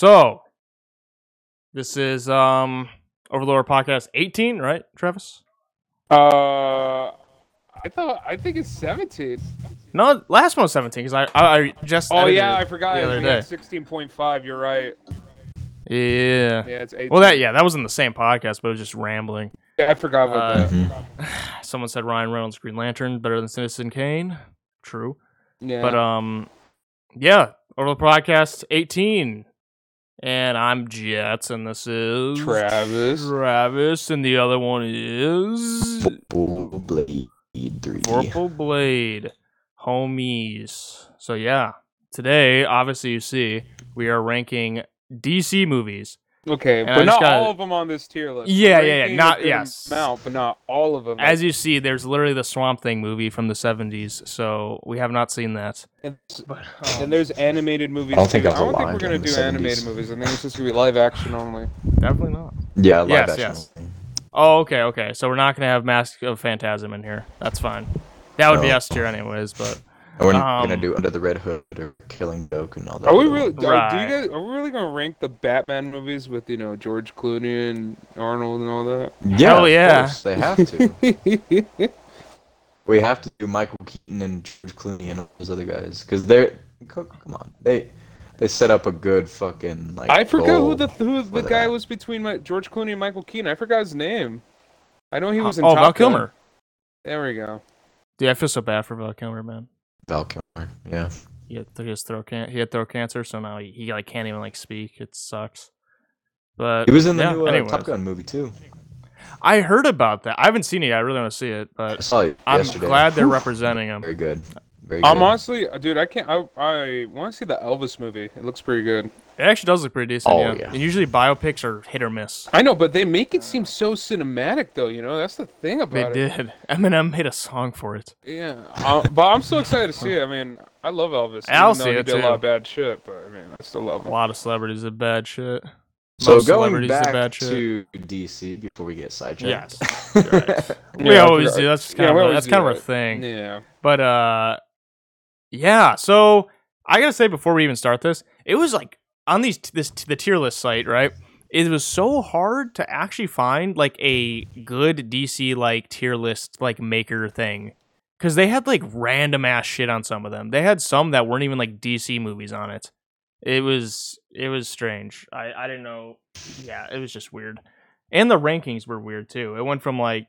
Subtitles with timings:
[0.00, 0.42] So,
[1.74, 2.88] this is um
[3.28, 5.42] Overlord Podcast 18, right, Travis?
[6.08, 9.40] Uh, I thought I think it's 17.
[9.92, 12.94] No, last one was 17 because I, I I just Oh yeah, I forgot.
[12.94, 13.56] the other was day.
[13.56, 14.44] 16.5.
[14.44, 14.94] You're right.
[15.90, 16.64] Yeah.
[16.68, 17.08] Yeah, it's 18.
[17.10, 19.50] Well, that yeah, that was in the same podcast, but it was just rambling.
[19.76, 20.66] Yeah, I forgot about Uh,
[21.18, 21.28] that.
[21.62, 24.38] Someone said Ryan Reynolds Green Lantern better than Citizen Kane.
[24.82, 25.16] True.
[25.60, 25.82] Yeah.
[25.82, 26.48] But um,
[27.16, 29.46] yeah, Overlord Podcast 18,
[30.22, 33.26] and I'm Jets, and this is Travis.
[33.26, 38.00] Travis, and the other one is Vorpal Blade 3.
[38.02, 39.32] Vorpal Blade,
[39.84, 41.06] homies.
[41.18, 41.72] So yeah,
[42.12, 43.62] today, obviously, you see
[43.94, 46.18] we are ranking DC movies.
[46.48, 48.50] Okay, And but not gotta- all of them on this tier list.
[48.50, 49.90] Yeah, yeah, yeah, not- yes.
[49.90, 51.20] amount, but not all of them.
[51.20, 55.10] As you see, there's literally the Swamp Thing movie from the 70s, so we have
[55.10, 55.84] not seen that.
[56.02, 56.16] and,
[56.46, 56.62] But
[56.94, 58.14] and um, there's animated movies.
[58.14, 58.50] I don't think too.
[58.50, 60.10] I don't think we're gonna in the do animated movies.
[60.10, 61.66] I think it's just gonna be live action only.
[61.98, 62.54] definitely not.
[62.74, 63.40] Yeah, live Yes, action.
[63.42, 63.70] yes.
[64.32, 65.12] Oh, okay, okay.
[65.12, 67.26] So we're not gonna have Mask of Phantasm in here.
[67.40, 67.86] That's fine.
[68.38, 69.78] That would be us S tier anyways, but
[70.20, 73.08] And we're Um, gonna do Under the Red Hood or Killing Joke and all that.
[73.08, 73.50] Are we really?
[73.50, 73.64] ones.
[73.64, 74.28] Are, do you guys?
[74.28, 78.60] Are we really gonna rank the Batman movies with you know George Clooney and Arnold
[78.60, 79.12] and all that?
[79.24, 80.00] Yeah, Hell of yeah.
[80.02, 81.90] course, they have to.
[82.86, 86.26] we have to do Michael Keaton and George Clooney and all those other guys because
[86.26, 87.90] they're come on they
[88.38, 90.10] they set up a good fucking like.
[90.10, 91.70] I forgot who the who the for guy that.
[91.70, 93.46] was between my, George Clooney and Michael Keaton.
[93.50, 94.42] I forgot his name.
[95.12, 95.94] I know he was in oh, Top Val Gun.
[95.94, 96.32] Kilmer.
[97.04, 97.62] There we go.
[98.18, 99.68] Dude, I feel so bad for Val Kilmer, man.
[100.10, 100.70] Val Kilmer.
[100.90, 101.08] Yeah.
[101.48, 104.28] He had his throat can- he had throat cancer, so now he, he like can't
[104.28, 105.00] even like speak.
[105.00, 105.70] It sucks.
[106.56, 107.68] But He was in the yeah, new uh.
[107.68, 108.52] Top Gun movie too.
[109.42, 110.34] I heard about that.
[110.38, 110.88] I haven't seen it.
[110.88, 110.98] yet.
[110.98, 112.86] I really want to see it, I but saw it I'm yesterday.
[112.86, 113.32] glad they're Whew.
[113.34, 114.02] representing him.
[114.02, 114.42] Very good.
[114.84, 115.22] Very I'm good.
[115.24, 116.28] honestly, dude, I can't.
[116.28, 118.24] I I want to see the Elvis movie.
[118.24, 119.10] It looks pretty good.
[119.40, 120.34] It actually does look pretty decent.
[120.34, 120.54] Oh, yeah.
[120.58, 120.66] yeah.
[120.72, 122.48] And usually biopics are hit or miss.
[122.52, 124.88] I know, but they make it seem so cinematic, though.
[124.88, 126.14] You know, that's the thing They about it.
[126.14, 126.52] They did.
[126.68, 128.14] Eminem made a song for it.
[128.24, 130.22] Yeah, uh, but I'm so excited to see it.
[130.22, 131.44] I mean, I love Elvis.
[131.48, 133.62] I'll even see he it did a lot of bad shit, but I mean, I
[133.62, 134.08] still love him.
[134.08, 135.62] A lot of celebrities did bad shit.
[136.20, 137.48] so most going back bad shit.
[137.50, 139.76] to DC before we get sidetracked.
[139.80, 140.14] Yes.
[140.96, 141.06] Right.
[141.06, 141.60] we Yeah, always forgot.
[141.60, 141.66] do.
[141.68, 142.82] That's just Yeah, kind we of a, always that's kind of a that.
[142.82, 143.22] thing.
[143.22, 143.60] Yeah.
[143.80, 144.56] But uh
[145.50, 146.48] yeah, so
[146.86, 148.98] I gotta say before we even start this, it was like
[149.30, 151.12] on these this the tier list site, right?
[151.48, 156.80] It was so hard to actually find like a good DC like tier list like
[156.80, 157.72] maker thing.
[158.18, 160.50] Cause they had like random ass shit on some of them.
[160.50, 162.90] They had some that weren't even like DC movies on it.
[163.40, 165.26] It was it was strange.
[165.32, 166.18] I I didn't know.
[166.62, 167.60] Yeah, it was just weird.
[168.12, 169.56] And the rankings were weird too.
[169.56, 170.26] It went from like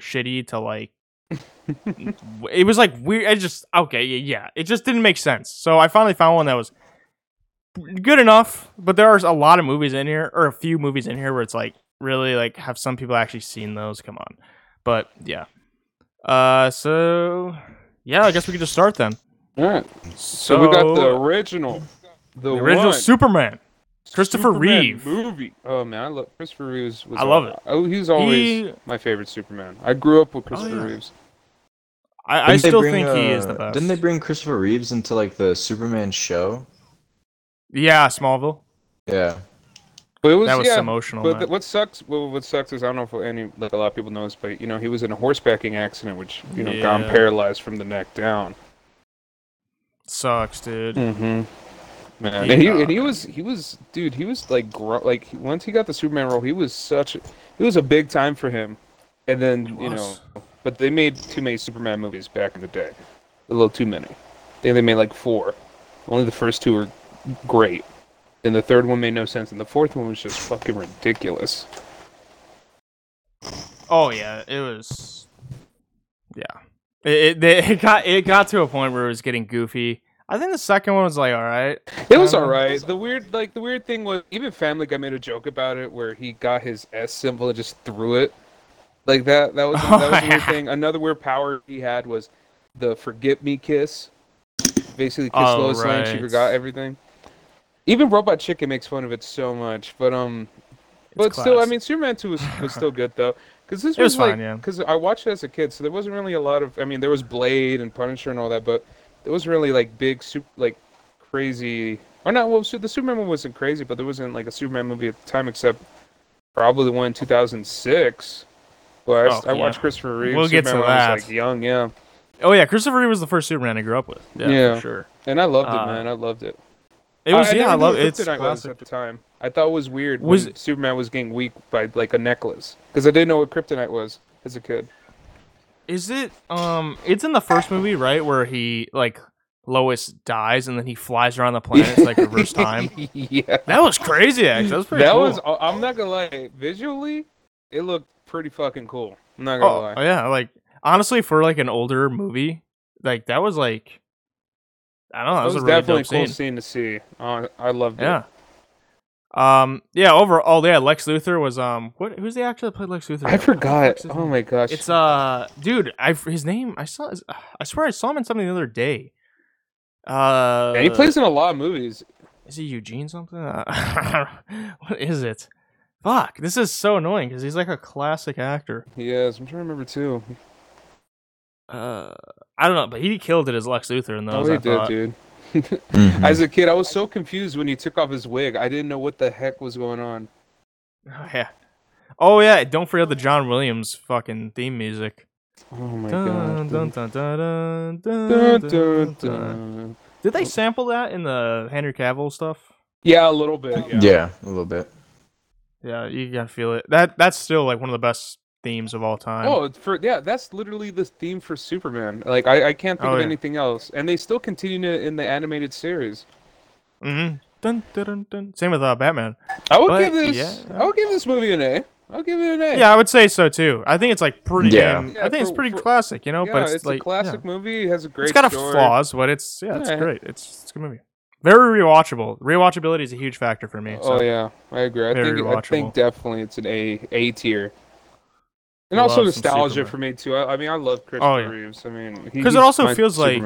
[0.00, 0.92] shitty to like
[2.50, 3.26] it was like weird.
[3.26, 4.48] I just okay, yeah, yeah.
[4.54, 5.50] It just didn't make sense.
[5.50, 6.72] So I finally found one that was
[8.02, 8.70] good enough.
[8.78, 11.32] But there are a lot of movies in here, or a few movies in here
[11.32, 14.00] where it's like really like have some people actually seen those?
[14.00, 14.36] Come on.
[14.84, 15.46] But yeah.
[16.24, 17.56] Uh, so
[18.04, 19.16] yeah, I guess we could just start then.
[19.56, 19.86] All right.
[20.16, 21.80] So, we got the original,
[22.34, 23.60] the, the original one, Superman.
[24.12, 25.06] Christopher Superman Reeve.
[25.06, 25.54] movie.
[25.64, 27.06] Oh man, I love Christopher Reeves.
[27.06, 27.56] Was I love it.
[27.66, 28.36] Oh, he's always
[28.66, 29.76] He- my favorite Superman.
[29.82, 30.84] I grew up with Christopher yeah.
[30.84, 31.12] Reeves.
[32.26, 33.74] I, I still bring, think he is the uh, best.
[33.74, 36.66] Didn't they bring Christopher Reeves into like the Superman show?
[37.74, 38.60] Yeah, Smallville.
[39.06, 39.38] Yeah.
[40.22, 41.22] But it was, That was yeah, emotional.
[41.22, 42.02] But th- what sucks?
[42.06, 44.24] Well, what sucks is I don't know if any like a lot of people know
[44.24, 47.10] this, but you know he was in a horsebacking accident, which you know got him
[47.10, 48.54] paralyzed from the neck down.
[50.06, 50.96] Sucks, dude.
[50.96, 51.42] Mm-hmm.
[52.20, 54.14] Man, He and he and he was he was dude.
[54.14, 57.16] He was like gro- like once he got the Superman role, he was such.
[57.16, 57.18] A,
[57.58, 58.78] it was a big time for him.
[59.26, 60.16] And then you know,
[60.62, 62.92] but they made too many Superman movies back in the day.
[63.50, 64.06] A little too many.
[64.06, 65.54] I think they made like four.
[66.08, 66.88] Only the first two were
[67.46, 67.84] great.
[68.44, 71.66] And the third one made no sense, and the fourth one was just fucking ridiculous.
[73.88, 75.28] Oh yeah, it was.
[76.34, 76.44] Yeah,
[77.04, 80.02] it, it it got it got to a point where it was getting goofy.
[80.28, 81.78] I think the second one was like all right.
[82.10, 82.80] It was Um, alright.
[82.80, 85.90] The weird, like the weird thing was, even Family Guy made a joke about it,
[85.92, 88.32] where he got his S symbol and just threw it,
[89.06, 89.54] like that.
[89.54, 90.46] That was Oh, that was a weird yeah.
[90.50, 90.68] thing.
[90.68, 92.30] Another weird power he had was
[92.74, 94.10] the "Forget Me" kiss.
[94.96, 96.06] Basically, kiss Oh, Lois Lane.
[96.06, 96.96] She forgot everything.
[97.86, 100.48] Even Robot Chicken makes fun of it so much, but um,
[101.16, 103.34] but It's still, I mean, Superman two was, was still good though,
[103.66, 104.52] because this It was was, fine, yeah.
[104.52, 106.78] like, because I watched it as a kid, so there wasn't really a lot of.
[106.78, 108.84] I mean, there was Blade and Punisher and all that, but
[109.22, 110.76] there wasn't really like big, super, like
[111.20, 111.98] crazy.
[112.24, 112.48] Or not.
[112.48, 115.30] Well, the Superman one wasn't crazy, but there wasn't like a Superman movie at the
[115.30, 115.82] time, except
[116.54, 118.44] probably the one in 2006.
[119.06, 119.80] Well, I, Oh, I watched yeah.
[119.82, 120.36] Christopher Reeve.
[120.36, 121.14] We'll get to Superman when I that.
[121.14, 121.90] was like young, yeah,
[122.42, 124.26] Oh yeah, Christopher Reeve was the first Superman I grew up with.
[124.34, 124.74] Yeah, Yeah.
[124.76, 125.06] for sure.
[125.26, 126.08] and I loved Uh, it, man.
[126.08, 126.58] I loved it.
[127.24, 128.70] It was I, I yeah, I knew love what it's classic.
[128.70, 129.20] at the time.
[129.40, 132.18] I thought it was weird Was when it- Superman was getting weak by like a
[132.18, 134.88] necklace because I didn't know what kryptonite was as a kid.
[135.88, 139.20] Is it um it's in the first movie, right, where he like
[139.66, 142.90] Lois dies and then he flies around the planet it's like reverse time.
[143.14, 144.70] yeah, That was crazy actually.
[144.70, 145.20] That was pretty that cool.
[145.22, 145.40] was.
[145.60, 146.50] I'm not gonna lie.
[146.56, 147.26] Visually,
[147.70, 149.16] it looked pretty fucking cool.
[149.38, 149.94] I'm not gonna oh, lie.
[149.96, 150.48] oh, yeah, like
[150.82, 152.62] honestly for like an older movie,
[153.02, 154.00] like that was like
[155.14, 156.34] I don't know, that was, was, a really definitely a cool scene.
[156.34, 157.00] scene to see.
[157.18, 158.04] Uh, I loved it.
[158.04, 158.24] Yeah.
[159.34, 163.08] Um yeah, overall yeah, Lex Luthor was um what who's the actor that played Lex
[163.08, 163.26] Luthor?
[163.26, 164.04] I forgot.
[164.08, 164.70] Oh my gosh.
[164.70, 167.10] It's uh dude, I his name I saw
[167.58, 169.12] I swear I saw him in something the other day.
[170.06, 172.04] Uh Yeah, he plays in a lot of movies.
[172.46, 173.38] Is he Eugene something?
[173.38, 174.26] Uh,
[174.86, 175.48] what is it?
[176.02, 178.86] Fuck, this is so annoying because he's like a classic actor.
[178.94, 179.38] He is.
[179.38, 180.22] I'm trying to remember too.
[181.68, 182.12] Uh,
[182.58, 184.48] I don't know, but he killed it as Lex Luthor in Oh, those.
[184.48, 184.88] he I did, thought.
[184.88, 185.14] dude.
[185.54, 186.22] Mhm.
[186.24, 188.56] As a kid, I was so confused when he took off his wig.
[188.56, 190.28] I didn't know what the heck was going on.
[191.08, 191.48] Oh, yeah.
[192.18, 195.26] Oh yeah, don't forget the John Williams fucking theme music.
[195.72, 196.46] Oh my Dun, god.
[196.56, 199.76] dun, dun, dun, dun, dun, Dun, dun, dun, dun.
[199.76, 199.96] dun.
[200.22, 202.72] Did they sample that in the Henry Cavill stuff?
[203.02, 203.84] Yeah, a little bit.
[203.88, 203.98] Yeah.
[204.00, 204.90] yeah, a little bit.
[205.82, 206.86] Yeah, you gotta feel it.
[206.88, 209.46] That that's still like one of the best themes of all time.
[209.46, 212.24] Oh, for yeah, that's literally the theme for Superman.
[212.26, 213.26] Like I, I can't think Oh, of yeah.
[213.26, 216.26] anything else, and they still continue it in the animated series.
[217.02, 217.36] Mm-hmm.
[217.60, 218.54] Dun, dun, dun, dun.
[218.56, 219.36] Same with uh, Batman.
[219.70, 220.36] I would But, give this.
[220.68, 220.78] yeah.
[220.78, 221.84] I would give this movie an A.
[222.10, 222.78] I'll give it an A.
[222.78, 223.82] Yeah, I would say so too.
[223.86, 224.70] I think it's like pretty.
[224.70, 224.92] Yeah.
[224.94, 226.44] damn- Yeah, I think it's pretty for- classic, you know.
[226.46, 227.46] Yeah, but it's, it's, like a classic yeah.
[227.50, 227.84] movie.
[227.84, 228.24] It has a great.
[228.24, 228.72] It's got a story.
[228.72, 230.22] flaws, but it's yeah, it's great.
[230.22, 231.00] It's it's a good movie.
[231.42, 232.38] Very rewatchable.
[232.40, 233.98] Rewatchability is a huge factor for me.
[234.02, 234.14] So.
[234.18, 235.08] Oh yeah, I agree.
[235.08, 237.72] I Very think I think definitely it's an A A tier.
[238.90, 240.36] And also nostalgia for me too.
[240.36, 241.46] I, I mean, I love Christopher Oh, yeah.
[241.48, 241.84] Reeves.
[241.84, 243.42] I mean, 'Cause it also my feels like-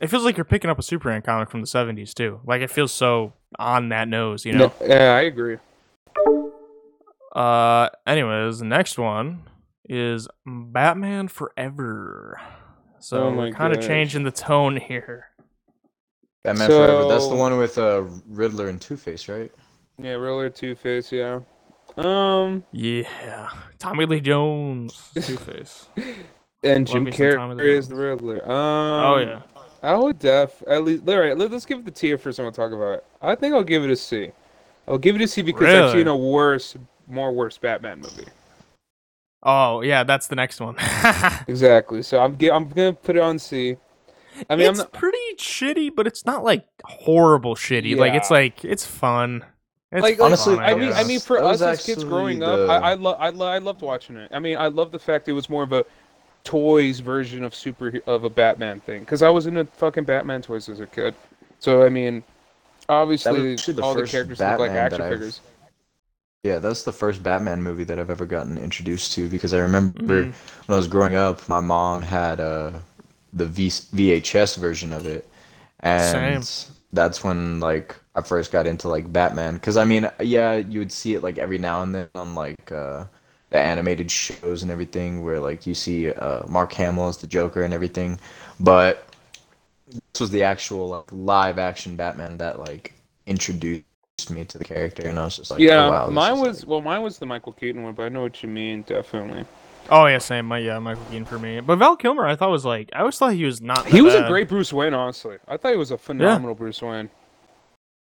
[0.00, 2.40] It feels like you're picking up a Superman comic from the '70s too.
[2.46, 4.72] Like it feels so on that nose, you know.
[4.80, 5.58] No, yeah, I agree.
[7.34, 9.42] Uh, anyways, the next one
[9.88, 12.40] is Batman Forever.
[12.98, 15.26] So Oh we're kind of changing the tone here.
[16.44, 17.08] Batman Forever.
[17.08, 19.50] That's the one with uh, Riddler and Two Face, right?
[19.98, 21.12] Yeah, Riddler, Two Face.
[21.12, 21.40] Yeah.
[21.96, 25.88] Um, Yeah, Tommy Lee Jones, Two Face.
[26.62, 28.42] and Jim me some Tommy Lee Carrey is the Riddler.
[28.44, 29.42] Um, oh yeah.
[29.82, 31.08] I would def at least.
[31.08, 32.38] All right, let, us give it the tier first.
[32.38, 33.04] and we'll talk about it.
[33.22, 34.30] I think I'll give it a C.
[34.86, 35.92] I'll give it a C because I've Really?
[36.00, 36.76] seen a worse,
[37.08, 38.26] more worse Batman movie.
[39.42, 40.76] Oh yeah, that's the next one.
[41.48, 42.02] Exactly.
[42.02, 43.76] So I'm I'm gonna put it on C.
[44.48, 44.92] I mean, it's I'm not.
[44.92, 47.96] pretty shitty, but it's not like horrible shitty.
[47.96, 49.44] Like it's like it's fun.
[49.92, 52.46] It's Like, fun, honestly, I mean, I mean, for That us as kids growing the-
[52.68, 54.30] up, I I, lo- I, lo- I loved watching it.
[54.32, 55.84] I mean, I love the fact it was more of a
[56.44, 60.68] toys version of super of a Batman thing because I was into fucking Batman toys
[60.68, 61.14] as a kid.
[61.58, 62.22] So I mean,
[62.88, 65.40] obviously, the all the first characters look like action figures.
[66.44, 70.00] Yeah, that's the first Batman movie that I've ever gotten introduced to because I remember
[70.24, 70.32] Mhm.
[70.32, 72.70] when I was growing up, my mom had uh,
[73.34, 75.28] the v- VHS version of it,
[75.80, 76.48] and
[76.94, 79.54] that's when like I first got into like Batman.
[79.54, 82.70] Because I mean, yeah, you would see it like every now and then on like
[82.72, 83.04] uh,
[83.50, 87.62] the animated shows and everything, where like you see uh, Mark Hamill as the Joker
[87.62, 88.18] and everything,
[88.58, 89.06] but
[90.12, 92.94] this was the actual like live action Batman that like
[93.26, 93.84] introduced
[94.30, 96.68] me to the character, and I was just like, yeah, oh, wow, mine was like-
[96.68, 99.44] well, mine was the Michael Keaton one, but I know what you mean, definitely.
[99.88, 100.46] Oh yeah, same.
[100.46, 101.58] My yeah, Michael Keaton for me.
[101.60, 103.86] But Val Kilmer, I thought was like I always thought he was not.
[103.86, 105.38] He that was a great Bruce Wayne, honestly.
[105.48, 107.08] I thought he was a phenomenal Bruce Wayne.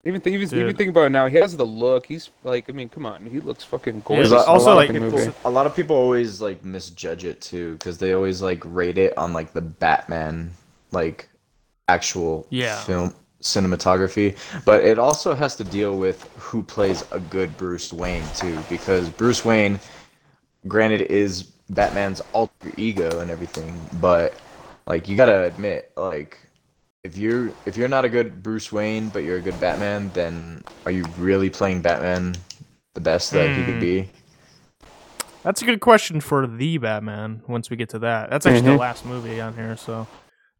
[0.06, 2.06] Even th- even, even think about it now, he has the look.
[2.06, 4.32] He's like, I mean, come on, he looks fucking gorgeous.
[4.32, 7.74] There's in also, the like, people, a lot of people always like misjudge it too
[7.74, 10.52] because they always like rate it on like the Batman
[10.92, 11.30] like
[11.88, 12.80] actual Yeah.
[12.84, 18.24] film cinematography but it also has to deal with who plays a good Bruce Wayne
[18.36, 19.82] too because Bruce Wayne
[20.66, 24.34] granted is Batman's alter ego and everything but
[24.88, 26.38] like you got to admit like
[27.04, 30.64] if you're if you're not a good Bruce Wayne but you're a good Batman then
[30.86, 32.34] are you really playing Batman
[32.94, 33.66] the best that he Hmm.
[33.72, 34.10] could be
[35.44, 37.42] That's a good question for the Batman.
[37.50, 38.76] Once we get to that, that's actually Mhm.
[38.76, 39.76] the last movie on here.
[39.76, 40.08] So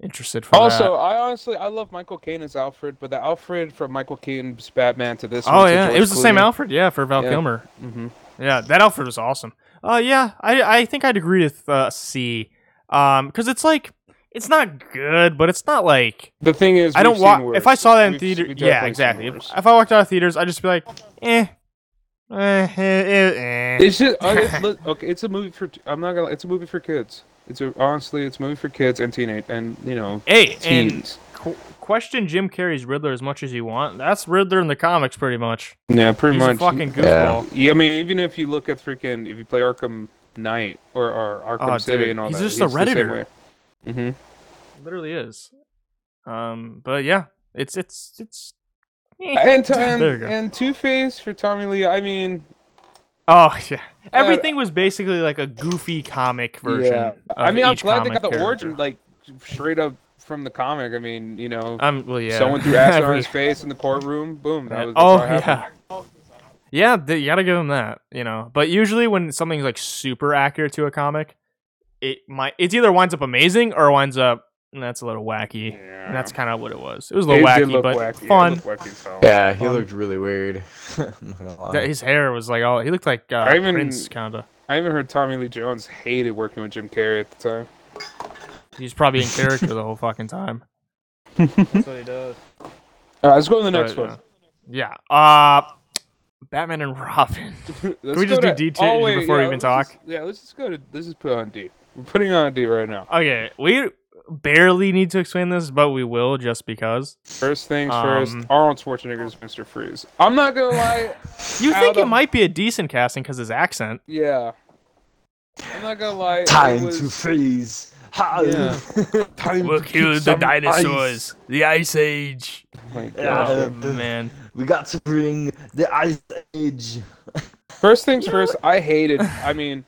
[0.02, 0.92] interested for Also, that.
[0.92, 5.16] I honestly I love Michael Caine as Alfred, but the Alfred from Michael caine's Batman
[5.18, 5.46] to this.
[5.48, 6.70] Oh yeah, it was the same Alfred.
[6.70, 7.30] Yeah, for Val Yeah.
[7.30, 7.64] Kilmer.
[7.80, 8.08] hmm
[8.38, 9.54] Yeah, that Alfred was awesome.
[9.82, 12.50] Uh, yeah, I I think I'd agree with uh, C.
[12.90, 13.92] Um, because it's like
[14.34, 17.56] it's not good, but it's not like The thing is, I don't watch.
[17.56, 19.28] If I saw that in We've- theater, we've yeah, exactly.
[19.28, 20.86] If, if I walked out of theaters, I'd just be like,
[21.22, 21.46] eh,
[22.32, 23.78] eh, eh, eh.
[23.82, 25.08] It's just it's, okay.
[25.08, 25.70] It's a movie for.
[25.86, 26.28] I'm not gonna.
[26.28, 27.24] It's a movie for kids.
[27.48, 31.14] It's a honestly, it's a movie for kids and teenage and you know Hey, and
[31.34, 33.98] qu- question Jim Carrey's Riddler as much as you want.
[33.98, 35.76] That's Riddler in the comics, pretty much.
[35.90, 36.58] Yeah, pretty He's much.
[36.60, 37.04] fucking Yeah.
[37.44, 37.50] goofball.
[37.54, 41.12] Yeah, I mean, even if you look at freaking, if you play Arkham Knight or,
[41.12, 43.26] or Arkham Oh, City dude, and all that he's just a Redditor.
[43.86, 44.84] Mm-hmm.
[44.84, 45.52] Literally is.
[46.26, 48.54] Um, but yeah, it's it's it's.
[49.22, 49.36] eh.
[49.40, 49.78] And, to,
[50.28, 51.86] and, Two Face for Tommy Lee.
[51.86, 52.44] I mean,
[53.28, 56.94] Oh yeah, everything was basically like a goofy comic version.
[56.94, 57.08] yeah.
[57.10, 58.46] Of I mean, I'm glad they got the character.
[58.46, 58.98] origin like
[59.46, 60.94] straight up from the comic.
[60.94, 62.38] I mean, you know, Um, well, yeah.
[62.38, 64.36] someone threw acid on his face in the courtroom.
[64.36, 64.68] Boom.
[64.68, 64.94] That was.
[64.98, 65.76] oh how it happened.
[65.90, 66.02] yeah.
[66.72, 68.50] Yeah, you gotta give them that, you know.
[68.52, 71.36] But usually, when something's like super accurate to a comic,
[72.04, 74.46] it might it's either winds up amazing or winds up
[74.76, 75.72] "Mm, that's a little wacky.
[75.72, 76.08] Yeah.
[76.08, 77.10] And that's kind of what it was.
[77.12, 78.22] It was a little did wacky, but wacky.
[78.22, 78.54] Yeah, fun.
[78.56, 79.20] looked wacky as hell.
[79.24, 80.64] Yeah, he Um, looked really weird.
[80.98, 81.72] I'm not gonna lie.
[81.72, 84.46] That- His hair was like oh, he looked like uh, I even- Prince kind of.
[84.70, 87.68] I even heard Tommy Lee Jones hated working with Jim Carrey at the time.
[88.78, 90.64] He's probably in character the whole fucking time.
[91.36, 92.36] That's what he does.
[92.62, 92.72] All
[93.30, 94.10] right, let's go to the next But, one.
[94.12, 94.18] uh,
[94.70, 94.96] yeah.
[95.10, 95.62] Uh,
[96.50, 97.54] Batman and Robin.
[98.04, 99.88] Let's we just do to- D two wait, before we even talk?
[99.88, 100.80] just- yeah, let's just go to.
[100.92, 101.70] Let's just put on D.
[101.96, 103.08] We're putting on D right now.
[103.12, 103.90] Okay, we
[104.30, 107.18] barely need to explain this, but we will just because.
[107.24, 108.34] First things first.
[108.34, 109.66] Um, Arnold Schwarzenegger's Mr.
[109.66, 110.06] Freeze.
[110.20, 111.16] I'm not gonna lie.
[111.60, 114.02] You Out think it might be a decent casting because his accent.
[114.08, 114.52] Yeah.
[115.76, 116.44] I'm not gonna lie.
[116.46, 117.94] Time was- to freeze.
[118.12, 118.42] Ha!
[118.46, 118.80] Yeah.
[119.38, 121.36] Time We'll to kill the some dinosaurs.
[121.48, 122.66] The Ice Age.
[122.78, 123.46] Oh my Yeah.
[123.50, 124.30] Oh, man.
[124.54, 126.22] We got to bring the ice
[126.54, 127.00] age.
[127.70, 128.56] First things first.
[128.62, 129.20] I hated.
[129.20, 129.84] I mean,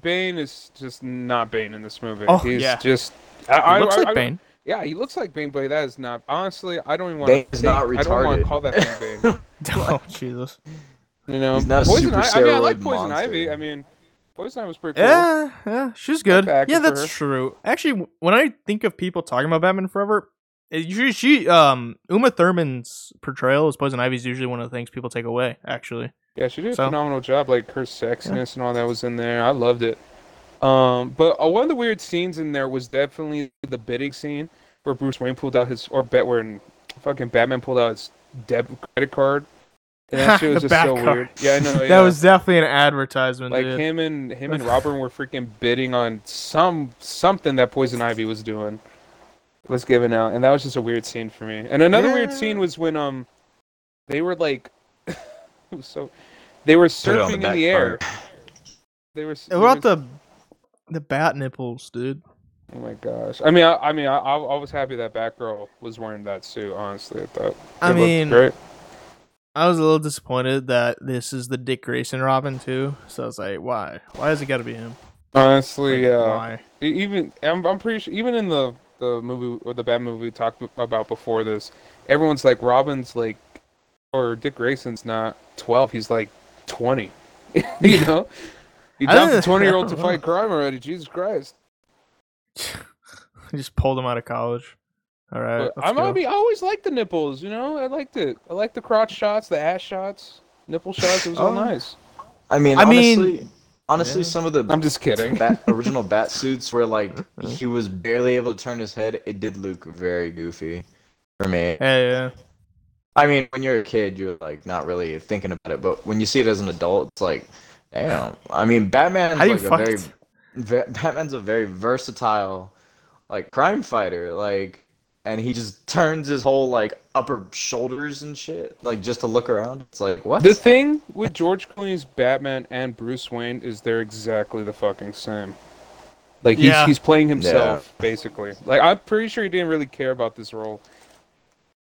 [0.00, 2.24] Bane is just not Bane in this movie.
[2.28, 2.76] Oh, He's yeah.
[2.76, 3.12] just.
[3.46, 4.38] He I, I- looks I- like I- Bane.
[4.64, 6.22] Yeah, he looks like Bane, but that is not.
[6.28, 7.52] Honestly, I don't even want Bane to.
[7.52, 9.38] is not I don't want to call that thing Bane.
[9.70, 10.58] Oh, Jesus.
[11.26, 13.28] You know, He's not a Poison super I, I mean, I like Poison monster.
[13.28, 13.50] Ivy.
[13.50, 13.84] I mean,
[14.34, 15.08] Poison Ivy was pretty cool.
[15.08, 16.44] Yeah, yeah, she's good.
[16.46, 17.56] Yeah, that's true.
[17.64, 20.30] Actually, when I think of people talking about Batman Forever,
[20.70, 24.76] it usually she um Uma Thurman's portrayal as Poison Ivy is usually one of the
[24.76, 25.56] things people take away.
[25.66, 27.48] Actually, Yeah, she did a phenomenal job.
[27.48, 29.42] Like her sexiness and all that was in there.
[29.42, 29.98] I loved it.
[30.62, 34.48] Um, but uh, one of the weird scenes in there was definitely the bidding scene
[34.84, 36.60] where Bruce Wayne pulled out his or bet where
[37.00, 38.10] fucking Batman pulled out his
[38.46, 39.46] debit credit card.
[40.10, 41.16] And that shit was just so card.
[41.16, 41.28] weird.
[41.40, 41.72] Yeah, I know.
[41.88, 43.52] that was definitely an advertisement.
[43.52, 43.80] like dude.
[43.80, 48.44] him and him and Robin were freaking bidding on some something that Poison Ivy was
[48.44, 48.78] doing.
[49.66, 51.66] Was given out, and that was just a weird scene for me.
[51.68, 53.26] And another weird scene was when um,
[54.06, 54.70] they were like,
[55.06, 55.16] it
[55.70, 56.10] was so,
[56.68, 57.96] they were Put it on surfing in the air.
[57.96, 58.04] part.
[59.14, 59.34] They were.
[59.48, 60.04] What about the
[60.90, 62.22] the bat nipples, dude?
[62.74, 63.40] Oh my gosh!
[63.42, 66.44] I mean, I, I mean, I, I I was happy that Batgirl was wearing that
[66.44, 66.74] suit.
[66.74, 67.56] Honestly, I thought.
[67.80, 68.52] I mean, great.
[69.56, 72.94] I was a little disappointed that this is the Dick Grayson Robin too.
[73.06, 74.00] So I was like, why?
[74.16, 74.94] Why has it got to be him?
[75.34, 76.26] Honestly, Like, yeah.
[76.36, 76.60] Why?
[76.82, 80.24] E- Even I'm, I'm pretty sure even in the the movie or the bad movie
[80.24, 81.72] we talked about before this,
[82.08, 83.36] everyone's like Robin's like
[84.12, 86.28] or Dick Grayson's not 12, he's like
[86.68, 87.10] 20.
[87.80, 88.28] you know?
[88.98, 90.78] He I dumped a 20 year old to fight crime already.
[90.78, 91.54] Jesus Christ.
[93.54, 94.76] just pulled him out of college.
[95.32, 95.70] All right.
[95.82, 96.04] I'm go.
[96.04, 97.76] I, mean, I always liked the nipples, you know?
[97.76, 98.38] I liked it.
[98.48, 101.26] I liked the crotch shots, the ass shots, nipple shots.
[101.26, 101.54] It was all Oh.
[101.54, 101.96] nice.
[102.50, 103.48] I mean, I mean- honestly,
[103.90, 104.26] honestly, Yeah.
[104.26, 105.34] some of the I'm just kidding.
[105.34, 109.20] bat, original bat suits where like he was barely able to turn his head.
[109.26, 110.82] It did look very goofy
[111.38, 111.76] for me.
[111.78, 112.30] Hey, yeah.
[113.18, 116.20] I mean, when you're a kid, you're like not really thinking about it, but when
[116.20, 117.48] you see it as an adult, it's like,
[117.92, 118.36] damn.
[118.50, 119.96] I mean, Batman's How do you like a very,
[120.54, 122.72] ve- Batman's a very versatile,
[123.28, 124.84] like crime fighter, like,
[125.24, 129.50] and he just turns his whole like upper shoulders and shit, like just to look
[129.50, 129.82] around.
[129.82, 130.42] It's like what?
[130.42, 135.54] The thing with George Clooney's Batman and Bruce Wayne is they're exactly the fucking same.
[136.44, 136.86] Like he's Yeah.
[136.86, 138.54] he's playing himself basically.
[138.64, 140.80] Like I'm pretty sure he didn't really care about this role.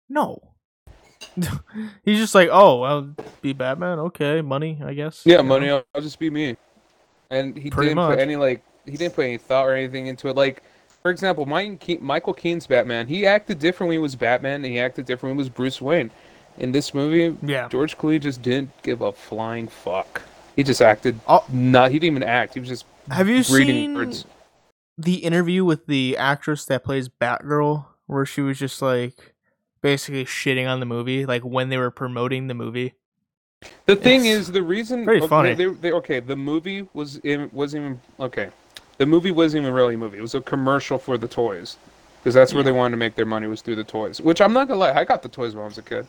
[0.09, 0.43] No.
[2.05, 3.99] He's just like, oh, I'll be Batman.
[3.99, 5.23] Okay, money, I guess.
[5.25, 5.71] Yeah, You money.
[5.71, 6.57] I'll, I'll just be me.
[7.31, 8.11] And he Pretty didn't much.
[8.11, 10.37] put any like he didn't put any thought or anything into it.
[10.37, 10.63] Like
[11.03, 13.07] for example, Mike Ke- Michael Keaton's Batman.
[13.07, 15.81] He acted different when he was Batman, and he acted different when he was Bruce
[15.81, 16.11] Wayne.
[16.59, 17.69] In this movie, Yeah.
[17.69, 20.23] George Clooney just didn't give a flying fuck.
[20.57, 21.19] He just acted.
[21.27, 21.45] Oh.
[21.49, 21.91] Not.
[21.93, 22.55] He didn't even act.
[22.55, 24.25] He was just Have you reading seen words.
[24.99, 29.30] the interview with the actress that plays Batgirl, where she was just like
[29.83, 32.95] basically shitting on the movie, like when they were promoting the movie?
[33.87, 35.55] The thing It's is, the reason very okay, oh, funny.
[35.55, 38.49] They, they, okay, the movie was in, wasn't even okay.
[38.97, 40.19] The movie wasn't even really a movie.
[40.19, 41.77] It was a commercial for the toys,
[42.19, 44.21] because that's where they wanted to make their money was through the toys.
[44.21, 46.07] Which I'm not gonna lie, I got the toys when I was a kid.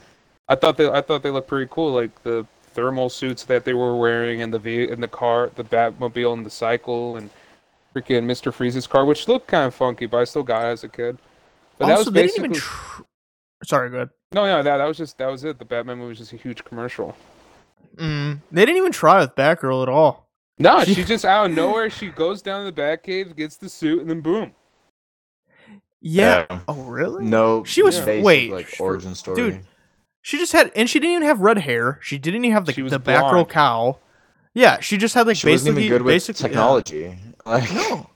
[0.48, 3.74] I thought they I thought they looked pretty cool, like the thermal suits that they
[3.74, 7.30] were wearing, and the v and the car, the Batmobile, and the cycle, and
[7.94, 10.84] freaking Mister Freeze's car, which looked kind of funky, but I still got it as
[10.86, 11.18] a kid.
[11.78, 12.62] But that also, was they basically didn't even.
[12.62, 13.02] Tr-
[13.64, 14.10] Sorry, go ahead.
[14.34, 15.60] no, no, that that was just that was it.
[15.60, 17.16] The Batman movie was just a huge commercial.
[17.98, 20.28] Mm, they didn't even try with Batgirl at all.
[20.58, 23.70] No, She- she just out of nowhere she goes down to the Batcave, gets the
[23.70, 24.54] suit, and then boom.
[26.02, 26.46] Yeah.
[26.50, 26.60] Yeah.
[26.68, 27.26] Oh, really?
[27.26, 29.36] No, She was- basic, wait, like origin story.
[29.36, 29.66] dude,
[30.22, 32.00] She just had, and she didn't even have red hair.
[32.02, 34.00] She didn't even have the the Batgirl cow.
[34.54, 36.48] Yeah, she just had like she wasn't basically even good with basically yeah.
[36.48, 37.18] technology.
[37.46, 38.08] Like, No.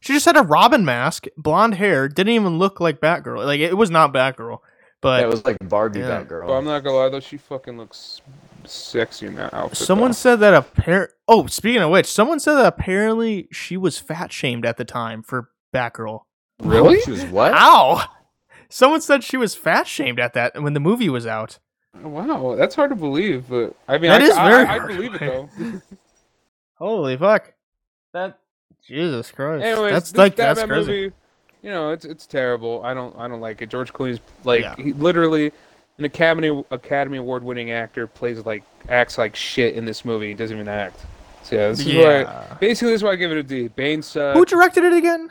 [0.00, 3.44] She just had a Robin mask, blonde hair, didn't even look like Batgirl.
[3.46, 4.58] Like it was not Batgirl,
[5.04, 6.24] but that was like Barbie Yeah.
[6.24, 6.46] Batgirl.
[6.46, 8.20] But I'm not gonna lie though, she fucking looks
[8.64, 9.76] sexy in that outfit.
[9.78, 10.14] someone though.
[10.14, 14.64] said that appar- Oh, speaking of which, someone said that apparently she was fat shamed
[14.66, 16.22] at the time for Batgirl.
[16.62, 17.00] really?
[17.02, 17.52] She was what?
[17.54, 18.02] How?
[18.70, 21.58] Someone said she was fat shamed at that when the movie was out.
[22.02, 24.78] Wow, that's hard to believe, but I mean, That I, is I- very I, I
[24.78, 25.48] hard believe it though.
[26.78, 27.52] Holy fuck!
[28.12, 28.38] That
[28.86, 29.64] Jesus Christ!
[29.64, 30.90] Anyways, that's this like Batman that's crazy.
[31.02, 31.12] movie,
[31.64, 32.82] you know, it's it's terrible.
[32.84, 33.70] I don't I don't like it.
[33.70, 34.74] George Clooney's like Yeah.
[34.76, 35.50] he literally
[35.98, 40.28] an Academy Academy Award winning actor plays like acts like shit in this movie.
[40.28, 41.00] He doesn't even act.
[41.42, 42.56] So yeah, this is why Yeah.
[42.60, 43.68] basically this is why I give it a D.
[43.68, 44.02] Bane.
[44.02, 45.30] Who directed it again?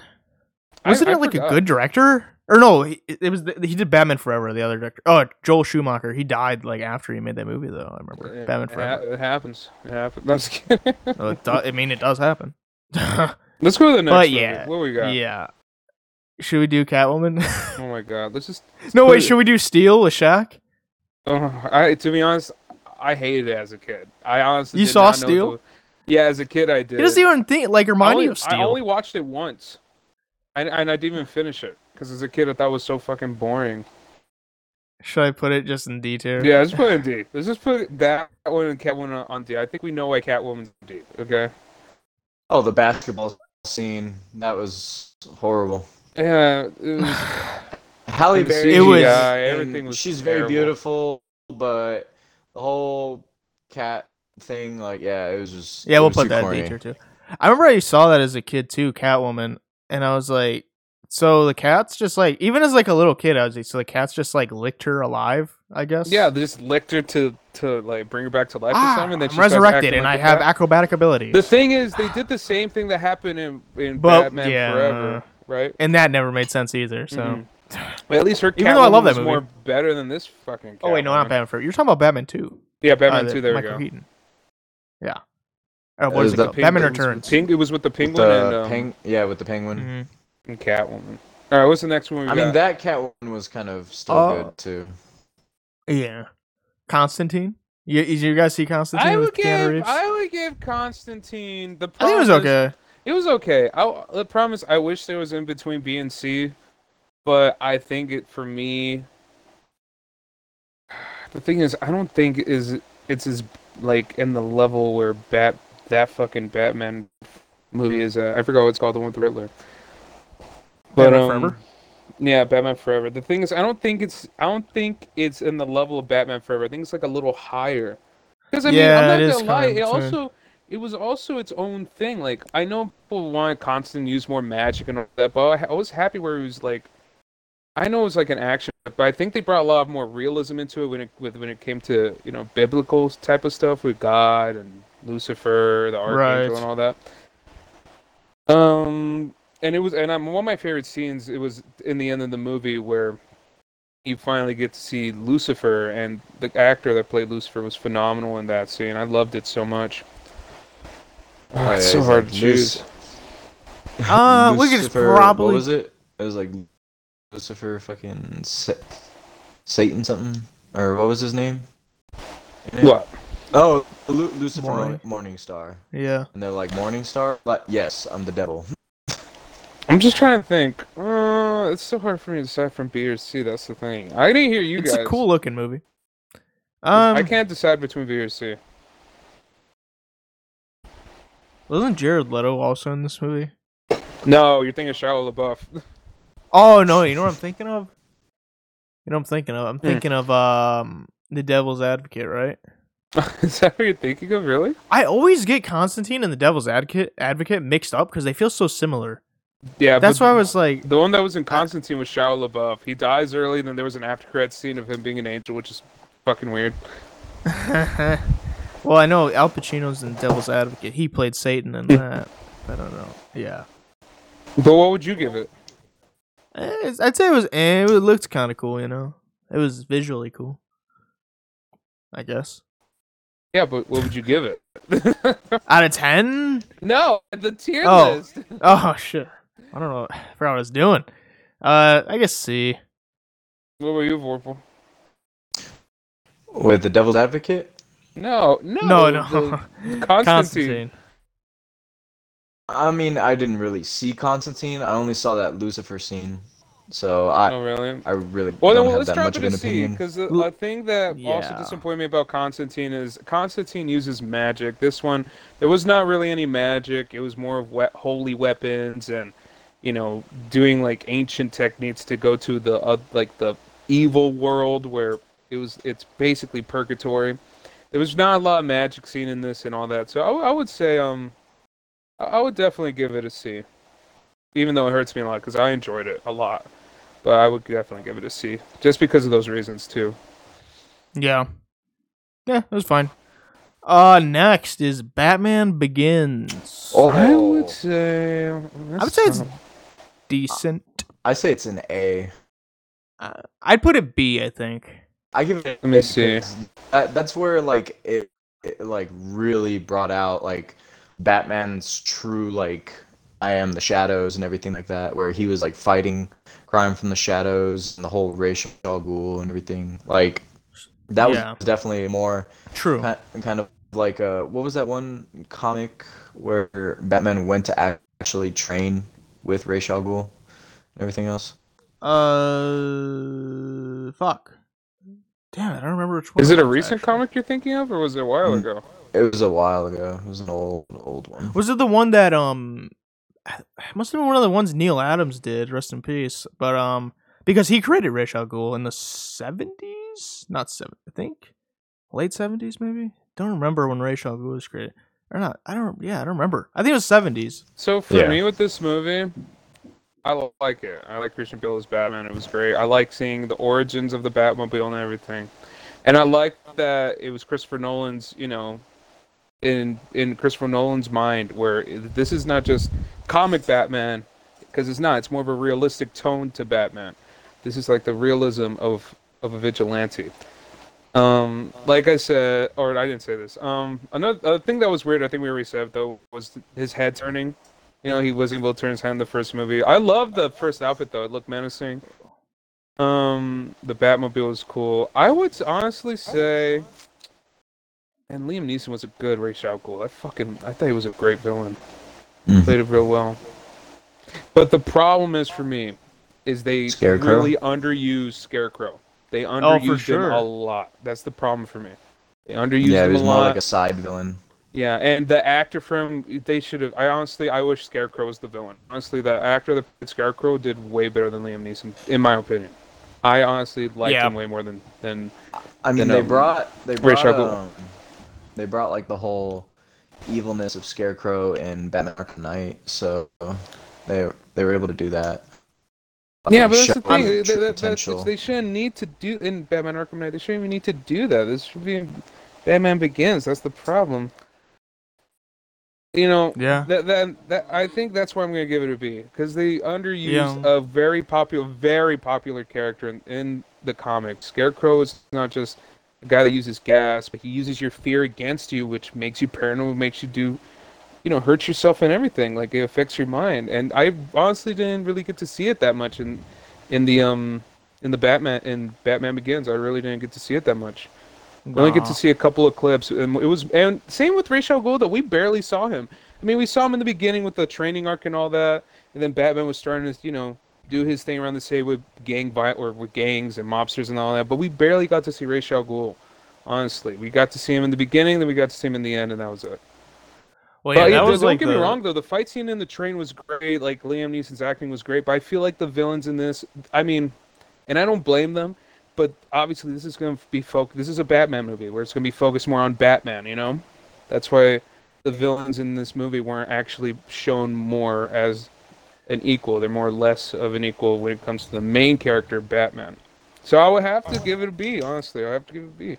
[0.86, 1.48] Wasn't I it like forgot.
[1.48, 2.26] a good director?
[2.50, 4.52] Or no, he, it was the, he did Batman Forever.
[4.52, 6.12] The other director, oh Joel Schumacher.
[6.14, 7.88] He died like after he made that movie, though.
[7.90, 9.14] I remember It- Batman it, ha- Forever.
[9.14, 9.70] it happens.
[9.86, 10.26] It happens.
[10.28, 10.94] No, I'm just kidding.
[11.06, 12.54] It do- I mean, it does happen.
[13.62, 14.12] Let's go to the next.
[14.14, 14.42] but movie.
[14.42, 15.14] yeah, what we got?
[15.14, 15.48] yeah.
[16.40, 17.44] Should we do Catwoman?
[17.80, 18.64] Oh my god, let's just.
[18.94, 19.18] no, put wait.
[19.18, 20.60] it- Should we do Steel with Shaq?
[21.26, 22.52] Oh, I to be honest,
[23.00, 24.08] I hated it as a kid.
[24.26, 25.52] I honestly You did saw not Steel?
[25.52, 26.98] what to- Yeah, as a kid I did.
[27.00, 28.60] He doesn't even think like I remind only, you of Steel.
[28.60, 29.78] I only watched it once,
[30.56, 32.84] and, and I didn't even finish it because as a kid I thought it was
[32.84, 33.86] so fucking boring.
[35.02, 36.44] Should I put it just in D tier?
[36.46, 37.26] Yeah, let's put it in D.
[37.34, 39.58] Let's just put that one and Catwoman on D.
[39.58, 41.02] I think we know why Catwoman's in D.
[41.20, 41.50] Okay.
[42.50, 44.14] Oh, the basketball scene.
[44.36, 45.86] That was horrible.
[46.16, 46.68] Yeah.
[46.82, 47.10] It was,
[48.08, 48.76] Halle And the Berry.
[48.76, 52.12] It was- everything was She's very beautiful, but
[52.54, 53.24] the whole
[53.70, 54.08] cat
[54.40, 55.88] thing, like, yeah, it was just.
[55.88, 56.62] Yeah, we'll put that in corny.
[56.64, 56.96] D tier too.
[57.40, 59.58] I remember I saw that as a kid too, Catwoman,
[59.90, 60.66] and I was like,
[61.10, 63.78] so the cat's just like, even as like a little kid, I was like, so
[63.78, 66.12] the cat's just like licked her alive, I guess.
[66.12, 68.96] yeah, they just licked her to to like bring her back to life or Ah,
[68.98, 69.14] something.
[69.14, 70.48] And then I'm she resurrected, acting and like I a have cat.
[70.50, 71.34] acrobatic abilities.
[71.34, 74.72] The thing is, they did the same thing that happened in in But, Batman yeah.
[74.74, 75.76] Forever, right?
[75.80, 77.08] and that never made sense either.
[77.08, 77.46] So, Mhm.
[78.08, 79.30] But at least her Even though I love that was movie.
[79.30, 80.80] more better than this fucking.
[80.84, 81.30] oh wait, no, not Catwoman.
[81.30, 81.64] Batman Forever.
[81.64, 82.60] You're talking about Batman Two.
[82.82, 83.42] Yeah, Batman Uh, Two.
[83.42, 83.84] There Michael we go.
[83.84, 84.06] Keaton.
[85.02, 85.14] Yeah.
[85.98, 86.56] Uh, what Is is it the called?
[86.56, 87.30] Ping- Batman Returns.
[87.30, 89.80] Ping, it was with the With penguin the and, um, peng- yeah, with the penguin.
[89.80, 90.50] Mhm.
[90.50, 91.18] and Catwoman.
[91.52, 92.24] All right, what's the next one?
[92.26, 92.44] We I got?
[92.46, 94.44] mean, that Catwoman was kind of still Oh.
[94.44, 94.88] good too.
[95.88, 96.26] Yeah.
[96.88, 97.56] Constantine.
[97.86, 99.84] You, you guys see Constantine I would give.
[99.86, 101.88] I would give Constantine the.
[102.00, 102.76] I think it was problem is- okay.
[103.06, 103.70] It was okay.
[103.74, 106.52] I problem is I wish there was in between B and C,
[107.26, 109.04] but I think it for me.
[111.32, 113.44] The thing is, I don't think is it's as
[113.82, 115.58] like in the level where Bat
[115.90, 117.10] that fucking Batman
[117.72, 118.16] movie is.
[118.16, 119.50] Uh, I forgot what it's called, the one with the Riddler.
[120.96, 121.58] But Batman um, Forever?
[122.20, 123.10] yeah, Batman Forever.
[123.10, 126.08] The thing is, I don't think it's I don't think it's in the level of
[126.08, 126.66] Batman Forever.
[126.66, 127.98] I think it's like a little higher.
[128.50, 129.66] Because I mean, Yeah, I'm not gonna lie.
[129.66, 130.32] It also
[130.70, 132.20] it was also its own thing.
[132.20, 135.92] Like I know people want Constant use more magic and all that, but I was
[135.92, 136.86] happy where it was like.
[137.76, 139.90] I know it was like an action, but I think they brought a lot of
[139.90, 143.46] more realism into it when it with when it came to you know biblical type
[143.46, 146.58] of stuff with God and Lucifer, the archangel, Right.
[146.58, 146.96] and all that.
[148.48, 151.30] Um, and it was, and I'm one of my favorite scenes.
[151.30, 153.18] It was in the end of the movie where
[154.06, 158.48] you finally get to see Lucifer, and the actor that played Lucifer was phenomenal in
[158.48, 158.96] that scene.
[158.98, 160.04] I loved it so much.
[161.54, 162.84] Oh, it's so hard to choose.
[164.08, 165.94] Uh, we could just probably- What was it?
[166.20, 166.50] It was like
[167.32, 168.74] Lucifer, fucking Sa-
[169.66, 170.42] Satan, something,
[170.74, 171.62] or what was his name?
[172.82, 173.08] What?
[173.54, 175.00] Oh, Lu- Lucifer Morning.
[175.04, 175.38] Morning.
[175.38, 175.78] Star.
[175.92, 176.26] Yeah.
[176.34, 177.40] And they're like Morning Star.
[177.46, 178.66] Like, yes, I'm the devil.
[179.90, 180.82] I'm just trying to think.
[180.98, 183.44] Uh, it's so hard for me to decide from B or C.
[183.44, 184.12] That's the thing.
[184.14, 185.00] I didn't hear you it's guys.
[185.02, 185.82] It's a cool looking movie.
[186.82, 188.56] Um, I can't decide between B or C.
[191.74, 193.52] wasn't Jared Leto also in this movie?
[194.26, 195.60] No, you're thinking Shia LaBeouf.
[196.56, 197.88] Oh no, you know what I'm thinking of?
[199.06, 199.66] You know what I'm thinking of?
[199.66, 199.88] I'm Hmm.
[199.88, 202.60] thinking of um the Devil's Advocate, right?
[203.42, 204.46] Is that what you're thinking of?
[204.46, 204.76] Really?
[204.92, 208.68] I always get Constantine and the Devil's Advocate Advocate mixed up because they feel so
[208.68, 209.24] similar.
[209.80, 209.98] Yeah.
[209.98, 212.80] That's why I was like, The one that was in Constantine was Shia LaBeouf.
[212.86, 215.26] He dies early, and then there was an after credit scene of him being an
[215.26, 215.82] angel, which is
[216.24, 216.76] fucking weird.
[218.84, 220.94] well, I know Al Pacino's in Devil's Advocate.
[220.94, 222.28] He played Satan in that.
[222.68, 223.08] I don't know.
[223.34, 223.64] Yeah.
[224.58, 225.50] But what would you give it?
[226.56, 227.48] Eh, I'd say it was.
[227.52, 228.80] Eh, it looked kind of cool.
[228.80, 229.16] You know,
[229.52, 230.60] it was visually cool.
[232.14, 232.62] I guess.
[233.54, 234.62] Yeah, but what would you give it?
[235.68, 236.64] Out of ten?
[236.82, 238.16] no, the tier Oh.
[238.16, 238.38] list.
[238.62, 239.28] Oh shit!
[239.74, 240.08] I don't know.
[240.10, 241.04] I forgot what I was doing.
[241.62, 242.78] Uh, I guess C.
[243.80, 244.58] What were you, Vorpal?
[246.54, 247.73] With the Devil's Advocate,
[248.16, 249.24] No, no, No, no.
[250.02, 250.02] Constantine.
[250.08, 250.92] Constantine.
[252.70, 254.82] I mean, I didn't really see Constantine.
[254.82, 256.40] I only saw that Lucifer scene,
[256.90, 258.02] so I Oh, really?
[258.06, 259.68] I really Well, don't then have let's that drop much it of to an C
[259.70, 259.92] opinion.
[259.94, 264.80] because the L- a thing that also disappointed me about Constantine is Constantine uses magic.
[264.80, 265.26] This one,
[265.60, 267.14] there was not really any magic.
[267.14, 269.34] It was more of we- holy weapons and
[269.82, 273.56] you know doing like ancient techniques to go to the uh, like the
[273.90, 277.38] evil world where it was it's basically purgatory.
[277.94, 280.10] There was not a lot of magic seen in this and all that.
[280.10, 281.32] So I, I would say um
[282.20, 283.62] I- I would definitely give it a C.
[284.56, 286.66] Even though it hurts me a lot because I enjoyed it a lot.
[287.22, 288.58] But I would definitely give it a C.
[288.82, 290.16] Just because of those reasons too.
[291.14, 291.46] Yeah.
[292.48, 293.12] Yeah, it was fine.
[293.84, 296.92] Uh, next is Batman Begins.
[296.96, 299.44] Oh, I would say I would say it's
[300.30, 301.04] decent.
[301.24, 302.32] I say it's an A.
[303.20, 304.44] Uh, I'd put it B.
[304.44, 304.90] I think.
[305.34, 305.80] I give it.
[305.82, 306.42] Let me A see.
[306.92, 308.30] That, that's where like it,
[308.64, 310.76] it like really brought out like
[311.20, 312.94] Batman's true like
[313.42, 316.30] I am the shadows and everything like that, where he was like fighting
[316.66, 320.00] crime from the shadows and the whole Ra's al Ghul and everything.
[320.06, 320.44] Like
[321.10, 323.02] that was definitely more True.
[323.02, 328.52] ki- kind of like uh what was that one comic where Batman went to actually
[328.52, 329.04] train
[329.44, 330.30] with Ra's al Ghul
[330.96, 331.54] and everything else?
[332.02, 332.14] Uh,
[334.12, 334.52] fuck.
[335.54, 336.44] Damn, I don't remember which one.
[336.44, 337.06] Is it a recent actually.
[337.06, 338.60] comic you're thinking of, or was it a while Mm.
[338.60, 338.84] ago?
[339.14, 340.20] It was a while ago.
[340.26, 341.54] It was an old old one.
[341.54, 342.90] Was it the one that um?
[343.48, 345.70] it Must have been one of the ones Neal Adams did.
[345.72, 346.48] Rest in peace.
[346.58, 347.14] But um,
[347.46, 351.54] because he created Ra's al Ghul in the seventies, not seven, I think,
[352.12, 353.12] late seventies maybe.
[353.36, 354.94] Don't remember when Ra's al Ghul was created
[355.30, 355.60] or not.
[355.66, 356.02] I don't.
[356.02, 356.70] Yeah, I don't remember.
[356.74, 357.66] I think it was seventies.
[357.76, 358.28] So for Yeah.
[358.30, 359.32] me with this movie,
[360.26, 361.04] I like it.
[361.08, 362.26] I like Christian Bale as Batman.
[362.26, 362.76] It was great.
[362.76, 365.50] I like seeing the origins of the Batmobile and everything,
[366.06, 368.34] and I like that it was Christopher Nolan's.
[368.38, 368.80] You know,
[369.62, 372.90] in in Christopher Nolan's mind, where this is not just
[373.28, 374.24] comic Batman,
[374.60, 375.18] because it's not.
[375.18, 377.16] It's more of a realistic tone to Batman.
[377.64, 380.32] This is like the realism of of a vigilante.
[381.16, 383.58] Um, like I said, or I didn't say this.
[383.62, 387.16] Um, another thing that was weird, I think we already said though, was his head
[387.16, 387.56] turning.
[388.04, 389.82] You know, he wasn't able to turn his hand in the first movie.
[389.84, 392.02] I love the first outfit though; it looked menacing.
[393.00, 395.10] Um, the Batmobile was cool.
[395.16, 396.84] I would honestly say,
[398.30, 400.04] and Liam Neeson was a good Ra's al Ghul.
[400.06, 401.76] I fucking, I thought he was a great villain.
[402.48, 402.64] Mhm.
[402.66, 403.38] Played it real well.
[404.54, 405.98] But the problem is for me,
[406.46, 407.36] is they Scarecrow?
[407.38, 409.00] really underuse Scarecrow.
[409.32, 410.32] They Oh, for underused him sure.
[410.32, 410.92] a lot.
[411.04, 411.92] That's the problem for me.
[412.46, 414.38] They underused yeah, it him was more like a side villain.
[414.74, 416.96] Yeah, and the actor from they should have.
[416.98, 418.76] I honestly, I wish Scarecrow was the villain.
[418.90, 422.72] Honestly, the actor that played Scarecrow did way better than Liam Neeson, in my opinion.
[423.24, 424.28] I honestly liked Yeah.
[424.28, 425.32] him way more than than.
[425.84, 427.70] I mean, Then, they um, brought they brought um,
[428.56, 429.68] they brought like the whole
[430.28, 433.30] evilness of Scarecrow in Batman Arkham Knight, so
[434.08, 435.46] they they were able to do that.
[436.50, 437.26] Yeah, but that's the thing.
[437.26, 440.32] the That, that, that's, they shouldn't need to do in Batman Arkham Knight.
[440.32, 441.46] They shouldn't even need to do that.
[441.46, 442.08] This should be
[442.66, 443.46] Batman Begins.
[443.46, 444.32] That's the problem.
[446.14, 446.86] You know, Yeah.
[446.88, 449.80] that that that I think that's why I'm gonna give it a B because they
[449.80, 450.64] underuse Yeah.
[450.64, 454.46] a very popular, very popular character in, in the comics.
[454.46, 455.80] Scarecrow is not just
[456.22, 459.48] a guy that uses gas, but he uses your fear against you, which makes you
[459.48, 460.60] paranoid, makes you do,
[461.24, 462.56] you know, hurt yourself and everything.
[462.56, 463.70] Like it affects your mind.
[463.70, 466.44] And I honestly didn't really get to see it that much in
[466.92, 467.64] in the um
[468.04, 469.68] in the Batman in Batman Begins.
[469.68, 471.10] I really didn't get to see it that much.
[471.66, 474.48] We only get to see a couple of clips, and it was and same with
[474.48, 476.10] Ghul that we barely saw him.
[476.42, 478.84] I mean, we saw him in the beginning with the training arc and all that,
[479.14, 480.58] and then Batman was starting to you know
[480.90, 484.20] do his thing around the city with gang vi- or with gangs and mobsters and
[484.20, 484.50] all that.
[484.50, 486.16] But we barely got to see Ra's al Ghul.
[486.66, 488.96] Honestly, we got to see him in the beginning, then we got to see him
[488.96, 489.82] in the end, and that was it.
[490.84, 492.68] Well, yeah, But that don't was like get the, me wrong though, the fight scene
[492.68, 493.82] in the train was great.
[493.82, 497.04] Like Liam Neeson's acting was great, but I feel like the villains in this, I
[497.04, 497.32] mean,
[497.88, 498.76] and I don't blame them,
[499.16, 500.98] but obviously this is going to be focused.
[500.98, 503.46] This is a Batman movie where it's going to be focused more on Batman.
[503.46, 503.80] You know,
[504.30, 504.82] that's why
[505.24, 508.70] the villains in this movie weren't actually shown more as
[509.30, 509.80] an equal.
[509.80, 513.18] They're more or less of an equal when it comes to the main character, Batman.
[513.64, 515.02] So I would have to give it a B.
[515.02, 516.18] Honestly, I have to give it a B.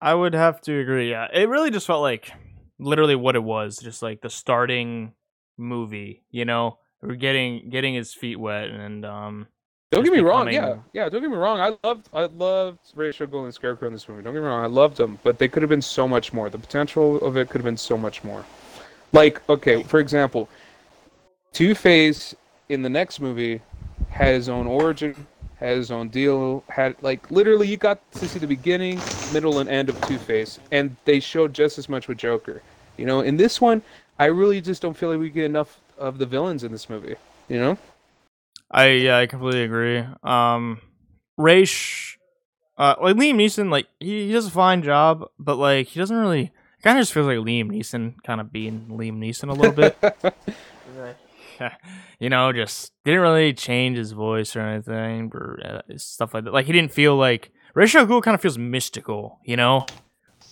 [0.00, 1.10] I would have to agree.
[1.10, 2.32] Yeah, it really just felt like
[2.78, 5.12] literally what it was, just like the starting
[5.56, 6.24] movie.
[6.30, 9.46] You know, we're getting getting his feet wet, and um,
[9.90, 11.08] Don't get me wrong, yeah, yeah.
[11.08, 11.58] Don't get me wrong.
[11.58, 14.22] I loved, I loved Ra's al Ghul and Scarecrow in this movie.
[14.22, 16.48] Don't get me wrong, I loved them, but they could have been so much more.
[16.48, 18.44] The potential of it could have been so much more.
[19.12, 20.48] Like, okay, for example,
[21.52, 22.36] Two Face
[22.68, 23.60] in the next movie
[24.10, 25.26] had his own origin,
[25.56, 29.00] had his own deal, had like literally you got to see the beginning,
[29.32, 32.62] middle, and end of Two Face, and they showed just as much with Joker.
[32.96, 33.82] You know, in this one,
[34.20, 37.16] I really just don't feel like we get enough of the villains in this movie.
[37.48, 37.78] You know.
[38.70, 40.04] I yeah, I completely agree.
[40.22, 40.80] Um,
[41.38, 42.16] Raish,
[42.78, 46.16] uh, like Liam Neeson, like he, he does a fine job, but like he doesn't
[46.16, 46.52] really.
[46.82, 49.98] Kind of just feels like Liam Neeson, kind of being Liam Neeson a little bit.
[52.18, 56.52] you know, just didn't really change his voice or anything or uh, stuff like that.
[56.52, 59.86] Like he didn't feel like Ra's al Ghul kind of feels mystical, you know?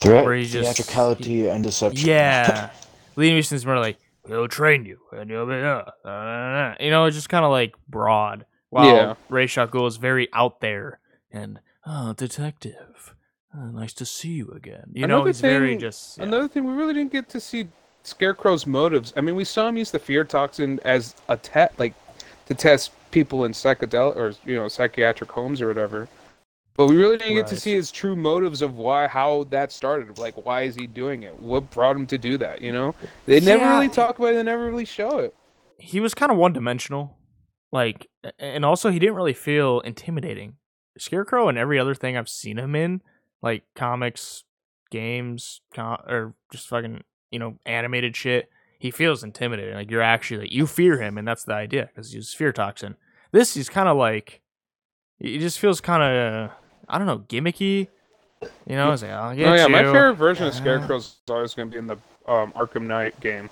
[0.01, 2.07] Threat, Where he just- theatricality, and deception.
[2.09, 2.71] Yeah.
[3.17, 7.07] Liam Neeson's more like he'll train you and you'll be uh, uh, uh," you know,
[7.07, 8.47] it's just kind of like broad.
[8.71, 9.15] While Yeah.
[9.57, 11.01] Al Ghul is very out there
[11.33, 13.15] and oh, detective.
[13.57, 14.91] Oh, nice to see you again.
[14.93, 16.25] You know, Another he's very thing- just yeah.
[16.25, 17.69] Another thing, we really didn't get to see
[18.03, 19.13] Scarecrow's motives.
[19.17, 21.95] I mean, we saw him use the fear toxin as a test, like
[22.47, 26.09] to test people in psychedelic or you know psychiatric homes or whatever.
[26.79, 30.17] But we really didn't get to see his true motives of why, how that started.
[30.17, 31.39] Like, why is he doing it?
[31.41, 32.63] What brought him to do that?
[32.63, 32.95] You know,
[33.27, 33.75] they never Yeah.
[33.75, 34.35] really talk about it.
[34.37, 35.35] They never really show it.
[35.81, 37.17] he was kind of one dimensional.
[37.71, 38.07] Like,
[38.39, 40.57] and also he didn't really feel intimidating.
[40.97, 43.01] Scarecrow and every other thing I've seen him in,
[43.43, 44.43] like comics,
[44.91, 48.49] games, com- or just fucking, you know, animated shit,
[48.81, 49.75] he feels intimidating.
[49.75, 52.97] Like, you're actually, like, you fear him, and that's the idea, because he's fear toxin.
[53.33, 54.41] This, he's kind of like,
[55.21, 56.51] he just feels kind of,
[56.89, 57.89] I don't know, gimmicky.
[58.67, 61.17] You know, it's like, I'll get oh yeah, my favorite version of Uh, Scarecrow is
[61.29, 61.97] always going to be in the
[62.27, 63.51] um, Arkham Knight game.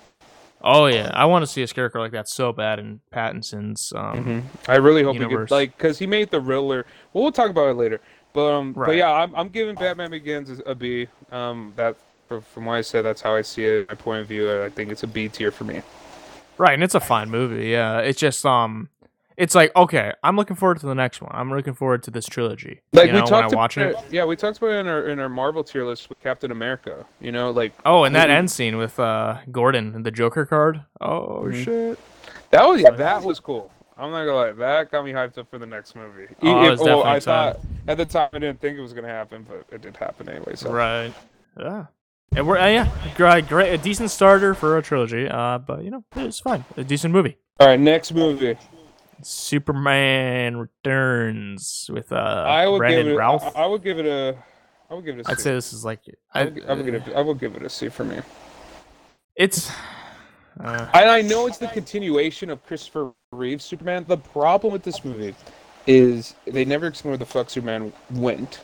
[0.61, 1.11] Oh, yeah.
[1.13, 3.93] I want to see a Scarecrow like that so bad in Pattinson's.
[3.95, 5.49] Um, hmm I really hope universe.
[5.49, 6.85] get like because he made the Riddler.
[7.13, 7.99] Well, we'll talk about it later.
[8.33, 11.07] But um, but yeah, I'm, I'm giving Batman Begins a B.
[11.31, 11.95] Um, that
[12.27, 13.89] from what I said, that's how I see it.
[13.89, 15.81] My point of view, I think it's a B tier for me.
[16.57, 17.67] Right, and it's a fine movie.
[17.67, 18.89] Yeah, it's just um,
[19.37, 21.31] it's like okay, I'm looking forward to the next one.
[21.33, 22.81] I'm looking forward to this trilogy.
[22.91, 23.95] Like you we know, when talked about it.
[24.11, 27.05] Yeah, we talked about it in our in our Marvel tier list with Captain America.
[27.21, 28.33] You know, like Oh, and that Mhm.
[28.33, 30.81] end scene with uh Gordon and the Joker card.
[30.99, 31.63] Oh Mhm.
[31.63, 31.99] shit!
[32.51, 33.71] that was yeah, that was cool.
[33.99, 36.27] I'm not gonna lie, that got me hyped up for the next movie.
[36.43, 37.59] Oh, I If- was well, I excited.
[37.61, 40.29] thought at the time I didn't think it was gonna happen, but it did happen
[40.29, 40.53] anyway.
[40.55, 41.13] So Right.
[41.59, 41.85] Yeah.
[42.35, 45.27] And we're uh, yeah, great, great, a decent starter for a trilogy.
[45.27, 46.63] Uh, but you know, it's fine.
[46.75, 47.37] A decent movie.
[47.59, 48.57] all right, next movie.
[49.23, 53.17] Superman Returns with uh I would Brandon give it.
[53.17, 53.55] Routh.
[53.55, 54.37] I, I would give it a.
[54.89, 55.31] I would give it a C.
[55.31, 56.01] I'd say this is like
[56.33, 57.03] I I, would, I would give it.
[57.15, 58.19] I would give it a C for me.
[59.35, 59.69] it's.
[60.59, 64.05] Uh, And I know it's the continuation of Christopher Reeve's Superman.
[64.07, 65.35] The problem with this movie
[65.85, 68.61] is they never explain where the fuck Superman went.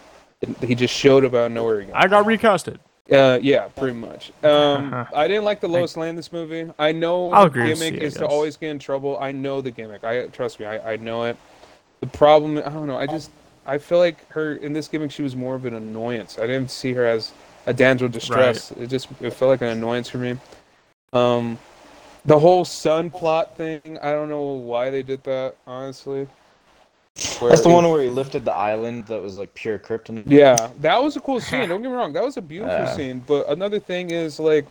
[0.62, 1.94] He just showed about nowhere again.
[1.96, 2.78] I got recasted.
[3.12, 4.32] Uh, yeah, pretty much.
[4.44, 6.72] Um, I didn't like the Lois Lane this movie.
[6.80, 9.18] I know I'll the gimmick you, is to always get in trouble.
[9.20, 10.04] I know the gimmick.
[10.04, 10.66] I trust me.
[10.66, 11.36] I, I know it.
[12.00, 12.98] The problem, I don't know.
[12.98, 13.32] I just
[13.66, 16.38] I feel like her in this gimmick she was more of an annoyance.
[16.38, 17.34] I didn't see her as
[17.66, 18.72] a damsel distress.
[18.72, 20.38] It just it felt like an annoyance for me.
[21.12, 21.58] Um,
[22.26, 24.00] the whole sun plot thing.
[24.02, 25.56] I don't know why they did that.
[25.68, 26.28] Honestly,
[27.40, 30.24] That's the it- one where he lifted the island that was like pure kryptonite.
[30.28, 31.70] Yeah, that was a cool scene.
[31.70, 32.94] Don't get me wrong, that was a beautiful Yeah.
[32.96, 33.24] scene.
[33.26, 34.66] But another thing is like,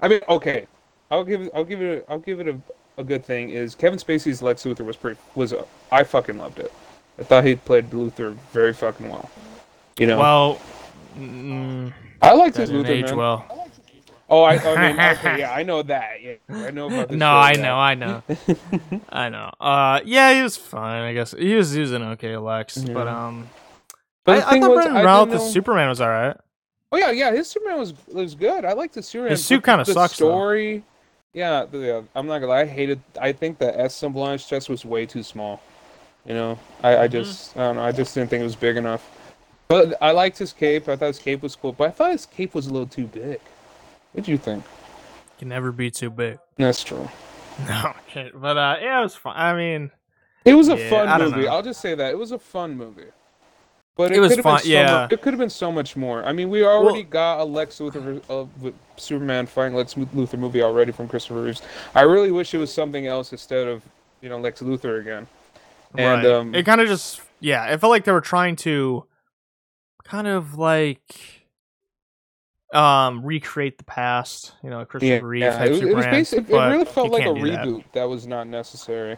[0.00, 0.66] I mean, okay,
[1.10, 2.56] I'll give it, I'll give it, a, I'll give it a,
[2.98, 3.50] a good thing.
[3.50, 6.72] Is Kevin Spacey's Lex Luthor was pretty, was a, I fucking loved it.
[7.18, 9.30] I thought he played Luthor very fucking well.
[9.98, 10.60] You know, Well,
[11.18, 13.16] mm, I liked that his didn't Luthor age man.
[13.18, 13.61] well.
[14.34, 16.22] Oh, I, I mean, okay, yeah, I know that.
[16.22, 17.18] Yeah, I know about this.
[17.18, 18.22] No, I know, I know,
[19.10, 19.52] I know.
[19.60, 21.02] Uh, yeah, he was fine.
[21.02, 23.26] I guess he was using okay, Lex, but Yeah.
[23.26, 23.48] um,
[24.24, 26.36] But I, the I thought was, Brandon I Routh didn't know- Superman was all right.
[26.92, 28.64] Oh yeah, yeah, his Superman was was good.
[28.64, 29.32] I liked the Superman.
[29.32, 30.28] His suit kinda the sucks, though.
[30.28, 30.82] Story,
[31.34, 32.60] yeah, yeah, I'm not gonna lie.
[32.60, 33.00] I hated.
[33.20, 35.60] I think the S symbol on his chest was way too small.
[36.26, 37.12] You know, I, I Mhm.
[37.12, 37.82] just I don't know.
[37.84, 39.08] I just didn't think it was big enough.
[39.68, 40.88] But I liked his cape.
[40.88, 41.72] I thought his cape was cool.
[41.72, 43.40] But I thought his cape was a little too big.
[44.12, 44.64] What do you think?
[45.38, 46.38] Can never be too big.
[46.56, 47.08] That's true.
[47.68, 49.34] No, okay, but uh, yeah, it was fine.
[49.36, 49.90] I mean,
[50.46, 51.46] It was a Yeah, fun movie.
[51.46, 53.04] I'll just say that it was a fun movie.
[53.94, 55.06] But it, It was could have been fun- so yeah.
[55.10, 56.24] mu- it could have been so much more.
[56.24, 60.62] I mean, we already got a Lex Luthor uh, with Superman fighting Lex Luthor movie
[60.62, 61.60] already from Christopher Reeves.
[61.94, 63.82] I really wish it was something else instead of
[64.22, 65.26] you know Lex Luthor again.
[65.98, 66.32] And right.
[66.32, 69.04] um, it kind of just yeah, it felt like they were trying to
[70.04, 71.41] kind of like
[72.72, 74.52] um recreate the past.
[74.62, 76.14] You know, Christopher yeah, Reeve yeah, type it, it was Superman.
[76.14, 77.66] basi- it, it really felt like a can't that.
[77.66, 78.08] reboot that.
[78.08, 79.16] was not necessary.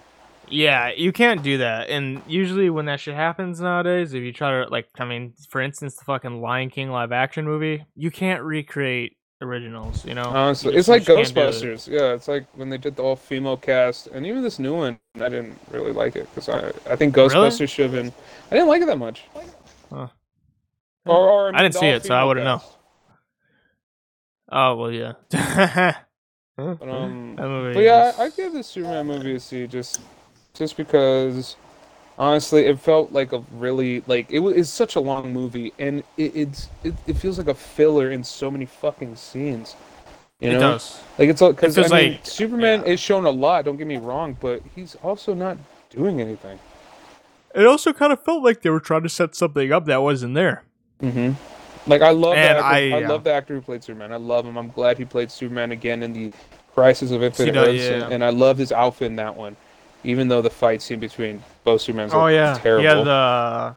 [0.48, 1.88] Yeah, you can't do that.
[1.88, 5.60] And usually when that shit happens nowadays, if you try to like I mean, for
[5.60, 10.22] instance, the fucking Lion King live action movie, you can't recreate originals, you know?
[10.24, 11.54] Honestly, You it's just- like you just can't it.
[11.54, 11.88] Ghostbusters.
[11.88, 14.98] Yeah, it's like when they did the all female cast, and even this new one,
[15.16, 18.12] I didn't really like it because I I think Ghostbusters should have been.
[18.50, 19.24] I didn't like it that much.
[19.90, 20.08] Huh.
[21.06, 21.16] Or,
[21.50, 22.62] or I didn't see it, so I wouldn't know.
[24.48, 24.56] Cast.
[24.56, 25.96] Oh well yeah.
[26.56, 30.00] But, um, But yeah, I, I give the Superman movie a C just
[30.52, 31.56] just because
[32.16, 36.04] honestly it felt like a really like it was it's such a long movie and
[36.16, 39.74] it, it's it, it feels like a filler in so many fucking scenes.
[40.38, 40.60] You it know?
[40.60, 41.00] does.
[41.18, 42.92] Like it's all because I mean like- Superman yeah.
[42.92, 45.58] is shown a lot, don't get me wrong, but he's also not
[45.90, 46.60] doing anything.
[47.52, 50.34] It also kind of felt like they were trying to set something up that wasn't
[50.34, 50.62] there.
[51.02, 51.32] Mm-hmm.
[51.86, 52.64] Like I love And that.
[52.64, 53.08] I, I, yeah.
[53.08, 54.12] love the actor who played Superman.
[54.12, 54.56] I love him.
[54.56, 56.32] I'm glad he played Superman again in the
[56.74, 58.04] Crisis of Infinite Earths, yeah.
[58.04, 59.56] and, and I love his outfit in that one.
[60.02, 62.84] Even though the fight scene between both Supermans Oh yeah, terrible.
[62.84, 62.94] yeah.
[62.94, 63.74] The uh,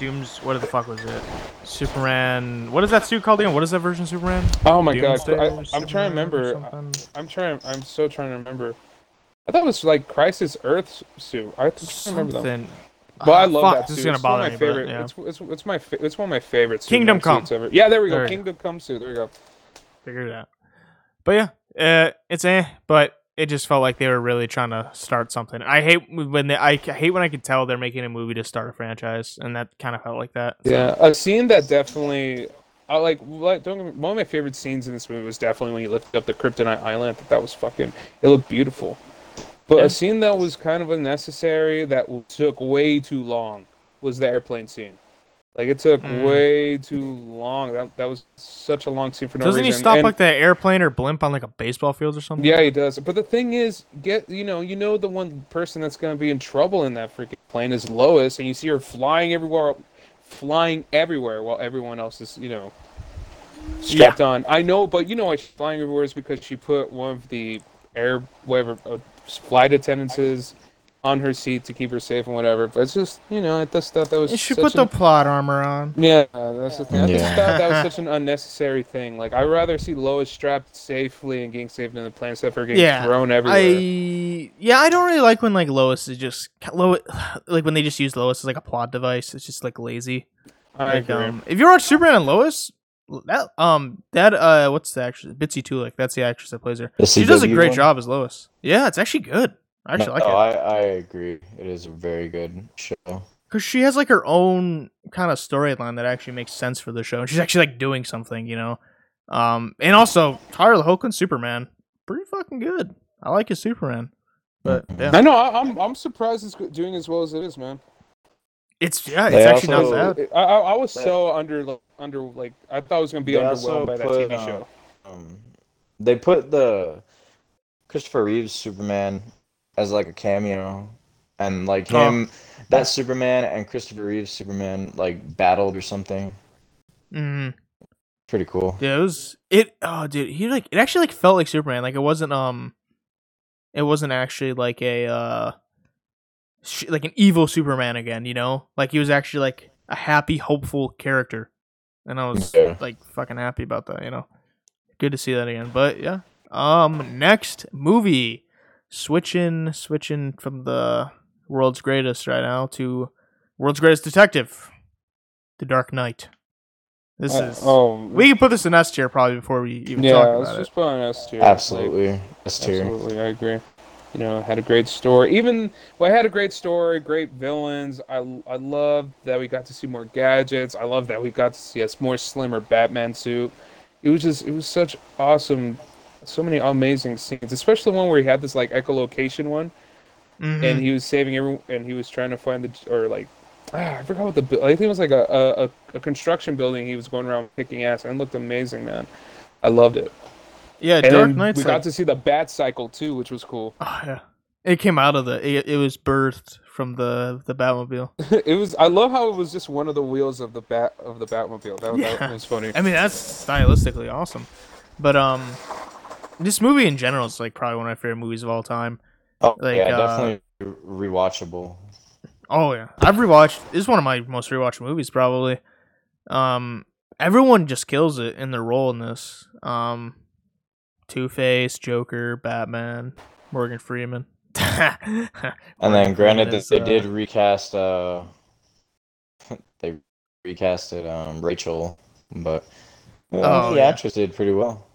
[0.00, 0.38] Dooms.
[0.38, 1.22] What the fuck was it?
[1.64, 2.72] Superman.
[2.72, 3.54] What is that suit called again?
[3.54, 4.44] What is that version of Superman?
[4.66, 6.56] oh my god, Doomsday I, I'm trying to remember.
[6.56, 7.60] I, I'm trying.
[7.64, 8.74] I'm so trying to remember.
[9.46, 11.54] I thought it was like Crisis Earth suit.
[11.56, 12.66] I can't remember them.
[13.24, 13.98] But I Ah, love fuck, that This suit.
[14.00, 14.88] is gonna bother it's one of me, my but, favorite.
[14.88, 15.02] yeah.
[15.26, 16.86] It's, it's it's my fa- it's one of my favorites.
[16.86, 17.40] Kingdom Come.
[17.42, 17.68] Suits ever.
[17.72, 18.14] Yeah, there we go.
[18.16, 18.34] There you go.
[18.36, 18.98] Kingdom Come suit.
[19.00, 19.30] There we go.
[20.04, 20.48] Figured it out.
[21.24, 21.48] But yeah,
[22.08, 22.64] uh, it's eh.
[22.86, 25.62] But it just felt like they were really trying to start something.
[25.62, 26.56] I hate when they.
[26.56, 29.54] I hate when I can tell they're making a movie to start a franchise, and
[29.56, 30.56] that kind of felt like that.
[30.64, 32.48] So, Yeah, a scene that definitely,
[32.88, 33.20] I like.
[33.22, 36.26] like one of my favorite scenes in this movie was definitely when you lifted up
[36.26, 37.10] the Kryptonite Island.
[37.10, 37.92] I thought that was fucking.
[38.22, 38.96] It looked beautiful.
[39.68, 39.84] But Yeah.
[39.84, 43.66] a scene that was kind of unnecessary that took way too long
[44.00, 44.98] was the airplane scene.
[45.56, 46.24] Like it took Mm.
[46.24, 47.72] way too long.
[47.72, 49.62] That that was such a long scene for no reason.
[49.62, 52.20] Doesn't he stop And- like the airplane or blimp on like a baseball field or
[52.20, 52.44] something?
[52.44, 52.98] Yeah, he does.
[53.00, 56.30] But the thing is, get you know, you know the one person that's gonna be
[56.30, 59.74] in trouble in that freaking plane is Lois, and you see her flying everywhere,
[60.22, 62.70] flying everywhere, while everyone else is, you know,
[63.80, 64.44] strapped on.
[64.48, 67.28] I know, but you know why she's flying everywhere is because she put one of
[67.30, 67.60] the
[67.96, 68.98] air, whatever, uh,
[69.36, 70.54] flight attendants is
[71.04, 72.66] on her seat to keep her safe and whatever.
[72.66, 74.32] But it's just, you know, I just thought that was.
[74.32, 75.94] You should put an- the plot armor on.
[75.96, 77.00] yeah, that's the thing.
[77.00, 79.16] I just thought that was such an unnecessary thing.
[79.16, 82.54] Like, I'd rather see Lois strapped safely and getting saved in the plane instead of
[82.56, 83.58] her getting Yeah, thrown everywhere.
[83.58, 87.00] I yeah, I don't really like when like Lois is just Lois,
[87.46, 89.34] like when they just use Lois as like a plot device.
[89.34, 90.26] It's just like lazy.
[90.76, 91.24] I Like, agree.
[91.26, 92.70] um, if you watch Superman and Lois,
[93.26, 95.94] that um that uh what's the actress Bitsie Tulloch?
[95.96, 96.92] That's the actress that plays her.
[96.98, 97.76] The She does a great one?
[97.76, 98.48] job as Lois.
[98.62, 99.54] Yeah, it's actually good.
[99.86, 101.38] I actually no, like it I, I agree.
[101.58, 102.94] It is a very good show.
[103.48, 107.02] because she has like her own kind of storyline that actually makes sense for the
[107.02, 108.78] show, and she's actually like doing something, you know.
[109.30, 111.68] Um, and also Tyler Hoechlin Superman,
[112.06, 112.94] pretty fucking good.
[113.22, 114.10] I like his Superman,
[114.62, 115.00] but Mhm.
[115.00, 115.32] yeah, I know.
[115.34, 117.80] I, I'm I'm surprised it's doing as well as it is, man.
[118.80, 120.28] It's yeah, They it's actually also- not bad.
[120.34, 123.24] I, I, I was They- so under like, under like I thought I was gonna
[123.24, 124.66] be underwhelmed by that TV show.
[125.04, 125.38] Um,
[126.00, 127.02] they put the
[127.88, 129.22] Christopher Reeves Superman
[129.76, 130.88] as like a cameo,
[131.38, 132.08] and like Oh.
[132.08, 132.30] him,
[132.68, 136.32] that Superman and Christopher Reeves Superman like battled or something.
[137.12, 137.48] hmm
[138.28, 138.76] Pretty cool.
[138.80, 139.74] Yeah, it was it.
[139.80, 141.82] Oh, dude, he like it actually like felt like Superman.
[141.82, 142.74] Like it wasn't um,
[143.72, 145.54] it wasn't actually like a uh, sh-
[146.88, 148.24] like an evil Superman again.
[148.24, 151.50] You know, like he was actually like a happy, hopeful character,
[152.06, 152.76] and I was Yeah.
[152.80, 154.02] like fucking happy about that.
[154.04, 154.26] You know,
[154.98, 155.70] good to see that again.
[155.72, 158.44] But yeah, um, next movie,
[158.88, 161.10] switching switching from the
[161.48, 163.10] world's greatest right now to
[163.56, 164.70] world's greatest detective,
[165.58, 166.28] The Dark Knight.
[167.18, 170.04] This Uh, is oh, we can put this in S tier probably before we even
[170.04, 170.12] yeah.
[170.12, 170.74] talk Let's about just it.
[170.74, 171.40] put on S tier.
[171.40, 172.82] Like, Absolutely, S tier.
[172.82, 173.58] Absolutely, I agree.
[174.14, 175.36] You know, had a great story.
[175.36, 178.00] Even well, it had a great story, great villains.
[178.08, 178.16] I
[178.46, 180.74] I love that we got to see more gadgets.
[180.74, 183.52] I love that we got to see a more slimmer Batman suit.
[184.02, 185.78] It was just it was such awesome,
[186.24, 189.70] so many amazing scenes, especially the one where he had this like echolocation one,
[190.40, 190.62] Mhm.
[190.64, 193.28] and he was saving everyone, and he was trying to find the or like.
[193.74, 196.56] Ah, I forgot what the I think it was like a, a, a, a construction
[196.56, 196.86] building.
[196.86, 199.06] He was going around kicking ass, and it looked amazing, man.
[199.62, 200.12] I loved it.
[200.80, 203.30] Yeah, And Dark then Knight's we like, got to see the Bat Cycle too, which
[203.30, 203.74] was cool.
[203.80, 204.20] oh, yeah.
[204.64, 205.46] It came out of the.
[205.46, 208.10] It, it was birthed from the the Batmobile.
[208.46, 208.74] it was.
[208.74, 211.26] I love how it was just one of the wheels of the bat of the
[211.26, 211.80] Batmobile.
[211.80, 212.16] That, Yeah.
[212.16, 212.72] that was funny.
[212.74, 214.46] I mean, that's stylistically awesome.
[214.98, 215.46] But um,
[216.40, 219.00] this movie in general is like probably one of my favorite movies of all time.
[219.40, 221.76] Oh Like, yeah, uh, definitely rewatchable.
[222.50, 223.60] Oh yeah, I've rewatched.
[223.72, 225.60] It's one of my most rewatched movies probably.
[226.28, 226.84] Um,
[227.20, 229.46] everyone just kills it in their role in this.
[229.62, 230.14] Um,
[231.08, 233.12] Two Face, Joker, Batman,
[233.52, 234.26] Morgan Freeman.
[235.80, 237.74] And then, granted, that they did recast.
[237.74, 238.22] Uh,
[239.80, 239.96] they
[240.46, 241.98] recasted um Rachel,
[242.30, 242.64] but
[243.30, 243.86] well, Oh, the yeah.
[243.88, 244.86] actress did pretty well.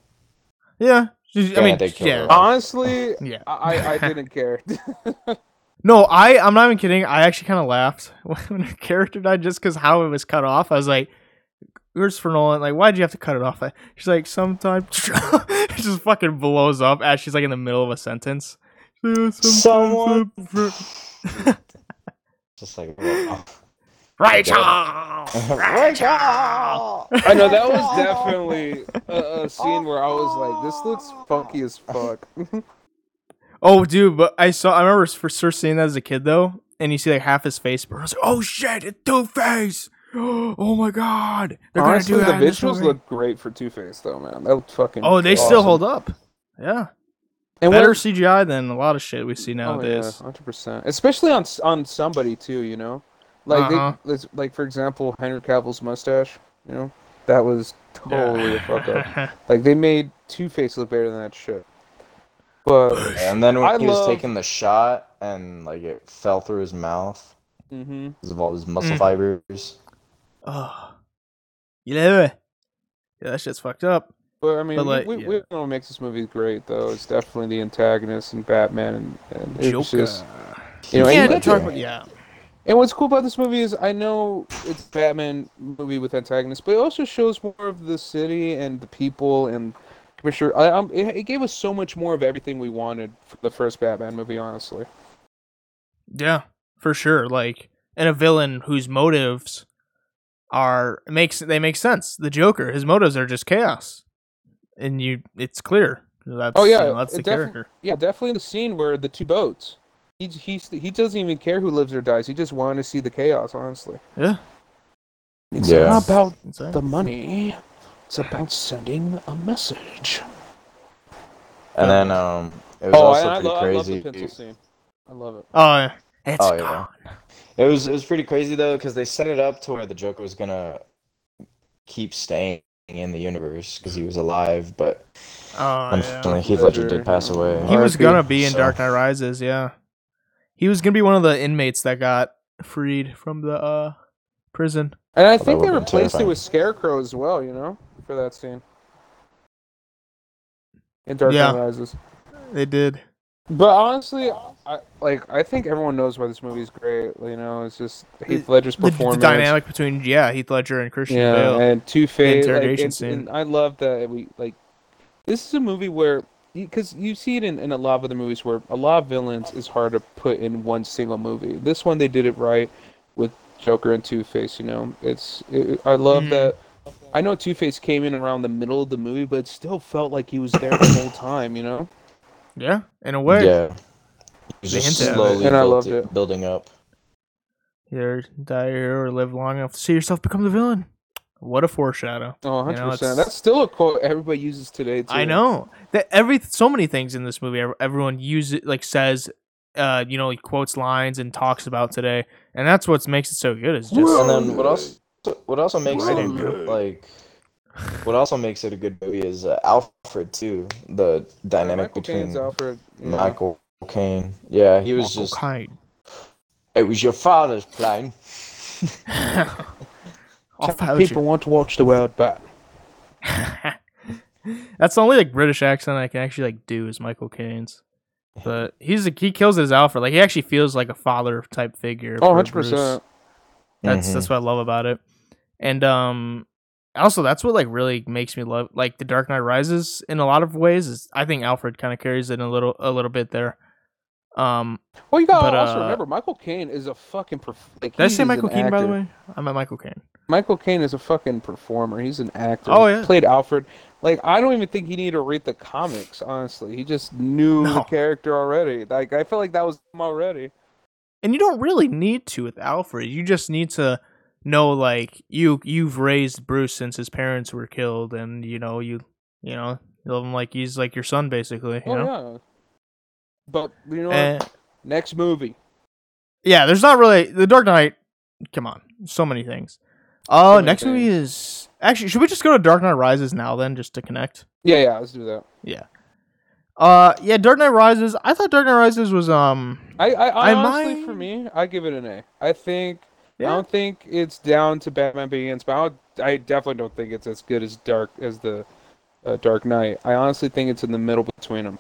[0.80, 2.28] Yeah, she's- I mean, they killed yeah.
[2.30, 3.44] Honestly, yeah.
[3.48, 4.62] I, I didn't care.
[5.84, 7.06] No, I I'm not even kidding.
[7.06, 8.12] I actually kind of laughed
[8.48, 10.72] when her character died just because how it was cut off.
[10.72, 11.10] I was like,
[11.96, 13.62] Christopher Nolan, like, why'd you have to cut it off?
[13.96, 17.90] She's like, sometimes it just fucking blows up as she's like in the middle of
[17.92, 18.58] a sentence.
[19.04, 20.32] "Yeah, Someone-
[22.58, 23.44] Just like wow.
[24.20, 24.56] Rachel,
[25.58, 26.08] Rachel.
[26.08, 31.62] I know that was definitely a, a scene where I was like, "This looks funky
[31.62, 32.28] as fuck."
[33.62, 34.74] Oh, dude, but I saw.
[34.78, 37.44] I remember for sure seeing that as a kid though, and you see like half
[37.44, 38.00] his face burn.
[38.00, 39.90] I was like, "Oh shit, it's Two Face!
[40.58, 43.50] Oh my god, they're Honestly, gonna do the that." in this visuals look great for
[43.52, 44.44] Two Face, though, man.
[44.44, 45.04] That looked fucking.
[45.04, 46.12] Oh, they still hold up.
[46.60, 46.88] Yeah,
[47.62, 50.20] And better what- CGI than a lot of shit we see Oh yeah, nowadays.
[50.20, 50.84] hundred percent.
[50.86, 53.02] Especially on on somebody too, you know,
[53.48, 53.94] like Uh-huh.
[54.06, 56.38] they, like for example, Henry Cavill's mustache.
[56.70, 56.92] You know,
[57.26, 59.30] that was totally a fuck up.
[59.50, 61.66] Like they made Two Face look better than that shit.
[62.66, 66.62] But And then when I he was taking the shot and like it fell through
[66.62, 67.36] his mouth
[67.70, 69.00] hmm because of all his muscle Mm.
[69.00, 69.78] fibers.
[70.46, 70.94] Oh,
[71.86, 72.22] yeah,
[73.22, 74.14] yeah, that shit's fucked up.
[74.42, 75.28] but I mean, But, like, we, yeah.
[75.28, 76.90] we know what makes this movie great though.
[76.90, 80.04] It's definitely the antagonist and Batman and, and it's Joker.
[80.06, 80.26] just
[80.92, 81.10] you know.
[81.10, 82.04] yeah, and, to that's- talk about, yeah.
[82.66, 86.74] and what's cool about this movie is I know it's Batman movie with antagonists, but
[86.74, 89.74] it also shows more of the city and the people and
[90.18, 90.56] Commissioner.
[90.56, 93.52] I, um, it, it gave us so much more of everything we wanted for the
[93.52, 94.86] first Batman movie, honestly.
[96.16, 96.44] Yeah,
[96.78, 97.28] for sure.
[97.28, 99.66] Like, and a villain whose motives
[100.54, 102.16] are makes they make sense.
[102.16, 104.04] The Joker, his motives are just chaos,
[104.78, 106.04] and you, it's clear.
[106.26, 107.68] That's, Oh, yeah, you know, that's the defi- character.
[107.82, 109.78] Yeah, definitely the scene where the two boats.
[110.20, 112.28] He he he doesn't even care who lives or dies.
[112.28, 113.54] He just wanted to see the chaos.
[113.56, 114.38] Honestly, Yeah,
[115.52, 115.90] it's Yeah.
[115.90, 116.72] not about that's it.
[116.72, 117.56] the money.
[118.06, 120.22] It's about sending a message.
[121.76, 124.00] And then um, it was Oh, also I, pretty lo- I love crazy.
[124.00, 124.56] the pencil scene.
[125.10, 125.46] I love it.
[125.54, 125.92] Oh, yeah.
[126.26, 126.86] it's Oh, yeah.
[127.58, 127.66] Gone.
[127.66, 129.96] It was it was pretty crazy though because they set it up to where the
[129.96, 130.80] Joker was gonna
[131.86, 135.06] keep staying in the universe because he was alive, but
[135.58, 135.94] Oh, yeah.
[135.96, 137.66] unfortunately Heath Ledger Ledger, did pass away.
[137.68, 139.42] He was gonna be in so- Dark Knight Rises.
[139.42, 139.72] Yeah,
[140.56, 142.32] he was gonna be one of the inmates that got
[142.62, 143.94] freed from the uh
[144.54, 144.94] prison.
[145.16, 147.44] And I that think they would've been replaced it with Scarecrow as well.
[147.44, 148.62] You know, for that scene.
[151.06, 151.52] In Dark Yeah.
[151.52, 151.96] Knight Rises.
[152.52, 153.00] They did.
[153.50, 154.32] But honestly,
[154.66, 155.30] I like.
[155.30, 157.12] I think everyone knows why this movie is great.
[157.22, 161.18] You know, it's just Heath Ledger's The, the dynamic between yeah Heath Ledger and Christian
[161.18, 161.60] yeah, Bale.
[161.60, 162.46] and Two Face.
[162.46, 163.12] Like, interrogation and, scene.
[163.12, 164.54] and I love that we like.
[165.26, 168.16] This is a movie where, because you see it in, in a lot of other
[168.16, 171.54] movies where a lot of villains is hard to put in one single movie.
[171.54, 172.70] This one they did it right
[173.16, 174.60] with Joker and Two Face.
[174.60, 175.44] You know, it's.
[175.52, 176.30] It, I love Mhm.
[176.30, 176.56] that.
[177.14, 179.80] I know Two Face came in around the middle of the movie, but it still
[179.80, 181.56] felt like he was there the whole time.
[181.58, 181.88] You know.
[182.56, 183.46] yeah, in a way.
[183.46, 183.93] Yeah, he was They
[184.62, 186.14] just hinted slowly And I loved it- it.
[186.14, 186.70] building up.
[187.92, 190.86] Either die here or live long enough to see yourself become the villain.
[191.40, 192.36] What a foreshadow.
[192.44, 193.12] Oh, 100 know, percent.
[193.12, 195.14] it's- That's still a quote everybody uses today too.
[195.14, 199.30] I know that every so many things in this movie everyone uses like says
[199.76, 202.24] uh you know like quotes lines and talks about today
[202.54, 205.00] and that's what makes it so good is just And then what else?
[205.46, 206.16] What also makes it
[206.68, 207.04] like
[208.04, 210.68] what also makes it a good movie is uh, Alfred too.
[210.90, 212.80] The dynamic Michael between Alfred.
[213.00, 213.10] yeah.
[213.10, 214.34] Michael Caine.
[214.50, 215.38] Yeah, he was Michael just.
[215.40, 215.78] Caine.
[216.76, 218.14] It was your father's plane.
[220.60, 222.38] Off Some out people want to watch the world burn.
[224.78, 227.82] That's the only like British accent I can actually like do is Michael Caine's.
[228.44, 230.02] But he's a, he kills his as Alfred.
[230.02, 232.18] Like he actually feels like a father type figure.
[232.22, 233.04] Oh, 100 percent.
[233.84, 234.14] That's Mhm.
[234.14, 235.00] that's what I love about it.
[235.60, 236.48] And um
[236.96, 240.26] also that's what like really makes me love like the Dark Knight Rises in a
[240.26, 243.10] lot of ways is I think Alfred kind of carries it a little a little
[243.12, 243.58] bit there.
[244.36, 244.80] Um
[245.12, 247.40] Well, you gotta But, also uh, remember Michael Caine is a fucking.
[247.40, 249.06] Perf- like, did I say Michael Keaton by the way?
[249.36, 250.02] I'm at Michael Caine.
[250.28, 252.00] Michael Caine is a fucking performer.
[252.00, 252.72] He's an actor.
[252.72, 253.06] Oh, He yeah.
[253.06, 253.66] Played Alfred.
[254.02, 256.22] Like I don't even think he needed to read the comics.
[256.22, 258.86] Honestly, he just knew the character already.
[258.86, 260.52] Like I feel like that was him already.
[261.22, 263.10] And you don't really need to with Alfred.
[263.10, 264.00] You just need to
[264.44, 269.00] know like you you've raised Bruce since his parents were killed and you know you
[269.42, 272.32] you know you love him like he's like your son basically, you oh know.
[272.34, 272.38] yeah.
[273.48, 274.18] But you know what?
[274.18, 274.40] Eh,
[274.84, 275.56] Next movie.
[276.44, 277.94] yeah, there's not really the Dark Knight.
[278.54, 279.80] Come on, so many things.
[280.30, 282.10] Oh, many next movie is actually.
[282.10, 284.46] Should we just go to Dark Knight Rises now then, just to connect?
[284.64, 284.98] Yeah, yeah.
[285.00, 285.44] Let's do that.
[285.64, 285.84] Yeah.
[286.76, 288.16] Uh, yeah, Dark Knight Rises.
[288.24, 289.80] I thought Dark Knight Rises was um.
[290.00, 292.24] I, I, I, I honestly, might- for me, I give it an A.
[292.42, 293.00] I think
[293.38, 293.52] yeah.
[293.52, 297.28] I don't think it's down to Batman Begins, but I, I definitely don't think it's
[297.28, 298.66] as good as Dark as the
[299.26, 300.00] uh, Dark Knight.
[300.04, 301.80] I honestly think it's in the middle between them.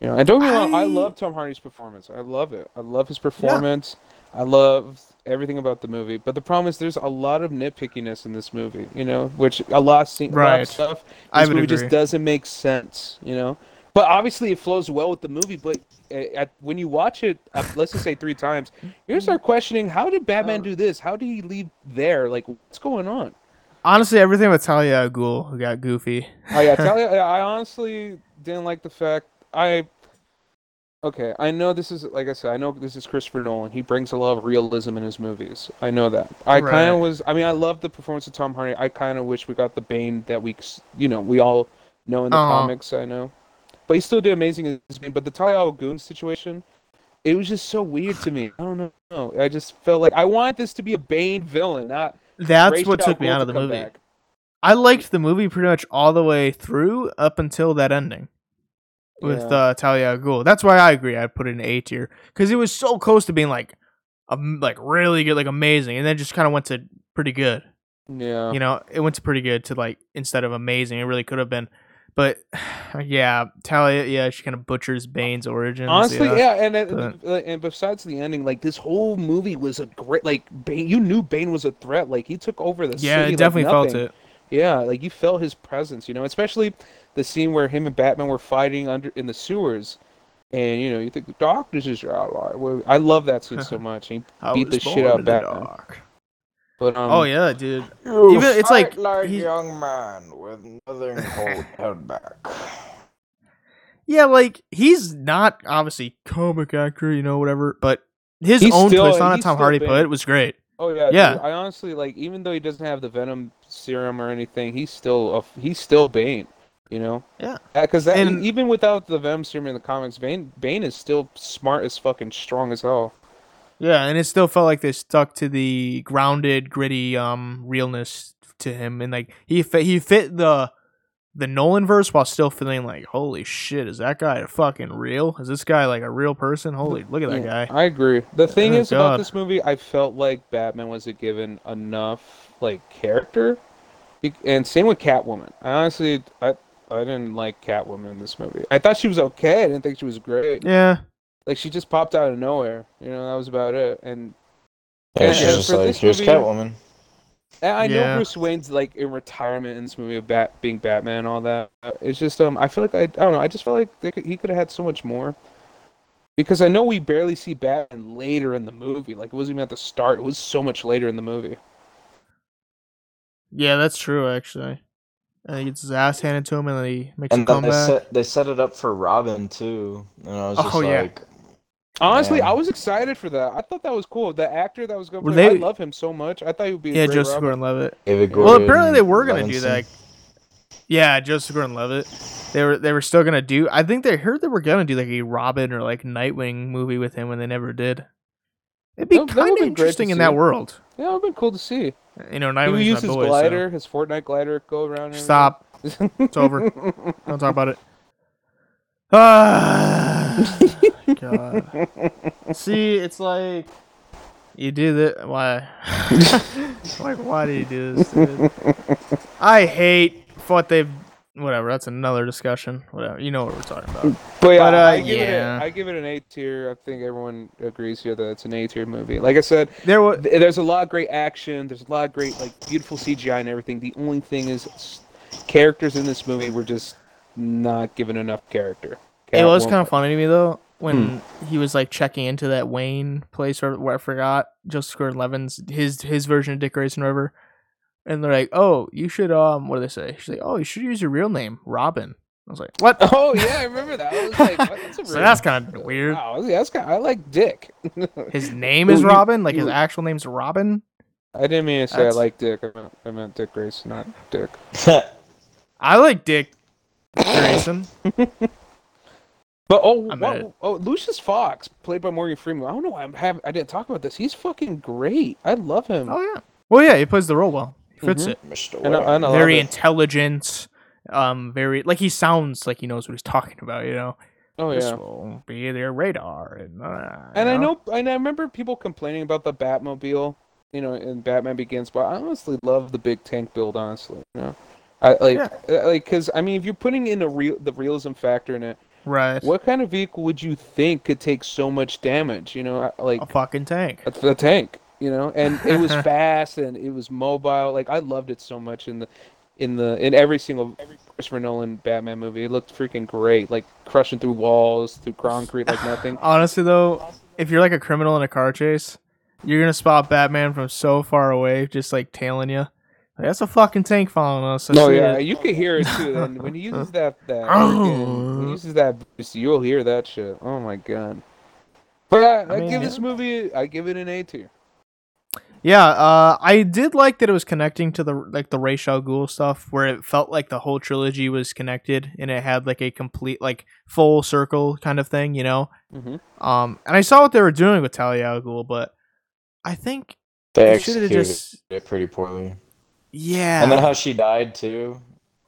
[0.00, 2.10] You know, and don't get me wrong, I I- love Tom Hardy's performance.
[2.14, 2.70] I love it.
[2.76, 3.96] I love his performance.
[4.34, 6.16] I love everything about the movie.
[6.16, 8.88] But the problem is, there's a lot of nitpickiness in this movie.
[8.94, 11.04] You know, which a lot of, scene, a lot of stuff.
[11.04, 11.76] This would movie agree.
[11.76, 13.18] just doesn't make sense.
[13.22, 13.56] You know.
[13.94, 15.56] But obviously, it flows well with the movie.
[15.56, 15.78] But
[16.10, 19.88] at, when you watch it, uh, let's just say three times, you're gonna start questioning:
[19.88, 20.98] How did Batman do this?
[20.98, 22.28] How did he leave there?
[22.28, 23.36] Like, what's going on?
[23.84, 26.26] Honestly, everything with Talia al Ghul got goofy.
[26.50, 29.86] Oh yeah, you, I honestly didn't like the fact I.
[31.02, 32.52] Okay, I know this is like I said.
[32.52, 33.70] I know this is Christopher Nolan.
[33.70, 35.70] He brings a lot of realism in his movies.
[35.82, 36.32] I know that.
[36.46, 37.20] I kind of was.
[37.26, 38.74] I mean, I love the performance of Tom Hardy.
[38.78, 40.56] I kind of wish we got the Bane that we,
[40.96, 41.68] you know, we all
[42.06, 42.60] know in the Uh-huh.
[42.60, 42.92] comics.
[42.94, 43.30] I know,
[43.86, 45.10] but he still did amazing as Bane.
[45.10, 46.62] But the Talia al Ghul situation,
[47.22, 48.50] it was just so weird to me.
[48.58, 49.34] I don't know.
[49.38, 52.16] I just felt like I wanted this to be a Bane villain, not.
[52.38, 53.74] That's what took me out to of the movie.
[53.74, 54.00] back.
[54.62, 58.28] I liked the movie pretty much all the way through up until that ending
[59.22, 59.46] with Yeah.
[59.56, 60.44] uh, Talia al Ghul.
[60.44, 61.16] That's why I agree.
[61.16, 63.74] I put it in A tier because it was so close to being like,
[64.28, 66.84] um, like really good, like amazing, and then just kind of went to
[67.14, 67.62] pretty good.
[68.08, 68.52] Yeah.
[68.52, 70.98] You know, it went to pretty good to like instead of amazing.
[70.98, 71.68] It really could have been,
[72.14, 72.38] but
[73.02, 75.88] yeah, Talia, yeah, she kind of butchers Bane's origins.
[75.88, 76.36] Honestly, yeah.
[76.56, 76.72] yeah, and
[77.22, 80.88] but- and, uh, besides the ending, like this whole movie was a great like Bane.
[80.88, 82.08] You knew Bane was a threat.
[82.10, 83.22] Like he took over the yeah, city.
[83.22, 84.12] it like definitely felt it.
[84.50, 86.06] Yeah, like you felt his presence.
[86.08, 86.74] You know, especially
[87.14, 89.98] the scene where him and Batman were fighting under in the sewers,
[90.52, 92.52] and you know you think the darkness is your ally.
[92.54, 94.08] Well, I love that scene so much.
[94.08, 94.22] He
[94.54, 95.62] beat the shit out of Batman.
[95.64, 96.00] dark.
[96.78, 97.84] But um, oh yeah, dude.
[98.04, 102.34] You Even- it's like fight like he's- young man with nothing hold held back.
[104.06, 108.02] Yeah, like he's not obviously comic actor, you know, whatever, but
[108.40, 109.88] his He's own still- twist on it, Tom Hardy Bane.
[109.88, 110.56] put it was great.
[110.78, 111.32] Oh yeah, Yeah.
[111.34, 114.90] dude, I honestly like even though he doesn't have the Venom serum or anything, he's
[114.90, 116.46] still a, he's still Bane.
[116.90, 117.24] You know.
[117.40, 117.56] Yeah.
[117.72, 121.28] Because that And- even without the Venom serum in the comics, Bane Bane is still
[121.34, 123.12] smart as fucking strong as hell.
[123.78, 128.72] Yeah, and it still felt like they stuck to the grounded, gritty um realness to
[128.72, 130.70] him, and like he fit, he fit the
[131.36, 135.34] the Nolan verse while still feeling like, holy shit, is that guy fucking real?
[135.40, 136.74] Is this guy like a real person?
[136.74, 137.74] Holy, look at that Yeah, guy.
[137.74, 138.22] I agree.
[138.36, 142.88] The thing Oh, is about this movie, I felt like Batman wasn't given enough like
[142.90, 143.58] character,
[144.44, 145.50] and same with Catwoman.
[145.60, 146.54] I honestly, I
[146.94, 148.64] I didn't like Catwoman in this movie.
[148.70, 149.64] I thought she was okay.
[149.64, 150.64] I didn't think she was great.
[150.64, 150.98] Yeah,
[151.46, 152.86] Like she just popped out of nowhere.
[153.00, 154.00] You know, that was about it.
[154.02, 154.34] And
[155.18, 156.72] Yeah, Yeah, she's yeah, just for like, this here's movie- Catwoman.
[157.62, 158.16] And I know Yeah.
[158.16, 161.70] Bruce Wayne's like in retirement in this movie of Bat being Batman and all that.
[162.00, 164.10] It's just um I feel like I I don't know, I just felt like they
[164.10, 165.34] could, he could have had so much more.
[166.36, 169.14] Because I know we barely see Batman later in the movie.
[169.14, 170.18] Like it wasn't even at the start.
[170.18, 171.56] It was so much later in the movie.
[173.52, 174.82] yeah, that's true actually.
[175.46, 177.62] And he gets his ass handed to him, and then he makes a And then
[177.62, 177.86] they comeback.
[178.02, 180.06] set they set it up for Robin too.
[180.24, 181.08] And I was oh, just Oh, yeah.
[182.00, 182.50] Honestly, Yeah.
[182.50, 183.52] I was excited for that.
[183.52, 184.32] I thought that was cool.
[184.32, 186.42] The actor that was going to Were play, I they- love him so much.
[186.42, 187.60] I thought he would be a yeah, great Joseph Robin.
[187.60, 187.98] Gordon-Levitt.
[188.06, 189.84] David Well, apparently they were gonna do that.
[190.88, 192.06] Yeah, Joseph Gordon-Levitt.
[192.52, 193.68] They were they were still gonna do.
[193.70, 196.98] I think they heard they were gonna do like a Robin or like Nightwing movie
[196.98, 198.04] with him, and they never did.
[198.96, 200.18] It'd be That- that kind of been great to interesting in see.
[200.20, 200.80] that world.
[200.96, 201.94] Yeah, it would have been cool to see.
[202.32, 203.22] You know, He would Nightwing's use my his boy.
[203.22, 205.12] so- glider, his Fortnite glider, go around.
[205.14, 205.66] and Stop.
[205.82, 206.70] It's over.
[207.26, 207.78] Don't talk about it.
[209.12, 210.58] Ah,
[211.20, 211.88] God.
[212.52, 213.66] See, it's like
[214.56, 215.28] you do that.
[215.28, 215.68] Why?
[217.00, 218.10] like, why do you do this?
[218.12, 218.50] Dude?
[219.40, 220.88] I hate what they've.
[221.36, 221.68] Whatever.
[221.68, 222.84] That's another discussion.
[222.92, 223.18] Whatever.
[223.20, 224.16] You know what we're talking about.
[224.40, 225.56] But yeah, But, uh, I give yeah.
[225.56, 225.60] it.
[225.60, 226.70] A, I give it an A tier.
[226.70, 229.18] I think everyone agrees here that it's an A tier movie.
[229.18, 230.20] Like I said, There was.
[230.22, 231.66] th- there's a lot of great action.
[231.66, 233.80] There's a lot of great, like, beautiful CGI and everything.
[233.80, 235.00] The only thing is,
[235.48, 236.94] characters in this movie were just
[237.36, 238.96] not given enough character.
[239.32, 241.46] It was Catwoman- kind of funny to me though when Hmm.
[241.46, 246.02] he was like checking into that Wayne place or where I forgot Joseph Gordon-Levitt's his
[246.02, 247.32] his version of Dick Grayson River,
[248.06, 250.64] and they're like, "Oh, you should um, what do they say?" She's like, "Oh, you
[250.64, 252.14] should use your real name, Robin."
[252.46, 254.12] I was like, "What?" Oh yeah, I remember that.
[254.12, 254.80] I was like, what?
[254.96, 256.14] that's So that's kind of weird.
[256.14, 256.90] Wow, yeah, that's kind.
[256.90, 257.70] I like Dick.
[258.32, 260.82] His name is Robin, like his actual name's Robin.
[261.34, 262.60] I didn't mean to say That's- I like Dick.
[262.62, 264.50] I meant, I meant Dick Grayson, not Dick.
[265.80, 266.52] I like Dick
[267.16, 267.86] Grayson.
[269.66, 272.68] But oh, I'm what, oh, Lucius Fox, played by Morgan Freeman.
[272.68, 274.14] I don't know why I'm have I didn't talk about this.
[274.14, 275.38] He's fucking great.
[275.44, 276.08] I love him.
[276.10, 276.40] oh yeah.
[276.68, 277.74] Well, yeah, he plays the role well.
[278.04, 278.30] He fits Mhm.
[278.30, 278.38] it.
[278.50, 278.84] Mr.
[278.84, 279.60] And and Very it.
[279.62, 280.68] intelligent,
[281.10, 283.84] um very like he sounds like he knows what he's talking about.
[283.86, 284.16] You know,
[284.58, 284.94] Oh this yeah.
[284.94, 289.22] will be their radar, and uh, And you I know, and I remember people complaining
[289.22, 290.36] about the Batmobile,
[290.72, 291.90] you know, in Batman Begins.
[291.90, 293.76] But I honestly love the big tank build.
[293.76, 294.54] Honestly, you know,
[295.02, 295.38] I like,
[295.68, 298.62] uh, like, because I mean, if you're putting in a real the realism factor in
[298.62, 299.42] it, right.
[299.42, 302.54] what kind of vehicle would you think could take so much damage?
[302.54, 304.02] You know, like a fucking tank.
[304.06, 304.78] a, a tank.
[305.04, 307.74] You know, and it was fast and it was mobile.
[307.74, 309.08] Like I loved it so much in the
[309.58, 310.74] in the in every single
[311.14, 312.44] Christopher Nolan Batman movie.
[312.44, 316.16] It looked freaking great, like crushing through walls, through concrete like nothing.
[316.22, 318.96] Honestly, though, if you're like a criminal in a car chase,
[319.44, 322.60] you're gonna spot Batman from so far away, just like tailing you.
[323.18, 324.70] Like, That's a fucking tank following us.
[324.70, 325.26] No, oh, see yeah, it.
[325.26, 326.16] you can hear it too.
[326.16, 328.96] And when he uses that that freaking- when he uses that,
[329.34, 330.38] you'll hear that shit.
[330.40, 331.20] Oh my god!
[332.08, 334.50] But I, I, I mean, give this movie, I give it an A tier.
[335.66, 339.00] Yeah, uh, I did like that it was connecting to the like the Ra's al
[339.00, 342.82] Ghul stuff, where it felt like the whole trilogy was connected, and it had like
[342.82, 345.70] a complete like full circle kind of thing, you know.
[345.90, 346.20] Mhm.
[346.38, 348.94] Um, and I saw what they were doing with Talia al Ghul, but
[349.64, 350.18] I think
[350.52, 352.56] They they should have just it pretty poorly.
[353.10, 353.62] yeah.
[353.62, 355.00] And then how she died too.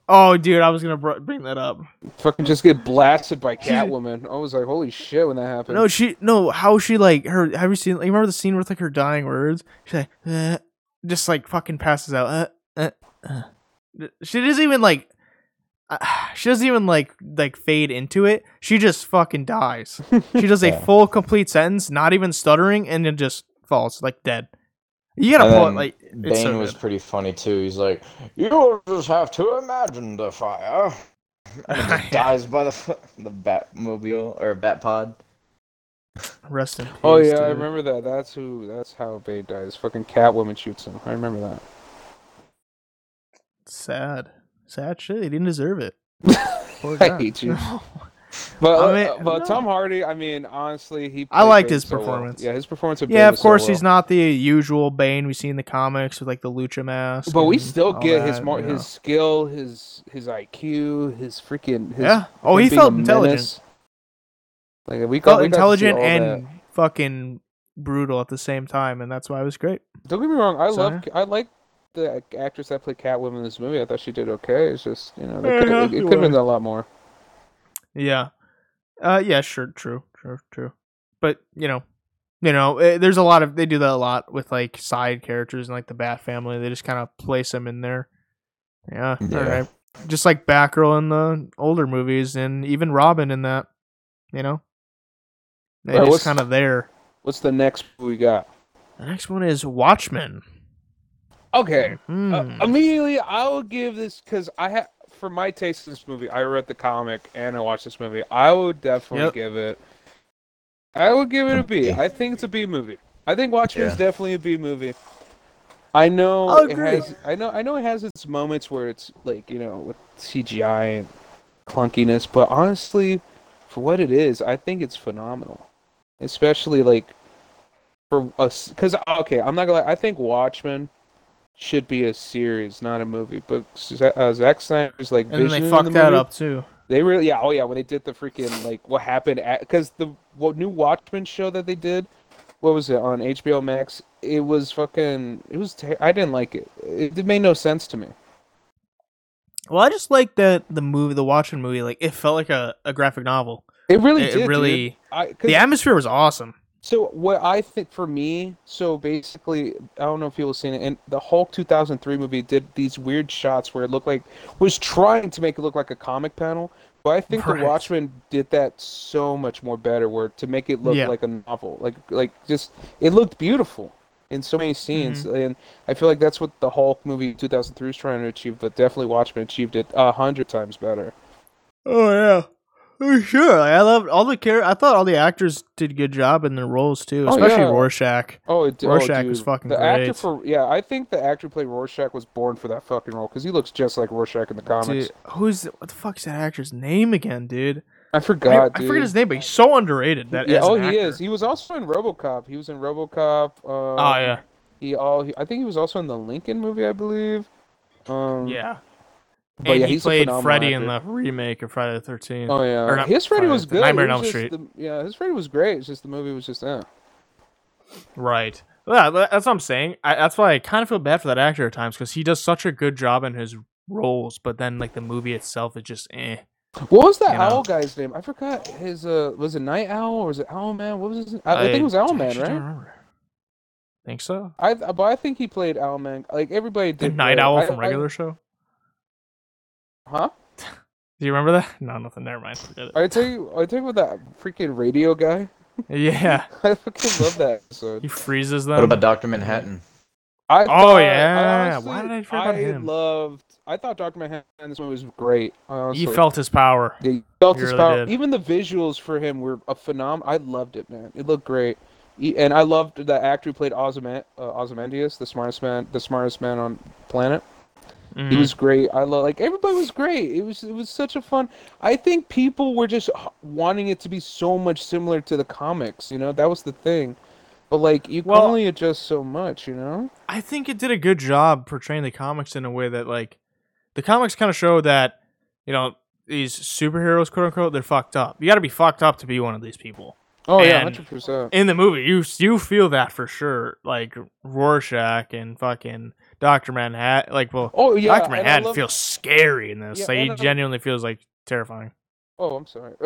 [0.09, 1.81] Oh, dude, I was gonna br- bring that up.
[2.19, 4.27] Fucking just get blasted by Catwoman.
[4.29, 5.77] I was like, holy shit, when that happened.
[5.77, 7.57] No, she no how she like her.
[7.57, 7.95] Have you seen?
[7.95, 9.65] You remember the scene with like her dying words?
[9.85, 10.59] She's like, uh,
[11.05, 12.27] just like fucking passes out.
[12.27, 12.91] Uh, uh,
[13.29, 13.43] uh.
[14.23, 15.09] She doesn't even like.
[15.89, 15.99] Uh,
[16.35, 18.45] she doesn't even like like fade into it.
[18.61, 20.01] She just fucking dies.
[20.33, 24.49] She does a full complete sentence, not even stuttering, and then just falls like dead.
[25.17, 26.81] You gotta And pull it then like it's Bane so was good.
[26.81, 27.63] pretty funny too.
[27.63, 28.03] He's like,
[28.35, 30.95] "You'll just have to imagine the fire."
[31.69, 35.15] And just dies by the the Batmobile or Batpod.
[36.49, 37.01] Rest in oh, peace.
[37.03, 38.05] Oh yeah, I remember that.
[38.05, 38.67] That's who.
[38.67, 39.75] That's how Bane dies.
[39.77, 41.01] Fucking Catwoman shoots him.
[41.07, 41.63] I remember that.
[43.67, 44.31] Sad,
[44.67, 45.23] sad shit.
[45.23, 45.97] He didn't deserve it.
[46.81, 47.57] Poor I hate you.
[48.61, 49.45] But, I mean, uh, but no.
[49.45, 51.27] Tom Hardy, I mean, honestly, he.
[51.31, 52.07] I played liked his so well.
[52.07, 52.43] performance.
[52.43, 53.03] Yeah, his performance.
[53.03, 55.57] Of Yeah, Bane of was so course he's not the usual Bane we see in
[55.57, 57.33] the comics with like the lucha mask.
[57.33, 58.73] But we still all get his that, mar- you know.
[58.75, 61.95] his skill, his his IQ, his freaking.
[61.95, 62.25] His, Yeah.
[62.43, 63.33] Oh, he felt intelligent.
[63.37, 63.61] menace.
[64.87, 66.51] Like we got, felt we got intelligent and that.
[66.73, 67.41] fucking
[67.77, 69.83] brutal at the same time, and that's why it was great.
[70.07, 70.61] Don't get me wrong.
[70.61, 71.05] I So, love.
[71.13, 71.49] I like
[71.95, 73.81] the actress that played Catwoman in this movie.
[73.81, 74.69] I thought she did okay.
[74.69, 76.87] It's just you know, Yeah, it, could have been a lot more.
[77.97, 78.29] Yeah.
[79.01, 80.73] Uh, yeah, sure, true, true, true.
[81.21, 81.83] But you know,
[82.41, 85.23] you know, eh, there's a lot of they do that a lot with like side
[85.23, 86.59] characters and like the Bat family.
[86.59, 88.09] They just kind of place them in there.
[88.91, 89.39] Yeah, Yeah.
[89.39, 89.67] all right.
[90.07, 93.67] Just like Batgirl in the older movies, and even Robin in that.
[94.33, 94.61] You know,
[95.85, 96.91] they Alright, just kind of there.
[97.23, 98.49] What's the next we got?
[98.99, 100.43] The next one is Watchmen.
[101.55, 101.97] Okay.
[102.07, 102.35] Hmm.
[102.35, 106.29] Uh, immediately, I will give this because I have, for my taste in this movie,
[106.31, 108.23] I read the comic and I watched this movie.
[108.31, 109.35] I would definitely Yep.
[109.35, 109.79] give it.
[110.95, 111.91] I would give it a B.
[111.93, 112.99] I think it's a B movie.
[113.27, 114.95] I think Watchmen is definitely a B movie.
[115.95, 116.85] I know I'll it agree.
[116.85, 117.15] has.
[117.25, 117.51] I know.
[117.51, 121.09] I know it has its moments where it's like you know with CGI and
[121.67, 123.21] clunkiness, but honestly,
[123.69, 125.67] for what it is, I think it's phenomenal.
[126.21, 127.07] Especially like
[128.11, 129.81] for us, because okay, I'm not gonna.
[129.85, 130.89] lie, I think Watchmen
[131.57, 133.43] should be a series, not a movie.
[133.47, 133.65] But
[134.17, 136.65] uh, Zack Snyder's like and vision they fucked the that movie, up too.
[136.89, 139.91] They really, yeah, oh yeah, when they did the freaking like what happened at because
[139.99, 142.07] the what new Watchmen show that they did,
[142.61, 144.03] what was it on HBO Max?
[144.23, 145.43] It was fucking.
[145.51, 145.75] It was.
[145.75, 146.71] Ter- I didn't like it.
[146.87, 147.19] it.
[147.19, 148.09] It made no sense to me.
[149.69, 152.75] Well, I just like that the movie, the Watchmen movie, like it felt like a,
[152.85, 153.65] a graphic novel.
[153.89, 154.39] It really It did.
[154.41, 154.49] dude.
[154.49, 156.55] really, I, the atmosphere was awesome.
[156.87, 160.73] So what I think for me, so basically, I don't know if people have seen
[160.73, 160.83] it.
[160.83, 164.23] And the Hulk 2003 movie did these weird shots where it looked like
[164.61, 166.71] was trying to make it look like a comic panel.
[167.03, 167.59] But I think Right.
[167.59, 171.09] the Watchmen did that so much more better, where to make it look Yeah.
[171.09, 172.71] like a novel, like like just
[173.01, 173.93] it looked beautiful
[174.31, 175.25] in so many scenes.
[175.25, 175.35] Mm-hmm.
[175.37, 175.57] And
[175.89, 178.61] I feel like that's what the Hulk movie 2003 is trying to achieve.
[178.61, 181.13] But definitely Watchmen achieved it a hundred times better.
[181.85, 182.43] Oh yeah,
[182.99, 183.59] for sure.
[183.59, 184.63] Like, I loved all the care.
[184.65, 187.63] I thought all the actors did a good job in their roles too, Oh, especially
[187.65, 187.71] yeah.
[187.71, 188.39] Rorschach.
[188.49, 189.45] Oh, it, oh, Rorschach was dude.
[189.45, 190.65] fucking the actor for yeah.
[190.67, 193.51] I think the actor who played Rorschach was born for that fucking role because he
[193.51, 195.09] looks just like Rorschach in the comics.
[195.09, 197.83] Dude, who's what the fuck's that actor's name again, dude?
[198.13, 198.87] I I, forgot, I dude.
[198.89, 200.31] forget his name, but he's so underrated.
[200.31, 201.19] That yeah, oh, he is.
[201.19, 202.47] He was also in RoboCop.
[202.49, 203.53] He was in RoboCop.
[203.65, 204.41] Uh, Oh yeah,
[204.81, 205.23] He all.
[205.23, 207.47] He, I think he was also in the Lincoln movie, I believe.
[208.07, 208.77] Um, yeah.
[209.59, 212.51] But and yeah, he played Freddy in the remake of Friday the Thirteenth.
[212.51, 213.81] Oh yeah, Or not his Freddy Friday was good.
[213.81, 214.51] Nightmare on Elm Street.
[214.53, 215.79] the- yeah, his Freddy was great.
[215.79, 216.83] It's just the movie was just eh.
[218.17, 218.63] Right.
[218.87, 219.97] Yeah, that's what I'm saying.
[220.05, 222.23] I, that's why I kind of feel bad for that actor at times because he
[222.23, 223.57] does such a good job in his
[223.89, 226.37] roles, but then like the movie itself is just eh.
[226.91, 227.45] What was that You know?
[227.45, 228.13] owl guy's name?
[228.15, 229.07] I forgot his.
[229.07, 231.01] Uh, was it Night Owl or was it Owl Man?
[231.01, 231.41] What was his?
[231.47, 232.49] I, I think it was Owl Man, right?
[232.53, 232.93] remember.
[234.05, 234.53] Think so?
[234.59, 236.27] I but I think he played Owl Man.
[236.31, 237.17] Like everybody The did.
[237.17, 237.39] Night.
[237.39, 238.37] Owl I- from regular show.
[240.07, 240.31] Huh?
[241.19, 241.69] Do you remember that?
[241.81, 242.25] No, nothing.
[242.25, 242.59] Never mind.
[242.59, 242.93] Forget it.
[242.97, 245.49] I tell you, I tell you about that freaking radio guy.
[245.89, 248.03] Yeah, I fucking love that episode.
[248.03, 248.77] he freezes them.
[248.77, 249.81] What about Doctor Manhattan?
[250.49, 251.71] I Oh, thought- I yeah.
[251.75, 252.87] honestly- Why did I forget about I him?
[252.87, 253.43] loved.
[253.67, 255.55] I thought Doctor Manhattan this one was great.
[255.69, 256.07] Honestly.
[256.07, 256.95] he felt his power.
[257.03, 257.97] Yeah, he felt He his really power.
[257.97, 258.11] did.
[258.11, 260.23] Even the visuals for him were a phenom.
[260.25, 261.11] I loved it, man.
[261.17, 261.79] It looked great.
[262.19, 266.01] He- And I loved the actor who played Ozyman- uh, Ozymandias, the smartest man, the
[266.01, 266.79] smartest man on
[267.09, 267.43] planet.
[268.17, 268.39] He Mhm.
[268.39, 268.89] was great.
[268.95, 270.33] I love like everybody was great.
[270.33, 271.51] It was it was such a fun.
[271.83, 273.11] I think people were just
[273.43, 276.11] wanting it to be so much similar to the comics.
[276.11, 277.17] You know that was the thing.
[277.69, 279.69] But like you can only adjust so much.
[279.69, 280.11] You know.
[280.31, 283.37] I think it did a good job portraying the comics in a way that like
[283.95, 285.21] the comics kind of show that
[285.67, 285.97] you know
[286.27, 288.39] these superheroes quote unquote they're fucked up.
[288.41, 290.17] You got to be fucked up to be one of these people.
[290.49, 291.53] Oh yeah, hundred percent.
[291.53, 293.79] In the movie, you you feel that for sure.
[293.85, 297.33] Like Rorschach and fucking Doctor Manhattan.
[297.35, 299.99] Like, well, Oh yeah, Doctor Manhattan love- feels scary in this.
[300.01, 301.91] Yeah, like, he genuinely feels like terrifying.
[302.39, 302.95] Oh, I'm sorry.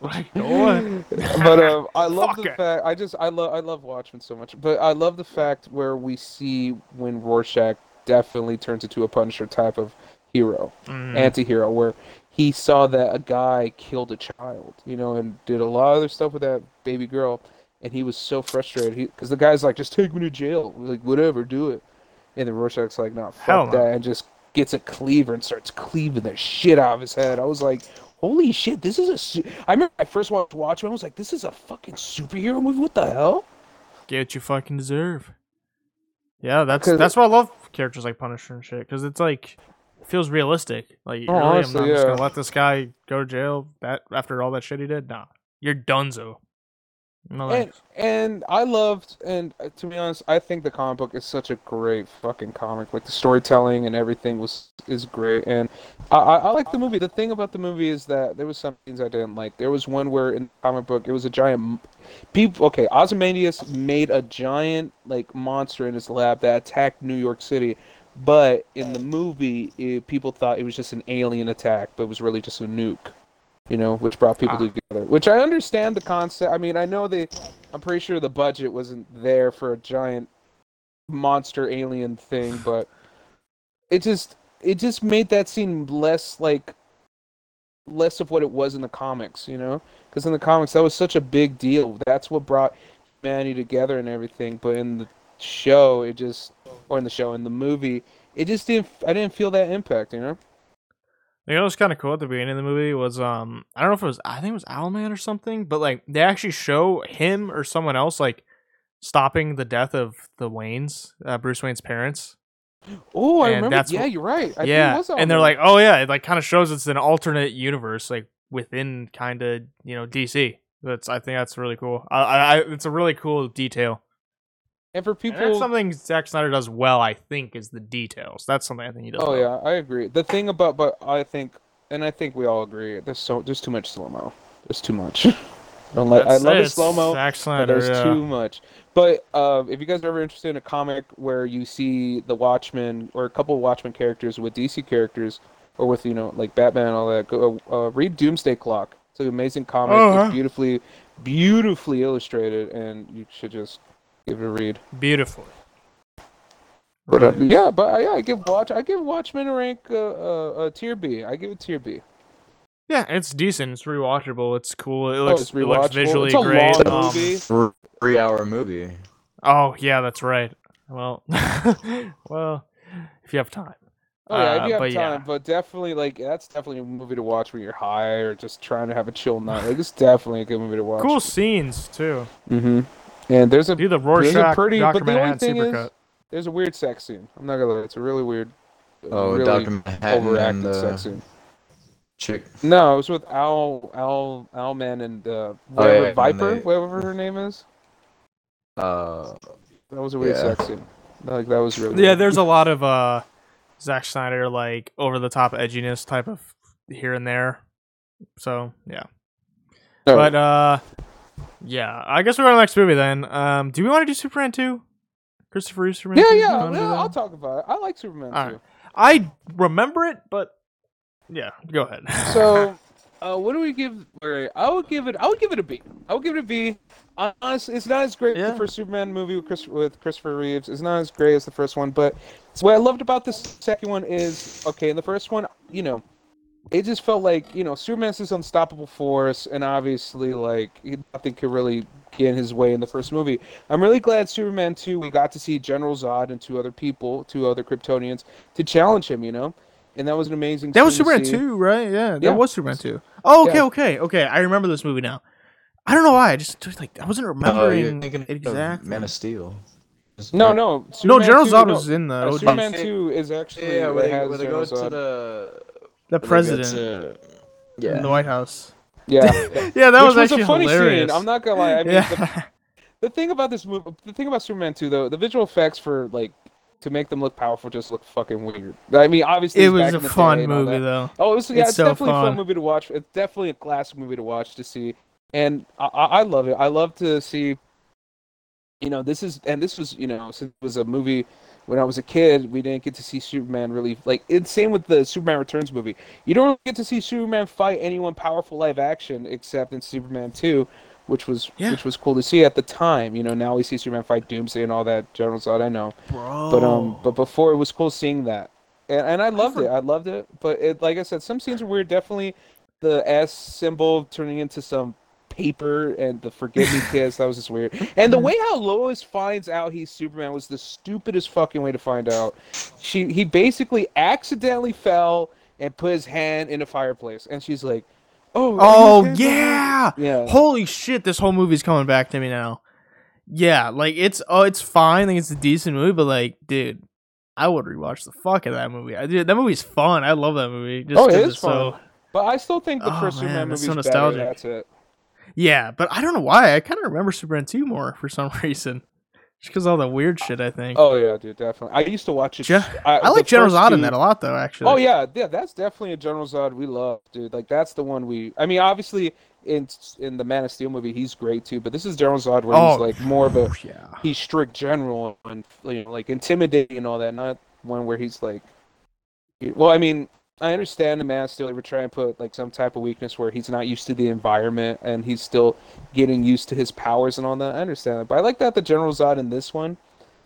[0.00, 2.56] Like, but um, I love Fuck the it.
[2.56, 2.82] fact.
[2.86, 4.58] I just I love I love Watchmen so much.
[4.58, 7.76] But I love the fact where we see when Rorschach
[8.06, 9.94] definitely turns into a Punisher type of
[10.32, 11.16] hero, Mm.
[11.18, 11.94] anti-hero, where
[12.32, 15.98] he saw that a guy killed a child, you know, and did a lot of
[15.98, 17.42] other stuff with that baby girl,
[17.82, 18.96] and he was so frustrated.
[18.96, 21.82] Because the guy's like, just take me to jail, like whatever, do it,
[22.36, 24.24] and then Rorschach's like, nah, fuck that, and just
[24.54, 27.38] gets a cleaver and starts cleaving the shit out of his head.
[27.38, 27.82] I was like,
[28.16, 29.18] holy shit, this is a.
[29.18, 29.44] Su-.
[29.68, 30.90] I remember I first watched Watchmen.
[30.90, 32.78] I was like, this is a fucking superhero movie.
[32.78, 33.44] What the hell?
[34.06, 35.32] Get what you fucking deserve.
[36.40, 39.58] Yeah, that's that's why I love characters like Punisher and shit because it's like
[40.12, 40.98] feels realistic.
[41.06, 44.02] Like Oh, really, honestly, I'm not just gonna let this guy go to jail that
[44.12, 45.08] after all that shit he did.
[45.08, 45.24] Nah,
[45.60, 46.36] you're donezo.
[47.30, 51.14] No And and I loved and uh, to be honest, I think the comic book
[51.14, 52.92] is such a great fucking comic.
[52.92, 55.44] Like the storytelling and everything was is great.
[55.46, 55.70] And
[56.10, 56.98] I, I, I like the movie.
[56.98, 59.56] The thing about the movie is that there was some things I didn't like.
[59.56, 61.80] There was one where in the comic book it was a giant
[62.34, 62.66] people.
[62.66, 67.78] Okay, Ozymandias made a giant like monster in his lab that attacked New York City.
[68.16, 72.08] But in the movie, it, people thought it was just an alien attack, but it
[72.08, 73.12] was really just a nuke
[73.68, 74.68] you know, which brought people Ah.
[74.68, 75.04] together.
[75.06, 76.52] Which I understand the concept.
[76.52, 77.28] I mean, I know they.
[77.72, 80.28] I'm pretty sure the budget wasn't there for a giant
[81.08, 82.88] monster alien thing, but
[83.90, 86.74] it just it just made that scene less like
[87.86, 89.80] less of what it was in the comics, you know?
[90.10, 91.98] Because in the comics, that was such a big deal.
[92.06, 92.76] That's what brought
[93.22, 94.58] humanity together and everything.
[94.62, 95.08] But in the
[95.38, 96.52] show, it just,
[96.92, 98.02] or in the show, in the movie,
[98.36, 98.86] it just didn't.
[99.06, 100.36] I didn't feel that impact, you know?
[101.46, 103.80] You know what's kind of cool at the beginning of the movie was um I
[103.80, 106.20] don't know if it was I think it was Owlman or something, but like they
[106.20, 108.44] actually show him or someone else like
[109.00, 112.36] stopping the death of the Waynes, uh, Bruce Wayne's parents.
[113.14, 113.76] Oh, I And remember.
[113.76, 114.52] that's yeah, what- you're right.
[114.56, 116.70] I yeah, think it was and they're like, oh yeah, it like kind of shows
[116.70, 120.58] it's an alternate universe, like within kind of you know DC.
[120.84, 122.06] That's I think that's really cool.
[122.10, 124.02] I, I, I it's a really cool detail.
[124.94, 127.00] And for And people, that's something Zack Snyder does well.
[127.00, 128.44] I think is the details.
[128.46, 129.22] That's something I think he does.
[129.22, 129.40] oh well.
[129.40, 130.08] yeah, I agree.
[130.08, 131.52] The thing about, but I think,
[131.90, 134.32] and I think we all agree, there's so there's too much slow mo.
[134.66, 135.26] There's too much.
[135.92, 136.26] I don't like.
[136.26, 137.12] I love the slow mo.
[137.12, 138.02] Zack But there's yeah.
[138.02, 138.62] too much.
[138.94, 142.34] But uh, if you guys are ever interested in a comic where you see the
[142.34, 145.40] Watchmen or a couple of Watchmen characters with DC characters,
[145.78, 148.96] or with you know like Batman and all that, go uh, read Doomsday Clock.
[149.10, 149.96] It's an amazing comic.
[149.96, 150.24] Uh-huh.
[150.24, 150.80] It's beautifully,
[151.22, 153.80] beautifully illustrated, and you should just
[154.26, 154.78] give it a read.
[154.98, 155.44] Beautiful.
[157.06, 159.96] But uh, yeah, but uh, yeah, I give Watch I give Watchmen a rank uh,
[159.96, 161.24] uh, a tier B.
[161.24, 162.00] I give it tier B.
[162.88, 163.72] Yeah, it's decent.
[163.72, 164.56] It's rewatchable.
[164.56, 165.12] It's cool.
[165.12, 166.86] It Oh, looks, it's it looks visually It's a great.
[166.86, 167.36] long Um, movie.
[168.00, 168.90] Three hour movie.
[169.42, 170.52] oh yeah, that's right.
[170.88, 171.22] Well,
[172.28, 172.66] well,
[173.24, 173.74] if you have time.
[174.28, 175.24] Oh yeah, Uh, if you have but time, yeah.
[175.26, 178.88] but definitely like that's definitely a movie to watch when you're high or just trying
[178.88, 179.64] to have a chill night.
[179.66, 181.02] Like it's definitely a good movie to watch.
[181.02, 182.26] Cool scenes too.
[182.50, 182.80] Mm-hmm.
[183.32, 185.90] And there's a Do the there's a pretty, Doctor but the only Manhattan thing is,
[186.30, 187.28] there's a weird sex scene.
[187.38, 188.50] I'm not gonna lie, it's a really weird,
[189.10, 191.22] Oh, really Doctor Manhattan overacted and sex scene.
[192.18, 192.44] chick.
[192.62, 196.60] No, it was with Owl, Owl, Owlman and uh, Oh, whatever, yeah, when Viper, they-
[196.60, 197.64] whatever her name is.
[198.76, 199.34] Uh,
[199.90, 200.42] That was a weird Yeah.
[200.54, 200.82] sex scene.
[201.24, 202.02] Like that was really.
[202.02, 202.18] Yeah, weird.
[202.18, 203.22] there's a lot of uh,
[203.80, 206.40] Zack Snyder like over the top edginess type of
[206.88, 207.60] here and there.
[208.38, 209.04] So yeah,
[210.06, 210.78] Oh, but uh,
[211.64, 213.24] yeah, I guess we're on the next movie then.
[213.24, 214.82] Um, do we want to do Superman two?
[215.50, 216.24] Christopher Reeve Superman?
[216.24, 216.36] yeah, 2?
[216.38, 216.92] Yeah, yeah.
[216.94, 217.64] I'll talk about it.
[217.68, 218.52] I like Superman All too.
[218.52, 218.60] right.
[218.94, 220.56] I remember it, but
[221.28, 222.04] yeah, go ahead.
[222.32, 222.78] So,
[223.22, 224.06] uh, what do we give?
[224.22, 225.16] Right, I would give it.
[225.20, 225.82] I would give it a B.
[226.08, 226.78] I would give it a B.
[227.42, 228.50] Honestly, it's not as great as Yeah.
[228.52, 230.70] the first Superman movie with, Chris, with Christopher Reeves.
[230.70, 232.14] It's not as great as the first one, but
[232.60, 234.88] what I loved about the second one is okay.
[234.88, 236.02] In the first one, you know,
[236.72, 241.34] it just felt like you know Superman's this unstoppable force, and obviously like he- nothing
[241.34, 243.38] could really get in his way in the first movie.
[243.70, 247.24] I'm really glad Superman 2 we got to see General Zod and two other people,
[247.24, 249.22] two other Kryptonians to challenge him.
[249.22, 249.54] You know,
[249.96, 250.72] and that was an amazing.
[250.72, 251.32] That was Superman see.
[251.32, 251.90] 2, right?
[251.90, 252.30] Yeah, that Yeah.
[252.34, 253.00] was Superman 2.
[253.24, 253.64] Oh, okay, Yeah.
[253.64, 254.24] okay, okay.
[254.24, 255.22] I remember this movie now.
[255.86, 256.32] I don't know why.
[256.32, 258.88] I just just, like I wasn't Oh, remembering you're thinking exactly.
[258.88, 259.56] Man of Steel.
[260.32, 260.86] No, no.
[261.04, 262.40] no, General 2 Zod no, was in the uh, OG.
[262.40, 265.62] Superman 2 is actually Yeah, it where they, has where they General go to the
[266.20, 267.18] the where they go president
[267.78, 268.00] in yeah.
[268.00, 268.72] the White House.
[269.06, 269.22] Yeah.
[269.74, 271.10] Yeah, that Which was actually a funny hilarious.
[271.10, 271.16] scene.
[271.16, 271.74] I'm not gonna lie.
[271.74, 272.42] I mean, the, yeah,
[273.00, 276.08] the thing about this movie, the thing about Superman 2, though, the visual effects for
[276.12, 276.32] like
[276.82, 278.74] to make them look powerful just look fucking weird.
[278.92, 281.10] I mean, obviously it was a in the fun movie though.
[281.18, 282.26] Oh, it was, yeah, It's it's, so definitely a fun.
[282.26, 282.90] fun movie to watch.
[282.90, 284.94] It's definitely a classic movie to watch to see,
[285.32, 286.56] and I, I I love it.
[286.58, 287.56] I love to see.
[288.80, 291.24] You know, this is and this was you know since it was a movie
[291.66, 294.22] when I was a kid, we didn't get to see Superman really like.
[294.28, 295.96] It's same with the Superman Returns movie.
[296.24, 300.32] You don't really get to see Superman fight anyone powerful live action except in Superman
[300.32, 300.66] Two,
[301.06, 301.70] which was Yeah.
[301.70, 303.14] which was cool to see at the time.
[303.14, 305.12] You know, now we see Superman fight Doomsday and all that.
[305.14, 305.92] General Zod, I know.
[306.08, 306.50] Bro.
[306.50, 308.50] But um, but before it was cool seeing that,
[308.88, 309.68] and, and I loved for- it.
[309.68, 310.26] I loved it.
[310.40, 311.88] But it, like I said, some scenes were weird.
[311.88, 312.34] Definitely,
[312.80, 314.94] the S symbol turning into some
[315.36, 317.72] paper and the forget me kiss that was just weird.
[317.96, 321.78] And the way how Lois finds out he's Superman was the stupidest fucking way to
[321.78, 322.36] find out.
[322.80, 327.84] She he basically accidentally fell and put his hand in a fireplace, and she's like,
[328.34, 329.90] "Oh, Oh okay, bro?" yeah.
[329.96, 332.60] yeah." Holy shit, this whole movie's coming back to me now.
[333.26, 336.82] Yeah, like it's oh it's fine, like it's a decent movie, but like, dude,
[337.36, 338.96] I would rewatch the fuck out of that movie.
[338.96, 340.04] I did that movie's fun.
[340.04, 340.84] I love that movie.
[340.84, 341.80] Just Oh, it is it's so fun.
[342.12, 344.16] But I still think the Oh, first man, Superman movie so is better.
[344.16, 344.66] That's it.
[345.34, 346.54] Yeah, but I don't know why.
[346.54, 348.82] I kind of remember Superman 2 more for some reason.
[349.40, 350.78] Just because all the weird shit, I think.
[350.78, 351.74] Oh yeah, dude, definitely.
[351.74, 352.44] I used to watch it.
[352.44, 354.70] Ge- I, I like General Zod in that a lot, though, actually.
[354.70, 357.32] Oh yeah, yeah, that's definitely a General Zod we love, dude.
[357.32, 358.32] Like that's the one we.
[358.38, 359.12] I mean, obviously
[359.44, 359.66] in
[359.98, 361.58] in the Man of Steel movie, he's great too.
[361.58, 363.88] But this is General Zod where Oh, he's like more of a oh, yeah.
[364.00, 367.12] he's strict general and you know like intimidating and all that.
[367.12, 368.42] Not one where he's like.
[369.56, 370.08] Well, I mean,
[370.42, 371.28] I understand the Man.
[371.36, 373.94] They were trying to put like some type of weakness where he's not used to
[373.94, 375.56] the environment and he's still
[375.94, 377.54] getting used to his powers and all that.
[377.54, 379.76] I understand that, but I like that the General Zod in this one,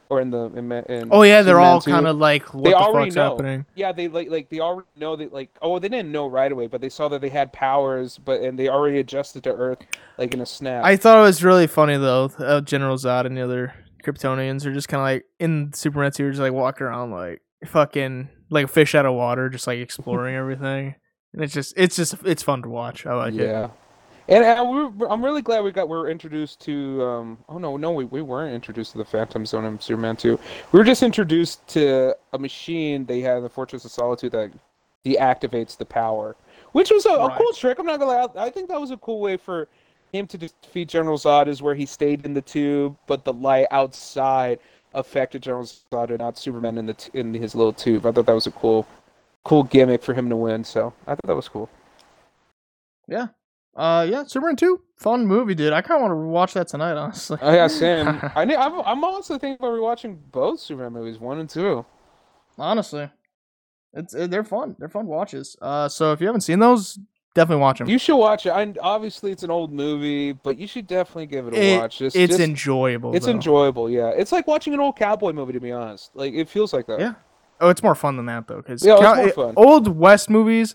[0.08, 2.76] or in the in, in Oh, yeah, they're all kind of like, what they the
[2.76, 3.30] already fuck's know.
[3.30, 3.66] happening?
[3.74, 6.66] Yeah, they like like they already know that like oh they didn't know right away,
[6.66, 9.78] but they saw that they had powers, but and they already adjusted to Earth
[10.16, 10.84] like in a snap.
[10.84, 12.30] I thought it was really funny though.
[12.38, 16.30] Uh, General Zod and the other Kryptonians are just kind of like in Superman 2,
[16.30, 20.34] just like walking around like fucking like a fish out of water, just like exploring
[20.36, 20.94] everything.
[21.32, 23.06] And it's just, it's just, it's fun to watch.
[23.06, 23.42] I like it.
[23.42, 23.68] yeah,
[24.28, 27.76] and, and we're, I'm really glad we got we were introduced to um oh no
[27.76, 30.38] no we, we weren't introduced to the Phantom Zone in Superman 2.
[30.72, 34.50] We were just introduced to a machine they had in the Fortress of Solitude that
[35.04, 36.36] deactivates the power,
[36.72, 37.78] which was a, a cool trick.
[37.78, 39.68] I'm not gonna lie, I think that was a cool way for
[40.12, 43.66] him to defeat General Zod is where he stayed in the tube, but the light
[43.70, 44.58] outside
[44.96, 48.04] affected General Zod not Superman in the t- in his little tube.
[48.06, 48.86] I thought that was a cool,
[49.44, 50.64] cool gimmick for him to win.
[50.64, 51.68] So I thought that was cool.
[53.06, 53.28] Yeah.
[53.76, 55.74] Uh, yeah, Superman 2, fun movie, dude.
[55.74, 57.36] I kind of want to watch that tonight, honestly.
[57.42, 58.18] Oh yeah, Sam.
[58.34, 61.84] I ne- I'm, I'm also thinking about rewatching both Superman movies, one and two.
[62.58, 63.10] honestly.
[63.92, 64.76] It's it, they're fun.
[64.78, 65.56] They're fun watches.
[65.60, 66.98] Uh, so if you haven't seen those,
[67.36, 67.88] definitely watch them.
[67.88, 68.50] You should watch it.
[68.50, 71.98] I, obviously, it's an old movie, but you should definitely give it a It- watch.
[71.98, 73.14] Just, it's just- enjoyable.
[73.14, 73.32] it's though.
[73.32, 73.88] enjoyable.
[73.88, 75.52] Yeah, it's like watching an old cowboy movie.
[75.52, 76.98] To be honest, like it feels like that.
[76.98, 77.14] Yeah.
[77.60, 79.54] Oh, it's more fun than that though, because Yeah, it's more fun.
[79.56, 80.74] old West movies,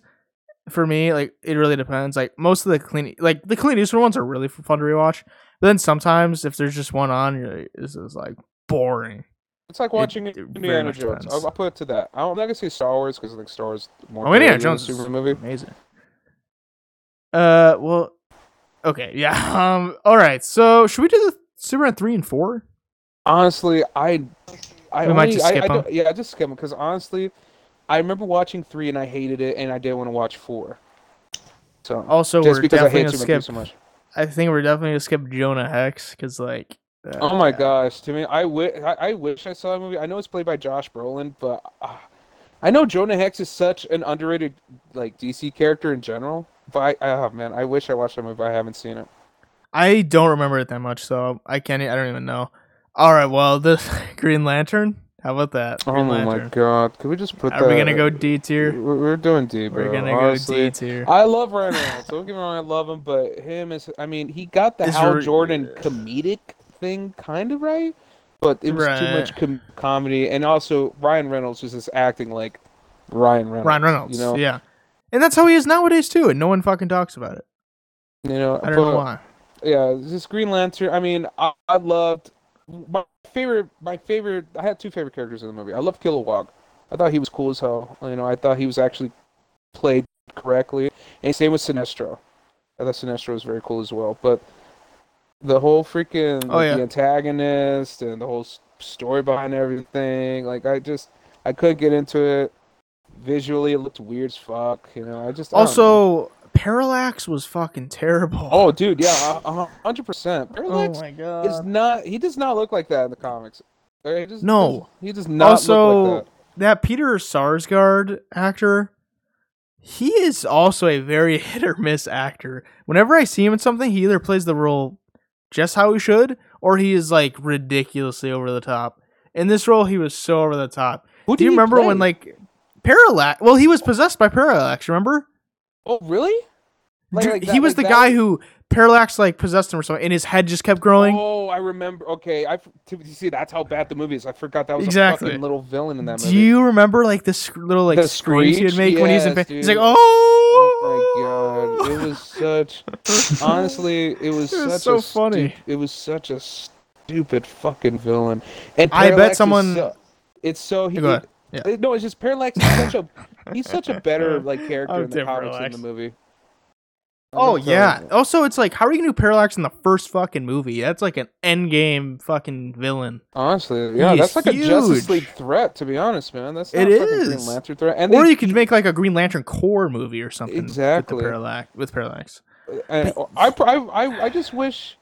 [0.70, 2.16] for me, like it really depends.
[2.16, 5.24] Like most of the clean, like the Clint Eastwood ones are really fun to rewatch.
[5.60, 8.34] But then sometimes if there's just one on, you're like, this is like
[8.68, 9.26] boring.
[9.70, 11.26] It's like watching it very Indiana Jones.
[11.32, 12.10] I'll, I'll put it to that.
[12.14, 14.28] I don't- I'm not gonna say Star Wars because I think Star Wars more.
[14.28, 15.32] Oh, Indiana Jones Super movie.
[15.32, 15.70] amazing.
[17.34, 18.14] Uh, well,
[18.86, 19.32] okay, yeah.
[19.76, 20.44] Um, all right.
[20.44, 22.66] So should we do the Superman three and four?
[23.26, 24.24] Honestly, I,
[24.92, 25.82] I We might only- just I- skip I 'em.
[25.84, 27.32] don't- yeah, just skip them because honestly,
[27.88, 30.80] I remember watching three and I hated it, and I didn't want to watch four.
[31.84, 33.44] So Also, just we're because I hate Superman skip.
[33.44, 33.74] so much.
[34.16, 36.78] I think we're definitely gonna skip Jonah Hex because like.
[37.08, 39.98] uh, Oh my gosh, to me, I wish I, I wish I saw a movie.
[39.98, 41.96] I know it's played by Josh Brolin, but uh,
[42.62, 44.54] I know Jonah Hex is such an underrated
[44.94, 46.48] like DC character in general.
[46.72, 48.44] But I, oh man, I wish I watched that movie.
[48.44, 49.08] I haven't seen it.
[49.74, 51.82] I don't remember it that much, so I can't.
[51.82, 52.52] I don't even know.
[52.96, 53.82] All right, well, the
[54.18, 54.98] Green Lantern.
[55.24, 55.88] How about that?
[55.88, 56.98] Oh Green my god!
[56.98, 57.62] Could we just put that?
[57.62, 57.74] Are that?
[57.74, 58.74] we gonna go D tier?
[58.74, 59.86] We're, we're doing D, bro.
[59.86, 60.56] We're gonna Honestly.
[60.56, 61.06] go D tier.
[61.08, 62.08] I love Ryan Reynolds.
[62.08, 63.90] Don't get me wrong, I love him, but him is.
[64.00, 66.40] I mean, he got the Is Hal re- Jordan comedic
[66.80, 67.96] thing kind of right,
[68.40, 72.60] but it was too much com- comedy, and also Ryan Reynolds was just acting like
[73.12, 73.68] Ryan Reynolds.
[73.68, 74.18] Ryan Reynolds.
[74.18, 74.60] You know, Yeah.
[75.12, 77.46] And that's how he is nowadays too, and no one fucking talks about it.
[78.24, 78.60] you know.
[78.64, 79.20] I don't know why.
[79.64, 80.90] yeah, this Green Lantern.
[80.94, 82.32] I mean, I, I loved
[82.90, 83.04] my
[83.34, 83.68] favorite.
[83.82, 84.46] My favorite.
[84.58, 85.74] I had two favorite characters in the movie.
[85.74, 86.48] I loved Kilowog.
[86.92, 87.98] I thought he was cool as hell.
[88.02, 89.12] You know, I thought he was actually
[89.74, 90.06] played
[90.36, 90.92] correctly.
[91.24, 92.18] And same with Sinestro.
[92.80, 94.18] I thought Sinestro was very cool as well.
[94.22, 94.42] But
[95.42, 96.76] the whole freaking Oh, yeah.
[96.76, 98.46] the antagonist and the whole
[98.80, 101.10] story behind everything, like I just
[101.46, 102.54] I couldn't get into it.
[103.24, 104.90] Visually, it looked weird as fuck.
[104.96, 105.58] You know, I just I.
[105.58, 108.50] Also, Parallax was fucking terrible.
[108.52, 109.40] Oh, dude, yeah,
[109.84, 110.50] hundred percent.
[110.52, 111.46] Oh Parallax Oh my god.
[111.48, 112.06] is not.
[112.06, 113.62] He does not look like that in the comics.
[114.04, 114.90] He just, No.
[115.00, 116.32] he does not also, look like that.
[116.58, 118.92] that Peter Sarsgaard actor,
[119.80, 122.64] he is also a very hit or miss actor.
[122.86, 124.98] Whenever I see him in something, he either plays the role
[125.52, 129.00] just how he should, or he is like ridiculously over the top.
[129.36, 131.06] In this role, he was so over the top.
[131.28, 132.36] Who Do you remember when like
[132.84, 133.42] Parallax?
[133.42, 134.88] Well, he was possessed by Parallax.
[134.90, 135.28] Remember?
[135.86, 136.34] Oh, really?
[137.12, 139.84] Like- Dude, like he was like the that guy who Parallax like possessed him or
[139.84, 141.14] something, and his head just kept growing.
[141.18, 142.08] Oh, I remember.
[142.08, 144.26] Okay, I to- see that's how bad the movie is.
[144.26, 145.28] I forgot that was Exactly.
[145.28, 146.32] a fucking little villain in that movie.
[146.32, 148.94] Do you remember like the sc- little like The screams he would screech?
[148.96, 149.36] make when he's in?
[149.36, 149.96] Yes, pa- He's like, oh,
[150.54, 153.42] Oh my god, it was such.
[153.42, 155.50] honestly, it was It was such so a funny.
[155.50, 158.42] stu- it was such a stupid fucking villain.
[158.78, 159.96] And I bet someone- so-
[160.44, 160.98] it's so he.
[161.52, 161.68] Go ahead.
[161.72, 161.76] Yeah.
[161.80, 163.08] No, it's just Parallax is such a.
[163.54, 165.76] He's such a better like character I'm in the comics Parallax.
[165.76, 166.14] in the movie.
[167.34, 167.94] I'm Oh yeah.
[167.94, 168.16] telling you.
[168.16, 170.82] Also, it's like, how are you gonna do Parallax in the first fucking movie?
[170.82, 173.22] That's like an endgame fucking villain.
[173.34, 175.10] Honestly, yeah, He that's is like a Justice.
[175.10, 175.76] League threat.
[175.76, 177.46] To be honest, man, that's It not fucking Green.
[177.48, 177.96] Lantern threat.
[177.98, 180.58] And or they- you could make like a Green Lantern Corps movie or something.
[180.58, 181.16] Exactly.
[181.16, 181.76] With Parallax.
[181.76, 182.42] With Parallax.
[182.90, 184.98] And I, I, I, I just wish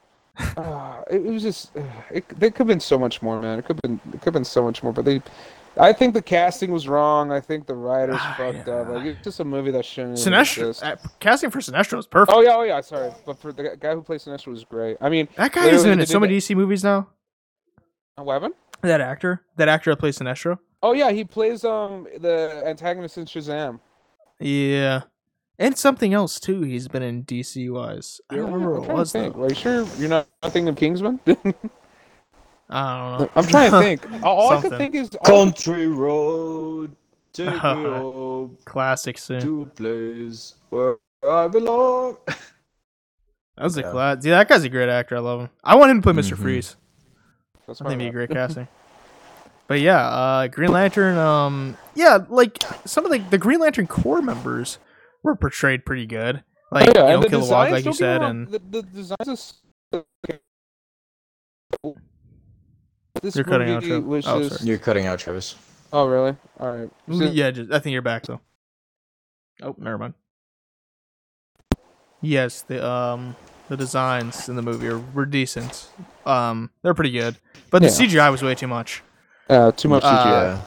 [0.56, 3.58] uh, it, it was just uh, it, they could have been so much more, man.
[3.58, 5.20] It could have been it could have been so much more, but they.
[5.76, 7.30] I think the casting was wrong.
[7.32, 8.74] I think the writers Ah, fucked yeah.
[8.74, 8.88] up.
[8.88, 10.82] Like it's just a movie that shouldn't Sinestro.
[10.82, 12.36] Uh, casting for Sinestro was perfect.
[12.36, 12.80] Oh yeah, oh yeah.
[12.80, 14.96] Sorry, but for the guy who plays Sinestro was great.
[15.00, 17.08] I mean, that guy literally, has been they in so many DC movies now.
[18.16, 18.54] that- what happened?
[18.82, 19.42] That actor.
[19.56, 20.58] That actor that plays Sinestro.
[20.82, 23.80] Oh yeah, he plays um the antagonist in Shazam.
[24.38, 25.02] Yeah.
[25.58, 26.62] And something else too.
[26.62, 28.18] He's been in DC wise.
[28.30, 29.30] I don't remember what it was though.
[29.32, 31.20] Are you sure you're not thinking of Kingsman?
[32.70, 33.30] I don't know.
[33.36, 34.22] I'm trying to think.
[34.24, 34.78] All, all I could Something.
[34.92, 36.94] think is Country road,
[37.32, 39.40] take me home Classic soon.
[39.42, 40.96] to a place where
[41.28, 42.16] I belong.
[43.56, 43.90] That was a Yeah.
[43.90, 44.22] class.
[44.22, 45.16] Dude, that guy's a great actor.
[45.16, 45.50] I love him.
[45.62, 46.40] I want him to play mister Mhm.
[46.42, 46.76] Freeze.
[47.66, 48.68] That's I think he'd be a great casting.
[49.66, 51.18] But yeah, uh, Green Lantern.
[51.18, 52.56] Um, yeah, like
[52.86, 54.78] some of the the Green Lantern Corps members
[55.22, 56.42] were portrayed pretty good.
[56.72, 58.20] Like Oh, yeah, you and know, the Kilowog, designs, like you don't get me said,
[58.22, 59.54] wrong, and the, the designs is
[63.22, 64.04] this You're cutting out, movie Trev.
[64.04, 64.64] was Oh, just.
[64.64, 65.54] You're cutting out, Travis.
[65.92, 68.40] oh really all right So- yeah, just, I think you're back though.
[69.62, 70.14] Oh, never mind.
[72.20, 73.36] Yes, the um
[73.68, 75.88] the designs in the movie are were decent.
[76.26, 77.36] Um, they're pretty good,
[77.70, 79.02] but the CGI was way too much.
[79.48, 80.60] uh, too much Uh, CGI Yeah.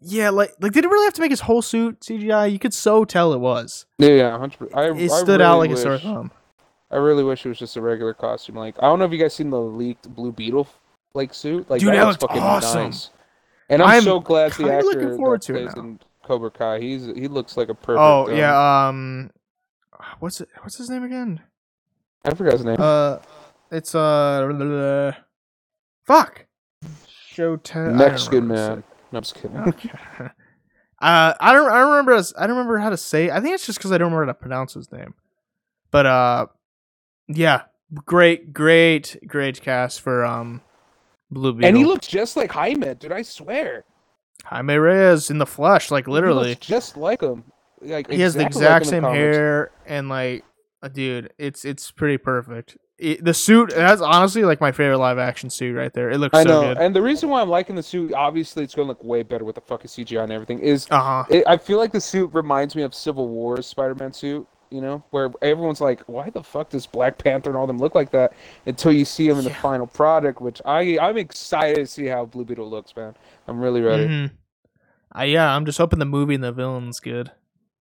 [0.00, 2.50] Yeah, like like did it really have to make his whole suit CGI?
[2.52, 3.86] You could so tell it was.
[3.98, 4.74] yeah yeah 100%.
[4.74, 6.30] I, It I stood out really like a sore wish- thumb.
[6.90, 9.18] I really wish it was just a regular costume like I don't know if you
[9.18, 10.68] guys seen the leaked Blue Beetle
[11.14, 12.84] like suit like Dude, that, that looks fucking awesome.
[12.84, 13.10] nice
[13.68, 16.80] and I'm, I'm so glad the actor looking forward that to plays in Cobra Kai
[16.80, 19.30] he's he looks like a perfect Oh um, yeah, um,
[20.20, 20.48] what's it?
[20.60, 21.40] What's his name again?
[22.24, 23.18] I forgot his name Uh,
[23.70, 25.12] it's uh,
[26.06, 26.46] fuck,
[27.34, 27.94] Showtime.
[27.96, 29.90] Mexican man no, I'm just kidding Okay.
[31.00, 31.70] Uh, I don't.
[31.70, 32.16] I don't remember.
[32.16, 33.30] His, I don't remember how to say.
[33.30, 35.14] I think it's just because I don't remember how to pronounce his name.
[35.92, 36.46] But uh,
[37.28, 37.62] yeah,
[38.04, 40.60] great, great, great cast for um,
[41.30, 41.68] Blue Beetle.
[41.68, 43.84] and he looks just like Jaime dude I swear
[44.44, 46.50] Jaime Reyes in the flesh, like He literally.
[46.50, 47.44] looks just like him.
[47.80, 49.16] Like He has the exactly like exact same comics.
[49.18, 50.44] hair and like,
[50.82, 52.76] uh, dude, it's it's pretty perfect.
[52.98, 56.10] It, the suit that's honestly like my favorite live action suit right there.
[56.10, 56.78] It looks I so know, good.
[56.78, 59.54] and the reason why I'm liking the suit, obviously, it's gonna look way better with
[59.56, 60.58] the fucking CGI and everything.
[60.60, 61.24] Is Uh huh.
[61.30, 64.46] it, I feel like the suit reminds me of Civil War's Spider-Man suit.
[64.70, 67.94] You know, where everyone's like, "Why the fuck does Black Panther and all them look
[67.94, 68.32] like that?"
[68.66, 69.60] Until you see them in the Yeah.
[69.60, 73.14] final product, which I I'm excited to see how Blue Beetle looks, man.
[73.46, 74.06] I'm really ready.
[74.06, 74.26] hmm
[75.18, 77.30] Uh, yeah, I'm just hoping the movie and the villain's good.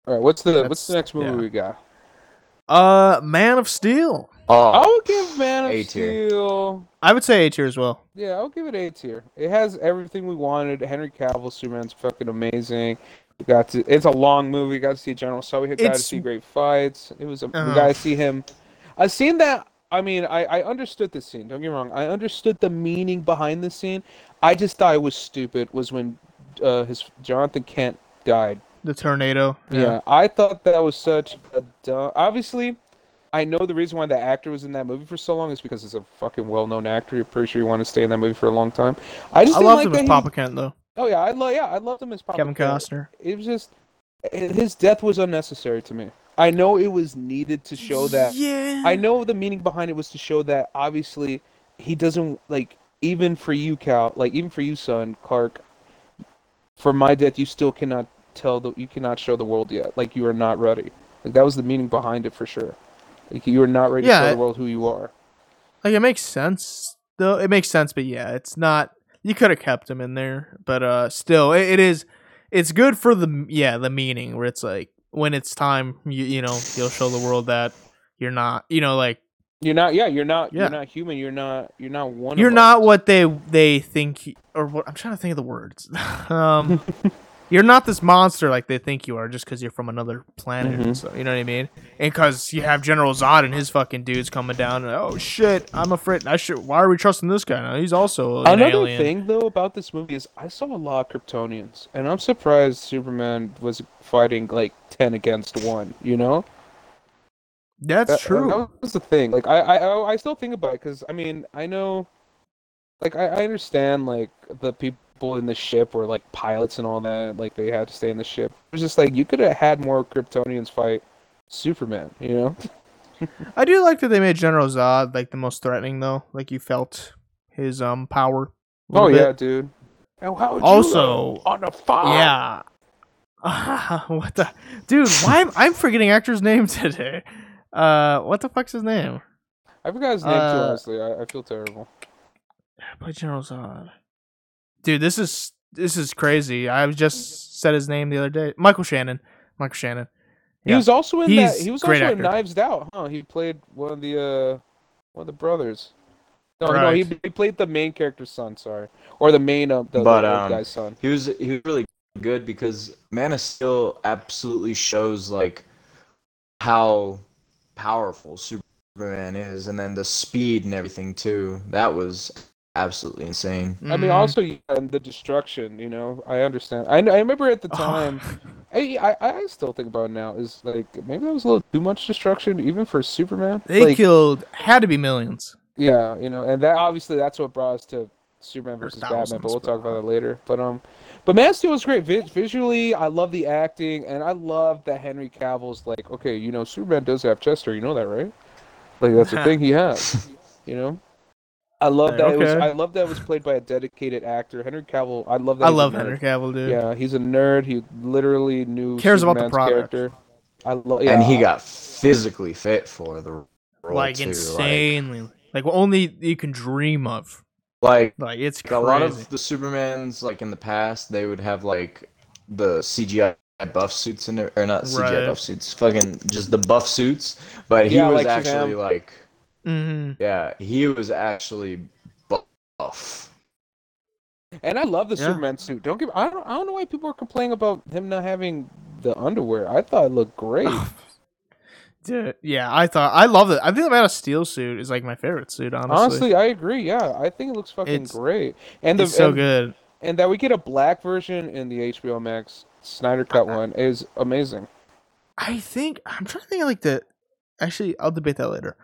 [0.07, 1.35] All right, what's the what's the next movie yeah.
[1.35, 1.83] we got?
[2.67, 4.29] Uh, Man of Steel.
[4.47, 6.29] Oh, I would give Man of A tier.
[6.29, 6.87] Steel.
[7.01, 8.05] I would say A tier as well.
[8.15, 9.23] Yeah, I'll give it A tier.
[9.35, 10.81] It has everything we wanted.
[10.81, 12.97] Henry Cavill, Superman's fucking amazing.
[13.47, 13.83] We got to.
[13.87, 14.73] It's a long movie.
[14.75, 15.43] We got to see General.
[15.61, 17.11] We got to see great fights.
[17.19, 17.43] It was.
[17.43, 17.65] A, Uh-huh.
[17.69, 18.43] We got to see him.
[18.97, 21.47] A scene that I mean, I I understood the scene.
[21.47, 21.91] Don't get me wrong.
[21.91, 24.03] I understood the meaning behind the scene.
[24.43, 25.69] I just thought it was stupid.
[25.73, 26.17] Was when
[26.61, 28.61] uh, his Jonathan Kent died.
[28.83, 29.57] The tornado.
[29.69, 30.01] Yeah.
[30.07, 32.11] I thought that was such a dumb.
[32.15, 32.75] Obviously,
[33.33, 35.61] I know the reason why the actor was in that movie for so long is
[35.61, 37.15] because he's a fucking well-known actor.
[37.15, 38.95] You're pretty sure you want to stay in that movie for a long time.
[39.33, 40.73] I just I loved like him as he- Papa Kent though.
[40.97, 42.69] Oh yeah, I love yeah, I loved him as Papa Kevin Kent.
[42.69, 43.07] Costner.
[43.19, 43.71] It was just
[44.31, 46.11] his death was unnecessary to me.
[46.37, 48.33] I know it was needed to show that.
[48.33, 48.83] Yeah.
[48.85, 51.41] I know the meaning behind it was to show that obviously
[51.77, 55.61] he doesn't like even for you, Cal, like even for you, son, Clark.
[56.77, 59.95] For my death, you still cannot tell the you cannot show the world yet.
[59.97, 60.91] Like you are not ready.
[61.23, 62.75] Like that was the meaning behind it for sure.
[63.29, 65.11] Like you are not ready Yeah, to show it- the world who you are.
[65.83, 67.37] Like it makes sense though.
[67.39, 68.91] It makes sense, but yeah, it's not.
[69.23, 72.05] You could have kept him in there, but uh, still, it, it is.
[72.49, 76.41] It's good for the yeah the meaning where it's like when it's time, you you
[76.41, 77.73] know, you'll show the world that
[78.17, 79.19] you're not, you know, like
[79.61, 79.93] You're not.
[79.93, 80.53] Yeah, you're not.
[80.53, 80.61] Yeah.
[80.61, 81.17] You're not human.
[81.17, 81.73] You're not.
[81.77, 82.37] You're not one.
[82.37, 82.85] you're not us.
[82.85, 85.89] what they they think or what I'm trying to think of the words.
[86.29, 86.81] um,
[87.51, 90.79] you're not this monster like they think you are just because you're from another planet.
[90.79, 90.95] Mhm.
[90.95, 91.69] So you know what I mean?
[91.99, 94.83] And because you have General Zod and his fucking dudes coming down.
[94.85, 95.69] And, oh shit!
[95.73, 96.25] I'm afraid.
[96.25, 96.59] I should.
[96.59, 97.75] Why are we trusting this guy now?
[97.79, 98.97] He's also an Another alien.
[99.01, 102.79] thing though about this movie is I saw a lot of Kryptonians, and I'm surprised
[102.79, 105.93] Superman was fighting like ten against one.
[106.01, 106.45] You know,
[107.83, 108.49] That's That- true.
[108.49, 109.31] That was the thing.
[109.31, 112.07] Like I, I, I- I still think about it because I mean I know,
[113.01, 114.29] like I, I understand like
[114.61, 114.99] the people
[115.35, 117.37] in the ship were like pilots and all that.
[117.37, 118.51] Like they had to stay in the ship.
[118.51, 121.03] It was just like you could have had more Kryptonians fight
[121.49, 122.11] Superman.
[122.19, 122.55] You know?
[123.55, 126.23] I do like that they made General Zod like the most threatening though.
[126.33, 127.13] Like you felt
[127.49, 128.51] his um power.
[128.93, 129.17] a Oh bit.
[129.17, 129.69] yeah, dude.
[130.21, 132.63] And how would Also- look on a fire?
[133.43, 134.01] Yeah.
[134.07, 134.49] what the
[134.87, 135.07] dude?
[135.23, 137.23] Why am I'm forgetting actor's name today?
[137.73, 139.21] Uh, what the fuck's his name?
[139.83, 140.39] I forgot his name too.
[140.39, 141.87] Uh, Honestly, I, I feel terrible.
[142.99, 143.89] Play General Zod.
[144.83, 146.67] Dude, this is this is crazy.
[146.67, 148.53] I just said his name the other day.
[148.57, 149.19] Michael Shannon.
[149.57, 150.07] Michael Shannon.
[150.63, 151.57] He was also in that.
[151.57, 152.21] He was great also in.
[152.21, 153.07] Knives Out, huh?
[153.07, 154.59] He played one of the uh,
[155.13, 155.93] one of the brothers.
[156.59, 158.55] No, no, he, he played the main character's son.
[158.55, 158.87] Sorry,
[159.19, 160.95] or the main uh, the, But, the old um, guy's son.
[161.01, 161.85] he was he was really
[162.21, 165.63] good because Man of Steel absolutely shows like
[166.59, 167.19] how
[167.73, 171.59] powerful Superman is, and then the speed and everything too.
[171.69, 172.31] That was
[172.75, 173.77] absolutely insane.
[173.83, 174.13] I mean, Mhm.
[174.13, 175.79] also yeah, and the destruction.
[175.79, 176.87] You know, I understand.
[176.87, 178.21] I, I remember at the time.
[178.73, 180.35] I, I I still think about it now.
[180.35, 183.61] Is like maybe that was a little too much destruction, even for Superman.
[183.65, 185.57] they like, killed had to be millions.
[185.75, 188.09] Yeah, you know, and that obviously that's what brought us to
[188.39, 190.39] Superman versus Batman, but we'll talk about that later.
[190.45, 190.81] But um,
[191.25, 192.03] but Man of Steel was great.
[192.03, 196.51] Vi- visually, I love the acting, and I love that Henry Cavill's like, okay, you
[196.51, 198.31] know, Superman does have chest hair, you know that, right?
[199.01, 200.29] Like that's the thing he has,
[200.65, 200.99] you know.
[201.81, 202.55] I love that it was.
[202.55, 205.25] I love that it was played by a dedicated actor, Henry Cavill.
[205.27, 205.65] I love that.
[205.65, 205.93] I love.
[205.93, 206.71] Henry Cavill, dude.
[206.71, 207.65] Yeah, he's a nerd.
[207.65, 209.93] He literally knew Cares about the product.
[209.93, 210.11] character.
[210.65, 211.03] I love.
[211.03, 213.47] Yeah, And he got physically fit for the role
[213.95, 214.27] like too.
[214.27, 217.43] insanely, like, only you can dream of.
[217.81, 218.77] Like, Like it's like crazy.
[218.77, 222.09] a lot of the Supermans, like in the past, they would have like
[222.47, 223.35] the CGI
[223.73, 225.25] buff suits in there, or not CGI Right.
[225.25, 227.39] buff suits, fucking just the buff suits.
[227.69, 228.75] But he Yeah, was like actually Shazam.
[228.75, 229.13] like,
[229.63, 231.81] hmm yeah, he was actually
[232.29, 233.29] buff.
[234.63, 235.27] And I love the Yeah.
[235.27, 235.81] Superman suit.
[235.83, 236.09] Don't give.
[236.13, 236.45] I don't.
[236.45, 238.69] I don't know why people are complaining about him not having
[239.01, 239.69] the underwear.
[239.69, 240.67] I thought it looked great.
[242.03, 243.59] Dude, yeah, I thought I love it.
[243.61, 245.73] I think the Man of Steel suit is like my favorite suit.
[245.75, 246.81] Honestly, Honestly, I agree.
[246.81, 248.55] Yeah, I think it looks fucking It's- great.
[248.81, 249.73] And the it's so and, good.
[250.01, 253.55] and that we get a black version in the HBO Max Snyder cut Uh-huh.
[253.59, 254.67] one is amazing.
[255.37, 257.03] I think I'm trying to think of like the.
[257.59, 258.75] Actually, I'll debate that later.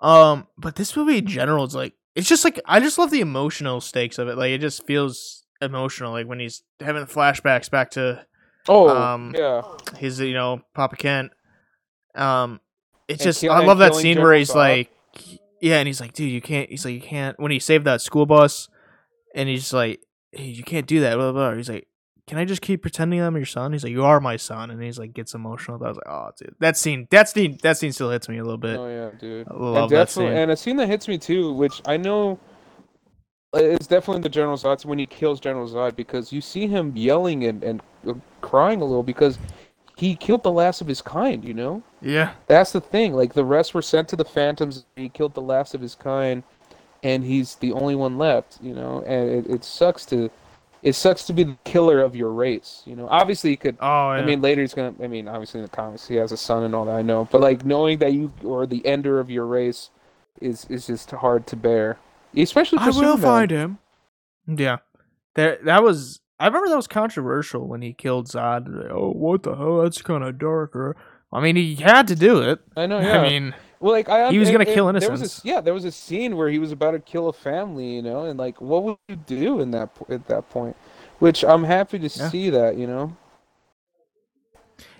[0.00, 3.20] Um, but this movie in general is like it's just like I just love the
[3.20, 4.36] emotional stakes of it.
[4.38, 6.12] Like it just feels emotional.
[6.12, 8.24] Like when he's having flashbacks back to
[8.68, 9.62] Oh, Um, yeah.
[9.98, 11.32] his you know Papa Kent.
[12.14, 12.60] Um,
[13.08, 14.90] it's And just kill- I love that scene General where he's like,
[15.60, 16.68] yeah, and he's like, dude, you can't.
[16.70, 17.38] He's like, you can't.
[17.40, 18.68] When he saved that school bus,
[19.34, 20.00] and he's like,
[20.32, 21.16] hey, you can't do that.
[21.16, 21.56] Blah, blah, blah.
[21.56, 21.86] He's like,
[22.30, 23.72] can I just keep pretending I'm your son?
[23.72, 25.84] He's like, you are my son, and he's like, gets emotional.
[25.84, 28.44] I was like, oh, dude, that scene, that scene, that scene still hits me a
[28.44, 28.76] little bit.
[28.78, 29.48] Oh yeah, dude.
[29.48, 30.28] I and love that scene.
[30.28, 32.38] and a scene that hits me too, which I know
[33.52, 37.42] is definitely the General Zod when he kills General Zod because you see him yelling
[37.46, 39.36] and, and uh, crying a little because
[39.96, 41.44] he killed the last of his kind.
[41.44, 42.34] You know, Yeah.
[42.46, 43.12] that's the thing.
[43.12, 44.84] Like the rest were sent to the Phantoms.
[44.94, 46.44] He killed the last of his kind,
[47.02, 48.58] and he's the only one left.
[48.62, 50.30] You know, and it, it sucks to,
[50.82, 52.82] it sucks to be the killer of your race.
[52.86, 53.76] You know, obviously he could.
[53.80, 54.20] Oh, yeah.
[54.20, 54.94] I mean, later he's gonna.
[55.02, 56.96] I mean, obviously in the comics he has a son and all that.
[56.96, 59.90] I know, but like knowing that you are the ender of your race,
[60.40, 61.98] is is just hard to bear,
[62.36, 63.78] especially for I will find him.
[64.46, 64.78] Yeah.
[65.34, 68.90] There that was I remember that was controversial when he killed Zod.
[68.90, 69.82] Oh, what the hell?
[69.82, 70.74] That's kind of dark.
[70.74, 70.96] Or,
[71.30, 72.60] I mean, he had to do it.
[72.74, 72.98] I know.
[73.10, 73.20] Yeah.
[73.20, 75.44] I mean, Well, like I He was and- gonna kill and There was innocents.
[75.44, 78.02] a, yeah, there was a scene where he was about to kill a family, you
[78.02, 80.76] know, and like, what would you do in that at that point?
[81.18, 82.28] Which I'm happy to Yeah.
[82.28, 83.16] see that, you know.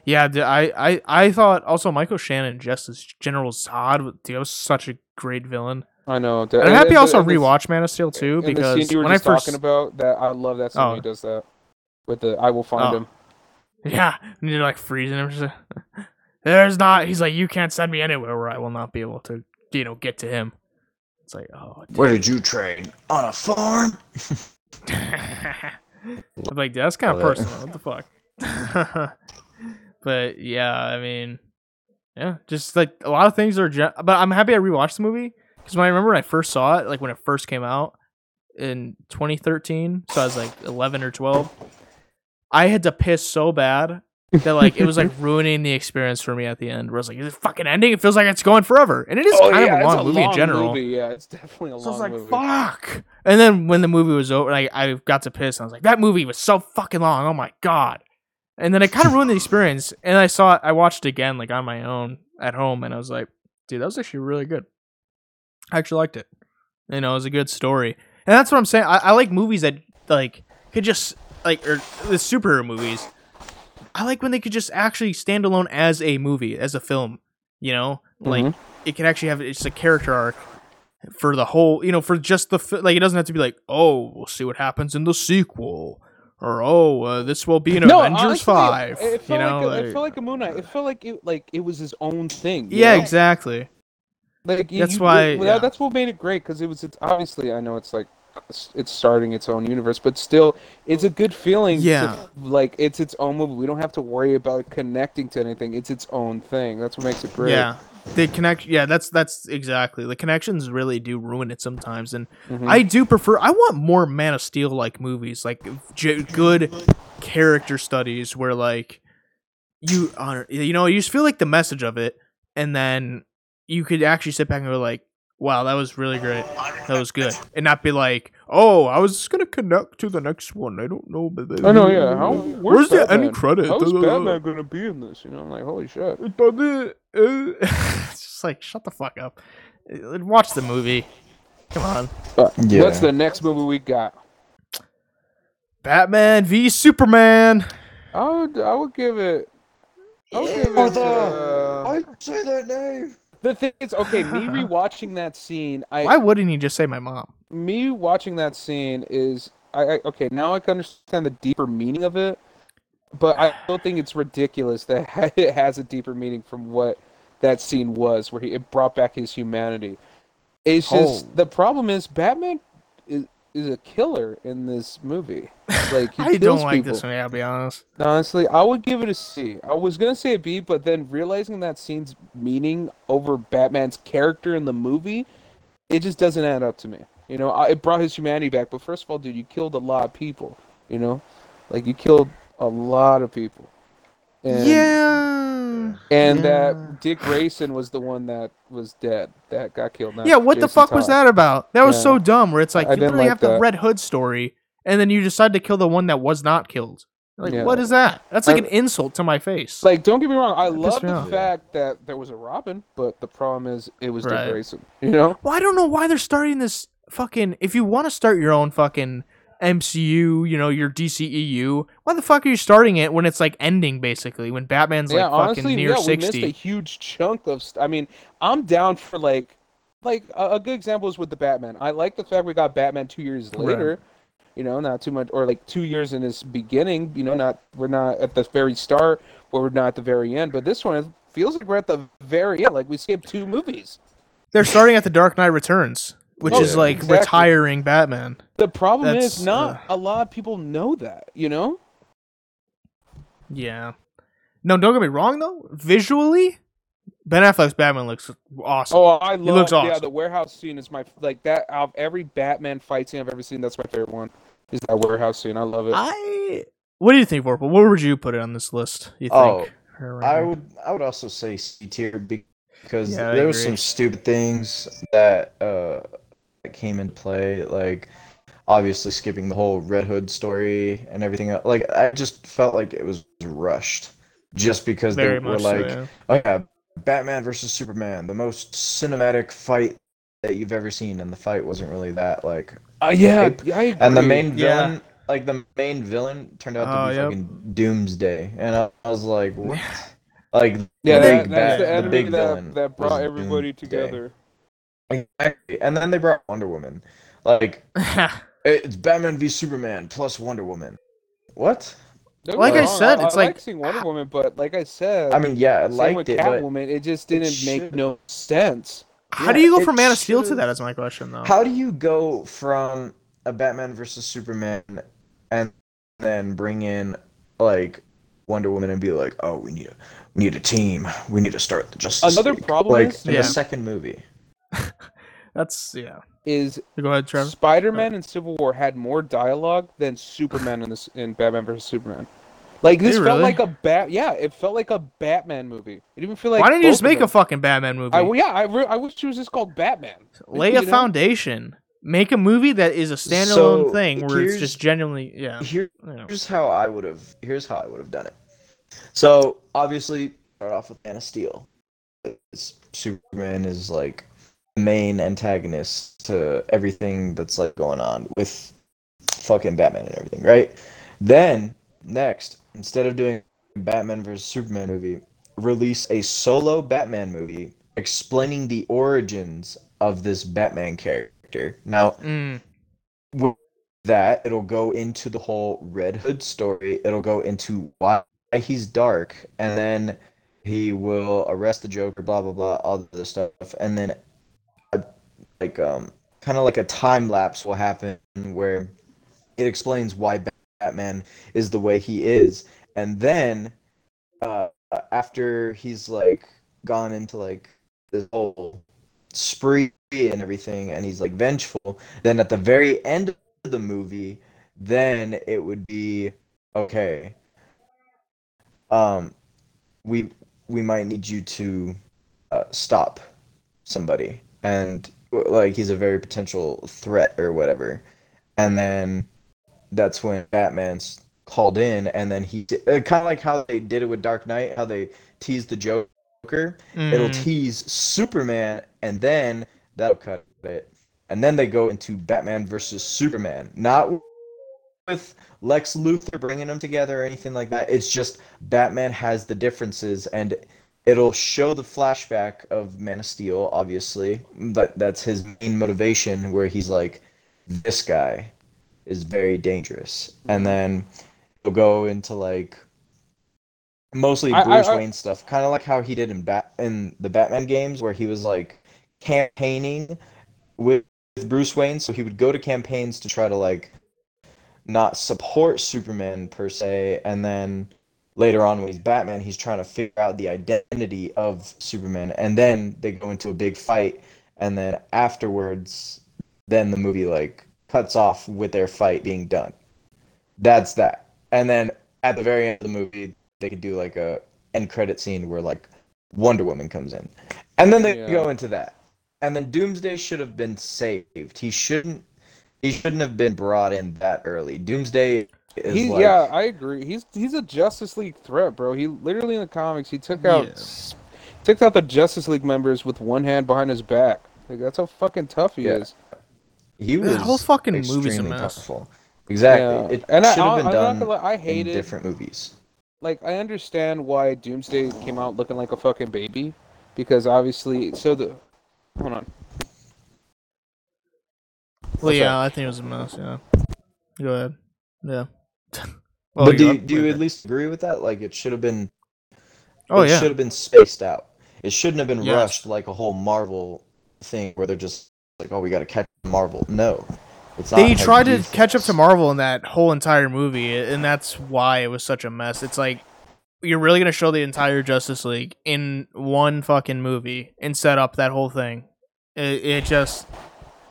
[0.05, 4.15] yeah, I, I, I thought also Michael Shannon just as General Zod.
[4.39, 5.85] was- such a great villain.
[6.07, 6.43] I know.
[6.43, 9.55] And I'm happy also rewatch Man of Steel too And because when I first talking
[9.55, 10.94] about that, I love that scene Oh.
[10.94, 11.44] he does that
[12.07, 12.97] with the "I will find Oh.
[12.98, 13.07] him."
[13.85, 15.31] Yeah, and you're like freezing him.
[16.42, 17.06] Just, like, There's not.
[17.06, 19.84] He's like, you can't send me anywhere where I will not be able to, you
[19.84, 20.52] know, get to him.
[21.24, 22.92] It's like, oh, Where did you train?
[23.08, 23.96] On a farm?
[24.88, 27.36] I'm like, that's kind of Love it.
[27.36, 27.66] personal.
[27.66, 29.16] What the fuck?
[30.02, 31.38] but yeah, I mean,
[32.16, 33.68] yeah, just like a lot of things are.
[33.68, 36.50] Gen- but I'm happy I rewatched the movie because when I remember when I first
[36.50, 37.98] saw it, like when it first came out
[38.58, 41.52] in 2013, so I was like 11 or 12.
[42.50, 44.00] I had to piss so bad
[44.32, 46.90] that like it was like ruining the experience for me at the end.
[46.90, 47.93] Where I was like, is it fucking ending?
[47.93, 50.07] It feels like it's going forever, and it is Oh kind yeah, of a long
[50.07, 50.69] movie in general.
[50.69, 50.86] Movie.
[50.86, 51.85] Yeah, it's definitely a long movie.
[51.85, 52.31] So I was like, movie.
[52.31, 53.02] fuck.
[53.24, 55.59] And then when the movie was over, like I got to piss.
[55.59, 57.27] And I was like, that movie was so fucking long.
[57.27, 58.02] Oh my god.
[58.57, 59.93] And then it kind of ruined the experience.
[60.02, 60.61] And I saw it.
[60.62, 63.28] I watched it again, like on my own at home, and I was like,
[63.69, 64.65] dude, that was actually really good.
[65.73, 66.27] I actually liked it.
[66.89, 67.97] You know, it was a good story.
[68.27, 68.85] And that's what I'm saying.
[68.85, 69.78] I, I like movies that
[70.09, 70.43] like
[70.73, 73.07] could just like or the superhero movies.
[73.94, 77.18] I like when they could just actually stand alone as a movie, as a film.
[77.60, 78.54] You know, like Mhm.
[78.86, 80.36] it can actually have it's a character arc
[81.18, 81.84] for the whole.
[81.84, 84.44] You know, for just the like it doesn't have to be like, oh, we'll see
[84.44, 86.00] what happens in the sequel,
[86.40, 88.98] or oh, uh, this will be in Avengers honestly, Five.
[89.00, 90.56] It, it you know, like, a, it felt like a Moon Knight.
[90.56, 92.68] It felt like it like it was his own thing.
[92.70, 93.02] yeah, know?
[93.02, 93.68] exactly.
[94.46, 95.58] Like That's you- why- yeah.
[95.58, 96.82] that's what made it great because it was.
[96.82, 98.06] It's obviously I know it's like
[98.74, 100.56] it's starting its own universe, but still,
[100.86, 101.78] it's a good feeling.
[101.80, 102.16] to- Yeah.
[102.40, 103.54] like it's its own movie.
[103.54, 105.74] We don't have to worry about connecting to anything.
[105.74, 106.78] It's its own thing.
[106.80, 107.52] That's what makes it great.
[107.52, 107.76] Yeah,
[108.14, 108.72] the connection.
[108.72, 112.68] Yeah, that's that's exactly the connections really do ruin it sometimes, and Mhm.
[112.68, 113.38] I do prefer.
[113.38, 115.60] I want more Man of Steel like movies, like
[115.94, 116.72] j- good
[117.20, 119.00] character studies where like
[119.82, 122.16] you honor, you know, you just feel like the message of it,
[122.56, 123.22] and then
[123.66, 125.02] you could actually sit back and go like,
[125.40, 126.44] "Wow, that was really great.
[126.86, 130.20] That was good," and not be like, "Oh, I was just gonna connect to the
[130.20, 130.78] next one.
[130.78, 131.88] I don't know." But I know.
[131.90, 132.16] Yeah.
[132.16, 133.66] How, Where's the end credit?
[133.66, 133.92] How's.
[133.92, 135.24] Batman gonna be in this?
[135.24, 136.20] You know, I'm like, holy shit.
[136.36, 137.66] But the- uh,
[138.10, 139.40] it's just like shut the fuck up.
[139.92, 141.04] Uh, Watch the movie.
[141.70, 142.08] Come on.
[142.36, 142.82] But Yeah.
[142.82, 144.14] What's the next movie we got?
[145.82, 147.64] Batman v Superman.
[148.12, 148.58] I would.
[148.58, 149.48] I would give it.
[150.34, 150.72] I would give it.
[150.74, 151.00] Martha!
[151.00, 153.16] Uh, I say that name.
[153.42, 156.98] The thing is, okay, me rewatching that scene, I Why wouldn't he just say my
[156.98, 157.32] mom?
[157.50, 162.04] me watching that scene is I, I okay now I can understand the deeper meaning
[162.04, 162.38] of it,
[163.18, 166.98] but I still think it's ridiculous that it has a deeper meaning from what
[167.40, 169.98] that scene was, where he it brought back his humanity.
[170.64, 171.30] It's just Oh.
[171.34, 172.60] the problem is Batman
[173.55, 175.51] is a killer in this movie.
[175.93, 176.93] Like he I don't like people.
[176.93, 177.16] this movie.
[177.16, 177.85] I'll be honest.
[177.98, 179.59] Honestly, I would give it a C.
[179.64, 184.55] I was gonna say a B, but then realizing that scene's meaning over Batman's character
[184.55, 185.27] in the movie,
[185.89, 186.98] it just doesn't add up to me.
[187.28, 189.74] You know, I, it brought his humanity back, but first of all, dude, you killed
[189.74, 190.56] a lot of people.
[190.89, 191.22] You know,
[191.70, 192.28] like you killed
[192.59, 193.69] a lot of people.
[194.42, 195.94] And, yeah.
[196.10, 196.42] And yeah.
[196.42, 199.32] that Dick Grayson was the one that was dead.
[199.50, 200.16] That got killed.
[200.16, 201.72] not Yeah, what the Jason fuck was that about?
[201.72, 202.02] That was Yeah.
[202.02, 202.52] so dumb.
[202.52, 203.58] Where it's like I you didn't literally like have the.
[203.60, 204.54] Red Hood story,
[204.84, 207.04] and then you decide to kill the one that was not killed.
[207.36, 207.64] Like, Yeah.
[207.64, 208.22] what is that?
[208.30, 209.82] That's like I- an insult to my face.
[209.82, 211.30] Like, don't get me wrong, I love the off.
[211.30, 214.44] fact that there was a Robin, but the problem is it was Right.
[214.44, 214.84] Dick Grayson.
[215.00, 215.38] You know?
[215.42, 217.56] well, I don't know why they're starting this fucking.
[217.60, 219.24] If you want to start your own fucking
[219.60, 223.56] MCU, you know, your DCEU, why the fuck are you starting it when it's like
[223.60, 224.50] ending basically?
[224.50, 227.62] When Batman's like yeah, fucking honestly, near yeah, we missed a huge chunk of.
[227.62, 228.08] St- I mean,
[228.40, 229.56] I'm down for like,
[230.02, 231.76] like a, a good example is with the Batman.
[231.80, 233.90] I like the fact we got Batman two years later.
[233.90, 233.98] Right.
[234.56, 237.12] You know, not too much, or like two years in his beginning.
[237.14, 239.22] You know, not we're not at the very start,
[239.52, 240.52] or we're not at the very end.
[240.52, 242.74] But this one feels like we're at the very end.
[242.74, 244.00] Like we skipped two movies.
[244.52, 247.18] They're starting at the Dark Knight Returns, which Oh, is like exactly.
[247.18, 248.36] retiring Batman.
[248.56, 251.30] The problem That's, is not uh, a lot of people know that.
[251.34, 251.80] You know.
[253.48, 253.92] Yeah.
[254.62, 255.68] No, don't get me wrong though.
[255.72, 256.58] Visually,
[257.26, 258.30] Ben Affleck's Batman looks
[258.62, 258.98] awesome.
[258.98, 259.56] Oh, I love.
[259.56, 259.90] looks awesome.
[259.90, 261.64] Yeah, the warehouse scene is my like that.
[261.68, 264.30] Of every Batman fight scene I've ever seen, that's my favorite one.
[264.72, 265.56] Is that warehouse scene?
[265.56, 265.94] I love it.
[265.96, 266.64] I.
[266.98, 267.70] What do you think, Vorpal?
[267.70, 269.12] Where would you put it on this list?
[269.18, 269.40] You think?
[269.40, 269.66] Oh,
[270.22, 274.88] I would I would also say C tier because Yeah, there was some stupid things
[275.12, 276.00] that uh
[276.64, 278.08] that came into play, like
[278.68, 281.50] obviously skipping the whole Red Hood story and everything.
[281.50, 281.64] else.
[281.64, 284.10] Like I just felt like it was rushed,
[284.54, 286.06] just because Very they were much so, like, yeah.
[286.28, 286.62] oh yeah,
[286.98, 289.96] Batman versus Superman, the most cinematic fight
[290.42, 292.74] that you've ever seen, and the fight wasn't really that like.
[293.00, 293.62] Uh, yeah, Hype.
[293.72, 294.00] I agree.
[294.00, 294.56] And the main Yeah.
[294.56, 297.36] villain, like the main villain, turned out to Oh, be yep.
[297.36, 299.78] fucking Doomsday, and I, I was like, what?
[300.52, 303.22] Like yeah, the that, big that's bat, the the, enemy big that, villain that brought
[303.22, 303.72] everybody Doomsday.
[303.72, 304.32] together.
[305.10, 305.80] Exactly.
[305.80, 307.02] And then they brought Wonder Woman.
[307.44, 307.84] Like
[308.64, 310.96] it's Batman v Superman plus Wonder Woman.
[311.54, 311.94] What?
[312.44, 314.84] Don't Like I wrong, said, I, it's I like- seeing Wonder Woman, but like I
[314.84, 317.94] said, I mean, yeah, I same liked with it, but Catwoman, it just didn't make
[317.94, 319.04] no sense.
[319.32, 320.68] How do you go from Man of Steel to should've- that?
[320.70, 321.44] Is my question though.
[321.44, 323.14] how do you go from
[323.46, 324.82] a Batman versus Superman
[325.50, 325.72] and
[326.18, 327.16] then bring in
[327.58, 328.02] like
[328.46, 329.94] Wonder Woman and be like, oh, we need a
[330.34, 331.08] we need a team.
[331.28, 333.42] We need to start the Justice Another League." problem like is- in Yeah.
[333.42, 334.22] the second movie.
[335.55, 336.20] That's yeah.
[336.47, 337.51] Is Go ahead, Trevor.
[337.51, 342.26] Spider-Man and Civil War had more dialogue than Superman in this in Batman vs Superman.
[342.82, 343.42] Like this Did it felt really?
[343.52, 344.10] like a bat.
[344.10, 346.01] Yeah, it felt like a Batman movie.
[346.16, 346.62] It didn't feel like.
[346.62, 347.28] Why didn't you just make a them.
[347.28, 348.14] fucking Batman movie?
[348.14, 350.14] I, well, yeah, I, re- I wish it was just called Batman.
[350.48, 350.88] Lay You a know?
[350.90, 351.76] foundation.
[352.02, 353.47] Make a movie that is a standalone
[353.88, 355.60] So, thing where it's here's- just genuinely yeah.
[355.62, 356.24] Here, you know.
[356.26, 357.20] here's how I would have.
[357.42, 358.34] Here's how I would have done it.
[359.12, 361.68] So obviously, start off with Man of Steel.
[362.24, 364.30] It's- Superman is like the
[364.81, 368.73] main antagonist to everything that's like going on with
[369.32, 370.77] fucking Batman and everything, right?
[371.20, 371.74] Then
[372.05, 373.43] next, instead of doing
[373.77, 375.20] Batman versus Superman movie,
[375.57, 381.78] release a solo Batman movie explaining the origins of this Batman character.
[381.85, 382.61] Now, Mm,
[383.35, 383.57] with
[384.05, 388.23] that it'll go into the whole red hood story it'll go into why
[388.57, 390.16] he's dark and then
[390.65, 394.15] he will arrest the joker blah blah blah all this stuff and then
[395.60, 396.10] like um
[396.40, 398.90] kind of like a time lapse will happen where
[399.56, 400.40] it explains why
[400.80, 401.22] batman
[401.54, 402.64] is the way he is.
[402.96, 403.72] And then
[404.42, 404.68] uh
[405.12, 406.48] after he's like
[406.84, 407.68] gone into like
[408.10, 408.82] this whole
[409.32, 414.40] spree and everything and he's like vengeful then at the very end of the movie
[414.76, 416.32] then it would be
[416.74, 417.32] okay
[418.90, 419.32] um
[420.04, 420.30] we
[420.70, 421.94] we might need you to
[422.52, 423.20] uh, stop
[423.84, 424.40] somebody.
[424.62, 428.02] And like he's a very potential threat or whatever
[428.57, 429.27] and then
[429.93, 434.02] that's when batman's called in and then he uh, kind of like how they did
[434.02, 435.09] it with dark knight how they
[435.40, 436.09] teased the joker
[436.44, 437.44] it'll mm.
[437.44, 439.66] tease Superman, and then
[439.97, 440.93] that'll cut it.
[441.28, 444.11] And then they go into Batman versus Superman, not
[445.07, 447.89] with Lex Luthor bringing them together or anything like that.
[447.89, 450.55] It's just Batman has the differences, and
[451.06, 456.66] it'll show the flashback of Man of Steel, obviously, but that's his main motivation, where
[456.66, 457.22] he's like,
[457.66, 458.52] this guy
[459.06, 461.05] is very dangerous, and then
[461.60, 462.78] it'll go into like
[464.14, 466.72] mostly I- I- Bruce I- Wayne stuff, kind of like how he did in Bat
[466.78, 468.78] in the Batman games, where he was like
[469.20, 470.18] campaigning
[470.77, 471.05] with
[471.47, 472.01] Bruce Wayne.
[472.01, 473.93] So he would go to campaigns to try to like
[474.86, 477.89] not support Superman per se, and then
[478.40, 482.56] later on when he's Batman, he's trying to figure out the identity of Superman, and
[482.56, 484.22] then they go into a big fight,
[484.56, 486.22] and then afterwards,
[486.66, 489.74] then the movie like cuts off with their fight being done.
[490.58, 491.90] That's that, and then
[492.22, 494.40] at the very end of the movie, they could do like a
[494.72, 495.86] end credit scene where like
[496.32, 497.28] Wonder Woman comes in,
[497.76, 498.30] and then they Yeah.
[498.30, 498.94] go into that,
[499.42, 501.58] and then Doomsday should have been saved.
[501.58, 502.24] He shouldn't.
[502.80, 504.78] He shouldn't have been brought in that early.
[504.78, 505.48] Doomsday
[505.85, 507.05] He, like yeah, I agree.
[507.05, 508.93] He's he's a Justice League threat, bro.
[508.93, 511.16] He literally in the comics he took out Yeah.
[511.65, 514.40] took out the Justice League members with one hand behind his back.
[514.69, 515.93] Like that's how fucking tough he Yeah.
[515.98, 516.15] is.
[516.98, 518.61] he The was whole fucking movie's a mess.
[518.61, 519.09] powerful.
[519.48, 519.86] Exactly.
[520.16, 520.19] Yeah.
[520.20, 522.74] It And I- should have been I'm done gonna lie, I in hated- different movies.
[523.23, 526.73] Like I understand why Doomsday came out looking like a fucking baby,
[527.15, 528.55] because obviously, so the
[529.19, 529.47] hold on.
[532.02, 533.35] Well, What's yeah, I think it was a mess.
[533.39, 533.59] Yeah.
[534.40, 534.74] Go ahead.
[535.23, 535.44] Yeah.
[536.52, 538.22] Well, but do you're you, up do you at least agree with that?
[538.22, 539.08] Like it should have been.
[540.10, 540.40] Oh it yeah.
[540.40, 541.46] should have been spaced out.
[541.84, 542.56] It shouldn't have been Yes.
[542.56, 544.02] rushed like a whole Marvel
[544.40, 545.30] thing where they're just
[545.60, 546.84] like, oh, we got to catch Marvel.
[546.88, 547.24] No,
[547.78, 547.98] it's not.
[547.98, 549.12] They tried to catch up to.
[549.12, 552.82] Marvel in that whole entire movie, and that's why it was such a mess.
[552.82, 553.20] It's like
[553.80, 558.36] you're really gonna show the entire Justice League in one fucking movie and set up
[558.36, 559.04] that whole thing.
[559.54, 560.46] It, it just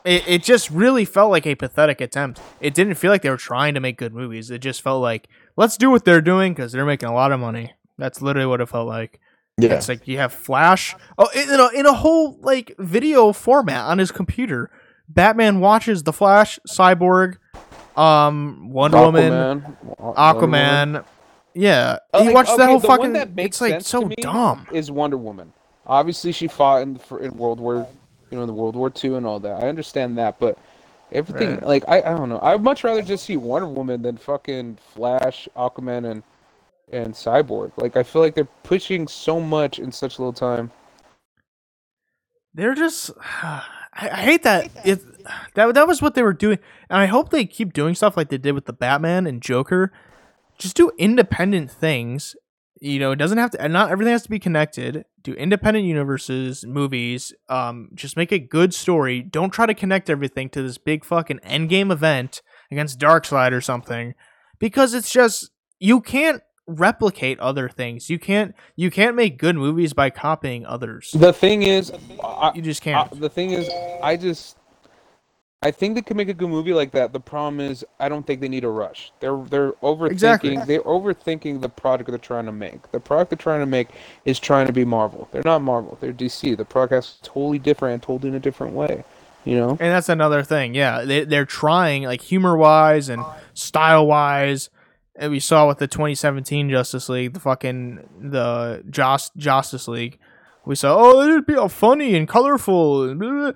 [0.05, 2.41] it, it just really felt like a pathetic attempt.
[2.61, 4.49] It didn't feel like they were trying to make good movies.
[4.51, 7.39] It just felt like let's do what they're doing because they're making a lot of
[7.39, 7.73] money.
[7.97, 9.19] That's literally what it felt like.
[9.57, 9.73] Yeah.
[9.73, 10.95] It's like you have Flash.
[11.17, 14.71] Oh, in a, in a whole like video format on his computer.
[15.09, 17.37] Batman watches the Flash, Cyborg,
[17.97, 19.61] um, Wonder Woman,
[19.99, 20.15] Aquaman.
[20.15, 21.05] Aquaman.
[21.55, 23.13] Yeah, Uh, he like, watched that whole the one fucking.
[23.13, 24.67] that makes It's like sense so to me dumb.
[24.71, 25.51] Is Wonder Woman?
[25.85, 27.87] Obviously, she fought in for in World War,
[28.31, 29.63] you know, the World War Two and all that.
[29.63, 30.57] I understand that, but
[31.11, 31.63] everything Right.
[31.63, 32.39] like I, I don't know.
[32.41, 36.23] I'd much rather just see Wonder Woman than fucking Flash, Aquaman, and
[36.91, 37.73] and Cyborg.
[37.77, 40.71] Like I feel like they're pushing so much in such little time.
[42.53, 43.11] They're just.
[43.93, 44.69] I, I hate that.
[44.85, 45.01] It
[45.55, 48.29] that that was what they were doing, and I hope they keep doing stuff like
[48.29, 49.91] they did with the Batman and Joker.
[50.59, 52.35] Just do independent things.
[52.81, 53.61] You know, it doesn't have to.
[53.61, 55.05] and Not everything has to be connected.
[55.23, 57.33] Do independent universes, movies.
[57.49, 59.21] Um, just make a good story.
[59.21, 62.41] Don't try to connect everything to this big fucking endgame event
[62.71, 64.13] against Darkseid or something,
[64.59, 68.09] because it's just you can't replicate other things.
[68.11, 71.09] You can't you can't make good movies by copying others.
[71.15, 71.91] The thing is,
[72.23, 73.19] I, You just can't.
[73.19, 73.67] the thing is,
[74.03, 74.55] I just
[75.61, 77.11] I think they can make a good movie like that.
[77.11, 79.11] The problem is, I don't think they need a rush.
[79.19, 80.11] They're they're overthinking.
[80.11, 80.55] Exactly.
[80.55, 82.89] They're overthinking the product they're trying to make.
[82.93, 83.89] The product they're trying to make
[84.23, 85.27] is trying to be Marvel.
[85.31, 85.97] They're not Marvel.
[85.99, 86.55] They're DC.
[86.55, 89.03] The product is totally different and told in a different way.
[89.43, 89.69] You know.
[89.71, 90.75] And that's another thing.
[90.75, 93.23] Yeah, they they're trying like humor wise and
[93.53, 94.69] style wise.
[95.17, 100.19] And we saw with the 2017 Justice League, the fucking the Joss Justice League.
[100.65, 103.03] We saw oh it'd be all funny and colorful.
[103.09, 103.51] And blah, blah,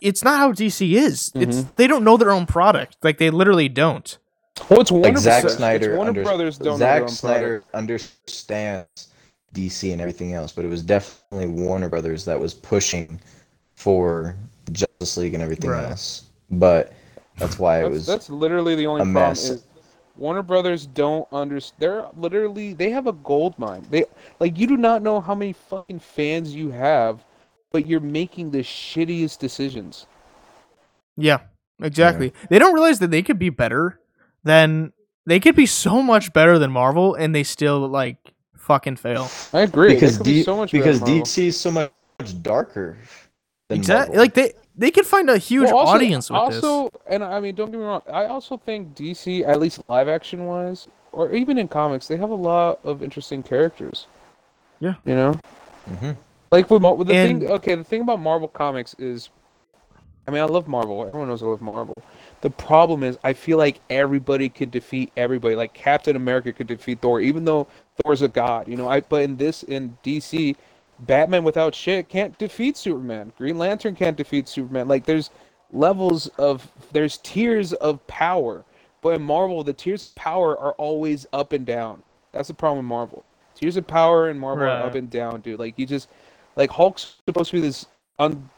[0.00, 1.32] It's not how DC is.
[1.34, 1.70] It's mm-hmm.
[1.76, 2.96] they don't know their own product.
[3.02, 4.16] Like they literally don't.
[4.70, 5.56] Well, it's Warner like Zack Brothers.
[5.58, 7.74] Snyder, It's Warner under- Brothers don't know their Zack own Snyder product.
[7.74, 9.08] understands
[9.54, 13.20] DC and everything else, but it was definitely Warner Brothers that was pushing
[13.74, 14.36] for
[14.72, 15.88] Justice League and everything Right.
[15.90, 16.24] else.
[16.50, 16.92] But
[17.38, 18.06] that's why it That's, was.
[18.06, 19.48] that's literally the only a problem mess.
[19.48, 19.64] is
[20.16, 21.80] Warner Brothers don't understand.
[21.80, 23.86] They're literally they have a gold mine.
[23.90, 24.04] They
[24.38, 27.24] like you do not know how many fucking fans you have,
[27.72, 30.06] but you're making the shittiest decisions.
[31.16, 31.40] Yeah,
[31.82, 32.32] exactly.
[32.48, 33.98] They don't realize that they could be better
[34.44, 34.92] than
[35.26, 38.16] they could be so much better than Marvel, and they still like
[38.56, 39.28] fucking fail.
[39.52, 39.94] I agree.
[39.94, 41.00] Because could be so much because.
[41.00, 41.90] DC is so much
[42.42, 42.96] darker.
[43.70, 44.16] Exactly.
[44.18, 46.64] Like they they could find a huge Well, also- audience with this.
[46.64, 48.02] also, and I mean, don't get me wrong.
[48.12, 52.30] I also think DC, at least live action wise, or even in comics, they have
[52.30, 54.06] a lot of interesting characters.
[54.80, 54.94] Yeah.
[55.04, 55.40] You know.
[55.90, 56.16] Mhm.
[56.52, 59.30] Like with, the And- thing, okay, the thing about Marvel comics is,
[60.28, 61.04] I mean, I love Marvel.
[61.04, 61.96] Everyone knows I love Marvel.
[62.42, 65.56] The problem is, I feel like everybody could defeat everybody.
[65.56, 67.66] Like Captain America could defeat Thor, even though
[68.04, 68.68] Thor's a god.
[68.68, 70.54] You know, I but in this in DC,
[71.00, 73.32] Batman without shit can't defeat Superman.
[73.38, 74.86] Green Lantern can't defeat Superman.
[74.88, 75.30] Like there's
[75.72, 78.64] levels of there's tiers of power.
[79.00, 82.02] But in Marvel, the tiers of power are always up and down.
[82.30, 83.24] That's the problem with Marvel.
[83.56, 85.58] Tiers of power in Marvel are up and down, dude.
[85.58, 86.08] Like you just
[86.56, 87.86] like Hulk's supposed to be this
[88.18, 88.48] un,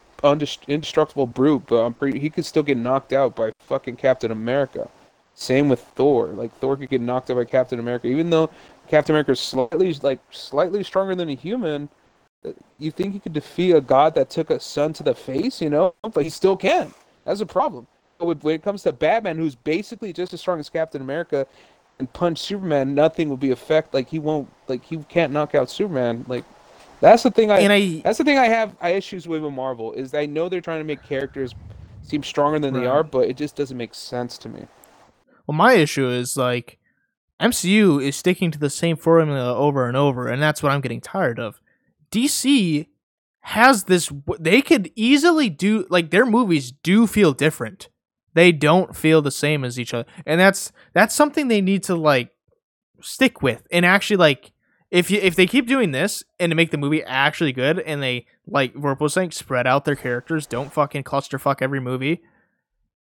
[0.67, 4.89] indestructible brute, but I'm pretty he could still get knocked out by fucking Captain America.
[5.35, 6.27] Same with Thor.
[6.27, 8.49] Like Thor could get knocked out by Captain America, even though
[8.87, 11.89] Captain America is slightly like slightly stronger than a human.
[12.45, 15.61] uh, You think he could defeat a god that took a son to the face,
[15.61, 15.93] you know?
[16.01, 16.93] But he still can.
[17.25, 17.87] That's a problem.
[18.17, 21.45] But when- it comes to Batman, who's basically just as strong as Captain America,
[21.99, 23.93] and punch Superman, nothing will be effect.
[23.93, 24.49] Like he won't.
[24.67, 26.25] Like he can't knock out Superman.
[26.27, 26.43] Like
[27.01, 27.59] that's the thing I.
[27.59, 30.49] and I That's the thing I have I issues with with Marvel is I know
[30.49, 31.53] they're trying to make characters
[32.01, 34.67] seem stronger than they are, but it just doesn't make sense to me.
[35.47, 36.77] well, my issue is like
[37.41, 41.01] MCU is sticking to the same formula over and over, and that's what I'm getting
[41.01, 41.59] tired of.
[42.11, 42.87] DC
[43.41, 47.89] has this; they could easily do like their movies do feel different.
[48.33, 51.95] They don't feel the same as each other, and that's that's something they need to
[51.95, 52.31] like
[53.01, 54.51] stick with and actually like
[54.91, 58.01] if you if they keep doing this and to make the movie actually good and
[58.01, 62.21] they like was saying spread out their characters don't fucking clusterfuck every movie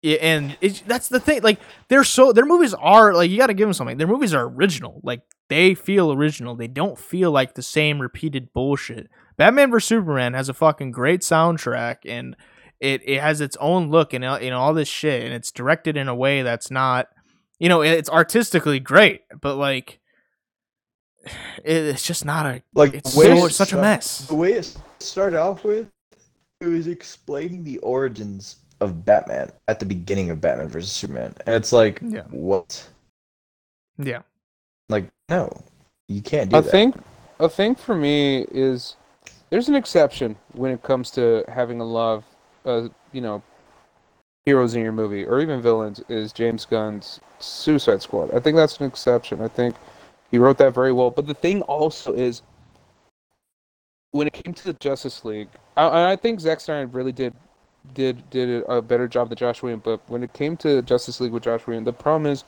[0.03, 0.57] and
[0.88, 3.73] that's the thing like they're so their movies are like you got to give them
[3.73, 3.98] something.
[3.98, 4.99] Their movies are original.
[5.03, 6.56] Like they feel original.
[6.56, 9.10] They don't feel like the same repeated bullshit.
[9.38, 9.88] Batman vs.
[9.88, 12.35] Superman has a fucking great soundtrack and
[12.80, 16.07] it, it has its own look and, and all this shit and it's directed in
[16.07, 17.10] a way that's not
[17.60, 19.99] you know it's artistically great but like
[21.64, 25.39] it's just not a like it's so it's such a mess The way it started
[25.39, 25.88] off with,
[26.60, 31.56] it was explaining the origins of Batman at the beginning of Batman versus Superman, and
[31.56, 32.23] it's like, Yeah.
[32.31, 32.88] what?
[33.98, 34.22] yeah
[34.89, 35.49] Like, no,
[36.07, 36.57] You can't do that.
[36.57, 36.72] I that.
[36.72, 36.95] think
[37.39, 38.95] a thing for me is
[39.49, 42.23] there's an exception when it comes to having a lot of
[42.65, 43.41] uh, you know
[44.45, 48.34] heroes in your movie or even villains is James Gunn's Suicide Squad.
[48.34, 49.41] I think that's an exception.
[49.41, 49.76] I think
[50.32, 51.12] he wrote that very well.
[51.12, 52.41] But the thing also is
[54.12, 57.34] when it came to the Justice League, I, I think Zack Snyder really did
[57.94, 59.82] did did a better job than Josh Whedon.
[59.84, 62.44] But when it came to Justice League with Josh Whedon, the problem is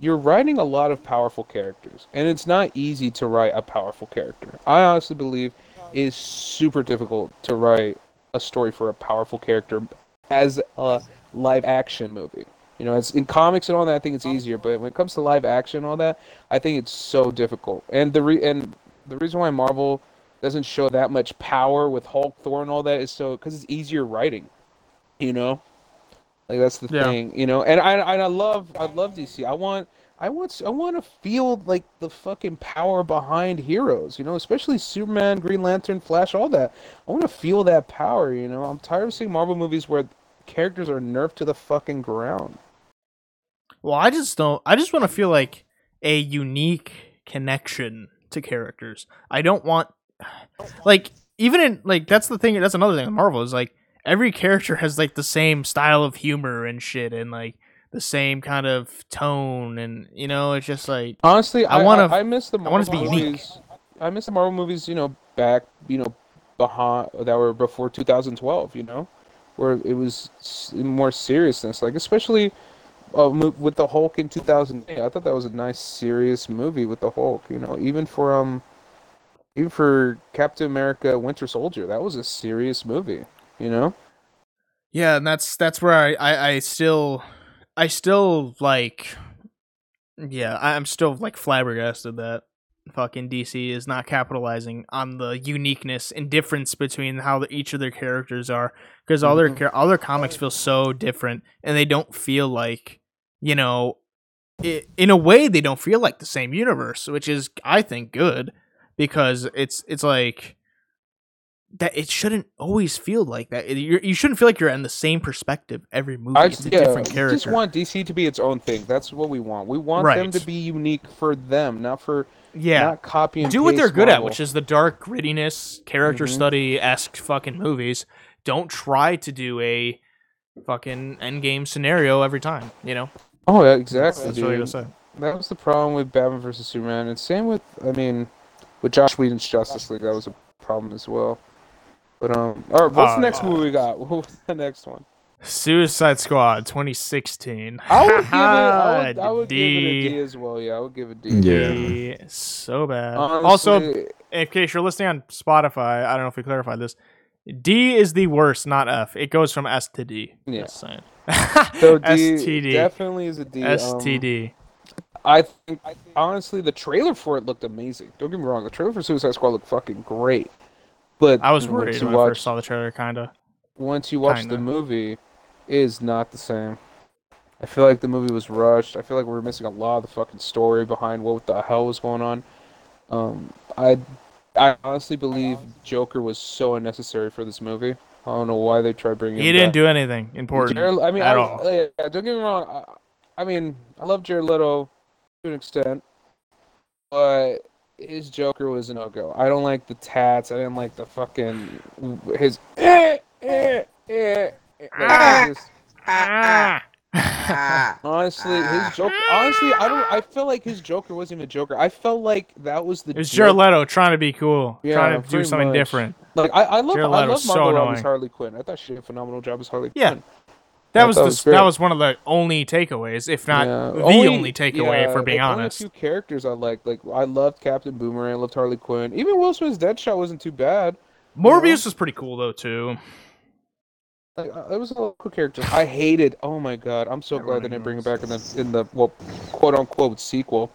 [0.00, 4.08] you're writing a lot of powerful characters, and it's not easy to write a powerful
[4.08, 4.58] character.
[4.66, 5.52] I honestly believe
[5.92, 7.98] it is super difficult to write
[8.32, 9.82] a story for a powerful character
[10.30, 11.00] as a
[11.32, 12.44] live action movie.
[12.78, 13.94] You know, it's in comics and all that.
[13.94, 16.18] I think it's easier, but when it comes to live action and all that,
[16.50, 17.84] I think it's so difficult.
[17.90, 18.74] And the re- and
[19.06, 20.02] the reason why Marvel
[20.42, 23.66] doesn't show that much power with Hulk, Thor, and all that is so because it's
[23.68, 24.48] easier writing.
[25.20, 25.62] You know,
[26.48, 27.04] like that's the Yeah.
[27.04, 27.38] thing.
[27.38, 29.44] You know, and I and I love I love DC.
[29.44, 29.88] I want
[30.18, 34.18] I want I want to feel like the fucking power behind heroes.
[34.18, 36.74] You know, especially Superman, Green Lantern, Flash, all that.
[37.06, 38.34] I want to feel that power.
[38.34, 40.08] You know, I'm tired of seeing Marvel movies where
[40.46, 42.58] characters are nerfed to the fucking ground.
[43.82, 44.62] Well, I just don't.
[44.64, 45.64] I just want to feel like
[46.02, 46.92] a unique
[47.26, 49.06] connection to characters.
[49.30, 49.88] I don't want
[50.84, 52.58] like even in like that's the thing.
[52.60, 53.06] That's another thing.
[53.06, 57.12] with Marvel is like every character has like the same style of humor and shit,
[57.12, 57.56] and like
[57.90, 62.06] the same kind of tone, and you know, it's just like Honestly, I I, wanna-
[62.06, 63.40] I, I miss the I want Marvel to be unique.
[64.00, 64.88] I miss the Marvel movies.
[64.88, 66.14] You know, back you know
[66.56, 68.74] behind that were before 2012.
[68.76, 69.08] You know,
[69.56, 70.30] where it was
[70.72, 71.82] more seriousness.
[71.82, 72.52] Like especially
[73.16, 74.98] uh, with the Hulk in 2008.
[74.98, 77.44] I thought that was a nice serious movie with the Hulk.
[77.48, 78.62] You know, even for um,
[79.56, 83.24] even for Captain America: Winter Soldier, that was a serious movie.
[83.58, 83.94] You know.
[84.92, 87.22] Yeah, and that's that's where I, I, I still
[87.76, 89.16] I still like
[90.16, 92.44] yeah, I'm still like flabbergasted that
[92.92, 97.80] fucking DC is not capitalizing on the uniqueness and difference between how the, each of
[97.80, 98.72] their characters are
[99.06, 99.58] because all their Mhm.
[99.58, 103.00] char- all their comics feel so different and they don't feel like
[103.40, 103.98] you know
[104.62, 108.12] i in a way they don't feel like the same universe, which is I think
[108.12, 108.52] good
[108.96, 110.56] because it's it's like
[111.78, 113.66] that it shouldn't always feel like that.
[113.66, 116.36] It- you're, you shouldn't feel like you're in the same perspective every movie.
[116.38, 117.36] I it's a yeah, different we character.
[117.36, 118.84] just want DC to be its own thing.
[118.86, 119.68] That's what we want.
[119.68, 123.62] We want them to be unique for them, not for yeah, not copy and do
[123.64, 126.28] what they're good at, which is the dark grittiness, character Mhm.
[126.34, 128.06] study esque fucking movies.
[128.44, 130.00] Don't try to do a
[130.66, 132.70] fucking endgame scenario every time.
[132.84, 133.10] You know,
[133.48, 134.24] oh yeah, exactly.
[134.26, 134.86] that's what I gotta say.
[135.18, 138.28] That was the problem with Batman versus Superman, and same with I mean,
[138.82, 141.38] with Josh Whedon's Justice League, that was a problem as well.
[142.26, 143.48] But um, all right, what's Oh, the next yeah.
[143.50, 143.98] movie we got?
[144.08, 145.04] What's the next one?
[145.42, 147.78] Suicide Squad 2016.
[147.86, 148.32] I would give it.
[148.34, 150.06] I would, I would give it D.
[150.06, 150.58] a D as well.
[150.58, 151.50] Yeah, I would give it a D.
[151.50, 151.68] Yeah.
[151.68, 153.18] D, so bad.
[153.18, 156.96] Honestly, also, in case you're listening on Spotify, I don't know if we clarified this.
[157.60, 159.16] D is the worst, not F.
[159.16, 160.32] It goes from S to D.
[160.46, 160.62] Yeah.
[160.62, 161.02] Just saying.
[161.78, 162.72] so D STD.
[162.72, 163.62] definitely is a D.
[163.64, 164.52] um, STD.
[165.26, 165.78] I think
[166.16, 168.12] honestly, the trailer for it looked amazing.
[168.18, 170.50] Don't get me wrong, the trailer for Suicide Squad looked fucking great.
[171.18, 173.32] But I was worried when I first saw the trailer, kinda.
[173.76, 174.56] once you watch Kinda.
[174.56, 175.18] the movie, it
[175.68, 176.78] is not the same.
[177.60, 178.96] I feel like the movie was rushed.
[178.96, 181.62] I feel like we are missing a lot of the fucking story behind what the
[181.62, 182.42] hell was going on.
[183.10, 183.98] Um, I,
[184.56, 187.92] I honestly believe Joker was so unnecessary for this movie.
[188.26, 189.40] I don't know why they tried bringing.
[189.40, 189.74] He didn't back.
[189.74, 190.76] do anything important.
[190.76, 191.60] Jared, I mean, at I, all.
[191.64, 192.84] yeah, don't get me wrong.
[193.38, 194.88] I, I mean, I love Jared Leto
[195.42, 196.02] to an extent,
[197.10, 197.58] but
[197.98, 199.32] his Joker was a no go.
[199.36, 200.50] I don't like the tats.
[200.52, 201.80] I didn't like the fucking
[202.38, 202.58] his.
[202.76, 204.50] Eh, eh, eh,
[204.80, 205.70] eh, like, he just-
[206.06, 206.84] Ah.
[208.02, 209.14] honestly, his Joker.
[209.30, 210.12] Honestly, I don't.
[210.12, 211.78] I feel like his Joker wasn't even a Joker.
[211.78, 213.12] I felt like that was the.
[213.12, 215.74] It was joke- Jared Leto trying to be cool, Yeah, trying to do something much.
[215.76, 216.14] different.
[216.34, 218.02] Like I, I love, Jared I Leto love was so Margot Robbie's.
[218.02, 218.56] Harley Quinn.
[218.56, 220.10] I thought she did a phenomenal job as Harley Yeah.
[220.10, 220.22] Quinn.
[220.94, 224.02] That was the was that was one of the only takeaways, if not Yeah, the
[224.04, 225.82] only, takeaway, yeah, if we're being honest.
[225.82, 226.86] Only a few characters I liked.
[226.86, 228.32] Like I loved Captain Boomerang.
[228.32, 229.12] I loved Harley Quinn.
[229.12, 230.96] Even Will Smith's Deadshot wasn't too bad.
[231.36, 232.96] Morbius was pretty cool though too.
[234.36, 235.62] Like uh, it was a cool character.
[235.72, 236.36] I hated.
[236.44, 237.08] Oh my god!
[237.08, 239.08] I'm so glad they didn't bring it back in the in the well,
[239.52, 240.72] quote unquote sequel.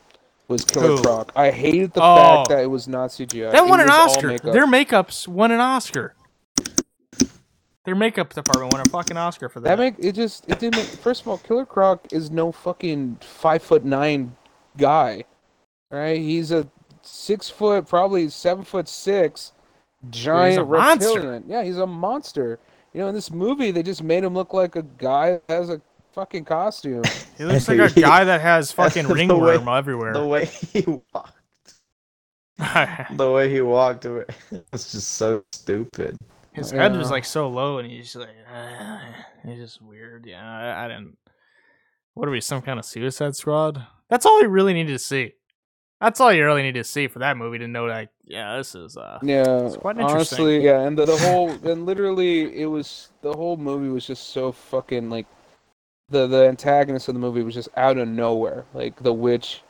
[0.50, 1.02] Was Killer?
[1.02, 1.32] Croc.
[1.36, 2.16] I hated the Oh.
[2.16, 3.52] fact that it was not CGI.
[3.52, 4.28] That won an Oscar.
[4.28, 4.52] makeup.
[4.52, 6.16] Their makeups won an Oscar.
[7.86, 9.78] Their makeup department won a fucking Oscar for that.
[9.78, 10.78] That make it just it didn't.
[10.78, 14.36] Make, first of all, Killer Croc is no fucking five foot nine
[14.78, 15.24] guy,
[15.90, 16.18] right?
[16.20, 16.68] He's a
[17.02, 19.54] six foot, probably seven foot six,
[20.10, 21.08] giant monster.
[21.14, 21.44] reptilian.
[21.48, 22.60] Yeah, he's a monster.
[22.94, 25.70] You know, in this movie, they just made him look like a guy that has
[25.70, 25.82] a
[26.12, 27.04] fucking costume.
[27.38, 30.14] he looks like a guy that has fucking ringworm way- everywhere.
[30.14, 31.36] The way he walked.
[33.16, 34.26] the way he walked away
[34.72, 36.18] was just so stupid.
[36.60, 39.00] His head was like so low, and he's just like, uh,
[39.48, 40.26] he's just weird.
[40.26, 41.18] Yeah, I, I didn't.
[42.14, 42.42] What are we?
[42.42, 43.86] Some kind of Suicide Squad?
[44.10, 45.34] That's all you really needed to see.
[46.02, 48.10] That's all you really need to see for that movie to know that.
[48.24, 48.96] Yeah, this is.
[48.96, 50.38] uh Yeah, it's quite interesting.
[50.40, 54.30] honestly, yeah, and the, the whole and literally it was the whole movie was just
[54.30, 55.28] so fucking like
[56.10, 59.62] the the antagonist of the movie was just out of nowhere, like the witch.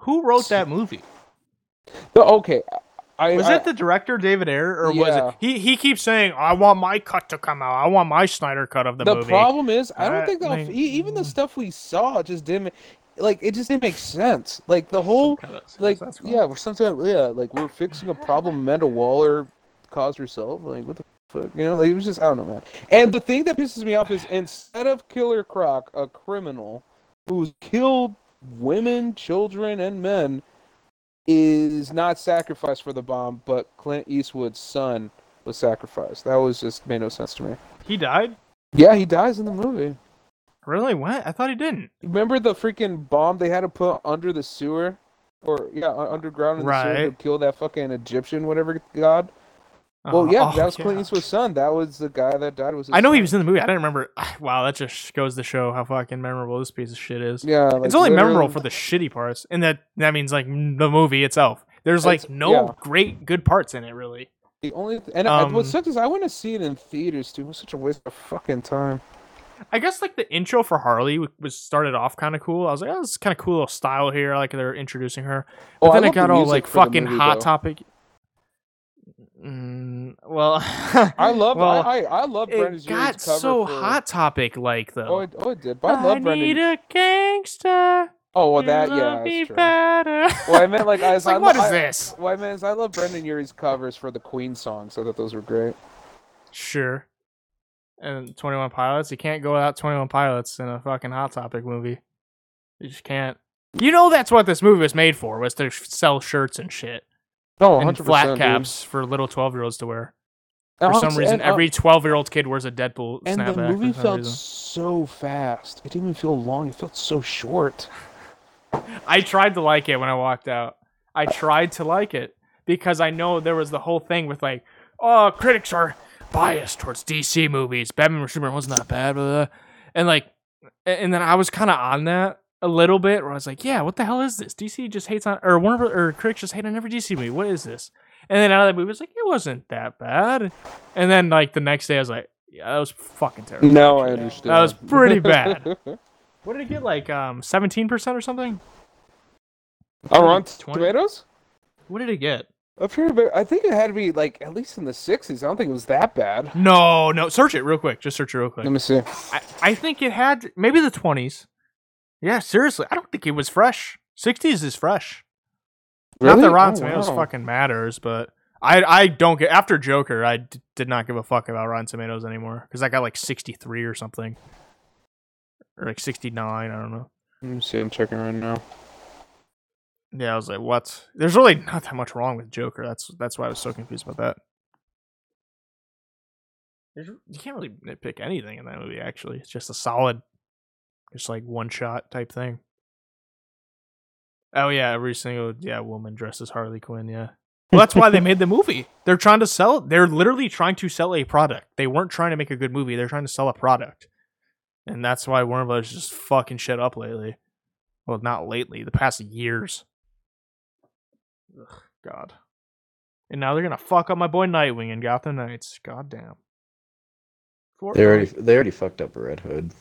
[0.00, 1.02] Who wrote that movie?
[2.12, 2.62] The, okay,
[3.18, 5.34] I Was I, that the director David Ayer, or was it?
[5.40, 7.74] He he keeps saying, "I want my cut to come out.
[7.74, 10.26] I want my Snyder cut of the, the movie." The problem is I don't I
[10.26, 12.74] think that mean- even the stuff we saw just didn't
[13.16, 14.60] like it just didn't make sense.
[14.66, 15.38] Like the whole
[15.78, 19.46] like yeah, we're sometimes yeah, like we're fixing a problem Amanda Waller
[19.90, 20.60] caused herself.
[20.62, 21.76] Like what the fuck, you know?
[21.76, 22.62] Like it was just I don't know, man.
[22.90, 26.82] And the thing that pisses me off is instead of Killer Croc, a criminal
[27.26, 28.14] who's killed
[28.58, 30.42] women, children, and men,
[31.26, 35.10] is not sacrificed for the bomb, but Clint Eastwood's son
[35.44, 36.24] was sacrificed.
[36.24, 37.56] That was just made no sense to me.
[37.86, 38.36] he died.
[38.74, 39.96] Yeah, he dies in the movie.
[40.66, 40.94] Really?
[40.94, 41.26] What?
[41.26, 41.90] I thought he didn't.
[42.02, 44.98] Remember the freaking bomb they had to put under the sewer,
[45.42, 49.30] or yeah, underground in the sewer to kill that fucking Egyptian whatever god?
[50.12, 51.00] Well, Uh, yeah, oh, that was Clint yeah.
[51.02, 51.54] Eastwood's son.
[51.54, 52.74] That was the guy that died.
[52.74, 53.58] Was I know he was in the movie.
[53.60, 54.12] I didn't remember.
[54.40, 57.44] Wow, that just goes to show how fucking memorable this piece of shit is.
[57.44, 60.90] Yeah, like, it's only memorable for the shitty parts, and that that means like the
[60.90, 61.64] movie itself.
[61.84, 62.72] There's like It's- no yeah.
[62.80, 64.30] great good parts in it, really.
[64.62, 65.00] the only.
[65.14, 67.42] And I- um, what sucks is I want to see it in theaters too.
[67.42, 69.00] It was such a waste of fucking time.
[69.72, 72.66] I guess like the intro for Harley was started off kind of cool.
[72.66, 74.36] I was like, oh, this is kind of cool little style here.
[74.36, 75.46] Like they're introducing her,
[75.80, 77.40] but Oh, then it got all like fucking movie, hot though.
[77.44, 77.82] topic.
[79.44, 80.54] Mm, well,
[81.18, 81.58] I love.
[81.58, 84.94] Well, I, I I love it Brendon got Urie's cover so for, hot topic like
[84.94, 85.06] though.
[85.16, 85.80] Oh, it, oh, it did.
[85.80, 86.58] But I love need Brendon.
[86.58, 88.12] a gangster.
[88.34, 89.56] Oh, well, that yeah, that's true.
[89.56, 90.28] better.
[90.48, 92.14] Well, I meant like I was like, I, what is I- this?
[92.18, 94.96] Well, I meant is I love Brendon Urie's covers for the Queen songs.
[94.96, 95.74] I thought those were great.
[96.50, 97.06] Sure.
[98.00, 101.32] And Twenty One Pilots, you can't go without Twenty One Pilots in a fucking Hot
[101.32, 101.98] Topic movie.
[102.80, 103.36] You just can't.
[103.78, 107.04] You know that's what this movie was made for, was to sell shirts and shit
[107.60, 108.38] Oh, and 100%, flat dude.
[108.38, 110.14] caps for little twelve year olds to wear.
[110.80, 113.40] And For some reason, and, uh, every twelve year old kid wears a Deadpool and
[113.40, 114.32] the movie felt reason.
[114.32, 115.78] so fast.
[115.84, 116.68] It didn't even feel long.
[116.68, 117.88] It felt so short.
[119.06, 120.76] I tried to like it when I walked out.
[121.14, 124.64] I tried to like it because I know there was the whole thing with like,
[125.00, 125.96] oh, critics are
[126.30, 127.90] biased towards DC movies.
[127.90, 129.46] Batman vs Superman wasn't that bad, blah, blah.
[129.94, 130.26] and like,
[130.84, 133.64] and then I was kind of on that a little bit, where I was like,
[133.64, 134.54] yeah, what the hell is this?
[134.54, 137.30] DC just hates on, or Warner or critics just hate on every DC movie.
[137.30, 137.90] What is this?
[138.28, 140.52] And then out of that movie, I was like, it wasn't that bad.
[140.94, 143.68] And then like the next day, I was like, yeah, that was fucking terrible.
[143.68, 144.50] No, I understand.
[144.50, 145.76] That was pretty bad.
[146.46, 146.84] What did it get?
[146.84, 148.60] Like um, seventeen percent or something?
[150.12, 150.78] oh, on 20?
[150.78, 151.24] Tomatoes?
[151.88, 152.46] What did it get?
[152.80, 155.42] Up here, I think it had to be like at least in the 60s.
[155.42, 156.54] I don't think it was that bad.
[156.54, 157.28] No, no.
[157.30, 158.00] Search it real quick.
[158.00, 158.64] Just search it real quick.
[158.64, 159.00] Let me see.
[159.32, 161.48] I, I think it had maybe the twenties.
[162.20, 162.86] Yeah, seriously.
[162.90, 163.98] I don't think it was fresh.
[164.14, 165.24] Sixties is fresh.
[166.20, 166.42] Not Really?
[166.42, 167.16] that Rotten Oh, Tomatoes wow.
[167.16, 168.30] fucking matters, but
[168.62, 170.24] I I don't get after Joker.
[170.24, 173.16] I d- did not give a fuck about Rotten Tomatoes anymore because I got like
[173.16, 174.36] sixty three or something,
[175.76, 176.70] or like sixty nine.
[176.70, 177.10] I don't know.
[177.42, 177.78] Let me see.
[177.78, 178.62] I'm checking right now.
[180.10, 181.06] Yeah, I was like, what?
[181.14, 182.86] There's really not that much wrong with Joker.
[182.86, 184.36] That's that's why I was so confused about that.
[186.94, 188.98] There's, you can't really nitpick anything in that movie.
[188.98, 190.22] Actually, it's just a solid,
[191.12, 192.58] just like one shot type thing.
[194.54, 197.08] Oh yeah, every single yeah woman dresses Harley Quinn.
[197.08, 197.30] Yeah,
[197.70, 198.86] well that's why they made the movie.
[199.04, 199.80] They're trying to sell.
[199.80, 201.66] They're literally trying to sell a product.
[201.76, 202.96] They weren't trying to make a good movie.
[202.96, 204.08] They're trying to sell a product,
[204.86, 207.36] and that's why Warner Brothers just fucking shit up lately.
[208.06, 208.82] Well, not lately.
[208.84, 209.84] The past years.
[211.60, 212.34] Ugh, God.
[213.28, 215.80] And now they're gonna fuck up my boy Nightwing and Gotham Knights.
[215.84, 216.36] God damn.
[217.94, 219.72] They already they already fucked up Red Hood.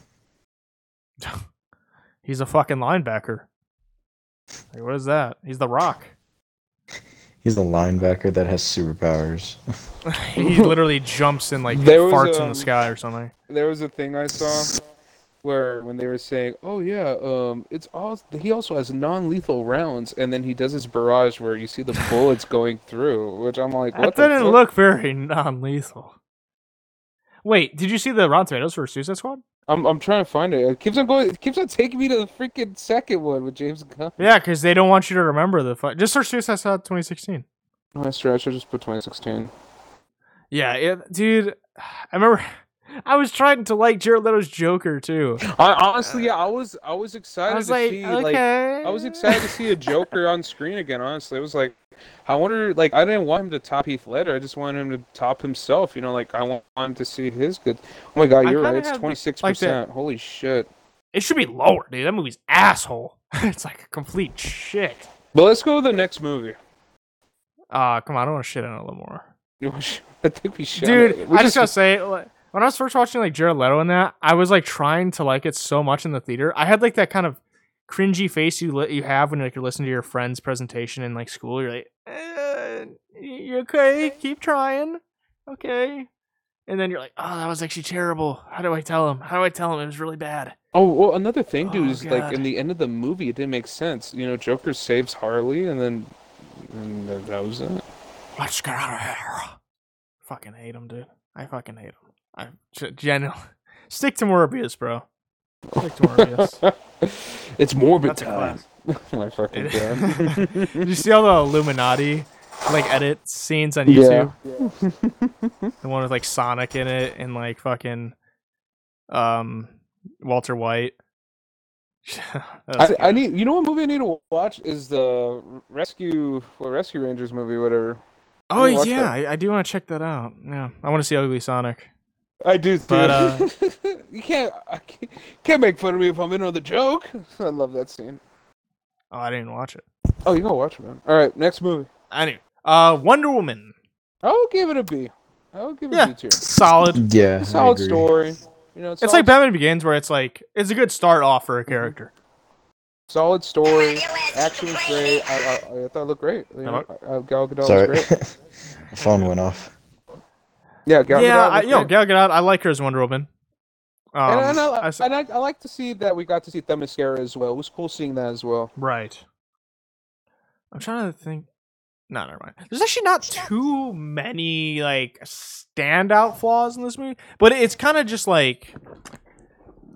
[2.24, 3.42] He's a fucking linebacker.
[4.74, 5.38] Like, what is that?
[5.46, 6.06] He's the Rock.
[7.44, 9.58] He's a linebacker that has superpowers.
[10.34, 13.32] he literally jumps and like There was, farts in um, the sky or something.
[13.50, 14.80] There was a thing I saw
[15.44, 20.14] where when they were saying, "Oh yeah, um, it's all he also has non-lethal rounds,"
[20.14, 23.72] and then he does his barrage where you see the bullets going through, which I'm
[23.72, 26.16] like, That "What the didn't fuck?" look very non-lethal.
[27.44, 29.40] Wait, did you see the Rotten Tomatoes for Suicide Squad?
[29.68, 30.62] I'm I'm trying to find it.
[30.62, 31.30] It keeps on going.
[31.30, 34.12] It keeps on taking me to the freaking second one with James Gunn.
[34.20, 35.76] Yeah, because they don't want you to remember the.
[35.76, 37.44] Fu- just search Suicide Squad 2016.
[37.96, 38.34] Oh, that's true.
[38.34, 39.50] I should just put 2016.
[40.52, 41.56] Yeah, it, dude.
[41.78, 42.44] I remember.
[43.06, 45.38] I was trying to like Jared Leto's Joker too.
[45.58, 48.24] I honestly, yeah, I was I was excited I was to like, see okay.
[48.24, 51.02] like I was excited to see a Joker on screen again.
[51.02, 51.76] Honestly, it was like
[52.28, 54.36] I wonder, like, I didn't want him to top Heath Ledger.
[54.36, 55.96] I just wanted him to top himself.
[55.96, 57.78] You know, like I want him to see his good.
[58.16, 58.76] Oh my god, you're right.
[58.76, 59.92] It's twenty six percent.
[59.92, 60.70] Holy shit.
[61.14, 62.06] It should be lower, dude.
[62.06, 63.18] That movie's asshole.
[63.36, 64.98] it's like a complete shit.
[65.34, 66.56] But let's go to the next movie.
[67.70, 69.26] Uh, come on, I don't want to shit on it a little more.
[70.24, 70.86] I think we should.
[70.86, 73.82] Dude, We I just gotta say, like, when I was first watching like Jared Leto
[73.82, 76.54] in that, I was like trying to like it so much in the theater.
[76.56, 77.42] I had like that kind of
[77.92, 81.14] cringy face you li- you have when like you're listening to your friend's presentation in
[81.14, 81.62] like school.
[81.62, 82.86] You're like, eh,
[83.20, 84.10] you okay?
[84.22, 85.00] Keep trying,
[85.52, 86.08] okay.
[86.66, 88.42] And then you're like, oh, that was actually terrible.
[88.50, 89.20] How do I tell him?
[89.20, 90.54] How do I tell him it was really bad?
[90.74, 93.36] Oh well, another thing, dude, Oh, is like in the end of the movie, it
[93.36, 94.14] didn't make sense.
[94.14, 96.06] You know, Joker saves Harley, and then
[96.72, 97.84] and that- was it.
[98.40, 99.58] Let's get out of here.
[100.24, 101.06] Fucking hate him, dude.
[101.36, 102.05] I fucking hate him.
[102.36, 102.48] I
[102.96, 103.38] genuinely
[103.90, 105.04] stick to Morbius, bro.
[105.78, 106.76] Stick to Morbius.
[107.58, 108.60] it's morbid time.
[109.12, 110.50] My fucking god.
[110.54, 112.26] Did you see all the Illuminati
[112.72, 114.32] like edit scenes on Yeah.
[114.44, 115.74] YouTube?
[115.82, 118.14] The one with like Sonic in it and like fucking
[119.10, 119.68] um
[120.22, 120.94] Walter White.
[122.68, 123.36] I, I need.
[123.38, 127.58] You know what movie I need to watch is the Rescue, well, Rescue Rangers movie,
[127.58, 127.98] whatever.
[128.52, 129.10] oh yeah.
[129.12, 130.34] I, I do want to check that out.
[130.46, 131.90] Yeah, I want to see Ugly Sonic.
[132.46, 132.78] I do.
[132.78, 132.86] Too.
[132.88, 133.50] But, uh,
[134.12, 134.54] you can't.
[134.72, 135.12] I can't,
[135.44, 137.10] can't make fun of me if I'm in on the joke.
[137.40, 138.20] I love that scene.
[139.12, 139.84] Oh, I didn't watch it.
[140.26, 141.02] Oh, you gotta watch it, man.
[141.08, 141.88] All right, next movie.
[142.12, 143.74] I Anyway, uh, Wonder Woman.
[144.24, 145.10] I'll give it a B.
[145.54, 146.32] I'll give it Yeah, a B tier.
[146.32, 147.14] solid.
[147.14, 147.88] Yeah, I Solid agree.
[147.88, 148.36] story.
[148.76, 151.46] You know, It's solid, like Batman Begins, where it's like it's a good start off
[151.46, 152.12] for a character.
[153.10, 153.98] solid story.
[154.36, 155.22] Action was great.
[155.30, 156.46] I, I, I thought it looked great.
[156.56, 158.38] You know, uh, Gal Gadot Sorry, was great.
[158.92, 159.75] my phone went off.
[160.86, 161.84] Yeah, Gal yeah, Gadot I, yo.
[161.86, 163.28] Gal Gadot, I like her as Wonder Woman.
[164.14, 166.52] Um, and, and, I, I and I, I like to see that we got to
[166.52, 167.52] see Themyscira as well.
[167.52, 168.72] It was cool seeing that as well.
[168.78, 169.22] Right.
[170.72, 171.46] I'm trying to think.
[172.10, 172.56] No, never mind.
[172.70, 178.06] There's actually not too many like standout flaws in this movie, but it's kind of
[178.06, 178.74] just like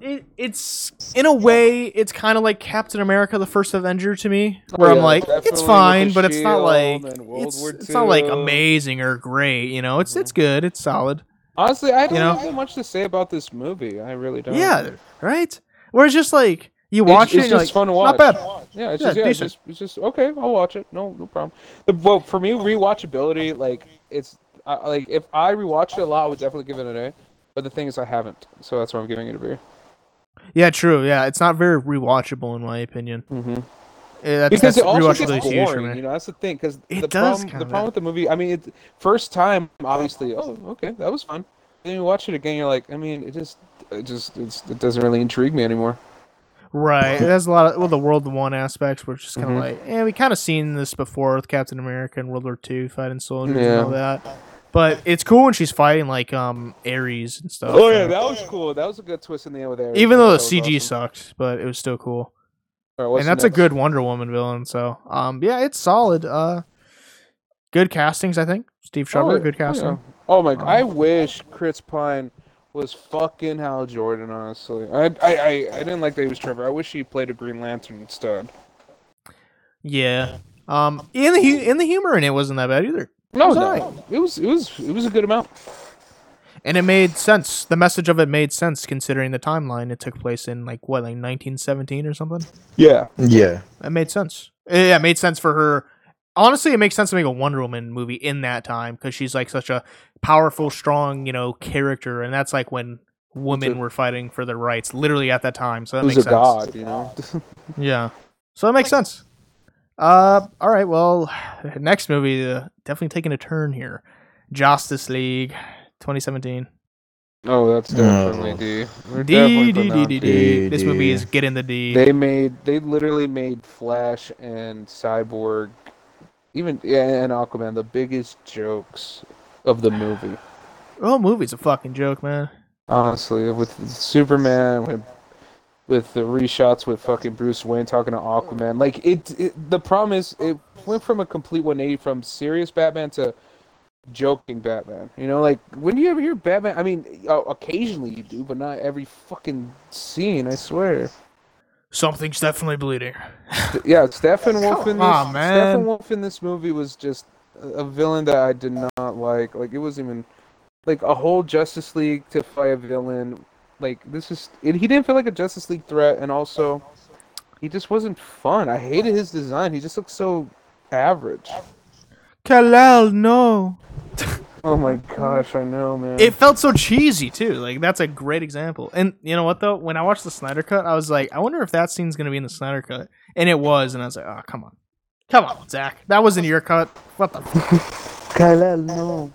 [0.02, 4.30] it, it's in a way it's kind of like Captain America: The First Avenger to
[4.30, 7.64] me, where Oh, I'm like it's fine, but it's not like shield and World it's,
[7.64, 9.70] it's not like amazing or great.
[9.70, 11.24] You know, it's it's good, it's solid.
[11.58, 12.36] Honestly, I don't You know?
[12.36, 14.00] have much to say about this movie.
[14.00, 14.56] I really don't.
[14.56, 15.60] Yeah, right.
[15.92, 18.18] Where it's just like you watch it's, it, it's just like, fun to watch.
[18.18, 18.36] not bad.
[18.74, 20.28] Yeah, it's Yeah, just yeah, it's just, it's just okay.
[20.28, 20.88] I'll watch it.
[20.92, 21.52] No, no problem.
[21.86, 26.24] The well for me rewatchability, like it's uh, like if I rewatched it a lot,
[26.26, 27.14] I would definitely give it an A.
[27.56, 29.58] But the thing is, I haven't, so that's why I'm giving it a B.
[30.54, 31.06] Yeah, true.
[31.06, 33.24] Yeah, it's not very rewatchable in my opinion.
[33.32, 33.56] Mm-hmm.
[34.22, 35.96] Eh, That's, Because that's it also gets boring.
[35.96, 36.56] You know, that's the thing.
[36.58, 39.70] Because It the does problem, the problem with the movie, I mean, it first time,
[39.84, 41.46] obviously, oh, okay, that was fun.
[41.84, 43.58] Then you watch it again, you're like, I mean, it just,
[43.92, 45.98] it just, it's, it doesn't really intrigue me anymore.
[46.74, 47.14] Right.
[47.14, 49.56] It has a lot of well the World War One aspects, which is kind of
[49.56, 49.60] Mhm.
[49.60, 52.90] like, yeah, we kind of seen this before with Captain America and World War Two
[52.90, 53.72] fighting soldiers Yeah.
[53.78, 54.22] and all that.
[54.72, 57.72] But it's cool when she's fighting like um Ares and stuff.
[57.74, 58.74] Oh yeah, that was cool.
[58.74, 59.98] That was a good twist in the end with Ares.
[59.98, 60.80] even though the CG awesome.
[60.80, 62.34] sucked, but it was still cool.
[62.98, 64.66] Right, and that's a good Wonder Woman villain.
[64.66, 66.26] So um yeah, it's solid.
[66.26, 66.64] Uh,
[67.72, 68.68] good castings, I think.
[68.82, 69.68] Steve Trevor, Oh, good yeah.
[69.68, 70.00] casting.
[70.28, 70.54] Oh my!
[70.54, 72.30] Um, I wish Chris Pine
[72.74, 74.30] was fucking Hal Jordan.
[74.30, 76.66] Honestly, I, I I I didn't like that he was Trevor.
[76.68, 78.50] I wish he played a Green Lantern instead.
[79.82, 80.38] Yeah.
[80.68, 83.10] Um, in the in the humor in it wasn't that bad either.
[83.34, 84.04] No, was no, alright.
[84.10, 85.48] it was it was it was a good amount.
[86.66, 87.64] and it made sense.
[87.66, 89.92] The message of it made sense considering the timeline.
[89.92, 92.46] It took place in like what, like 1917 or something.
[92.76, 94.52] Yeah, Yeah, It made sense.
[94.68, 95.86] Eh, yeah, it made sense for her.
[96.36, 99.36] Honestly, it makes sense to make a Wonder Woman movie in that time because she's
[99.36, 99.84] like such a
[100.22, 103.00] powerful, strong, you know, character, and that's like when
[103.36, 105.86] women a- were fighting for their rights, literally at that time.
[105.86, 106.32] So that makes a sense.
[106.34, 107.14] god, you know.
[107.78, 108.10] Yeah.
[108.56, 109.24] So it makes sense.
[110.00, 110.88] Uh, all right.
[110.88, 111.30] Well,
[111.80, 114.02] next movie, uh, definitely taking a turn here.
[114.52, 115.52] Justice League,
[116.00, 116.68] 2017.
[117.46, 118.58] oh, that's definitely Oh.
[118.58, 118.86] D.
[119.12, 120.20] We're D definitely D D D D.
[120.20, 121.94] D, This movie is getting the D.
[121.94, 125.70] They made they literally made Flash and Cyborg,
[126.54, 129.24] even yeah, and Aquaman the biggest jokes
[129.66, 130.38] of the movie.
[131.02, 132.50] Oh, movie's a fucking joke, man.
[132.88, 135.02] Honestly, with Superman, with
[135.90, 139.70] with the reshots with fucking Bruce Wayne talking to Aquaman, like it, it.
[139.70, 143.34] The problem is, it went from a complete 180 from serious Batman to
[144.14, 145.10] joking Batman.
[145.18, 146.78] You know, like when do you ever hear Batman?
[146.78, 150.48] I mean, occasionally you do, but not every fucking scene.
[150.48, 151.10] I swear.
[151.92, 153.16] Something's definitely bleeding.
[153.84, 155.06] Yeah, Steppenwolf in this.
[155.06, 155.72] on, man.
[155.72, 157.26] Stephen Wolf in this movie was just
[157.62, 159.56] a a villain that I did not like.
[159.56, 160.26] Like it wasn't even
[160.86, 163.44] like a whole Justice League to fight a villain.
[163.80, 164.50] Like this is.
[164.62, 166.84] It, he didn't feel like a Justice League threat, and also
[167.62, 168.70] he just wasn't fun.
[168.70, 169.74] I hated his design.
[169.74, 170.50] He just looked so
[170.92, 171.50] average.
[172.46, 173.78] Kal-El, no.
[174.64, 176.20] Oh my gosh, I know, man.
[176.20, 177.54] It felt so cheesy too.
[177.54, 178.90] Like that's a great example.
[178.94, 179.76] And you know what though?
[179.76, 182.32] When I watched the Snyder cut, I was like, I wonder if that scene's gonna
[182.32, 183.08] be in the Snyder cut.
[183.36, 184.76] And it was, and I was like, oh come on.
[185.30, 186.00] Come on, Zach.
[186.08, 186.88] That wasn't your cut.
[187.18, 187.40] What the?
[188.36, 189.32] Kal-El, no.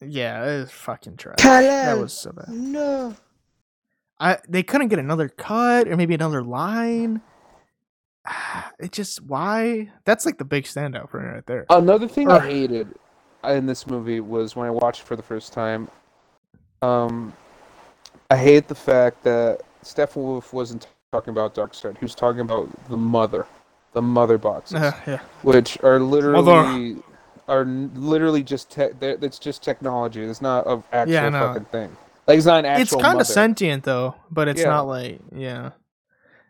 [0.00, 1.36] Yeah, it was fucking trash.
[1.38, 2.48] That was so bad.
[2.48, 3.16] No.
[4.20, 7.20] I they couldn't get another cut or maybe another line.
[8.78, 9.90] It just why?
[10.04, 11.66] That's like the big standout for me right there.
[11.68, 12.94] Another thing I hated
[13.44, 15.88] in this movie was when I watched it for the first time.
[16.80, 17.32] Um,
[18.30, 21.98] I hate the fact that Steppenwolf wasn't talking about Darkseid.
[21.98, 23.46] He was talking about the mother,
[23.94, 25.18] the mother boxes, Uh, yeah.
[25.42, 27.02] which are literally
[27.48, 30.22] are literally just te- it's just technology.
[30.22, 31.48] It's not an actual Yeah, know.
[31.48, 31.96] fucking thing.
[32.28, 32.82] Like it's not an actual.
[32.82, 33.20] It's kind mother.
[33.22, 34.68] of sentient though, but it's Yeah.
[34.68, 35.70] not like yeah.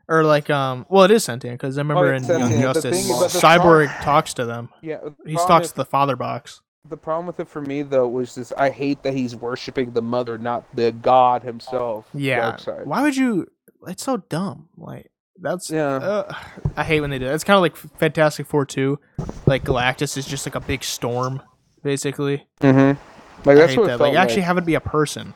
[0.08, 2.74] Or like um, well, it is sentient because I remember it's in Young sentient.
[2.74, 4.70] The Justice, Cyborg star- talks to them.
[4.82, 6.60] Yeah, the He talks to the father box.
[6.88, 10.00] the problem with it for me though was this: I hate that he's worshiping the
[10.02, 12.08] mother, not the god himself.
[12.14, 12.56] Yeah.
[12.84, 13.46] Why would you?
[13.86, 14.70] It's so dumb.
[14.78, 15.10] Like
[15.40, 15.96] that's Yeah.
[15.96, 16.34] Uh,
[16.76, 17.26] I hate when they do.
[17.26, 17.34] that.
[17.34, 18.98] It's kind of like Fantastic Four two.
[19.46, 21.42] Like Galactus is just like a big storm,
[21.82, 22.46] basically.
[22.62, 22.98] Mm-hmm.
[23.46, 23.98] Like I that's hate what it that.
[23.98, 25.34] felt Like actually have it be a person.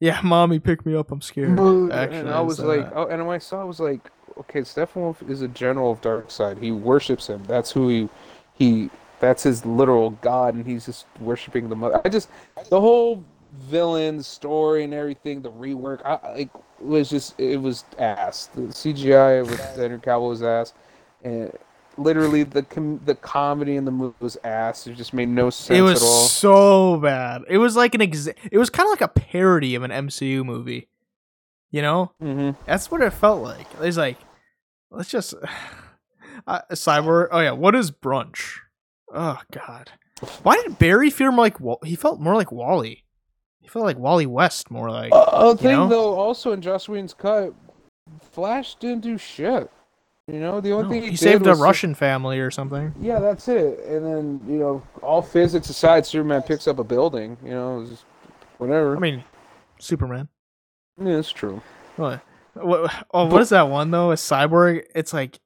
[0.00, 1.10] Yeah, mommy, pick me up.
[1.10, 1.58] I'm scared.
[1.92, 4.60] Actually, and I was like, oh, and when I saw, it, I was like, okay,
[4.60, 6.60] Steppenwolf is a general of Darkseid.
[6.60, 7.42] He worships him.
[7.46, 8.08] That's who he,
[8.54, 8.90] he,
[9.20, 12.00] that's his literal god, and he's just worshiping the mother.
[12.04, 12.28] I just,
[12.68, 13.24] the whole
[13.58, 18.46] villain story and everything, the rework, I I- like was just, it was ass.
[18.54, 20.74] The CGI with Henry Cavill was ass,
[21.24, 21.50] and
[21.98, 24.86] literally the com- the comedy in the movie was ass.
[24.86, 26.24] It just made no sense it was at all.
[26.26, 27.42] so bad.
[27.48, 28.26] It was like an ex.
[28.26, 30.88] It was kind of like a parody of an MCU movie.
[31.70, 33.66] You know, hmm that's what it felt like.
[33.80, 34.18] It's like,
[34.90, 35.34] let's just
[36.46, 37.28] uh, cyber.
[37.30, 38.58] Oh yeah, what is brunch?
[39.12, 39.90] Oh god,
[40.42, 43.04] why did Barry feel more like Wa- he felt more like Wally?
[43.60, 45.10] He felt like Wally West more like.
[45.12, 45.88] Uh, thing know?
[45.88, 47.52] though, also in Joss Whedon's cut,
[48.20, 49.70] Flash didn't do shit.
[50.28, 52.92] You know, the only No, thing he, he, saved a Russian family or something.
[53.00, 53.78] Yeah, that's it.
[53.86, 57.36] And then you know, all physics aside, Superman picks up a building.
[57.44, 57.86] You know,
[58.58, 58.96] whatever.
[58.96, 59.22] I mean,
[59.78, 60.28] Superman.
[61.00, 61.62] yeah, it's true.
[61.94, 62.22] What?
[62.54, 62.92] What?
[63.14, 64.10] Oh, what is that one though?
[64.10, 64.82] A cyborg.
[64.96, 65.38] It's like,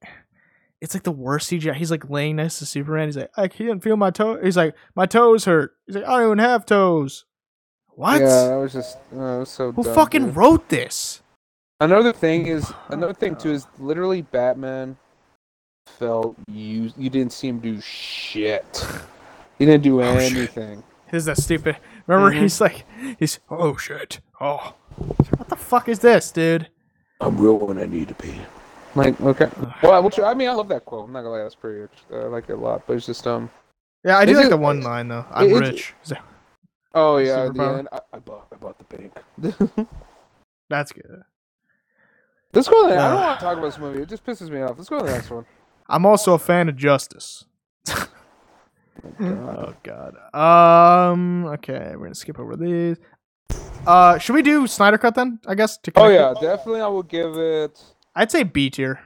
[0.79, 1.75] it's like the worst CGI.
[1.75, 3.07] He's like laying next to Superman.
[3.07, 4.41] He's like, I can't feel my toe.
[4.41, 5.73] He's like, my toes hurt.
[5.85, 7.25] He's like, I don't even have toes.
[7.89, 8.19] What?
[8.19, 9.71] Yeah, that was just uh, was so.
[9.73, 10.35] Who dumb, fucking dude.
[10.35, 11.21] wrote this?
[11.81, 14.95] Another thing is another thing too is literally Batman
[15.87, 18.85] felt you you didn't see him do shit.
[19.57, 20.31] He didn't do Oh, shit.
[20.35, 20.83] anything.
[21.11, 21.77] Is that stupid?
[22.07, 22.41] Remember, Mhm.
[22.41, 22.85] he's like,
[23.19, 24.21] he's oh shit.
[24.39, 24.75] Oh,
[25.37, 26.67] what the fuck is this, dude?
[27.19, 28.33] I'm real when I need to be.
[28.95, 29.49] Like okay.
[29.81, 31.05] Well, which I mean, I love that quote.
[31.05, 31.87] I'm not gonna lie, that's pretty.
[32.11, 33.49] Uh, I like it a lot, but it's just um.
[34.03, 35.25] Yeah, I do like it- the one line though.
[35.31, 35.93] I'm it's- rich.
[36.03, 36.21] He's like,
[36.93, 39.87] Oh yeah, at the end, I, I bought I bought the bank.
[40.69, 41.23] That's good.
[42.53, 42.99] Let's go to the.
[42.99, 44.01] I don't want to talk about this movie.
[44.01, 44.77] It just pisses me off.
[44.77, 45.45] Let's go to the next one.
[45.87, 47.45] I'm also a fan of Justice.
[49.19, 50.15] Oh god.
[50.35, 51.45] Um.
[51.45, 52.97] Okay, we're gonna skip over these.
[53.87, 55.39] Uh, should we do Snyder Cut then?
[55.47, 55.77] I guess.
[55.79, 56.41] To Oh yeah, it?
[56.41, 56.81] definitely.
[56.81, 57.81] I will give it.
[58.15, 58.99] I'd say B tier.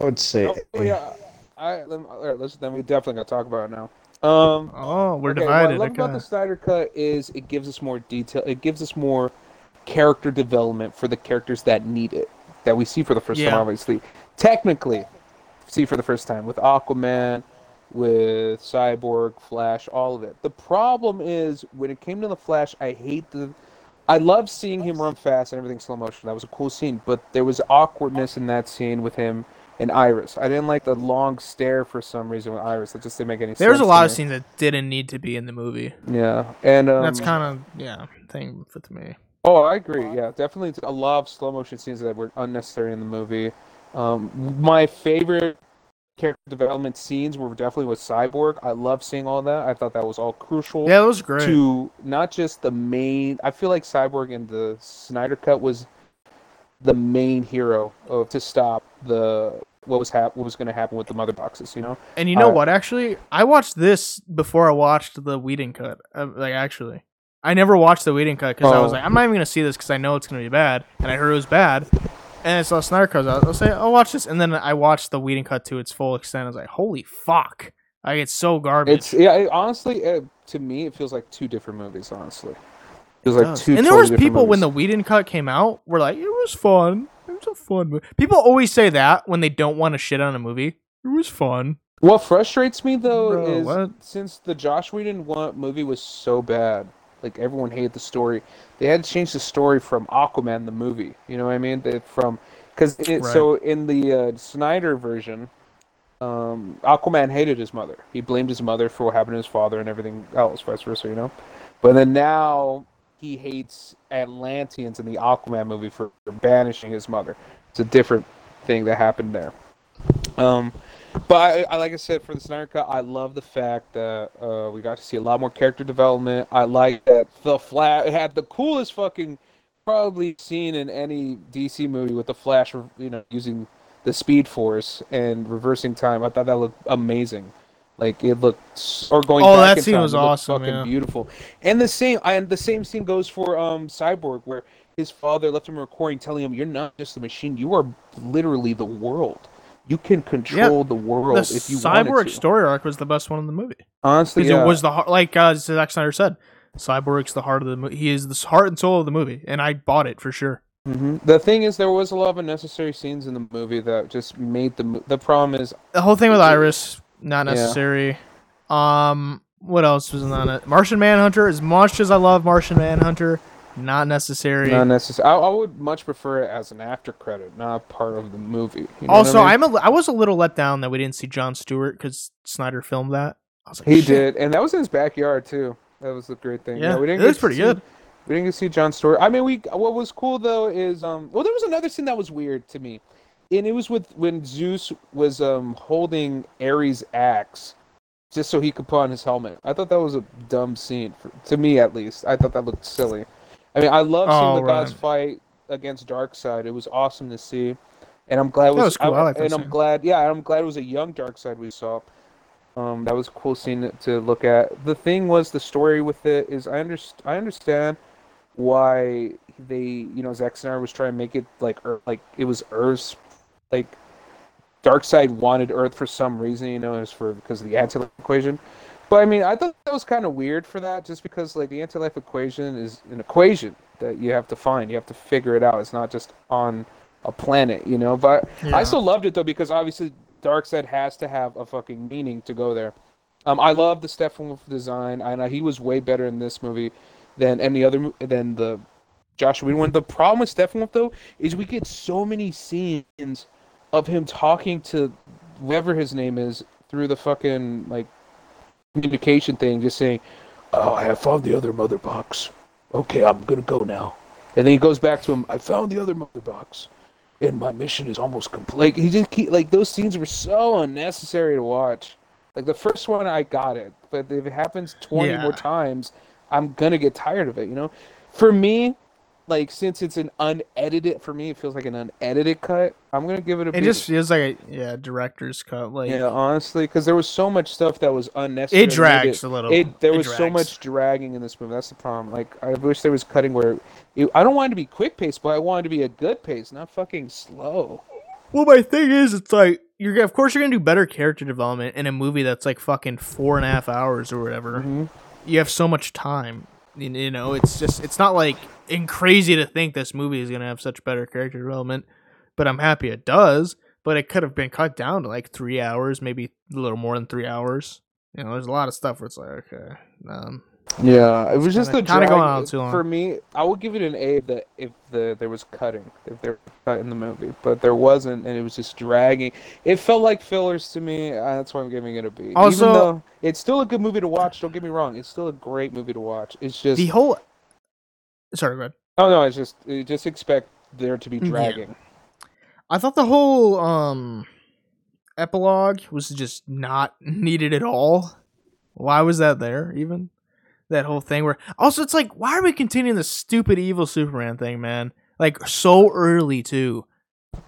[0.00, 0.46] I would say.
[0.46, 1.12] Oh yeah.
[1.58, 3.90] I let me, all right, let's then we definitely gotta talk about it now.
[4.26, 4.70] Um.
[4.74, 5.78] Oh, we're okay, divided.
[5.78, 8.42] What I love about the Snyder Cut is it gives us more detail.
[8.46, 9.32] It gives us more
[9.84, 12.30] character development for the characters that need it,
[12.64, 13.50] that we see for the first Yeah.
[13.50, 13.60] time.
[13.60, 14.00] Obviously,
[14.36, 15.04] technically,
[15.66, 17.42] see for the first time with Aquaman,
[17.92, 20.36] with Cyborg, Flash, all of it.
[20.42, 23.50] The problem is when it came to the Flash, I hate the.
[24.08, 26.26] I love seeing him run fast and everything slow motion.
[26.26, 29.44] That was a cool scene, but there was awkwardness in that scene with him
[29.78, 30.36] and Iris.
[30.38, 32.92] I didn't like the long stare for some reason with Iris.
[32.92, 33.58] That just didn't make any sense.
[33.58, 35.94] There's a lot of scenes that didn't need to be in the movie.
[36.10, 39.14] Yeah, and um, That's kind of yeah thing for me.
[39.44, 40.14] Oh, I agree.
[40.14, 43.50] Yeah, definitely a lot of slow motion scenes that were unnecessary in the movie.
[43.94, 45.58] Um, my favorite
[46.16, 48.58] character development scenes were definitely with Cyborg.
[48.62, 49.68] I love seeing all that.
[49.68, 51.46] I thought that was all crucial Yeah, that was great.
[51.46, 53.38] to not just the main.
[53.42, 55.86] I feel like Cyborg in the Snyder Cut was
[56.80, 60.96] the main hero of to stop the what was hap- what was going to happen
[60.96, 61.74] with the mother boxes.
[61.74, 61.96] You know.
[62.16, 62.68] And you know Uh, what?
[62.68, 66.00] Actually, I watched this before I watched the Whedon cut.
[66.14, 67.02] Uh, like, actually,
[67.44, 68.96] I never watched the Whedon cut because I was Oh.
[68.96, 71.10] like, I'm not even gonna see this because I know it's gonna be bad, and
[71.10, 71.86] I heard it was bad.
[72.44, 73.26] And I saw Snyder cut.
[73.28, 75.92] I was like, I'll watch this, and then I watched the Whedon cut to its
[75.92, 76.44] full extent.
[76.44, 77.72] I was like, holy fuck!
[78.04, 78.98] Like, it's so garbage.
[78.98, 79.34] It's yeah.
[79.34, 82.10] It, honestly, it, to me, it feels like two different movies.
[82.10, 82.56] Honestly, it
[83.22, 83.64] feels like does.
[83.64, 83.76] two.
[83.76, 84.88] and there was people when the movies.
[84.88, 87.06] Whedon cut came out were like, it was fun.
[87.28, 88.04] It was a fun movie.
[88.16, 90.78] People always say that when they don't want to shit on a movie.
[91.04, 91.76] It was fun.
[92.00, 93.90] What frustrates me though Bro, is what?
[94.00, 96.88] since the Joss Whedon one movie was so bad,
[97.22, 98.42] like everyone hated the story,
[98.78, 101.14] they had to change the story from Aquaman the movie.
[101.28, 101.80] You know what I mean?
[101.82, 102.38] They, from
[102.74, 103.32] because Right.
[103.32, 105.48] so in the uh, Snyder version,
[106.20, 107.98] um, Aquaman hated his mother.
[108.12, 111.08] He blamed his mother for what happened to his father and everything else, vice versa.
[111.08, 111.30] You know,
[111.82, 112.86] but then now
[113.18, 117.36] he hates Atlanteans in the Aquaman movie for, for banishing his mother.
[117.70, 118.24] It's a different
[118.64, 119.52] thing that happened there.
[120.38, 120.72] Um,
[121.28, 124.30] but I, I, like I said, for the Snyder Cut, I love the fact that
[124.40, 126.48] uh, we got to see a lot more character development.
[126.50, 129.38] I like that the Flash had the coolest fucking
[129.84, 133.66] probably scene in any DC movie with the Flash, you know, using
[134.04, 136.22] the Speed Force and reversing time.
[136.22, 137.52] I thought that looked amazing.
[137.98, 139.44] Like it looked, or going.
[139.44, 140.84] Oh, back that in scene time, was awesome, Fucking yeah.
[140.84, 141.28] beautiful.
[141.60, 144.64] And the same, and the same scene goes for um Cyborg, where
[144.96, 147.56] his father left him a recording telling him, "You're not just a machine.
[147.56, 147.86] You are
[148.18, 149.46] literally the world.
[149.88, 153.30] You can control the world The if you Cyborg to." story arc was the best
[153.30, 154.62] one in the movie Honestly, because yeah.
[154.62, 156.36] it was the like uh, Zack Snyder said.
[156.78, 157.96] Cyborg's the heart of the movie.
[157.96, 160.62] He is the heart and soul of the movie, and I bought it for sure.
[160.86, 164.08] hmm The thing is, there was a lot of unnecessary scenes in the movie that
[164.08, 165.02] just made the.
[165.06, 167.52] The problem is, The whole thing with Iris not Yeah.
[167.54, 168.16] necessary.
[168.70, 170.66] Um, what else was on it?
[170.66, 171.46] Martian Manhunter.
[171.46, 173.38] As much as I love Martian Manhunter,
[173.76, 174.70] not necessary.
[174.70, 175.28] not necessary.
[175.28, 178.86] I, I would much prefer it as an after credit, not part of the movie.
[179.00, 179.64] You know also, I mean?
[179.64, 182.30] I'm a, I was a little let down that we didn't see John Stewart because
[182.44, 183.36] Snyder filmed that.
[183.66, 185.76] I was like, He "Shit." did, and that was in his backyard too.
[186.00, 186.78] That was a great thing.
[186.78, 187.82] Yeah, we didn't it to pretty see- good.
[188.26, 189.18] We didn't get to see John Stewart.
[189.20, 192.16] I mean, we what was cool though is um well there was another scene that
[192.16, 193.00] was weird to me,
[193.50, 197.74] and it was with when Zeus was um holding Ares' axe,
[198.32, 199.58] just so he could put on his helmet.
[199.64, 202.24] I thought that was a dumb scene for, to me at least.
[202.24, 203.24] I thought that looked silly.
[203.74, 206.66] I mean, I love seeing Oh, the gods fight against Darkseid.
[206.66, 207.76] It was awesome to see,
[208.28, 208.84] and I'm glad it was.
[208.84, 209.14] was cool.
[209.14, 211.70] I like that and I'm glad, yeah, I'm glad it was a young Darkseid we
[211.70, 212.00] saw.
[212.76, 214.84] Um, that was a cool scene to look at.
[214.84, 217.98] The thing was, the story with it is, I underst- I understand
[218.54, 219.32] why
[219.68, 222.62] they, you know, Zack Snyder was trying to make it like, Earth, like it was
[222.70, 223.16] Earth's,
[223.70, 223.86] like,
[224.82, 228.10] Darkseid wanted Earth for some reason, you know, it was for because of the anti-life
[228.18, 228.58] equation.
[229.12, 231.68] But I mean, I thought that was kind of weird for that, just because like
[231.68, 235.54] the anti-life equation is an equation that you have to find, you have to figure
[235.54, 235.78] it out.
[235.80, 236.86] It's not just on
[237.26, 238.16] a planet, you know.
[238.16, 238.74] But Yeah.
[238.74, 242.40] I still loved it though because obviously Dark Darkseid has to have a fucking meaning
[242.40, 242.94] to go there.
[243.44, 245.20] Um, I love the Steppenwolf design.
[245.20, 246.90] I know he was way better in this movie
[247.36, 248.80] than any other than the
[249.36, 249.92] Joshua Whedon one.
[249.92, 253.46] The problem with Steppenwolf though is we get so many scenes
[253.92, 255.12] of him talking to
[255.60, 258.06] whoever his name is through the fucking like
[258.94, 260.20] communication thing, just saying,
[260.72, 262.50] "Oh, I have found the other mother box.
[262.94, 264.14] Okay, I'm gonna go now."
[264.54, 265.46] And then he goes back to him.
[265.48, 266.88] I found the other mother box,
[267.40, 268.78] and my mission is almost complete.
[268.78, 272.16] Like he just keep like those scenes were so unnecessary to watch.
[272.54, 275.42] Like the first one, I got it, but if it happens twenty Yeah.
[275.42, 276.12] more times,
[276.50, 277.68] I'm gonna get tired of it.
[277.68, 277.90] You know,
[278.30, 278.94] for me,
[279.48, 282.94] like since it's an unedited, for me it feels like an unedited cut.
[283.12, 283.70] I'm gonna give it a.
[283.70, 283.80] It B.
[283.80, 285.92] just feels like a yeah director's cut.
[285.92, 288.84] Like yeah, honestly, because there was so much stuff that was unnecessary.
[288.84, 289.72] it drags a little.
[289.72, 291.74] It there It was so much dragging in this movie.
[291.74, 292.32] That's the problem.
[292.32, 293.78] Like I wish there was cutting where
[294.16, 296.02] it, I don't want it to be quick pace, but I want it to be
[296.02, 298.02] a good pace, not fucking slow.
[298.52, 301.96] Well, my thing is, it's like you're of course you're gonna do better character development
[301.96, 304.80] in a movie that's like fucking four and a half hours or whatever.
[304.80, 305.08] Mhm.
[305.44, 306.66] You have so much time.
[306.96, 308.56] You know, it's just it's not like
[308.88, 312.04] in crazy to think this movie is gonna have such better character development,
[312.56, 313.76] but I'm happy it does.
[314.04, 317.14] But it could have been cut down to like three hours, maybe a little more
[317.14, 318.00] than three hours.
[318.36, 319.94] You know, there's a lot of stuff where it's like, okay,
[320.28, 320.62] um,
[321.02, 322.90] Yeah, it was just the Kinda- kinda going on too long.
[322.90, 326.10] For me, I would give it an A if the if the there was cutting,
[326.26, 329.52] if there was cut in the movie, but there wasn't, and it was just dragging.
[329.84, 331.32] It felt like fillers to me.
[331.32, 332.52] Uh, that's why I'm giving it a B.
[332.54, 334.60] Also- Even though it's still a good movie to watch.
[334.60, 335.16] Don't get me wrong.
[335.16, 336.56] It's still a great movie to watch.
[336.60, 337.38] It's just the whole.
[338.54, 338.92] Sorry, go ahead.
[339.18, 341.48] oh no, it's just you just expect there to be Yeah.
[341.48, 341.94] dragging.
[342.90, 344.46] I thought the whole um
[345.38, 348.32] epilogue was just not needed at all.
[348.94, 350.28] Why was that there even?
[350.92, 354.56] That whole thing where also it's like why are we continuing this stupid evil Superman
[354.56, 355.12] thing, man?
[355.38, 357.06] Like so early too.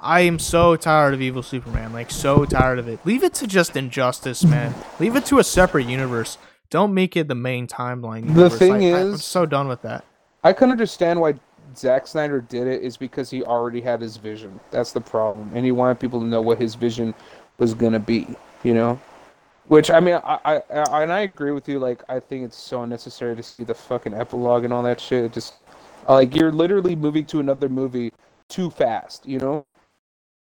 [0.01, 3.01] I am so tired of evil Superman, like so tired of it.
[3.05, 4.75] Leave it to just injustice, man.
[5.01, 6.39] Leave it to a separate universe.
[6.71, 8.23] Don't make it the main timeline.
[8.29, 8.53] universe.
[8.53, 10.05] The thing Like, I- I'm is- so done with that.
[10.43, 11.35] I can understand why
[11.77, 14.59] Zack Snyder did it is because he already had his vision.
[14.71, 17.15] That's the problem, and he wanted people to know what his vision
[17.59, 18.27] was gonna be.
[18.63, 19.01] You know,
[19.69, 21.79] which I mean, I, I, I and I agree with you.
[21.79, 25.25] Like, I think it's so unnecessary to see the fucking epilogue and all that shit.
[25.25, 25.55] It just
[26.09, 28.13] like you're literally moving to another movie
[28.49, 29.27] too fast.
[29.27, 29.67] You know.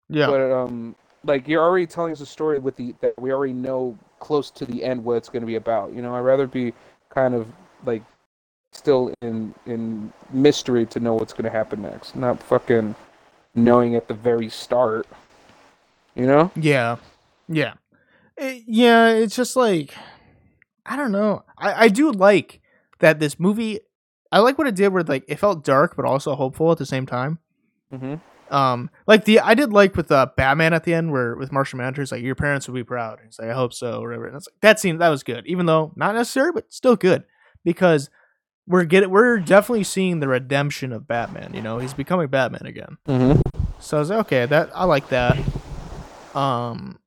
[0.09, 0.27] Yeah.
[0.27, 3.97] But um, like you're already telling us a story with the that we already know
[4.19, 5.93] close to the end what it's going to be about.
[5.93, 6.73] You know, I'd rather be
[7.09, 7.47] kind of
[7.85, 8.03] like
[8.71, 12.95] still in in mystery to know what's going to happen next, not fucking
[13.55, 15.07] knowing at the very start.
[16.15, 16.51] You know?
[16.55, 16.97] Yeah,
[17.47, 17.73] yeah,
[18.40, 19.10] It- yeah.
[19.10, 19.94] It's just like
[20.86, 21.44] I don't know.
[21.57, 22.61] I I do like
[22.99, 23.80] that this movie.
[24.32, 26.86] I like what it did, where like it felt dark but also hopeful at the
[26.86, 27.40] same time.
[27.94, 28.16] Mm-hmm.
[28.53, 31.78] Um, like the I did like with uh, Batman at the end, where with Martian
[31.78, 33.20] Manhunter, it's like your parents will be proud.
[33.24, 34.28] He's like, I hope so, or whatever.
[34.28, 37.24] And it's like that scene that was good, even though not necessary, but still good
[37.64, 38.10] because
[38.68, 41.53] we're getting we're definitely seeing the redemption of Batman.
[41.53, 42.98] You know, he's becoming Batman again.
[43.07, 43.41] Mm-hmm.
[43.80, 45.38] So I was like, okay, that I like that.
[46.36, 46.99] Um,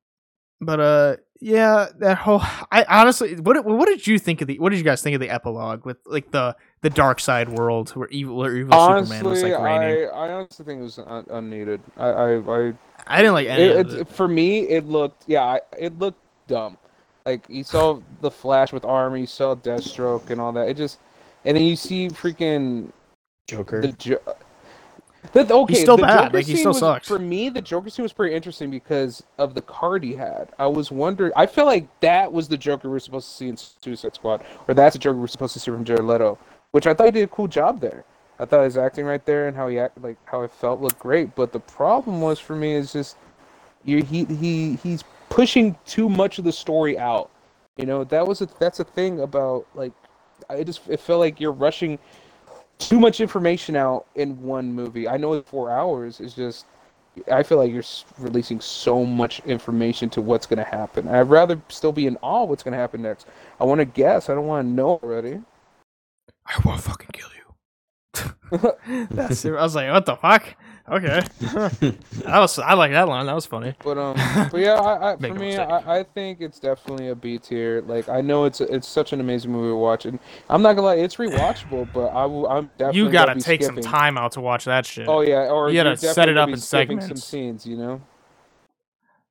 [0.64, 2.40] but uh, yeah, that whole
[2.70, 4.58] I honestly, what what did you think of the?
[4.58, 8.08] What did you guys think of the epilogue with like the the Darkseid world where
[8.08, 10.08] evil where evil Superman was Honestly, like reigning?
[10.08, 11.80] I, I honestly think it was un- unneeded.
[11.96, 12.72] I, I, I
[13.08, 14.08] I, didn't like any it, of it, it.
[14.08, 16.78] for me, it looked yeah, I- it looked dumb.
[17.26, 20.68] Like you saw the Flash with armor, you saw Deathstroke and all that.
[20.68, 20.98] It just,
[21.44, 22.90] and then you see freaking
[23.48, 23.80] Joker.
[23.80, 24.20] the.
[25.32, 27.06] But okay, still the bad, Joker like, he still was, sucks.
[27.06, 30.48] For me, the Joker scene was pretty interesting because of the card he had.
[30.58, 31.32] I was wondering.
[31.36, 34.44] I feel like that was the Joker we were supposed to see in Suicide Squad,
[34.66, 36.38] or that's the Joker we are supposed to see from Jared Leto,
[36.72, 38.04] which I thought he did a cool job there.
[38.38, 40.98] I thought his acting right there and how he act, like how I felt looked
[40.98, 41.36] great.
[41.36, 43.16] But the problem was for me is just
[43.84, 47.30] you he he he's pushing too much of the story out.
[47.76, 49.92] You know that was a that's a thing about like
[50.50, 51.98] I just it felt like you're rushing
[52.88, 55.08] too much information out in one movie.
[55.08, 56.66] I know four hours is just.
[57.30, 57.82] I feel like you're
[58.18, 61.08] releasing so much information to what's going to happen.
[61.08, 63.26] I'd rather still be in awe of what's going to happen next.
[63.60, 64.30] I want to guess.
[64.30, 65.42] I don't want to know already.
[66.46, 67.42] I will fucking kill you.
[69.10, 69.52] That's it.
[69.52, 70.54] I was like, what the fuck?
[70.88, 73.26] Okay, that was I like that line.
[73.26, 73.74] That was funny.
[73.84, 74.14] But um,
[74.50, 75.56] but yeah, I, I for me.
[75.56, 77.82] I, I think it's definitely a B tier.
[77.82, 80.18] Like I know it's it's such an amazing movie to watch, and
[80.50, 81.88] I'm not gonna lie, it's rewatchable.
[81.94, 84.64] But I will, I'm definitely You gotta gonna be take some time out to watch
[84.64, 85.06] that shit.
[85.08, 88.00] Oh yeah, or You gotta set it up be in skipping Some scenes, you know.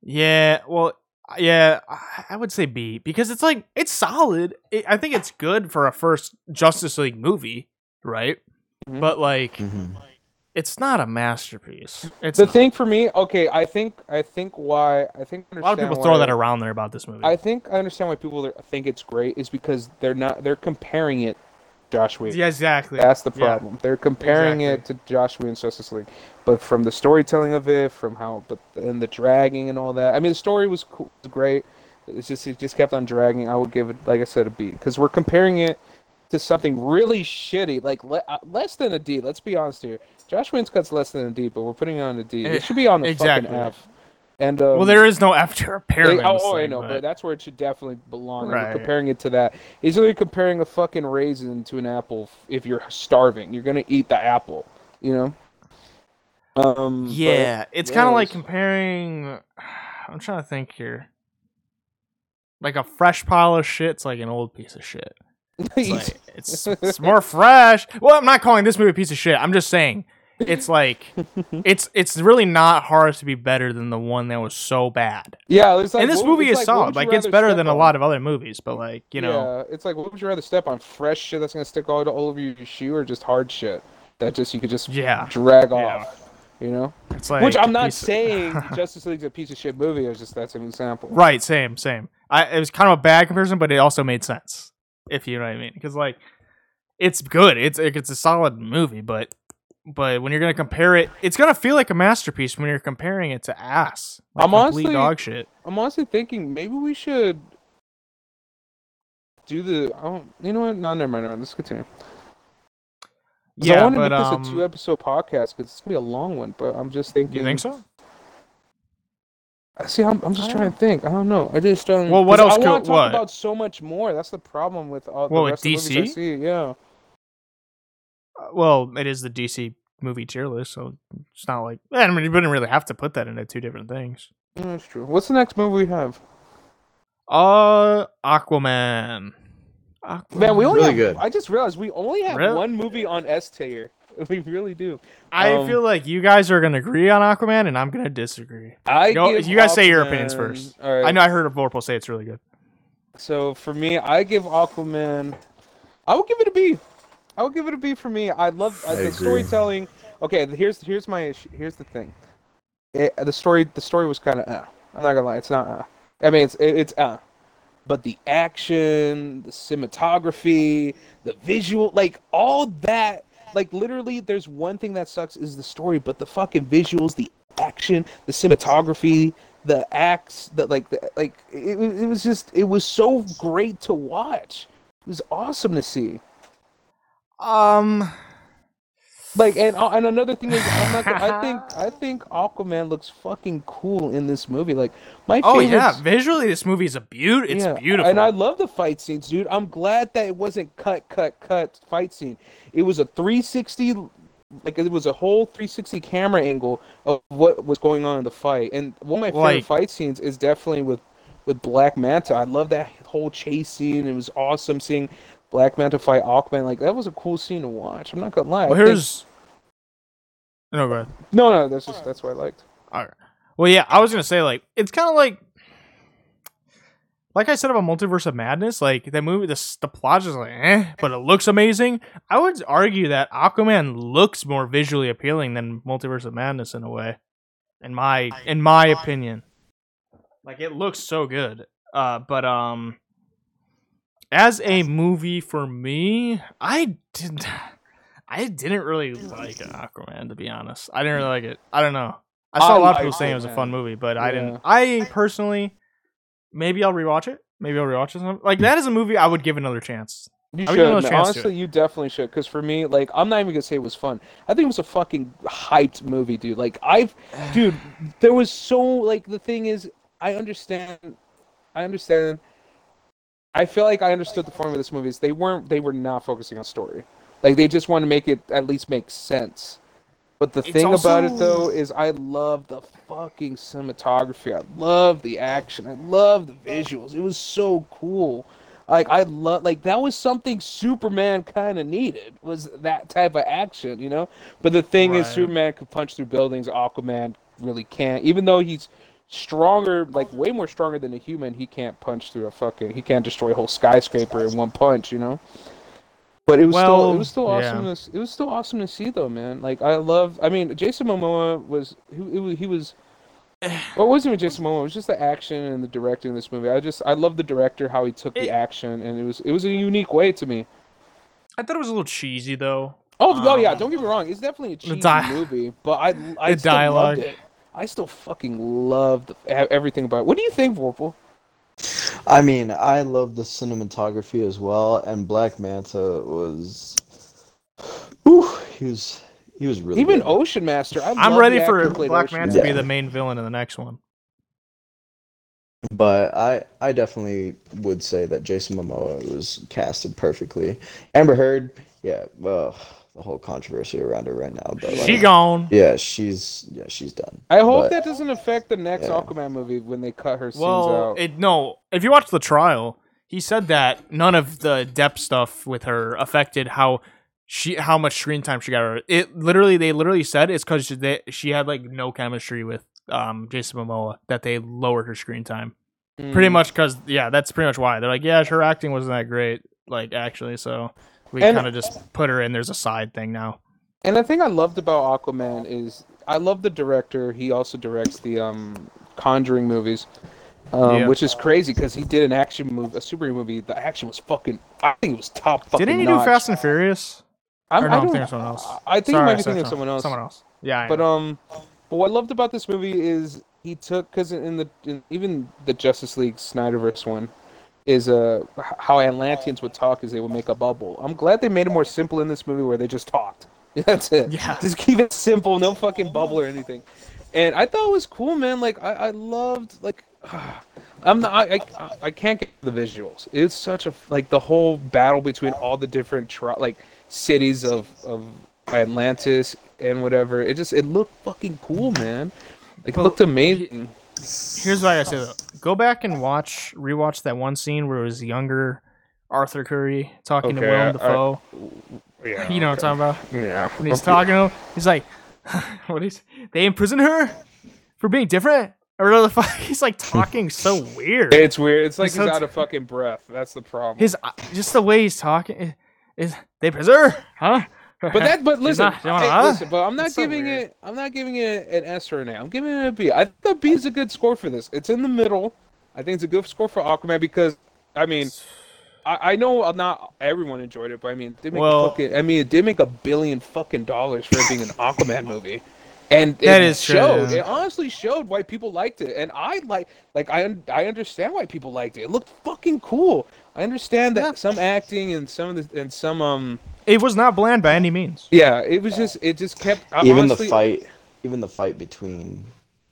[0.02, 0.94] Yeah, well,
[1.38, 4.56] yeah, I- I would say B because it's like it's solid.
[4.72, 7.68] It, I think it's good for a first Justice League movie,
[8.04, 8.38] right?
[8.90, 9.00] Mhm.
[9.02, 9.96] But like, Mhm.
[10.54, 12.10] It's not a masterpiece.
[12.22, 12.52] It's The not.
[12.54, 15.80] thing for me, okay, I think I think why I think I a lot of
[15.80, 17.24] people throw that around there about this movie.
[17.24, 20.58] I think I understand why people are- think it's great is because they're not they're
[20.58, 21.38] comparing it
[21.90, 22.38] Joss Whedon.
[22.38, 22.98] yeah, exactly.
[23.00, 23.48] That's the Yeah.
[23.48, 23.78] problem.
[23.82, 26.08] They're comparing it to Joss Whedon's Justice League,
[26.44, 30.16] but from the storytelling of it, from how, but and the dragging and all that.
[30.16, 31.66] I mean, the story was cool, was great.
[32.08, 33.48] It's just it just kept on dragging.
[33.48, 35.80] I would give it, like I said, a B because we're comparing it
[36.32, 39.22] to something really shitty, like le- uh, less than a D.
[39.22, 40.00] Let's be honest here.
[40.28, 42.46] Joss cut's less than a D, but we're putting it on a D.
[42.46, 43.48] Eh, It should be on the exactly.
[43.50, 43.88] fucking F.
[44.40, 46.24] And um, well, there is no after like, apparently.
[46.26, 48.48] oh, oh, I know, but that's where it should definitely belong.
[48.48, 48.76] Right.
[48.76, 49.54] comparing it to that.
[49.84, 52.28] He's really comparing a fucking raisin to an apple.
[52.50, 54.66] If you're starving, you're gonna eat the apple.
[55.00, 55.34] You know.
[56.56, 57.06] Um.
[57.06, 59.38] but- Yeah, it's kind of like comparing.
[60.08, 61.08] I'm trying to think here.
[62.62, 65.14] Like a fresh pile of shit's like an old piece of shit.
[65.76, 67.86] It's like it's, it's more fresh.
[68.02, 69.36] Well, I'm not calling this movie a piece of shit.
[69.36, 70.06] I'm just saying
[70.40, 71.06] it's like
[71.52, 75.38] it's it's really not hard to be better than the one that was so bad.
[75.48, 76.96] yeah, like, and this movie is like, solid.
[76.96, 79.86] Like it's better than a lot of other movies, but like you know, Yeah, it's
[79.86, 80.80] like what would you rather step on?
[80.80, 83.84] Fresh shit that's gonna stick all, all over your shoe, or just hard shit
[84.20, 85.28] that just you could just Yeah.
[85.30, 85.76] drag Yeah.
[85.98, 86.18] off.
[86.60, 86.94] You know.
[87.10, 90.06] it's like Which I'm not saying Justice League's a piece of shit movie.
[90.06, 91.10] It's just that's an example.
[91.10, 92.08] Right, same, same.
[92.30, 94.71] I it was kind of a bad comparison, but it also made sense.
[95.10, 96.18] If you know what I mean, because like
[97.00, 97.58] it's good.
[97.58, 99.34] It's it's a solid movie, but
[99.86, 103.32] but when you're gonna compare it, it's gonna feel like a masterpiece when you're comparing
[103.32, 104.22] it to ass.
[104.36, 105.48] Like I'm honestly- dog shit.
[105.66, 107.40] I'm honestly thinking maybe we should
[109.48, 109.94] do the.
[109.98, 110.34] I don't.
[110.42, 110.78] You know what?
[110.78, 111.24] No, never mind.
[111.24, 111.42] Never mind.
[111.42, 111.84] Let's continue.
[113.04, 113.08] I
[113.58, 115.96] Yeah, wanted but to make um, this a two episode podcast because it's gonna be
[115.96, 116.56] a long one.
[116.58, 117.38] But I'm just thinking.
[117.38, 117.84] you think so?
[119.88, 121.06] See, I'm, I'm just I trying to think.
[121.06, 121.50] I don't know.
[121.54, 122.10] I just don't.
[122.10, 123.08] Well, what else I want to talk what?
[123.10, 124.14] about so much more.
[124.14, 126.14] That's the problem with all the What, with rest of the movies I DC?
[126.14, 126.36] see.
[126.36, 126.74] Yeah.
[128.40, 130.98] Uh, Well, it is the DC movie tier list, so
[131.34, 133.88] it's not like I mean you wouldn't really have to put that into two different
[133.90, 134.30] things.
[134.56, 135.06] Yeah, That's true.
[135.06, 136.20] What's the next movie we have?
[137.28, 139.32] Uh, Aquaman.
[140.04, 140.36] Aquaman.
[140.36, 141.16] Man, we only Really have, good.
[141.18, 142.56] I just realized we only have Really?
[142.58, 143.92] one movie on S tier.
[144.30, 145.00] We really do.
[145.32, 148.76] I um, feel like you guys are gonna agree on Aquaman, and I'm gonna disagree.
[148.86, 150.76] I Go- give you guys say your opinions first.
[150.82, 151.06] All right.
[151.06, 152.40] I know I heard a Vorpal say it's really good.
[153.18, 155.36] So for me, I give Aquaman.
[156.08, 156.78] I would give it a B.
[157.38, 158.30] I would give it a B for me.
[158.30, 159.12] I love uh, I the agree.
[159.14, 159.88] storytelling.
[160.22, 161.50] Okay, here's here's my issue.
[161.52, 162.14] Here's the thing.
[162.94, 165.68] it, the story the story was kind of uh, I'm not gonna lie, it's not.
[165.68, 165.84] Uh.
[166.22, 167.18] I mean, it's it, it's uh,
[167.88, 173.26] but the action, the cinematography, the visual, like all that,
[173.56, 177.32] like literally, there's one thing that sucks is the story, but the fucking visuals, the
[177.60, 179.34] action, the cinematography,
[179.66, 183.94] the acts, that like the, like it, it was just it was so great to
[183.94, 184.68] watch.
[185.06, 186.20] It was awesome to see.
[187.40, 188.12] Um,
[189.36, 193.10] like and uh, and another thing is I'm not I think I think Aquaman looks
[193.10, 194.74] fucking cool in this movie.
[194.74, 194.92] Like
[195.28, 197.50] my favorite oh yeah, visually this movie is a beaut.
[197.50, 199.48] It's yeah, beautiful, and I love the fight scenes, dude.
[199.50, 202.38] I'm glad that it wasn't cut, cut, cut fight scene.
[202.74, 203.94] It was a 360,
[204.64, 208.32] like it was a whole 360 camera angle of what was going on in the
[208.32, 208.72] fight.
[208.74, 211.00] And one of my favorite like, fight scenes is definitely with
[211.46, 212.34] with Black Manta.
[212.34, 214.08] I love that whole chase scene.
[214.08, 215.10] It was awesome seeing
[215.52, 216.66] Black Manta fight Aquaman.
[216.66, 218.14] Like that was a cool scene to watch.
[218.14, 218.68] I'm not gonna lie.
[218.68, 219.28] Well, here's think...
[220.74, 221.08] no, go ahead.
[221.32, 222.64] No, no, that's just that's what I liked.
[222.92, 223.14] All right.
[223.58, 225.40] Well, yeah, I was gonna say like it's kind of like
[227.34, 230.52] like I said about Multiverse of Madness, like that movie, the the plot is like,
[230.52, 232.02] eh, but it looks amazing.
[232.30, 236.90] I would argue that Aquaman looks more visually appealing than Multiverse of Madness in a
[236.90, 237.18] way,
[237.82, 239.44] in my in my opinion.
[240.44, 241.66] Like it looks so good.
[241.94, 242.98] Uh, but um,
[244.32, 247.46] as a movie for me, I did
[248.28, 250.90] I didn't really like Aquaman to be honest.
[250.94, 251.60] I didn't really like it.
[251.74, 252.16] I don't know.
[252.54, 254.24] I saw I a lot of people saying it was a fun movie, but yeah.
[254.24, 254.62] I didn't.
[254.64, 255.76] I personally,
[256.54, 257.44] maybe I'll rewatch it.
[257.60, 258.44] Maybe I'll rewatch it.
[258.44, 260.30] Like that is a movie I would give another chance.
[260.54, 261.06] You should.
[261.14, 262.30] Honestly, you definitely should.
[262.30, 264.20] Because for me, like, I'm not even gonna say it was fun.
[264.48, 266.58] I think it was a fucking hyped movie, dude.
[266.58, 267.16] Like, I've,
[267.54, 267.74] dude,
[268.20, 269.90] there was so like the thing is,
[270.20, 271.16] I understand,
[271.74, 272.40] I understand
[273.54, 275.10] I feel like I understood the formula of this movie.
[275.10, 277.04] Is they weren't they were not focusing on story.
[277.44, 279.80] Like they just want to make it at least make sense.
[280.40, 281.10] But the it's thing also...
[281.10, 284.56] about it though is I love the fucking cinematography.
[284.56, 285.86] I love the action.
[285.88, 287.14] I love the visuals.
[287.14, 288.46] It was so cool.
[288.88, 293.44] Like I love like that was something Superman kind of needed was that type of
[293.48, 294.30] action, you know.
[294.62, 295.22] But the thing right.
[295.22, 296.68] is, Superman could punch through buildings.
[296.68, 298.90] Aquaman really can't, even though he's
[299.32, 301.54] stronger, like way more stronger than a human.
[301.54, 302.94] He can't punch through a fucking.
[302.94, 305.12] He can't destroy a whole skyscraper in one punch.
[305.12, 305.40] You know.
[306.46, 307.86] But it was well, still it was still awesome.
[307.86, 307.94] Yeah.
[307.96, 309.62] To, it was still awesome to see though, man.
[309.62, 310.40] Like I love.
[310.44, 312.94] I mean, Jason Momoa was he, he was.
[313.96, 314.82] What wasn't even Jason Momoa?
[314.82, 316.70] It was just the action and the directing of this movie.
[316.70, 319.40] I just I love the director how he took it, the action and it was
[319.42, 320.66] it was a unique way to me.
[321.58, 322.96] I thought it was a little cheesy though.
[323.20, 324.28] Oh, um, oh yeah, don't get me wrong.
[324.28, 326.08] It's definitely a cheesy di- movie, but I
[326.40, 327.20] I the dialogue.
[327.20, 327.36] loved it.
[327.74, 330.20] I still fucking love everything about.
[330.20, 330.26] It.
[330.26, 331.14] What do you think, Vorpal?
[332.28, 336.96] I mean, I love the cinematography as well, and Black Manta was,
[338.24, 339.22] whew, he was
[339.58, 340.28] he was really even good.
[340.28, 341.02] Ocean Master.
[341.02, 344.00] I am ready for Black Manta to be the main villain in the next one.
[345.92, 350.80] But I I definitely would say that Jason Momoa was casted perfectly.
[351.16, 351.72] Amber Heard,
[352.04, 352.76] yeah, well
[353.16, 354.74] the whole controversy around her right now.
[354.80, 355.68] But she gone.
[355.70, 357.42] Yeah, she's yeah, she's done.
[357.50, 359.10] I hope but, that doesn't affect the next yeah.
[359.10, 361.20] Aquaman movie when they cut her scenes well, out.
[361.20, 365.68] It, no, if you watch the trial, he said that none of the depth stuff
[365.68, 367.02] with her affected how
[367.46, 368.80] she how much screen time she got.
[368.80, 369.02] Her.
[369.08, 373.50] It literally they literally said it's because she, she had like no chemistry with um
[373.52, 375.76] Jason Momoa that they lowered her screen time.
[376.18, 376.32] Mm.
[376.32, 379.28] Pretty much because yeah, that's pretty much why they're like yeah, her acting wasn't that
[379.28, 380.92] great like actually so
[381.32, 382.52] we kind of just put her in.
[382.52, 383.60] There's a side thing now.
[384.04, 387.32] And the thing I loved about Aquaman is I love the director.
[387.32, 390.08] He also directs the um, Conjuring movies,
[390.74, 391.08] um, yeah.
[391.08, 393.60] which is crazy because he did an action movie, a superhero movie.
[393.60, 394.60] The action was fucking.
[394.82, 395.86] I think it was top fucking.
[395.86, 396.22] Didn't he notch.
[396.22, 397.24] do Fast and Furious?
[397.70, 398.68] I'm, or no, I don't, think someone else.
[398.86, 400.02] I think Sorry, might be thinking of someone else.
[400.02, 400.44] Someone else.
[400.62, 400.88] Yeah.
[400.88, 401.38] but um,
[401.90, 405.50] but what I loved about this movie is he took because in the in, even
[405.66, 407.30] the Justice League Snyderverse one,
[407.86, 408.44] is uh
[408.78, 411.00] how Atlanteans would talk is they would make a bubble.
[411.02, 413.48] I'm glad they made it more simple in this movie where they just talked.
[413.76, 414.32] That's it.
[414.32, 414.58] Yeah.
[414.60, 416.84] Just keep it simple, no fucking bubble or anything.
[417.34, 418.60] And I thought it was cool, man.
[418.60, 420.04] Like I, I loved like
[421.04, 423.28] I'm not I, I I can't get the visuals.
[423.32, 426.78] It's such a like the whole battle between all the different tri- like
[427.10, 428.26] cities of of
[428.68, 430.42] Atlantis and whatever.
[430.42, 432.32] It just it looked fucking cool, man.
[432.86, 433.90] Like it looked amazing.
[434.22, 435.60] Here's what I gotta say though.
[435.60, 438.82] Go back and watch, rewatch that one scene where it was younger
[439.30, 441.42] Arthur Curry talking okay, to Willem Dafoe.
[442.24, 443.46] yeah, you know what I'm talking about?
[443.46, 443.70] Yeah.
[443.78, 445.04] When he's talking to him, he's like,
[445.88, 446.22] "What is?
[446.52, 447.32] They imprison her
[447.98, 451.34] for being different." Or the fuck, he's like talking so weird.
[451.34, 451.88] It's weird.
[451.88, 453.24] It's like he's, out of fucking breath.
[453.28, 453.98] That's the problem.
[453.98, 455.74] His uh, just the way he's talking
[456.18, 457.62] is they her, huh?
[458.02, 459.44] But that, but listen, not- hey, huh?
[459.50, 460.64] listen, but I'm not That's so giving weird.
[460.64, 460.76] it.
[460.82, 462.34] I'm not giving it an S or an A.
[462.34, 463.12] I'm giving it a B.
[463.12, 464.70] I think a B is a good score for this.
[464.74, 465.54] It's in the middle.
[465.96, 467.58] I think it's a good score for Aquaman because,
[467.96, 468.30] I mean,
[469.06, 471.90] I, I know not everyone enjoyed it, but I mean, it did make Well- a
[471.90, 475.26] fucking, I mean, it did make a billion fucking dollars for it being an Aquaman
[475.26, 475.62] movie.
[476.10, 477.32] And That it is true, showed.
[477.32, 477.38] yeah.
[477.38, 481.34] It honestly showed why people liked it, and I like, like I, un- I understand
[481.34, 482.02] why people liked it.
[482.02, 483.28] It looked fucking cool.
[483.56, 484.34] I understand that Yeah.
[484.34, 487.92] some acting and some of the and some um It was not bland by any
[487.92, 488.28] means.
[488.32, 490.88] yeah, it was just it just kept I even honestly, the fight,
[491.24, 492.44] even the fight between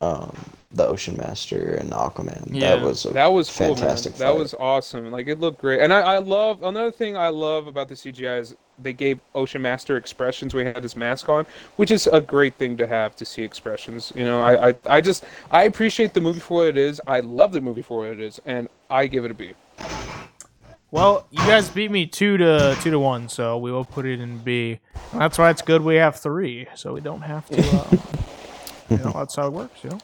[0.01, 0.35] um,
[0.71, 2.47] the Ocean Master and Aquaman.
[2.51, 4.15] Yeah, that was a That was cool, fantastic.
[4.15, 5.11] That was awesome.
[5.11, 8.39] Like it looked great, and I, I love another thing I love about the CGI
[8.39, 11.45] is they gave Ocean Master expressions when he had his mask on,
[11.75, 14.13] which is a great thing to have to see expressions.
[14.15, 17.01] You know, I, I, I just I appreciate the movie for what it is.
[17.07, 19.53] I love the movie for what it is, and I give it a B.
[20.91, 24.19] Well, you guys beat me two to two to one, so we will put it
[24.19, 24.79] in B.
[25.11, 27.59] And that's why it's good we have three, so we don't have to.
[27.61, 27.97] Uh,
[28.89, 29.99] you know, that's how it works, you know.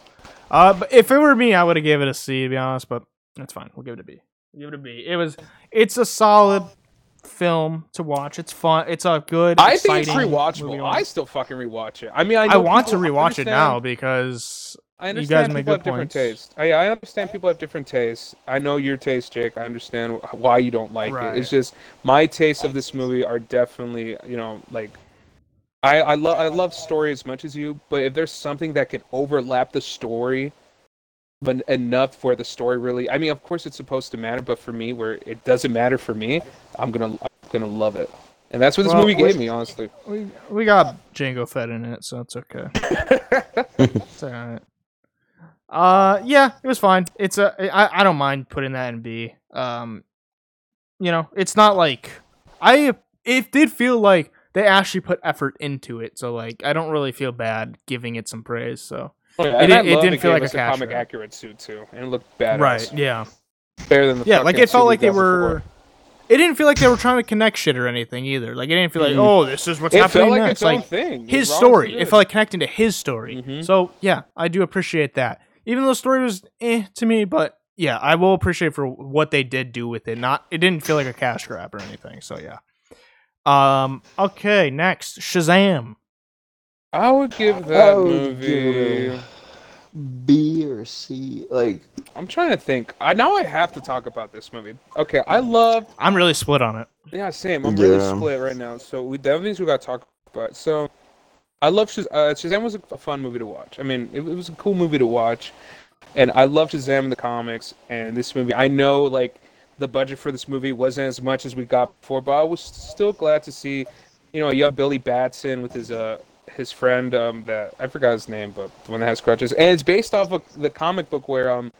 [0.51, 2.57] Uh, but if it were me, I would have gave it a C to be
[2.57, 3.03] honest, but
[3.35, 3.71] that's fine.
[3.75, 4.21] We'll give it a B.
[4.53, 5.03] We'll give it a B.
[5.07, 5.35] It was,
[5.71, 6.63] it's a solid
[7.23, 8.37] film to watch.
[8.37, 8.85] It's fun.
[8.87, 9.59] It's a good.
[9.59, 10.83] I think it's rewatchable.
[10.87, 12.11] I still fucking rewatch it.
[12.13, 15.47] I mean, I, I want to people- I rewatch it now because I you understand
[15.49, 16.53] guys people have different tastes.
[16.57, 18.33] I, I understand people have different tastes.
[18.47, 19.57] I know your taste, Jake.
[19.57, 21.35] I understand why you don't like Right.
[21.35, 21.39] it.
[21.39, 24.91] It's just my tastes of this movie are definitely, you know, like
[25.83, 28.89] I I love I love story as much as you, but if there's something that
[28.89, 30.53] can overlap the story,
[31.41, 34.57] but enough for the story really, I mean, of course it's supposed to matter, but
[34.57, 36.41] for me, where it doesn't matter for me,
[36.79, 38.09] I'm gonna I'm gonna love it,
[38.51, 39.89] and that's what this Well, movie gave me, honestly.
[40.07, 42.67] we we got Jango Fett in it, so it's okay.
[43.77, 44.61] it's alright.
[45.69, 47.05] Uh, yeah, it was fine.
[47.17, 49.35] It's a I I don't mind putting that in B.
[49.53, 50.03] Um,
[50.99, 52.11] you know, it's not like
[52.61, 52.93] I
[53.23, 57.11] it did feel like they actually put effort into it, so like I don't really
[57.11, 58.81] feel bad giving it some praise.
[58.81, 61.33] So Oh, yeah, It and I didn't- it didn't feel like a cash comic accurate
[61.33, 62.59] suit too, and it looked badass.
[62.59, 63.25] right, yeah,
[63.89, 65.55] better than the yeah, like it felt like they were.
[65.55, 65.63] before.
[66.29, 68.55] It didn't feel like they were trying to connect shit or anything either.
[68.55, 69.19] Like it didn't feel like, Mhm.
[69.19, 70.51] oh, this is what's It happening felt like next.
[70.53, 71.27] its own like thing.
[71.27, 71.95] his story.
[71.99, 73.43] It felt like connecting to his story.
[73.45, 73.63] Mhm.
[73.65, 75.41] So yeah, I do appreciate that.
[75.65, 79.31] Even though the story was eh to me, but yeah, I will appreciate for what
[79.31, 80.17] they did do with it.
[80.17, 82.21] Not it didn't feel like a cash grab or anything.
[82.21, 82.57] So yeah.
[83.45, 84.01] Um.
[84.17, 84.69] Okay.
[84.69, 85.95] Next, Shazam.
[86.93, 88.47] I would give that I would movie.
[88.47, 89.19] give it
[90.25, 91.45] B or C.
[91.49, 91.81] Like
[92.15, 92.93] I'm trying to think.
[93.01, 94.77] I now I have to talk about this movie.
[94.97, 95.85] Okay, I love.
[95.97, 96.87] I'm really split on it.
[97.11, 97.65] Yeah, same.
[97.65, 98.77] I'm really split right now.
[98.77, 100.55] So we definitely we got to talk about.
[100.55, 100.89] So
[101.61, 102.61] I love Shaz- uh, Shazam.
[102.61, 103.79] Was a, fun movie to watch.
[103.79, 105.53] I mean, it, it was a cool movie to watch,
[106.15, 107.73] and I love Shazam in the comics.
[107.89, 109.39] And this movie, I know like
[109.79, 112.61] the budget for this movie wasn't as much as we got before, but I was
[112.61, 113.85] still glad to see,
[114.33, 116.19] you know, young Billy Batson with his uh
[116.53, 119.69] his friend um that I forgot his name, but the one that has crutches, and
[119.69, 121.71] it's based off of the comic book where um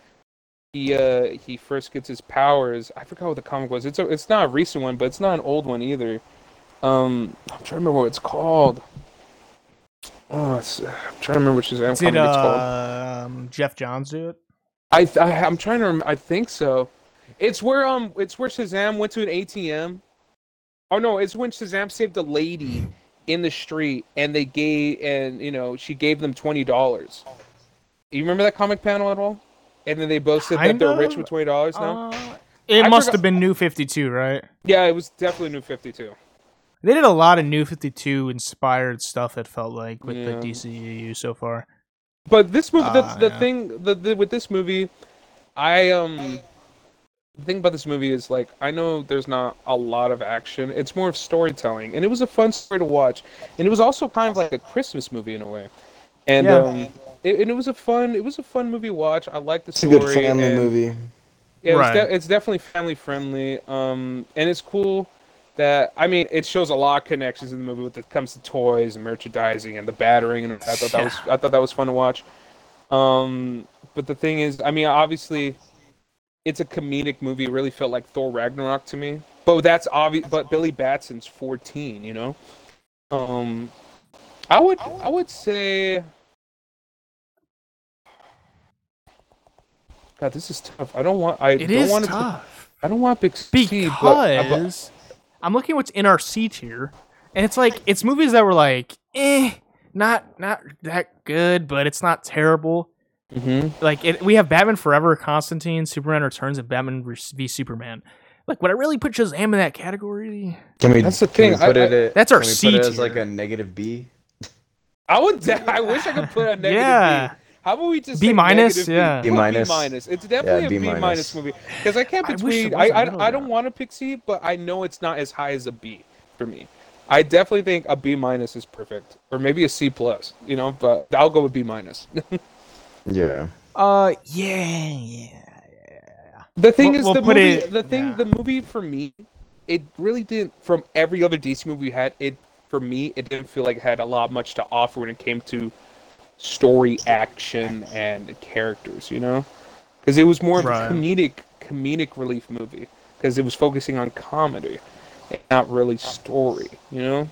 [0.74, 2.92] he uh he first gets his powers.
[2.98, 3.86] I forgot what the comic was.
[3.86, 6.22] It's a, it's not a recent one, but it's not an old one either.
[6.84, 8.82] Um, I'm trying to remember what it's called.
[10.30, 10.86] Oh, it's, I'm
[11.22, 12.60] trying to remember which Shazam Did comic it's called.
[13.26, 14.38] um, Geoff Johns do it?
[14.92, 15.86] I, I I'm trying to.
[15.88, 16.90] Rem- I think so.
[17.40, 20.00] It's where um it's where Shazam went to an ATM.
[20.92, 22.88] Oh no, it's when Shazam saved a lady
[23.28, 27.26] in the street and they gave and you know she gave them twenty dollars.
[28.12, 29.40] You remember that comic panel at all?
[29.88, 32.10] And then they both said that they're rich with twenty dollars now.
[32.12, 32.38] Uh,
[32.68, 34.44] it I must forgot- have been New Fifty Two, right?
[34.64, 36.16] yeah, it was definitely New Fifty Two.
[36.86, 39.40] They did a lot of New Fifty Two inspired stuff.
[39.40, 40.26] It felt like with Yeah.
[40.26, 41.66] the DCEU so far.
[42.30, 43.40] But this movie, the, Ah, the yeah.
[43.40, 44.88] thing, the, the with this movie,
[45.58, 46.40] I um,
[47.38, 50.70] the thing about this movie is like I know there's not a lot of action.
[50.70, 53.24] It's more of storytelling, and it was a fun story to watch,
[53.58, 55.68] and it was also kind of like a Christmas movie in a way,
[56.28, 56.56] and Yeah.
[56.58, 56.88] um,
[57.24, 59.28] it, and it was a fun, it was a fun movie to watch.
[59.28, 59.96] I like the story.
[59.96, 60.96] it's a good family and- movie.
[61.64, 63.60] Yeah, it's, de- it's definitely family friendly.
[63.68, 65.10] Um, and it's cool
[65.58, 68.34] that I mean it shows a lot of connections in the movie when it comes
[68.34, 71.62] to toys and merchandising and the battering, and I thought that was I thought that
[71.62, 72.24] was fun to watch.
[72.92, 75.56] Um, but the thing is, I mean, obviously,
[76.44, 77.46] it's a comedic movie.
[77.46, 79.22] It really felt like Thor Ragnarok to me.
[79.46, 80.28] But that's obvious.
[80.28, 82.36] But Billy Batson's 14, you know.
[83.12, 83.72] Um,
[84.50, 86.04] I would I would say.
[90.20, 90.96] God, this is tough.
[90.96, 91.42] I don't want.
[91.42, 94.92] I It don't want tough I don't want big C, but, uh, but because
[95.46, 96.92] I'm looking at what's in our C tier,
[97.36, 99.52] and it's like it's movies that were like, eh,
[99.94, 102.90] not not that good, but it's not terrible.
[103.32, 103.72] Mhm.
[103.80, 108.02] Like it, we have Batman Forever, Constantine, Superman Returns, and Batman v Superman.
[108.48, 110.58] like would I really put Shazam in that category?
[110.80, 111.02] Can we?
[111.04, 112.72] That's the can we thing, I- put I- it at, That's our can we C
[112.72, 113.02] put it as tier.
[113.04, 114.08] like a negative B.
[115.08, 115.48] I would.
[115.48, 117.28] I wish I could put a negative Yeah.
[117.28, 117.34] B.
[117.66, 118.88] How about we just B minus?
[118.88, 119.22] Yeah.
[119.24, 119.68] B, B minus.
[119.68, 120.08] Minus.
[120.08, 121.36] It's definitely Yeah, a B B minus minus.
[121.36, 122.68] movie because I can't between.
[122.68, 124.84] it I was a I, middle I don't want to pick C, but I know
[124.84, 126.04] it's not as high as a B
[126.38, 126.68] for me.
[127.10, 130.34] I definitely think a B minus is perfect, or maybe a C plus.
[130.46, 132.08] You know, but I'll go with B minus.
[133.08, 133.48] Yeah.
[133.76, 135.28] Uh, yeah, yeah.
[135.28, 136.44] Yeah.
[136.58, 137.42] The thing We'll- is, we'll the movie.
[137.52, 138.16] it- the thing, yeah.
[138.16, 139.14] the movie for me,
[139.68, 140.54] it really didn't.
[140.64, 142.36] From every other DC movie we had, it
[142.70, 145.20] for me, it didn't feel like it had a lot much to offer when it
[145.20, 145.72] came to
[146.38, 149.12] story, action, and characters.
[149.12, 149.46] You know,
[150.00, 150.86] because it was more of Right.
[150.86, 152.88] a comedic, comedic relief movie
[153.18, 154.80] because it was focusing on comedy,
[155.32, 156.70] and not really story.
[156.92, 157.30] You know.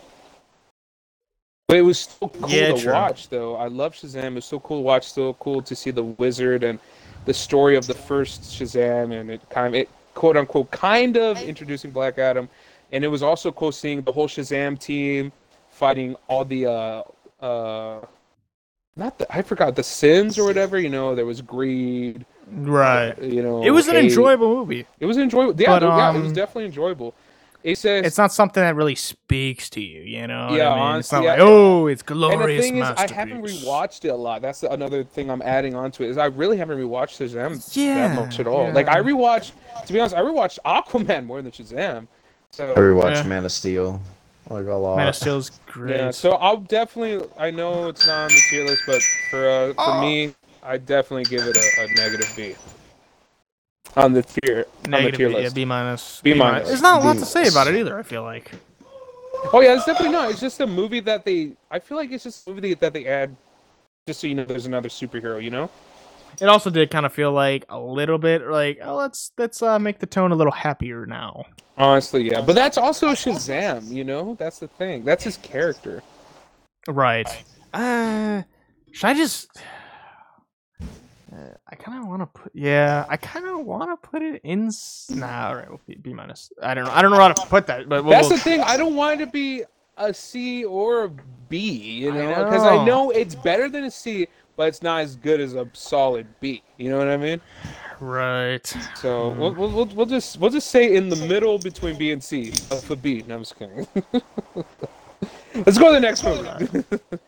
[1.67, 2.93] But it was so cool Yeah, to true.
[2.93, 3.55] watch, though.
[3.55, 4.23] I love Shazam.
[4.25, 5.11] It was so cool to watch.
[5.11, 6.79] So cool to see the wizard and
[7.25, 11.41] the story of the first Shazam, and it kind of, it quote unquote, kind of
[11.41, 12.49] introducing Black Adam,
[12.91, 15.31] and it was also cool seeing the whole Shazam team
[15.69, 17.03] fighting all the, uh,
[17.41, 18.05] uh,
[18.95, 20.79] not the, I forgot the sins or whatever.
[20.79, 22.25] You know, there was greed.
[22.51, 23.19] Right.
[23.21, 24.85] You know, It was an enjoyable movie.
[24.99, 25.59] It was enjoyable.
[25.59, 27.15] Yeah, But, yeah, it was um, definitely enjoyable.
[27.63, 30.47] It says It's not something that really speaks to you, you know.
[30.47, 30.99] what Yeah, I mean?
[30.99, 34.09] it's not honestly, like oh, it's And the glorious thing is, I haven't rewatched it
[34.09, 34.41] a lot.
[34.41, 36.09] That's another thing I'm adding on to it.
[36.09, 38.69] Is I really haven't rewatched Shazam Yeah, that much at all.
[38.71, 39.03] Like I yeah.
[39.03, 39.53] rewatched,
[39.85, 42.07] to be honest, I rewatched Aquaman more than Shazam.
[42.69, 43.23] I So rewatched Yeah.
[43.23, 44.01] Man of Steel
[44.49, 44.97] like a lot.
[44.97, 45.95] Man of Steel's great.
[45.95, 47.27] yeah, so I'll definitely.
[47.37, 50.01] I know it's not on the tier list, but for uh, for Oh.
[50.01, 52.55] me, I definitely give it a, a negative B.
[53.95, 55.49] On the tier, on the Negative tier B, yeah.
[55.49, 56.21] B minus.
[56.21, 56.67] B minus.
[56.67, 57.97] There's not a lot B to say about it either.
[57.97, 58.51] I feel like.
[59.51, 60.31] Oh yeah, it's definitely not.
[60.31, 61.51] It's just a movie that they.
[61.69, 63.35] I feel like it's just a movie that they add,
[64.07, 65.41] just so you know, there's another superhero.
[65.43, 65.69] You know.
[66.41, 69.79] It also did kind of feel like a little bit like, oh, let's let's uh,
[69.79, 71.45] make the tone a little happier now.
[71.77, 72.41] Honestly, yeah.
[72.41, 74.35] But that's also Shazam, you know?
[74.37, 75.03] That's the thing.
[75.03, 76.03] That's his character.
[76.87, 77.27] Right.
[77.73, 78.43] Uh,
[78.91, 79.49] should I just?
[80.81, 82.51] Uh, I kind of want to put.
[82.53, 84.69] Yeah, I kind of want to put it in.
[85.09, 86.51] Nah, all right, we'll be B minus.
[86.61, 86.91] I don't know.
[86.91, 88.61] I don't know how to put that, but we'll, That's we'll- the thing.
[88.61, 89.63] I don't want it to be
[89.97, 91.09] a C or a
[91.49, 92.27] B, you know?
[92.43, 92.85] Because I know.
[92.85, 96.61] know it's better than a C, but it's not as good as a solid B.
[96.77, 97.41] You know what I mean?
[97.99, 98.65] right.
[98.95, 102.23] So we'll, we'll, we'll, we'll just we'll just say in the middle between B and
[102.23, 102.51] C.
[102.71, 103.23] Uh, for B.
[103.27, 103.87] No, I'm just kidding.
[105.55, 106.83] Let's go to the next movie.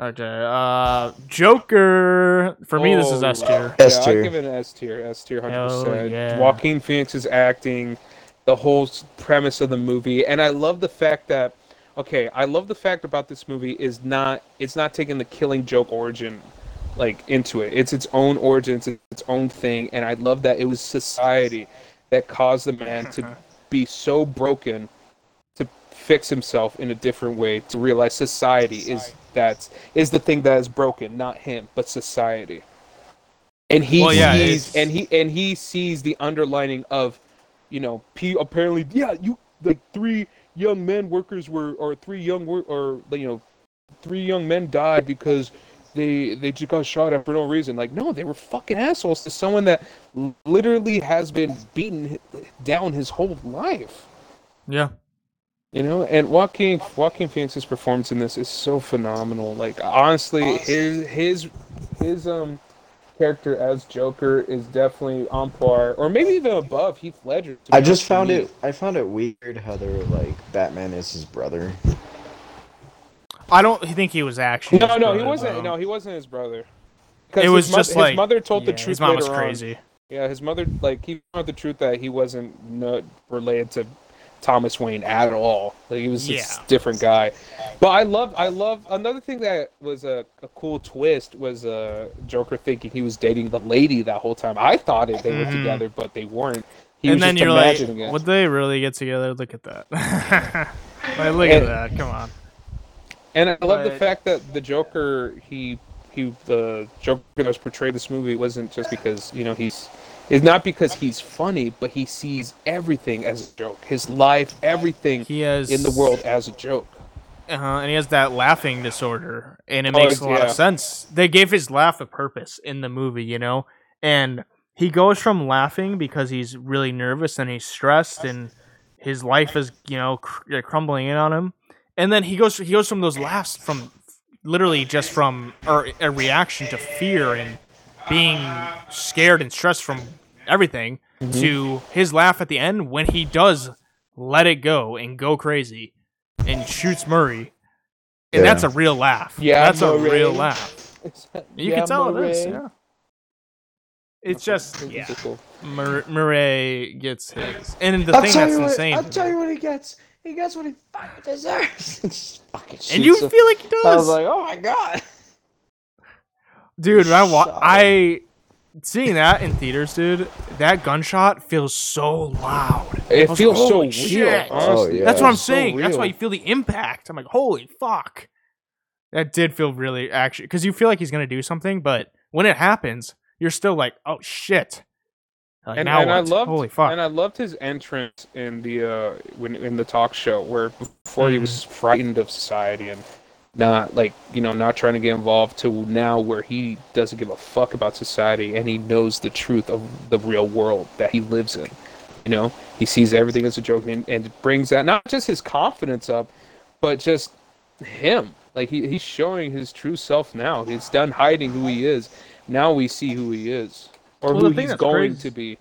[0.00, 0.44] Okay.
[0.48, 2.56] Uh, Joker.
[2.66, 3.74] For me, this is Oh, S tier.
[3.78, 4.20] S tier.
[4.20, 5.04] I give it an S tier.
[5.04, 6.10] S tier, hundred percent.
[6.10, 6.38] yeah.
[6.38, 7.98] Joaquin Phoenix's acting,
[8.46, 8.88] the whole
[9.18, 11.54] premise of the movie, and I love the fact that.
[11.96, 15.66] Okay, I love the fact about this movie is not it's not taking the Killing
[15.66, 16.40] Joke origin
[16.96, 17.72] like into it.
[17.74, 21.66] It's its own origin, it's its own thing, and I love that it was society
[22.10, 23.36] that caused the man to
[23.70, 24.88] be so broken
[25.56, 30.42] to fix himself in a different way to realize society is that's is the thing
[30.42, 32.62] that is broken, not him, but society.
[33.70, 37.20] And he Well, yeah, sees it's- and he and he sees the underlining of,
[37.68, 42.46] you know, P apparently yeah, you like three young men workers were or three young
[42.46, 43.42] work or you know,
[44.02, 45.50] three young men died because
[45.94, 47.76] they they just got shot at for no reason.
[47.76, 49.82] Like no, they were fucking assholes to someone that
[50.44, 52.18] literally has been beaten
[52.64, 54.06] down his whole life.
[54.68, 54.90] Yeah.
[55.72, 59.54] You know, and Joaquin Joaquin Phoenix's performance in this is so phenomenal.
[59.54, 61.48] Like honestly, his his
[61.98, 62.60] his um
[63.22, 67.56] character as Joker is definitely on par, or maybe even above Heath Ledger.
[67.66, 68.44] to I just found with you.
[68.44, 68.50] it.
[68.64, 71.72] I found it weird how they're like Batman is his brother.
[73.48, 74.78] I don't think he was actually.
[74.78, 75.54] No, his no, he wasn't.
[75.54, 75.62] though.
[75.62, 76.64] No, he wasn't his brother.
[77.36, 78.88] It was his mo- just his like mother told the truth.
[78.88, 79.44] His mom was later on.
[79.44, 79.78] crazy.
[80.10, 83.86] Yeah, his mother like he found the truth that he wasn't no, related to
[84.42, 85.74] Thomas Wayne at all.
[85.88, 86.64] Like he was just Yeah.
[86.64, 87.30] a different guy.
[87.80, 92.08] But I love I love another thing that was a, a cool twist was uh
[92.26, 94.56] Joker thinking he was dating the lady that whole time.
[94.58, 95.52] I thought it they were Mhm.
[95.52, 96.64] together, but they weren't.
[97.00, 98.12] He and was then just you're like, imagining it.
[98.12, 99.32] would they really get together?
[99.34, 99.86] Look at that.
[101.18, 101.96] like, look at that.
[101.96, 102.30] Come on.
[103.34, 105.78] And I love the fact that the Joker, he
[106.10, 109.88] he the Joker that was portrayed this movie wasn't just because you know he's
[110.30, 113.84] is not because he's funny, but he sees everything as a joke.
[113.84, 116.86] His life, everything He has in the world as a joke.
[117.48, 120.44] Uh-huh, and he has that laughing disorder, and it Oh, makes a lot yeah.
[120.46, 121.06] of sense.
[121.12, 123.66] They gave his laugh a purpose in the movie, you know,
[124.02, 124.44] and
[124.74, 128.50] he goes from laughing because he's really nervous and he's stressed, and
[128.96, 131.52] his life is, you know, cr- uh, crumbling in on him,
[131.96, 133.90] and then he goes he goes from those laughs from
[134.44, 137.58] literally just from or a reaction to fear and
[138.08, 138.40] being
[138.90, 140.00] scared and stressed from
[140.46, 141.40] everything Mhm.
[141.40, 143.70] to his laugh at the end when he does
[144.16, 145.94] let it go and go crazy
[146.46, 147.52] and shoots Murray.
[148.32, 148.52] And Yeah.
[148.52, 149.34] that's a real laugh.
[149.38, 150.10] Yeah, that's a Murray.
[150.10, 150.98] real laugh.
[151.56, 152.46] You can tell it is.
[152.46, 152.68] Yeah.
[154.22, 155.06] It's just yeah.
[155.62, 158.94] Mur- Murray gets his, and the I'll thing tell that's you what, insane.
[158.94, 159.96] I'll tell you what he gets.
[160.22, 162.40] He gets what he fucking deserves.
[162.52, 163.84] Fucking and you feel like he does.
[163.84, 165.02] I does, was like, oh my god.
[166.82, 167.06] dude.
[167.10, 168.20] I wa- I
[168.82, 170.28] seeing that in theaters, dude.
[170.58, 172.88] That gunshot feels so loud.
[173.10, 173.92] It feels like, so "Holy real.
[173.92, 175.04] shit." Oh, yeah.
[175.04, 175.76] That's what I'm It's so saying.
[175.78, 177.08] That's why you feel the impact.
[177.10, 178.28] I'm like, holy fuck.
[179.12, 182.46] That did feel really actually because you feel like he's gonna do something, but when
[182.46, 184.82] it happens, you're still like, oh shit.
[185.66, 186.90] Like, and, now and I loved holy fuck.
[186.90, 191.28] and I loved his entrance in the uh when in the talk show where before
[191.28, 191.42] he Mm-hmm.
[191.42, 193.00] was frightened of society and
[193.54, 197.28] not like you know not trying to get involved to now where he doesn't give
[197.28, 201.20] a fuck about society and he knows the truth of the real world that he
[201.20, 201.68] lives in
[202.24, 202.52] you know?
[202.78, 206.08] He sees everything as a joke and, and it brings that not just his confidence
[206.08, 206.30] up
[206.80, 207.32] but just
[207.84, 208.34] him.
[208.54, 210.64] Like he, he's showing his true self now.
[210.64, 212.10] He's done hiding who he is.
[212.48, 213.88] Now we see who he is
[214.20, 215.58] or Well, who he's going crazy- to be.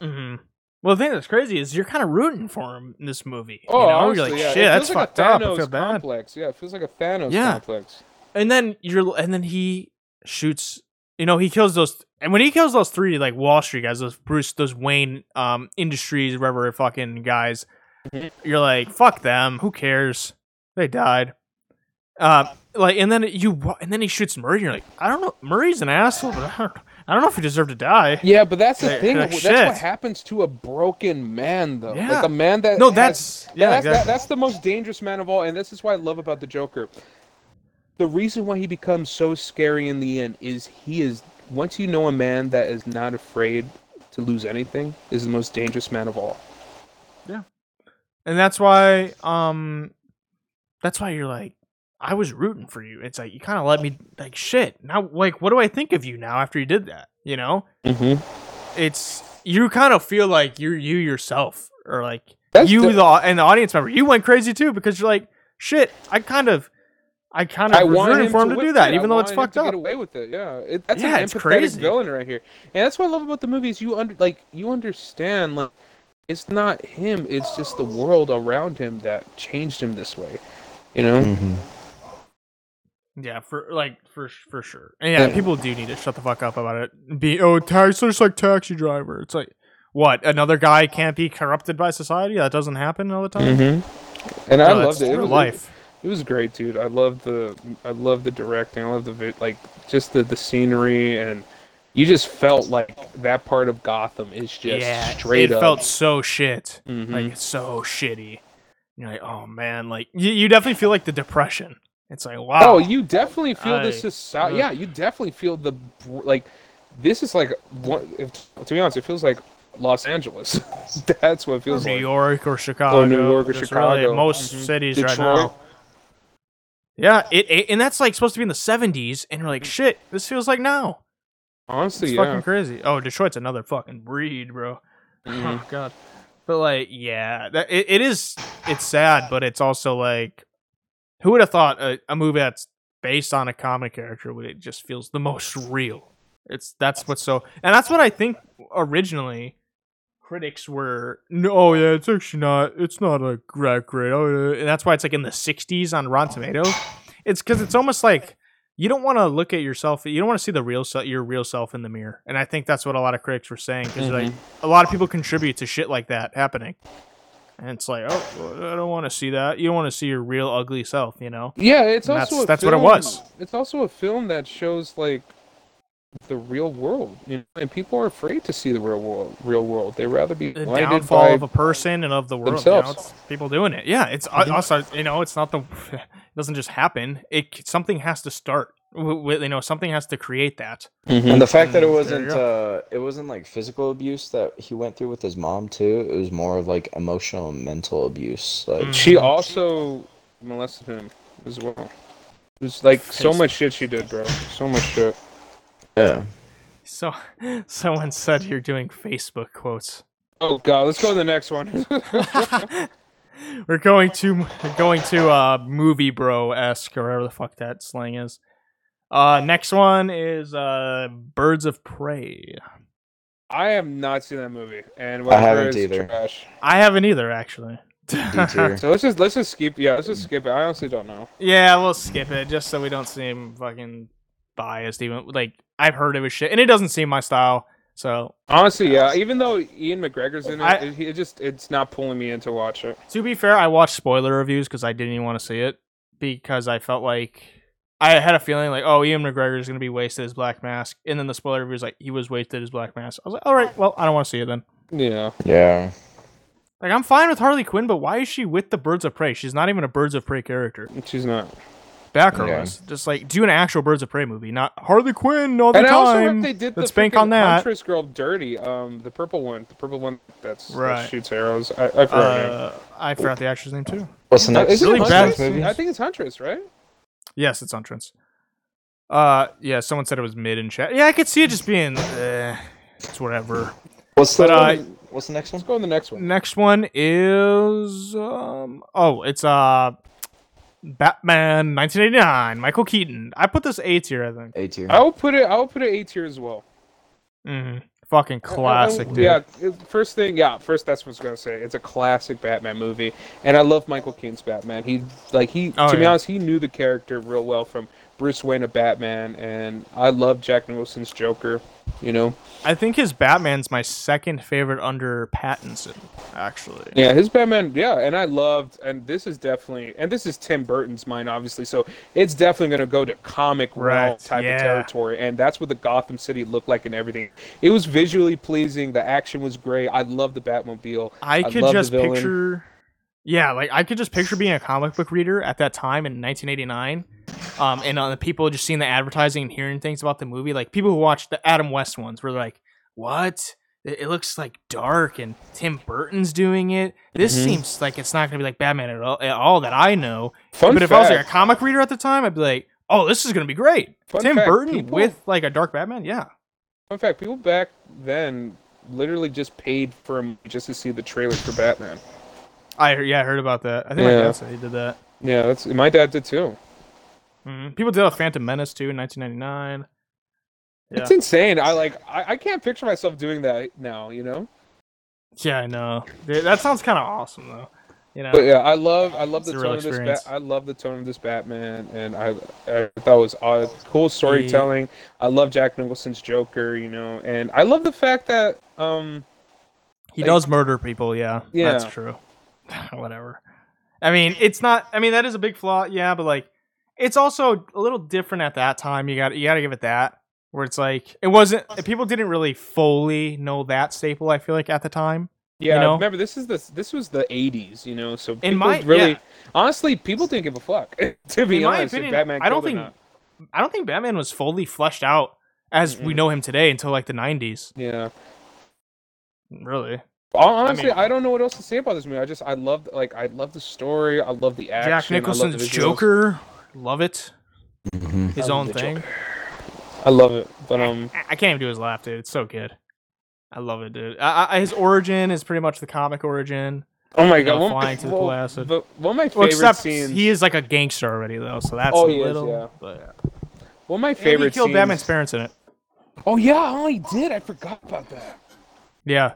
[0.00, 0.36] Hmm
[0.82, 3.62] Well, the thing that's crazy is you're kind of rooting for him in this movie.
[3.68, 3.92] Oh, you know?
[3.98, 4.52] honestly, you're like, yeah.
[4.52, 5.42] shit, it that's like fucked a up.
[5.42, 5.90] I feel bad.
[5.90, 6.36] complex.
[6.36, 7.52] Yeah, it feels like a Thanos Yeah.
[7.52, 8.02] complex.
[8.34, 9.90] And then you're, and then he
[10.24, 10.80] shoots.
[11.18, 13.98] You know, he kills those, and when he kills those three like Wall Street guys,
[13.98, 17.66] those Bruce, those Wayne um Industries, whatever fucking guys,
[18.12, 18.30] Mhm.
[18.44, 19.58] you're like, fuck them.
[19.58, 20.34] Who cares?
[20.76, 21.32] They died.
[22.20, 24.58] Uh, like, and then you, and then he shoots Murray.
[24.58, 25.34] And you're like, I don't know.
[25.42, 26.72] Murray's an asshole, but I don't,
[27.08, 28.20] I don't know if he deserved to die.
[28.22, 29.16] Yeah, but that's the Like- thing.
[29.16, 29.66] like, that's shit.
[29.66, 31.94] what happens to a broken man, though.
[31.94, 32.12] Yeah.
[32.16, 35.18] Like a man that No, has- that's yeah, that's, that, that's the most dangerous man
[35.18, 36.88] of all, and this is why I love about the Joker.
[37.96, 41.86] The reason why he becomes so scary in the end is he is once you
[41.86, 43.64] know a man that is not afraid
[44.12, 46.36] to lose anything is the most dangerous man of all.
[47.26, 47.42] Yeah,
[48.26, 49.92] and that's why um
[50.82, 51.54] that's why you're like
[52.00, 55.08] i was rooting for you it's like you kind of let me like shit now
[55.12, 58.20] like what do i think of you now after you did that you know Mm-hmm.
[58.80, 62.22] it's you kind of feel like you're you yourself or like
[62.52, 65.28] That's you the- the, and the audience member you went crazy too because you're like
[65.58, 66.70] shit i kind of
[67.32, 68.92] i kind of I was want rooting him for him to, to do that it.
[68.92, 70.58] I even though it's wanted him fucked to up Get away with it, yeah.
[70.58, 71.80] It, that's Yeah, an it's empathetic crazy.
[71.80, 72.40] villain right here,
[72.74, 73.80] and that's what I love about the movies.
[73.80, 75.70] you under like you understand like
[76.28, 80.38] it's not him, it's just the world around him that changed him this way.
[80.94, 81.22] You know?
[81.22, 81.54] Mm-hmm.
[83.22, 85.34] Yeah for like for for sure and yeah, Yeah.
[85.34, 88.74] people do need to shut the fuck up about it be oh tax like taxi
[88.74, 89.50] driver it's like
[89.92, 94.50] what another guy can't be corrupted by society that doesn't happen all the time Mm-hmm.
[94.52, 95.14] And I No, loved that's it.
[95.14, 95.70] It was life.
[96.02, 96.76] It was great, dude.
[96.76, 98.82] I love the I love the directing.
[98.84, 99.56] I love the like
[99.88, 101.44] just the the scenery and
[101.94, 105.60] you just felt like that part of Gotham is just yeah, straight it up.
[105.60, 107.10] felt so shit, Mhm.
[107.10, 108.40] like so shitty.
[108.96, 111.76] You're like, oh man, like you, you definitely feel like the depression.
[112.10, 114.54] It's like, wow, Oh, you definitely feel I- the society.
[114.54, 114.58] ugh.
[114.58, 115.74] Yeah, you definitely feel the
[116.06, 116.46] like.
[117.00, 117.52] This is like
[117.82, 118.12] one.
[118.18, 118.32] If,
[118.64, 119.38] to be honest, it feels like
[119.78, 120.58] Los Angeles.
[121.20, 122.00] That's what it feels New like.
[122.00, 124.14] New York or Chicago, New York or Just really Chicago.
[124.16, 124.64] most Mhm.
[124.64, 125.54] cities right now.
[126.96, 129.64] Yeah, it, it and that's like supposed to be in the '70s, and you're like,
[129.64, 131.00] shit, this feels like now.
[131.68, 132.12] Honestly, yeah.
[132.12, 132.24] It's yeah.
[132.24, 132.80] fucking crazy.
[132.82, 134.80] Oh, Detroit's another fucking breed, bro.
[135.26, 135.60] Mhm.
[135.60, 135.92] Oh god.
[136.46, 138.34] But like, yeah, that it, it is.
[138.66, 140.44] It's sad, but it's also like,
[141.22, 142.66] who would have thought a, a movie that's
[143.02, 146.12] based on a comic character would it just feels the most real?
[146.46, 148.36] It's that's what's so, and that's what I think
[148.74, 149.56] originally
[150.20, 151.20] critics were.
[151.30, 152.72] No, oh yeah, it's actually not.
[152.78, 154.12] It's not a great great.
[154.12, 156.72] Oh, yeah," and that's why it's like in the '60s on Rotten Tomatoes.
[157.24, 158.36] It's because it's almost like
[158.76, 160.06] you don't want to look at yourself.
[160.06, 162.22] You don't want to see the real self, your real self in the mirror.
[162.26, 164.64] And I think that's what a lot of critics were saying because like mm-hmm.
[164.64, 166.76] a lot of people contribute to shit like that happening.
[167.60, 169.58] And it's like, oh, I don't want to see that.
[169.58, 171.52] You don't want to see your real ugly self, you know?
[171.56, 173.20] Yeah, it's And also that's- a that's what it was.
[173.40, 175.22] It's also a film that shows like
[176.28, 179.36] the real world, you know, and people are afraid to see the real world.
[179.44, 181.28] Real world, they rather be The blinded downfall by.
[181.30, 182.64] of a person and of the world.
[182.64, 182.94] You know,
[183.28, 183.86] people doing it.
[183.86, 185.58] Yeah, it's also, you know, it's not the,
[185.92, 186.00] it
[186.36, 187.20] doesn't just happen.
[187.30, 188.72] It something has to start.
[188.94, 190.88] W- w- You know, something has to create that.
[191.06, 191.32] Mhm.
[191.32, 194.96] And the fact that it wasn't uh it wasn't like physical abuse that he went
[194.96, 196.06] through with his mom too.
[196.10, 198.64] It was more of like emotional and mental abuse.
[198.66, 198.94] Like Mm.
[198.94, 200.04] She also
[200.42, 201.10] molested him
[201.46, 201.90] as well.
[202.60, 204.24] It was like so much shit she did, bro.
[204.24, 205.14] So much shit.
[205.96, 206.22] yeah.
[206.84, 207.12] So,
[207.66, 210.02] someone said you're doing Facebook quotes.
[210.40, 211.84] Oh god, let's go to the next one.
[213.68, 217.82] we're going to we're going to uh movie bro esque or whatever the fuck that
[217.82, 218.40] slang is.
[219.10, 222.56] Uh, next one is uh Birds of Prey.
[223.50, 226.04] I have not seen that movie, and I haven't either.
[226.06, 226.44] trash.
[226.62, 227.78] I haven't either, actually.
[228.10, 229.78] So let's just let's just skip.
[229.78, 230.50] Yeah, let's just skip it.
[230.50, 231.28] I honestly don't know.
[231.38, 234.08] yeah, we'll skip it just so we don't seem fucking
[234.56, 235.02] biased.
[235.02, 237.66] Even like I've heard it was shit, and it doesn't seem my style.
[237.94, 239.14] So Honestly, yeah.
[239.14, 242.40] Even though Ewan McGregor's in it, I- it, it just it's not pulling me in
[242.40, 242.98] to watch it.
[243.10, 245.78] to be fair, I watched spoiler reviews because I didn't even want to see it
[246.18, 247.42] because I felt like
[248.00, 250.96] I had a feeling like, oh, Ewan McGregor is gonna be wasted as Black Mask,
[251.04, 253.20] and then the spoiler review was like he was wasted as Black Mask.
[253.24, 254.62] I was like, all right, well, I don't want to see it then.
[254.90, 255.30] Yeah.
[255.44, 255.90] Yeah.
[256.80, 259.34] Like I'm fine with Harley Quinn, but why is she with the Birds of Prey?
[259.34, 260.88] She's not even a Birds of Prey character.
[261.06, 261.52] She's not.
[262.14, 262.60] Batgirl Yeah.
[262.60, 265.80] was just like do an actual Birds of Prey movie, not Harley Quinn all the
[265.80, 266.40] And I also time.
[266.40, 267.54] they did Let's the bank on that.
[267.56, 268.56] Huntress girl dirty.
[268.58, 271.02] Um, the purple one, the purple one that's Right.
[271.02, 271.70] that shoots arrows.
[271.76, 272.50] I, I forgot her name.
[272.52, 274.08] Uh, I forgot the actress name too.
[274.28, 274.72] What's the next?
[274.72, 275.14] is it really what's the
[275.44, 275.64] bad movie?
[275.64, 276.60] I think it's Huntress, right?
[277.38, 278.12] Yes, it's entrance.
[279.08, 280.92] Uh, yeah, someone said it was mid in chat.
[280.92, 282.56] Yeah, I could see it just being, uh,
[282.98, 283.72] it's whatever.
[284.16, 284.76] What's the But, uh,
[285.10, 285.60] What's the next one?
[285.60, 286.26] Let's go on the next one.
[286.26, 289.92] Next one is, um, oh, it's uh,
[290.82, 293.32] Batman 1989, Michael Keaton.
[293.36, 294.52] I put this A tier, I think.
[294.56, 294.88] A tier.
[294.90, 295.44] I will put it.
[295.44, 296.64] I will put it A tier as well.
[297.46, 297.78] hmm
[298.08, 299.18] Fucking classic, dude.
[299.18, 299.40] Yeah.
[299.86, 300.56] First thing, yeah.
[300.56, 301.56] First, that's what I was gonna say.
[301.56, 303.12] It's a classic Batman movie,
[303.44, 304.82] and I love Michael Keaton's Batman.
[304.82, 305.02] He
[305.32, 307.86] like he Oh, to be honest, he knew the character real well from
[308.18, 311.60] Bruce Wayne to Batman, and I love Jack Nicholson's Joker.
[312.02, 312.34] You know,
[312.64, 315.96] I think his Batman's my second favorite under Pattinson,
[316.34, 316.92] actually.
[316.94, 320.64] yeah, his Batman, yeah, and I loved, and this is definitely, and this is Tim
[320.64, 324.56] Burton's mine, obviously, so it's definitely gonna go to comic realm Right, type yeah.
[324.56, 327.30] of territory, and that's what the Gotham City looked like and everything.
[327.62, 329.88] It was visually pleasing, the action was great.
[329.88, 331.12] I love the Batmobile.
[331.22, 332.64] I I could just picture,
[333.24, 336.20] yeah, like I could just picture being a comic book reader at that time in
[336.20, 337.04] 1989,
[337.58, 340.52] um, and uh, the people just seeing the advertising and hearing things about the movie.
[340.52, 342.60] Like people who watched the Adam West ones were like,
[342.94, 343.54] "What?
[343.84, 346.94] It, it looks like dark, and Tim Burton's doing it.
[347.14, 347.44] This Mhm.
[347.44, 350.32] seems like it's not gonna be like Batman at all, at all that I know."
[350.52, 352.68] Fun but if I was like a comic reader at the time, I'd be like,
[352.88, 355.72] "Oh, this is gonna be great." Fun Tim fact, Burton people- with like a dark
[355.72, 356.24] Batman, yeah.
[356.90, 357.68] In fact, people back
[358.02, 358.56] then
[358.90, 361.98] literally just paid for just to see the trailer for Batman.
[362.78, 363.86] I heard, yeah, I heard about that.
[363.86, 364.22] I think my Yeah.
[364.22, 364.96] dad said he did that.
[365.20, 366.56] Yeah, that's my dad did too.
[367.46, 367.74] Mhm.
[367.76, 369.86] People did a Phantom Menace too in 1999.
[370.90, 371.00] Yeah.
[371.02, 371.58] It's insane.
[371.60, 371.94] I like.
[372.08, 374.10] I, I can't picture myself doing that now.
[374.10, 374.48] You know.
[375.38, 376.04] Yeah, I know.
[376.26, 377.68] Dude, that sounds kind of awesome though.
[378.14, 378.32] You know.
[378.32, 379.14] But yeah, I love.
[379.14, 379.88] I love It's the a real tone of this.
[379.90, 380.22] experience.
[380.24, 382.30] Bat, I love the tone of this Batman, and I,
[382.66, 384.88] I thought it was uh, cool storytelling.
[385.20, 386.76] I love Jack Nicholson's Joker.
[386.76, 389.24] You know, and I love the fact that um
[390.14, 391.14] he like- does murder people.
[391.14, 391.72] Yeah, Yeah.
[391.72, 392.16] that's true.
[392.92, 393.40] Whatever.
[394.00, 394.88] I mean, it's not.
[394.92, 395.84] I mean, that is a big flaw.
[395.84, 396.48] Yeah, but like,
[396.96, 399.08] it's also a little different at that time.
[399.08, 400.20] You got you got to give it that.
[400.50, 401.66] Where it's like it wasn't.
[401.84, 404.30] People didn't really fully know that staple.
[404.30, 405.28] I feel like at the time.
[405.60, 405.94] Yeah, know?
[405.94, 408.14] remember this is the this was the '80s, you know.
[408.16, 409.18] So people In my- really, yeah.
[409.54, 410.96] honestly, people didn't give a fuck.
[411.28, 412.78] to be In honest, opinion, Batman I don't think.
[413.52, 415.36] I don't think Batman was fully fleshed out
[415.70, 416.16] as we Mm-mm.
[416.16, 417.72] know him today until like the 90s.
[417.76, 418.08] Yeah,
[419.50, 420.00] Really.
[420.34, 422.18] Hon- honestly, mean- I, don't know what else to say about this movie.
[422.18, 424.20] I just I love like I love the story.
[424.20, 424.90] I love the action.
[424.90, 425.68] Jack I love Nicholson's.
[425.68, 426.38] Joker,
[426.74, 427.30] love it.
[427.94, 428.32] Mhm.
[428.34, 428.96] His I own thing.
[428.96, 429.08] Joker.
[430.04, 432.18] I love it, but um, I I can't even do his laugh, dude.
[432.20, 432.76] It's so good.
[433.50, 434.18] I love it, dude.
[434.18, 436.84] I, I, his origin is pretty much the comic origin.
[437.16, 438.68] oh my You know, god, one, flying to the well, acid.
[438.68, 440.10] But one of my Well, favorite except scenes.
[440.10, 442.48] he is like a gangster already, though, so that's Oh, a he is, little.
[442.48, 442.66] yeah.
[442.78, 443.16] But
[443.86, 444.74] one of my and he favorite killed scenes.
[444.74, 445.50] Batman's parents in it.
[446.26, 447.32] Oh yeah, oh he did.
[447.32, 448.38] I forgot about that.
[449.06, 449.34] Yeah,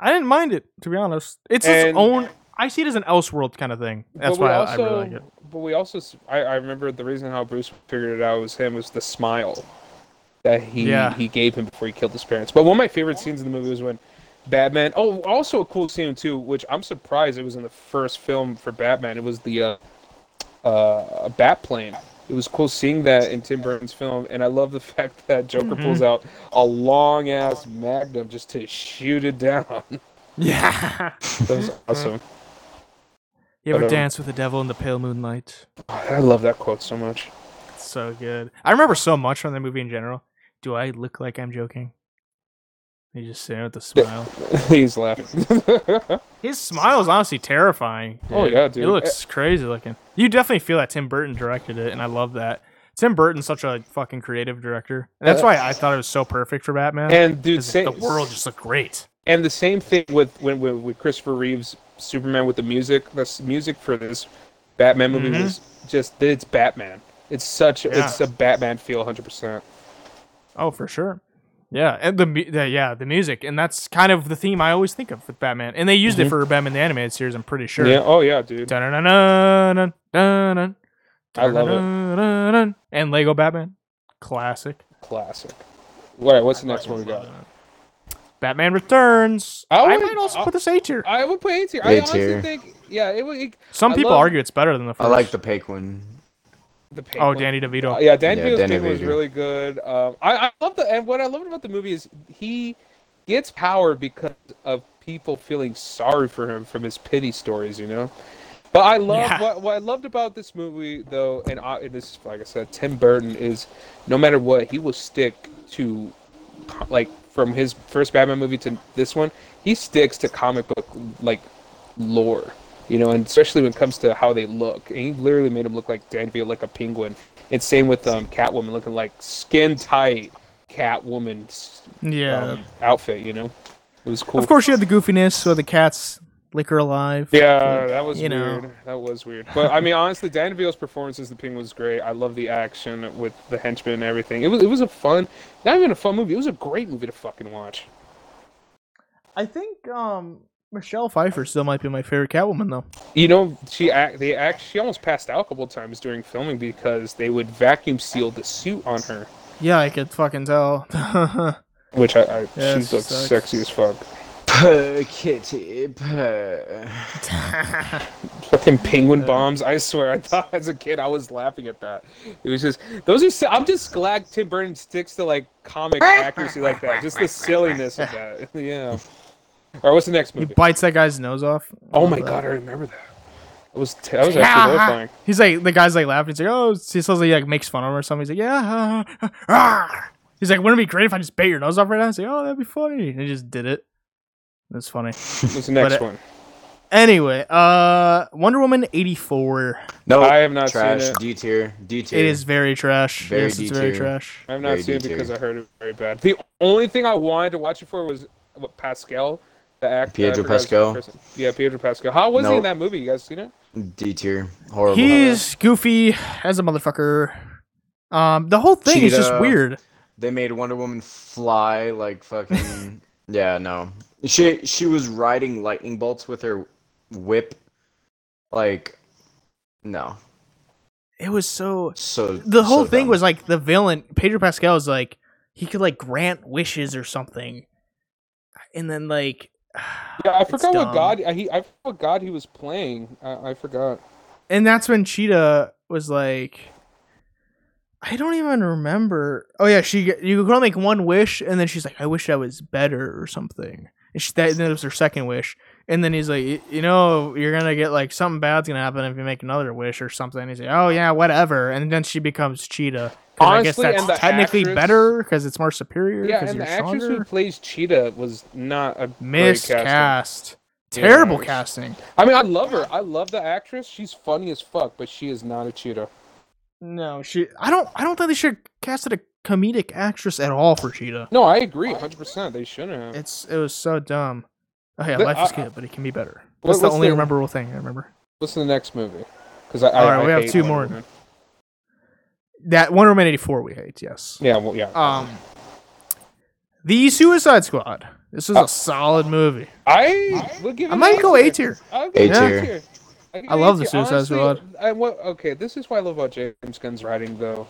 [0.00, 1.38] I didn't mind it to be honest.
[1.48, 2.28] It's its And- own.
[2.58, 4.04] I see it as an Elseworld kind of thing.
[4.14, 5.22] That's why I- also, I really like it.
[5.50, 8.54] But we also, s- I, I remember the reason how Bruce figured it out was
[8.56, 9.64] him was the smile
[10.42, 11.14] that he Yeah.
[11.14, 12.52] he gave him before he killed his parents.
[12.52, 13.98] But one of my favorite scenes in the movie was when
[14.46, 14.92] Batman.
[14.96, 18.56] Oh, also a cool scene too, which I'm surprised it was in the first film
[18.56, 19.16] for Batman.
[19.16, 19.76] It was the uh,
[20.64, 21.96] uh, bat plane.
[22.30, 25.48] It was cool seeing that in Tim Burton's film, and I love the fact that
[25.48, 25.82] Joker Mm-hmm.
[25.82, 29.82] pulls out a long ass Magnum just to shoot it down.
[30.38, 31.12] Yeah.
[31.20, 32.20] that was awesome.
[33.64, 35.66] you ever But, um, dance with the devil in the pale moonlight?
[35.88, 37.30] I love that quote so much.
[37.74, 38.50] It's so good.
[38.64, 40.22] I remember so much from the movie in general.
[40.62, 41.92] Do I look like I'm joking?
[43.12, 44.24] He just sitting with a smile.
[44.68, 45.44] He's laughing.
[46.42, 48.20] His smile is honestly terrifying.
[48.30, 48.84] Oh, yeah, dude.
[48.84, 49.96] It looks crazy looking.
[50.14, 52.62] You definitely feel that Tim Burton directed it, and I love that.
[52.96, 56.24] Tim Burton's such a fucking creative director, and that's why I thought it was so
[56.24, 57.10] perfect for Batman.
[57.10, 59.08] and dude, say, the world just looked great.
[59.26, 63.08] and the same thing with when with, with Christopher Reeves Superman with the music.
[63.10, 64.26] The music for this
[64.76, 65.42] Batman movie Mhm.
[65.42, 67.00] was just it's Batman.
[67.30, 68.04] It's such Yeah.
[68.04, 69.64] it's a Batman feel, hundred percent.
[70.56, 71.20] Oh, for sure.
[71.72, 74.92] Yeah, and the, the yeah the music, and that's kind of the theme I always
[74.92, 76.30] think of with Batman, and they used it Mhm.
[76.30, 77.34] for Batman the animated series.
[77.36, 77.86] I'm pretty sure.
[77.86, 78.00] Yeah.
[78.04, 78.66] Oh yeah, dude.
[78.68, 80.76] Dun-dun-dun-dun, dun-dun,
[81.36, 82.74] I love it.
[82.90, 83.76] And Lego Batman,
[84.20, 84.80] classic.
[85.00, 85.52] Classic.
[86.20, 86.42] All right.
[86.42, 87.26] What's the next one we got?
[88.40, 89.64] Batman Returns.
[89.70, 91.04] I I, might also I- put this A tier.
[91.06, 91.82] I would put A tier.
[91.84, 93.36] I honestly think, yeah, it would.
[93.36, 95.06] It, Some I people love- argue it's better than the first.
[95.06, 96.02] I like the Penguin.
[96.92, 97.94] The Oh, Danny DeVito.
[97.94, 99.78] Uh, yeah, Dan Yeah, DeVito's Danny Penguin was really good.
[99.80, 102.76] Um, I, I love the and what I loved about the movie is he
[103.26, 108.10] gets power because of people feeling sorry for him from his pity stories, you know.
[108.72, 109.40] But I love Yeah.
[109.40, 112.72] what, what I loved about this movie though, and, I, and this like I said,
[112.72, 113.66] Tim Burton is
[114.06, 116.12] no matter what he will stick to
[116.88, 119.30] like from his first Batman movie to this one,
[119.62, 120.88] he sticks to comic book
[121.20, 121.40] like
[121.96, 122.52] lore,
[122.90, 124.90] you know, and especially when it comes to how they look.
[124.90, 127.14] And he literally made him look like Danville, like a penguin.
[127.52, 130.32] And same with um, Catwoman, looking like skin tight
[130.68, 131.46] Catwoman
[132.02, 132.42] Yeah.
[132.42, 133.24] um, outfit.
[133.24, 133.50] You know,
[134.04, 134.40] it was cool.
[134.40, 136.20] Of course, you had the goofiness, so the cats
[136.52, 137.28] lick her alive.
[137.32, 138.58] Yeah, that was you know.
[138.60, 138.70] weird.
[138.84, 139.46] That was weird.
[139.54, 142.00] But I mean, honestly, Danville's performance as the Penguin was great.
[142.00, 144.42] I love the action with the henchmen and everything.
[144.42, 145.28] It was it was a fun,
[145.64, 146.34] not even a fun movie.
[146.34, 147.86] It was a great movie to fucking watch.
[149.36, 150.40] I think um
[150.72, 152.84] Michelle Pfeiffer still might be my favorite Catwoman though.
[153.14, 156.58] You know, she act they act she almost passed out a couple times during filming
[156.58, 159.26] because they would vacuum seal the suit on her,
[159.60, 160.86] Yeah, I could fucking tell.
[161.94, 163.26] which I, I Yeah, she looks sucks.
[163.28, 163.96] sexy as fuck.
[164.46, 166.88] Purr, kitty, purr.
[168.50, 169.62] Fucking penguin bombs!
[169.62, 172.04] I swear, I thought as a kid I was laughing at that.
[172.44, 173.46] It was just those are.
[173.48, 177.00] I'm just glad Tim Burton sticks to like comic accuracy like that.
[177.00, 178.48] Just the silliness of that.
[178.54, 178.98] yeah.
[179.74, 180.48] All right, what's the next movie?
[180.48, 181.68] he bites that guy's nose off.
[181.92, 183.06] Oh my god, I remember that.
[183.74, 185.08] It was t- that was actually horrifying.
[185.24, 186.32] He's like the guy's like laughing.
[186.32, 188.22] He's like, oh, he says like, he like makes fun of him or something.
[188.22, 189.04] He's like, yeah.
[189.48, 191.98] ah." He's like, wouldn't it be great if I just bit your nose off right
[191.98, 192.06] now?
[192.06, 193.10] He's like, oh, that'd be funny.
[193.10, 193.84] And he just did it.
[194.70, 195.08] That's funny.
[195.12, 196.18] What's the next But, uh, one?
[196.90, 199.78] Anyway, uh, Wonder Woman eighty four.
[200.06, 201.14] No, I have not seen it.
[201.20, 201.72] D tier.
[201.86, 202.18] D tier.
[202.18, 203.28] It is very trash.
[203.28, 204.38] Very yes, it's very trash.
[204.48, 205.16] I have not very seen it D-tier.
[205.16, 206.18] because I heard it was very bad.
[206.20, 209.40] The only thing I wanted to watch it for was what, Pascal,
[209.80, 210.12] the actor.
[210.12, 210.98] Pietro Pascal?
[211.36, 212.12] Yeah, Pedro Pascal.
[212.12, 212.98] How was he in that movie?
[213.00, 213.50] You guys seen it?
[213.96, 214.48] D tier.
[214.70, 214.96] Horrible.
[214.96, 217.34] He's goofy as a motherfucker.
[218.10, 219.78] Um, the whole thing is just weird.
[220.18, 223.00] They made Wonder Woman fly like fucking.
[223.28, 223.90] yeah, no.
[224.24, 226.66] She she was riding lightning bolts with her
[227.10, 227.54] whip.
[228.52, 228.98] Like,
[229.82, 230.16] no.
[231.18, 231.92] It was so.
[231.94, 233.08] So The whole so thing dumb.
[233.10, 235.16] was like the villain Pedro Pascal is like
[235.54, 237.64] he could like grant wishes or something,
[238.74, 239.50] and then like.
[240.22, 241.50] Yeah, I forgot what god he.
[241.50, 243.16] I forgot what god he was playing.
[243.22, 244.00] I, I forgot.
[244.50, 246.60] And that's when Cheetah was like.
[248.02, 249.46] I don't even remember.
[249.58, 252.28] Oh yeah, she you could only make one wish, and then she's like, "I wish
[252.28, 253.88] I was better" or something.
[254.12, 255.56] And she, that, that was her second wish,
[255.88, 259.16] and then he's like, "You know, you're gonna get like something bad's gonna happen if
[259.16, 262.66] you make another wish or something." he's like, "Oh yeah, whatever." And then she becomes
[262.68, 263.12] Cheetah.
[263.36, 266.24] 'Cause I guess Honestly, that's technically actress- better because it's more superior.
[266.26, 267.18] Yeah, and the actress stronger.
[267.18, 270.56] who plays Cheetah was not a miscast.
[270.90, 271.44] Terrible Yeah.
[271.46, 271.96] casting.
[272.18, 272.86] I mean, I love her.
[272.90, 273.86] I love the actress.
[273.86, 276.08] She's funny as fuck, but she is not a cheetah.
[276.80, 277.46] No, she.
[277.60, 277.88] I don't.
[277.94, 281.28] I don't think they should have casted a comedic actress at all for Cheetah.
[281.30, 282.52] No, I agree, hundred percent.
[282.54, 283.14] They shouldn't have.
[283.14, 284.44] It's it was so dumb.
[285.00, 286.42] Oh yeah, The- life is I- good, but it can be better.
[286.60, 288.08] What- That's the only the- rememberable thing I remember.
[288.38, 289.24] What's the next movie?
[289.66, 290.82] Because I, I, All right, I we have two Wonder more.
[290.86, 291.04] Woman.
[292.66, 294.02] That Wonder Woman eighty four we hate.
[294.02, 294.38] Yes.
[294.40, 294.90] Yeah, well, yeah.
[294.94, 295.28] Um,
[296.84, 298.06] the Suicide Squad.
[298.32, 299.66] This is Uh, a solid movie.
[299.86, 300.90] I would give.
[300.90, 301.74] I it might an go A A tier.
[301.74, 301.78] tier.
[301.92, 302.82] I'll give it A tier.
[303.34, 303.86] I'll give I it love the.
[303.86, 304.60] Suicide Honestly, Squad.
[304.80, 307.66] I, what, okay, this is what I love about James Gunn's writing, though,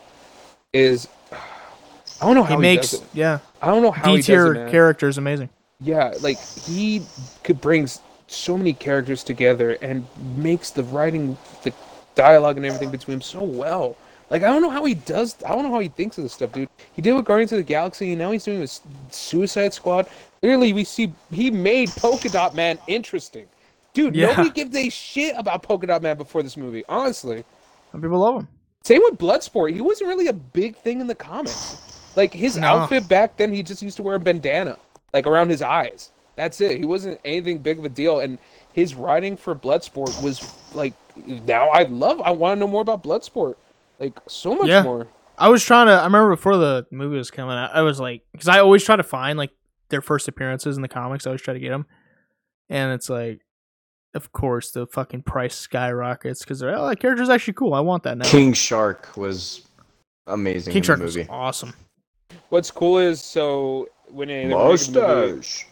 [0.72, 3.06] is I don't know how He he, makes does it.
[3.14, 4.70] yeah I don't know how D he does it, tier man.
[4.70, 5.48] characters amazing.
[5.80, 7.02] Yeah, like he
[7.44, 7.88] could bring
[8.26, 11.72] so many characters together and makes the writing, the
[12.14, 13.96] dialogue, and everything between them so well.
[14.28, 15.36] Like I don't know how he does.
[15.44, 16.68] I don't know how he thinks of this stuff, dude.
[16.92, 20.06] He did with Guardians of the Galaxy, and now he's doing this Suicide Squad.
[20.40, 23.46] Clearly, we see he made Polka Dot Man interesting,
[23.92, 24.14] dude.
[24.14, 24.26] Yeah.
[24.28, 27.44] Nobody gives a shit about Polka Dot Man before this movie, honestly.
[27.90, 28.48] Some people love him.
[28.84, 29.74] Same with Bloodsport.
[29.74, 31.76] He wasn't really a big thing in the comics.
[32.16, 32.66] Like his No.
[32.66, 34.78] outfit back then, he just used to wear a bandana,
[35.12, 36.10] like around his eyes.
[36.36, 36.78] That's it.
[36.78, 38.20] He wasn't anything big of a deal.
[38.20, 38.38] And
[38.72, 40.94] his writing for Bloodsport was like,
[41.26, 42.20] now I love.
[42.20, 43.56] I want to know more about Bloodsport,
[43.98, 44.82] like so much Yeah.
[44.82, 45.06] more.
[45.36, 45.92] I was trying to.
[45.92, 48.96] I remember before the movie was coming out, I was like, because I always try
[48.96, 49.50] to find like
[49.88, 51.26] their first appearances in the comics.
[51.26, 51.86] I always try to get them,
[52.68, 53.40] and it's like,
[54.12, 57.72] of course, the fucking price skyrockets because they're oh, that character's actually cool.
[57.72, 58.26] I want that now.
[58.26, 59.66] King Shark was
[60.26, 61.72] amazing King in Shark the was awesome.
[62.50, 65.66] What's cool is so when they, they were making the movie, Mustache.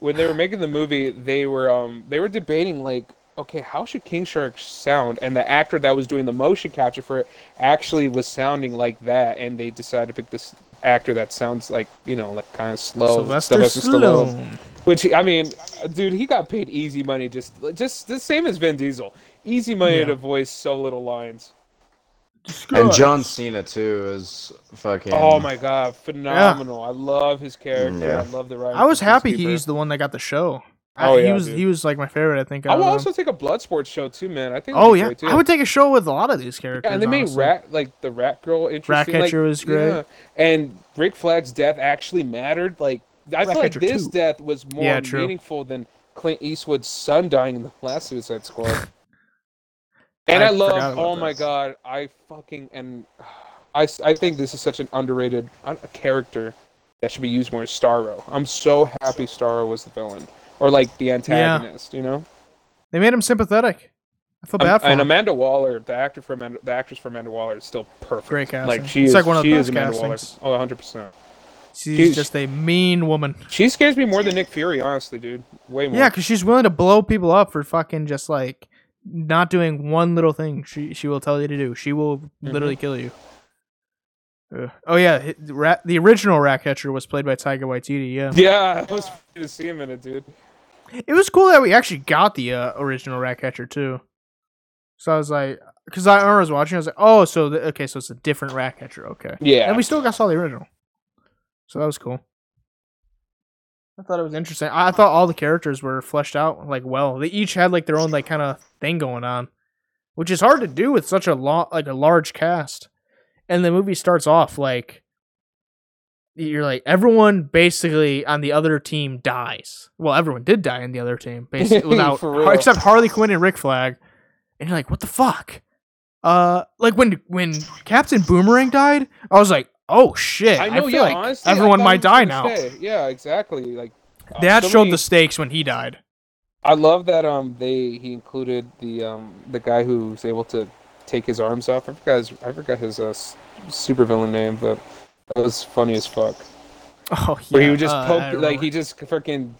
[0.00, 3.84] when they were making the movie, they were um they were debating like, okay, how
[3.84, 5.18] should King Shark sound?
[5.22, 8.98] And the actor that was doing the motion capture for it actually was sounding like
[9.00, 12.72] that, and they decided to pick this actor that sounds like you know like kind
[12.72, 13.16] of slow.
[13.16, 14.26] Sylvester Stallone.
[14.28, 14.58] Stallone.
[14.84, 15.50] Which I mean,
[15.94, 19.14] dude, he got paid easy money just just the same as Vin Diesel.
[19.44, 20.06] Easy money Yeah.
[20.06, 21.52] to voice so little lines.
[22.74, 25.12] And John Cena too is fucking.
[25.14, 26.82] Oh my god, phenomenal!
[26.82, 27.98] I love his character.
[27.98, 28.20] Yeah.
[28.20, 28.76] I love the writing.
[28.78, 30.62] I was happy he's the one that got the show.
[30.96, 31.58] I- Oh, he yeah, was dude.
[31.58, 32.40] he was like my favorite.
[32.40, 32.66] I think.
[32.66, 34.52] I out will also take a Bloodsport show too, man.
[34.52, 34.76] I think.
[34.76, 35.26] Oh yeah, great, too.
[35.26, 36.88] I would take a show with a lot of these characters.
[36.88, 37.38] Yeah, and they made honestly.
[37.38, 39.14] Rat like the Rat Girl interesting.
[39.14, 39.88] Ratcatcher like, was great.
[39.88, 40.02] yeah.
[40.36, 42.78] And Rick Flag's death actually mattered.
[42.78, 43.00] Like
[43.36, 44.10] I feel like this 2.
[44.10, 48.88] death was more Yeah, meaningful than Clint Eastwood's son dying in the last Suicide Squad.
[50.28, 50.98] and I I, love.
[50.98, 51.38] Oh my this.
[51.38, 53.04] god, I fucking and
[53.74, 56.54] I, I think this is such an underrated uh, character
[57.00, 57.62] that should be used more.
[57.64, 58.22] as Starro.
[58.28, 60.26] I'm so happy Starro was the villain
[60.60, 61.92] or like the antagonist.
[61.92, 62.24] You know.
[62.92, 63.90] They made him sympathetic.
[64.42, 64.92] I feel Um, bad for him.
[64.92, 65.06] and him.
[65.08, 68.28] Amanda Waller, the actor for Amanda, the actress for Amanda Waller, is still perfect.
[68.28, 68.68] Great casting.
[68.68, 70.38] Like she It's is, like one of the best Amanda castings.
[70.40, 70.54] Waller.
[70.54, 71.14] Oh, 100 percent.
[71.74, 73.34] She's she's- just a mean woman.
[73.50, 75.42] She scares me more than Nick Fury, honestly, dude.
[75.68, 75.96] Way more.
[75.98, 78.68] Yeah, because she's willing to blow people up for fucking just like
[79.04, 80.64] not doing one little thing.
[80.64, 81.74] She she will tell you to do.
[81.74, 82.50] She will Mm-hmm.
[82.50, 83.10] literally kill you.
[84.56, 84.70] Ugh.
[84.86, 88.14] Oh yeah, the rat, the original Ratcatcher was played by Taika Waititi.
[88.14, 90.24] Yeah, Yeah, I was to see him in it, dude.
[90.92, 94.00] it was cool that we actually got the uh, original Ratcatcher too.
[94.96, 97.60] So I was like, because I I was watching, I was like, oh, so the,
[97.68, 99.06] okay, so it's a different Ratcatcher.
[99.08, 99.66] Okay, Yeah.
[99.68, 100.66] and we still got saw the original,
[101.66, 102.20] so that was cool.
[103.98, 104.68] I thought it was interesting.
[104.68, 107.18] I I thought all the characters were fleshed out like well.
[107.18, 109.48] They each had like their own like kind of thing going on,
[110.14, 112.88] which is hard to do with such a long like a large cast.
[113.48, 115.02] And the movie starts off like
[116.34, 119.90] you're like everyone basically on the other team dies.
[119.98, 122.20] Well, everyone did die in the other team, basically without
[122.52, 123.96] except Harley Quinn and Rick Flag.
[124.58, 125.62] And you're like, what the fuck?
[126.22, 130.60] Uh, like when when Captain Boomerang died, I was like, oh shit!
[130.60, 131.50] I know, feel yeah, like honestly.
[131.52, 132.48] Everyone might die now.
[132.54, 132.72] stay.
[132.80, 133.64] Yeah, exactly.
[133.76, 133.92] Like
[134.34, 135.98] uh, That showed many- the stakes when he died.
[136.62, 140.66] I love that um they he included the um the guy who was able to
[141.06, 141.88] take his arms off.
[141.88, 143.36] I forgot his I forgot his uh, s-
[143.68, 144.78] supervillain name, but
[145.34, 146.36] that was funny as fuck.
[147.10, 149.52] Oh yeah, Where he would just uh, poke, like he just freaking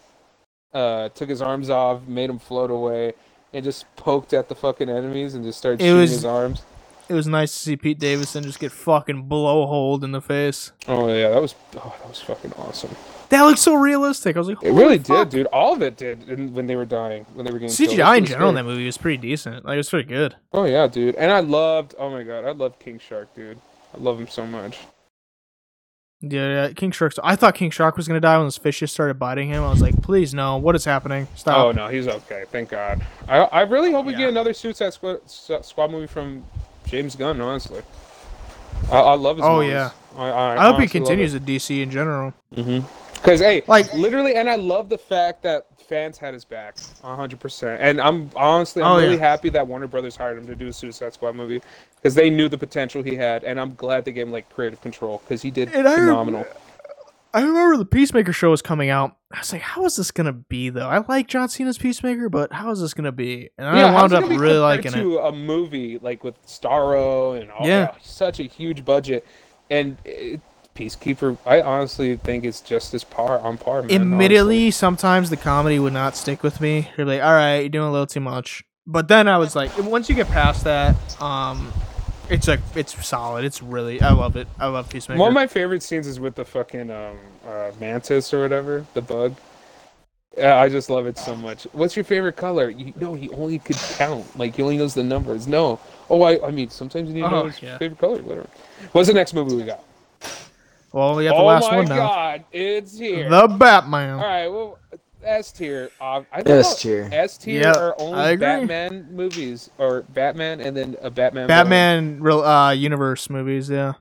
[0.73, 3.13] uh, took his arms off, made him float away,
[3.53, 6.63] and just poked at the fucking enemies and just started It shooting was- his arms.
[7.07, 10.71] It was nice to see Pete Davidson just get fucking blowholed in the face.
[10.87, 12.95] Oh yeah, that was oh that was fucking awesome.
[13.29, 14.35] That looks so realistic.
[14.35, 15.29] I was like, It really fuck.
[15.29, 15.45] did, dude.
[15.47, 17.89] All of it did when they were dying, when they were getting killed.
[17.91, 19.65] CGI That's in general in that movie was pretty decent.
[19.65, 20.35] Like it was pretty good.
[20.53, 21.15] Oh yeah, dude.
[21.15, 21.93] And I loved.
[21.99, 23.59] Oh my god, I love King Shark, dude.
[23.93, 24.79] I love him so much.
[26.21, 27.13] Yeah, yeah, King Shark.
[27.23, 29.63] I thought King Shark was gonna die when those fishes started biting him.
[29.63, 31.27] I was like, please no, what is happening?
[31.35, 31.57] Stop.
[31.57, 32.45] Oh no, he's okay.
[32.51, 33.05] Thank God.
[33.27, 34.19] I I really hope we Yeah.
[34.19, 36.43] get another Suicide Squad, squad movie from
[36.95, 37.41] James Gunn.
[37.41, 37.81] Honestly,
[38.91, 39.45] I, I love his.
[39.45, 39.71] Oh, movies.
[39.71, 39.89] yeah.
[40.17, 42.33] I, I, I hope he continues at DC in general.
[42.55, 42.85] Mhm.
[43.15, 47.39] Because hey, Like- literally, and I love the fact that fans had his back, hundred
[47.41, 47.81] percent.
[47.81, 49.19] And I'm honestly, I'm Oh, really yeah.
[49.19, 51.61] happy that Warner Brothers hired him to do a Suicide Squad movie
[51.97, 54.79] because they knew the potential he had, and I'm glad they gave him like creative
[54.81, 56.45] control because he did And phenomenal.
[56.49, 56.64] I
[57.41, 59.17] remember the Peacemaker show was coming out.
[59.33, 60.87] I was like, how is this gonna be though?
[60.87, 63.49] I like John Cena's Peacemaker, but how is this gonna be?
[63.57, 65.19] And I yeah, wound up really liking it.
[65.21, 67.85] a movie like with Starro and all Yeah.
[67.85, 69.25] that, such a huge budget,
[69.69, 70.39] and it,
[70.75, 71.37] Peacekeeper.
[71.45, 73.83] I honestly think it's just as par on par.
[73.83, 76.89] Man, Admittedly, sometimes the comedy would not stick with me.
[76.97, 78.61] You're like, all right, you're doing a little too much.
[78.85, 81.71] But then I was like, once you get past that, um,
[82.29, 83.45] it's like it's solid.
[83.45, 84.47] It's really, I love it.
[84.59, 85.19] I love Peacemaker.
[85.19, 89.01] One of my favorite scenes is with the fucking um, uh, mantis or whatever, the
[89.01, 89.35] bug.
[90.37, 91.63] Yeah, I just love it so much.
[91.71, 92.69] What's your favorite color?
[92.69, 94.37] You no, he only could count.
[94.37, 95.47] Like he only knows the numbers.
[95.47, 95.79] No.
[96.09, 97.77] Oh, I, I mean, sometimes you need to know Oh, his yeah.
[97.77, 98.21] favorite color.
[98.21, 98.49] Whatever.
[98.91, 99.81] What's the next movie we got?
[100.91, 101.95] well, we got the oh last one now.
[101.95, 102.05] Oh my
[102.37, 103.29] god, it's here.
[103.29, 104.15] The Batman.
[104.19, 104.77] All right, well,
[105.25, 105.89] S tier.
[105.99, 107.09] Uh, I think S tier.
[107.11, 108.45] S tier Yep, are I only agree.
[108.45, 111.47] Batman movies, or Batman and then a Batman.
[111.47, 113.93] Batman real uh universe movies, yeah.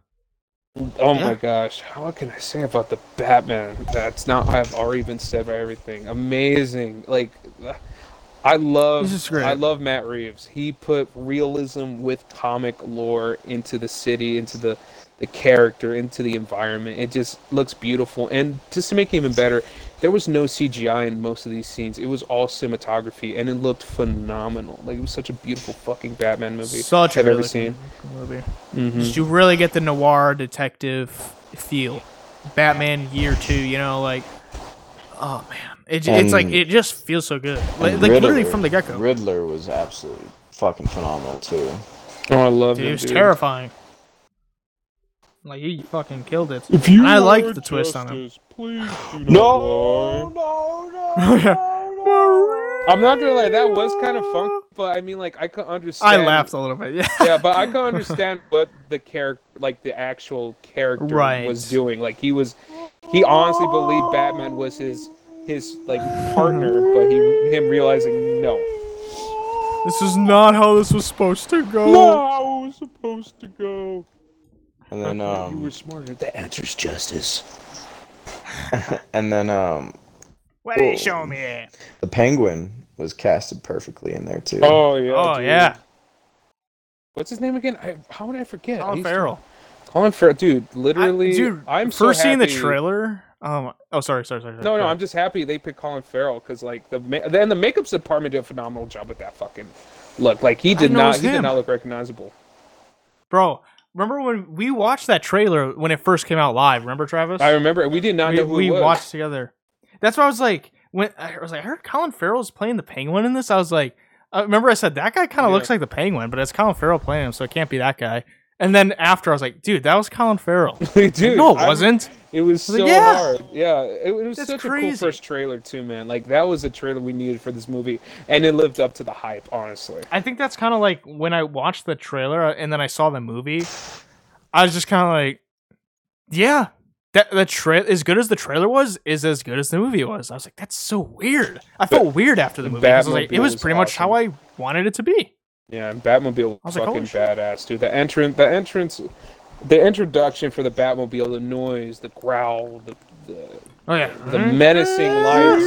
[0.98, 1.24] Oh Yeah.
[1.24, 3.76] my gosh, what can I say about the Batman?
[3.92, 6.08] That's not I've already been said by everything.
[6.08, 7.30] Amazing, like
[8.44, 9.44] I love This is great.
[9.44, 10.46] I love Matt Reeves.
[10.46, 14.76] He put realism with comic lore into the city, into the
[15.18, 16.98] the character, into the environment.
[16.98, 19.62] It just looks beautiful, and just to make it even better,
[20.00, 21.98] there was no CGI in most of these scenes.
[21.98, 24.80] It was all cinematography, and it looked phenomenal.
[24.84, 27.74] Like it was such a beautiful fucking Batman movie Such a I've really ever seen.
[28.02, 28.40] good movie.
[28.72, 32.02] hmm You really get the noir detective feel.
[32.54, 33.58] Batman Year Two.
[33.58, 34.22] You know, like
[35.20, 37.58] oh man, it, it's like it just feels so good.
[37.80, 38.98] Like, And like literally from the get go.
[38.98, 41.70] Riddler was absolutely fucking phenomenal too.
[42.30, 43.10] Oh, I love Dude, him, it was dude.
[43.12, 43.70] terrifying.
[45.46, 46.62] Like he fucking killed it.
[46.70, 48.24] If you And I like liked the twist on him.
[48.24, 50.32] justice, Please do not No, lie.
[50.34, 52.84] no, no, no.
[52.88, 55.66] I'm not gonna lie, that was kind of fun, but I mean, like, I could
[55.66, 56.22] understand.
[56.22, 56.94] I laughed a little bit.
[56.94, 57.08] Yeah.
[57.22, 61.46] yeah, but I can understand what the character, like the actual character, Right.
[61.46, 62.00] was doing.
[62.00, 62.56] Like he was,
[63.10, 65.08] he honestly believed Batman was his
[65.46, 66.00] his like
[66.34, 67.16] partner, but he
[67.54, 68.56] him realizing no.
[69.84, 71.90] This is not how this was supposed to go.
[71.92, 74.06] No, how it was supposed to go.
[74.94, 76.14] And then you um, were smarter.
[76.14, 77.42] The answer's justice.
[79.12, 79.92] and then um,
[80.62, 81.66] What did you show me?
[82.00, 84.60] the Penguin was casted perfectly in there too.
[84.62, 85.12] Oh yeah.
[85.14, 85.46] Oh dude.
[85.46, 85.76] yeah,
[87.14, 87.76] What's his name again?
[87.82, 88.80] I, how would I forget?
[88.80, 89.42] I Colin used to- Farrell.
[89.86, 90.66] Colin Farrell, dude.
[90.74, 93.22] I- Literally, dude, I'm so first seeing the trailer.
[93.42, 93.72] Um.
[93.92, 94.54] Oh, sorry, sorry, sorry.
[94.54, 94.64] sorry.
[94.64, 94.86] No, Go no.
[94.86, 98.32] I'm just happy they picked Colin Farrell because like the ma- then the makeup department
[98.32, 99.68] did a phenomenal job with that fucking
[100.18, 100.42] look.
[100.42, 102.32] Like he did not, was he did not look recognizable.
[103.28, 103.60] bro.
[103.94, 106.82] Remember when we watched that trailer when it first came out live?
[106.82, 107.40] Remember, Travis?
[107.40, 108.82] I remember we did not we know who we it was.
[108.82, 109.54] watched together.
[110.00, 112.82] That's why I was like, when I was like, I heard Colin Farrell's playing the
[112.82, 113.50] Penguin in this.
[113.50, 113.96] I was like,
[114.32, 115.54] I remember I said that guy kind of Yeah.
[115.54, 117.98] looks like the Penguin, but it's Colin Farrell playing him, so it can't be that
[117.98, 118.24] guy.
[118.60, 120.76] And then after, I was like, dude, that was Colin Farrell.
[120.94, 122.08] Dude, no, it I- wasn't.
[122.32, 123.14] It was was so like, yeah.
[123.16, 123.44] hard.
[123.52, 126.08] Yeah, it, it was That's such a cool first trailer too, man.
[126.08, 129.04] Like that was a trailer we needed for this movie, and it lived up to
[129.04, 129.48] the hype.
[129.52, 132.80] Honestly, I think that's kind of like when I watched the trailer uh, and then
[132.80, 133.62] I saw the movie.
[134.52, 135.40] I was just kind of like,
[136.28, 136.68] yeah,
[137.12, 140.32] that the as good as the trailer was is as good as the movie was.
[140.32, 141.60] I was like, that's so weird.
[141.78, 142.86] I felt weird after the movie.
[142.88, 145.33] Was like, it was was pretty much how I wanted it to be.
[145.68, 147.20] Yeah, and Batmobile was was fucking shit.
[147.38, 147.80] badass, dude.
[147.80, 149.00] The entrance, the entrance,
[149.66, 152.94] the introduction for the Batmobile, the noise, the growl, the
[153.26, 153.48] the,
[153.88, 155.64] Oh yeah, the menacing lights.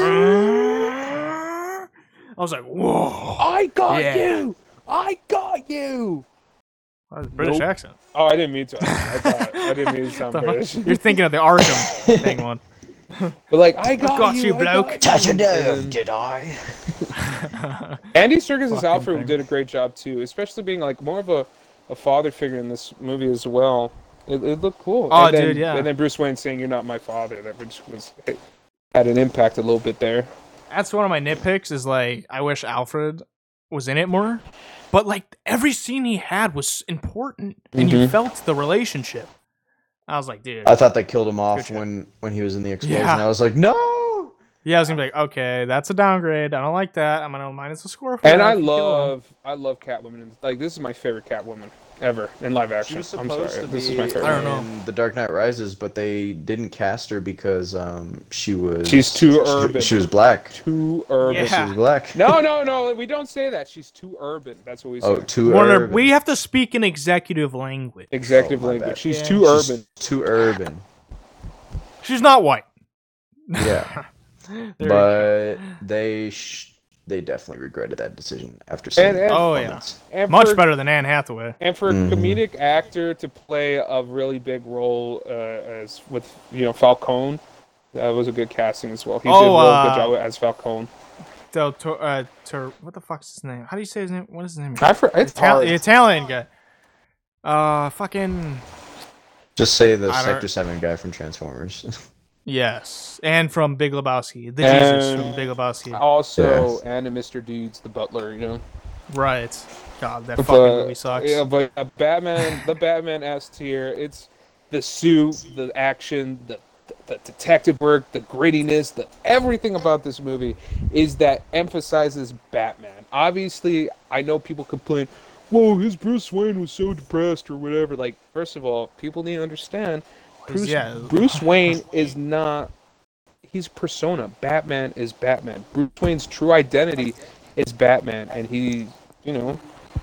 [2.38, 4.16] I was like, whoa, I got Yeah.
[4.38, 4.56] you!
[4.88, 6.24] I got you!
[7.10, 7.70] That was a British Nope.
[7.70, 7.94] accent.
[8.14, 8.78] Oh, I didn't mean to.
[8.80, 10.76] I, thought, I didn't mean to sound British.
[10.76, 12.60] You're thinking of the Arkham thing one.
[13.50, 14.88] But like, I got, got you, you, I bloke.
[14.90, 15.34] got Touch a you.
[15.36, 16.58] nerve, did I?
[18.16, 19.28] Andy Serkis' Fucking Alfred thing.
[19.28, 21.46] did a great job too, especially being like more of a,
[21.90, 23.92] a father figure in this movie as well.
[24.28, 25.08] It, it looked cool.
[25.12, 25.76] Oh, and then, dude, yeah.
[25.78, 28.38] And then Bruce Wayne saying, "You're not my father," that which was it
[28.94, 30.28] had an impact a little bit there.
[30.70, 31.72] That's one of my nitpicks.
[31.72, 33.22] Is like, I wish Alfred
[33.72, 34.42] was in it more,
[34.92, 38.10] but like every scene he had was important, and you Mhm.
[38.10, 39.30] felt the relationship.
[40.08, 42.64] I was like, dude, I thought they killed him off when when he was in
[42.64, 43.02] the explosion.
[43.02, 43.24] Yeah.
[43.24, 44.34] I was like, no.
[44.64, 46.54] yeah, I was gonna be like, okay, that's a downgrade.
[46.54, 47.24] I don't like that.
[47.24, 48.18] I'm gonna minus the score.
[48.18, 49.10] For And I if you kill him.
[49.10, 50.32] love, I love Catwoman.
[50.42, 51.70] Like this is my favorite Catwoman
[52.02, 52.98] ever in live She action.
[52.98, 54.24] was I'm sorry, to this be is my favorite.
[54.26, 54.58] I don't know.
[54.60, 59.12] in The Dark Knight Rises, but they didn't cast her because um she was She's
[59.14, 59.82] too she- urban.
[59.82, 60.52] She, was black.
[60.54, 61.46] Too urban.
[61.46, 61.64] Yeah.
[61.66, 62.16] She was black.
[62.16, 62.94] No, no, no.
[62.94, 63.68] We don't say that.
[63.68, 64.58] She's too urban.
[64.66, 65.08] That's what we say.
[65.08, 65.94] Oh, too Warner, urban.
[65.96, 68.08] we have to speak in executive language.
[68.12, 68.90] Executive Oh, my language.
[68.90, 68.98] bad.
[68.98, 69.26] She's Yeah.
[69.26, 69.86] too She's urban.
[69.96, 70.82] Too urban.
[72.04, 72.64] She's not white.
[73.50, 74.06] Yeah,
[74.78, 76.74] There but they sh-
[77.08, 79.08] they definitely regretted that decision after seeing.
[79.08, 79.80] And- and- the Oh, yeah.
[80.12, 81.56] And Much for- better than Anne Hathaway.
[81.62, 86.66] And for a comedic actor to play a really big role uh, as with you
[86.66, 87.40] know Falcone,
[87.94, 89.20] that was a good casting as well.
[89.20, 90.88] He did a Oh, really uh, good job as Falcone.
[91.54, 93.66] Del Tor- uh, Tor- what the fuck's his name?
[93.70, 94.28] How do you say his name?
[94.30, 94.76] What is his name?
[94.82, 95.68] I for, it's Ital- hard.
[95.70, 96.46] Italian guy.
[97.44, 98.60] Uh, fucking
[99.56, 102.10] Just say the Sector Seven guy from Transformers.
[102.48, 105.94] yes, and from Big Lebowski, the Jesus from Big Lebowski.
[106.00, 107.46] Also, and Mr.
[107.46, 108.34] Dudes, the butler.
[108.34, 108.62] You know,
[109.14, 109.66] Right.
[110.02, 111.30] God, that But, fucking movie sucks.
[111.30, 113.88] Yeah, but uh, Batman, the Batman S tier.
[113.98, 114.30] It's
[114.70, 116.60] the suit, the action, the,
[117.08, 120.56] the detective work, the grittiness, the everything about this movie
[120.92, 123.06] is that emphasizes Batman.
[123.12, 125.08] Obviously, I know people complain,
[125.50, 127.96] "Whoa, his Bruce Wayne was so depressed" or whatever.
[127.96, 130.04] Like, first of all, people need to understand,
[130.48, 130.98] Bruce, yeah.
[131.08, 132.72] Bruce Wayne is not.
[133.42, 134.30] He's persona.
[134.42, 135.64] Batman is Batman.
[135.74, 137.14] Bruce Wayne's true identity
[137.56, 138.88] is Batman, and he,
[139.24, 139.60] you know,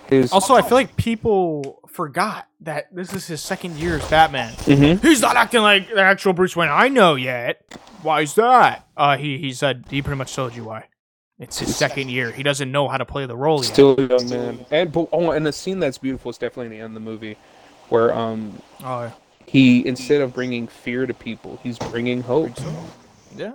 [0.08, 4.52] his Also, I feel like people forgot that this is his second year as Batman.
[4.54, 5.00] Mhm.
[5.02, 7.62] He's not acting like the actual Bruce Wayne I know yet.
[8.02, 8.86] Why is that?
[8.96, 10.84] Uh, he he said he pretty much told you why.
[11.38, 12.30] It's his second year.
[12.30, 13.72] He doesn't know how to play the role yet.
[13.72, 14.66] Still a young man.
[14.70, 17.10] And but, oh, and the scene that's beautiful is definitely in the end of the
[17.10, 17.36] movie,
[17.88, 19.12] where um Oh
[19.54, 22.50] he instead of bringing fear to people, he's bringing hope.
[23.36, 23.52] yeah.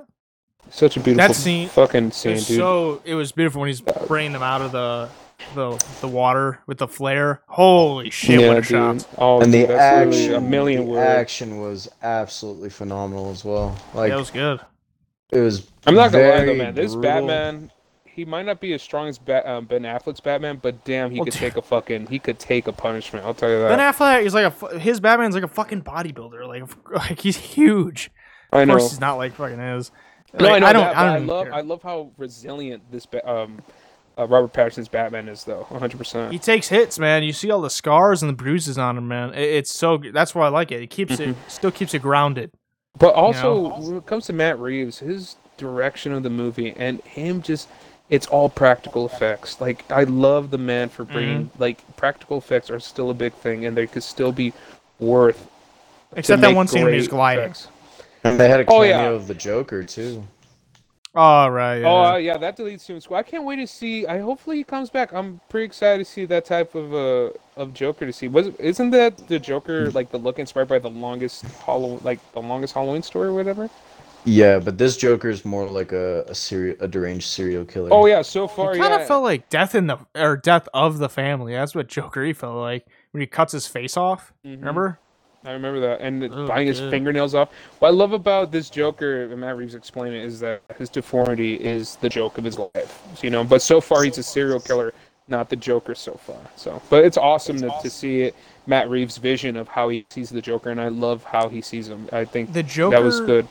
[0.72, 2.58] Such a beautiful That scene- fucking scene, was dude.
[2.58, 5.10] so it was beautiful when he's uh, bringing them out of the
[5.56, 7.42] the the water with the flare.
[7.48, 8.48] Holy shit!
[8.48, 9.06] what a shot!
[9.18, 11.10] Oh, and the dude, that's action, a million the words.
[11.10, 13.76] action was absolutely phenomenal as well.
[13.94, 14.60] Like that was good.
[15.32, 15.68] it was.
[15.88, 16.76] I'm not gonna lie though, man.
[16.76, 17.02] This brutal.
[17.28, 17.72] Batman,
[18.16, 21.18] he might not be as strong as Bat, um, Ben Affleck's Batman, but damn, he
[21.20, 23.26] Well, could t- take a fucking, he could take a punishment.
[23.26, 23.70] I'll tell you that.
[23.70, 23.80] Ben.
[23.80, 26.48] Affleck is like a his Batman's like a fucking bodybuilder.
[26.48, 28.12] Like like he's huge.
[28.52, 28.74] I know.
[28.76, 29.92] Of course, he's not like fucking is.
[30.40, 30.84] No, I know I don't.
[30.84, 31.54] that, I don't I love, care.
[31.56, 33.62] I love how resilient this ba- um,
[34.18, 35.66] uh, Robert Pattinson's Batman is, though.
[35.70, 35.98] 100.
[35.98, 37.24] percent He takes hits, man.
[37.24, 39.34] You see all the scars and the bruises on him, man.
[39.34, 39.98] It, it's so.
[40.14, 40.82] That's why I like it.
[40.82, 41.50] It keeps it, Mm-hmm.
[41.50, 42.52] still keeps it grounded.
[43.00, 43.76] But also, know?
[43.80, 47.68] when it comes to Matt Reeves, his direction of the movie and him just.
[48.10, 49.62] It's all practical effects.
[49.62, 51.62] Like I love the man for bringing Mm-hmm.
[51.62, 54.54] like practical effects are still a big thing, and they could still be
[55.00, 55.48] worth.
[56.16, 57.44] Except that one scene when great he's gliding.
[57.46, 57.68] effects.
[58.24, 59.10] And they had a Oh, cameo yeah.
[59.10, 60.24] of the Joker too.
[61.16, 61.80] Oh right.
[61.80, 61.88] Yeah.
[61.88, 63.18] Oh uh, yeah, that deletes Suicide Squad.
[63.18, 64.06] I can't wait to see.
[64.06, 65.12] I hopefully he comes back.
[65.12, 68.28] I'm pretty excited to see that type of uh of Joker to see.
[68.28, 72.42] Was isn't that the Joker like the look inspired by the longest Halloween like the
[72.42, 73.70] longest Halloween story or whatever?
[74.26, 77.90] Yeah, but this Joker is more like a a serial a deranged serial killer.
[77.92, 79.00] Oh yeah, so far He kind yeah.
[79.02, 81.54] of felt like death in the or death of the family.
[81.54, 84.34] That's what Joker he felt like when he cuts his face off.
[84.46, 84.60] Mhm.
[84.60, 85.00] Remember?
[85.46, 87.50] I remember that, and Oh, buying his fingernails off.
[87.80, 91.54] What I love about this Joker, and Matt Reeves explained it, is that his deformity
[91.56, 93.02] is the joke of his life.
[93.24, 94.94] You know, but so far he's a serial killer,
[95.30, 96.36] not the Joker so far.
[96.58, 98.36] So, but it's awesome to, to see it,
[98.68, 101.88] Matt Reeves' vision of how he sees the Joker, and I love how he sees
[101.88, 102.10] him.
[102.12, 102.98] I think The Joker.
[102.98, 103.48] that was good.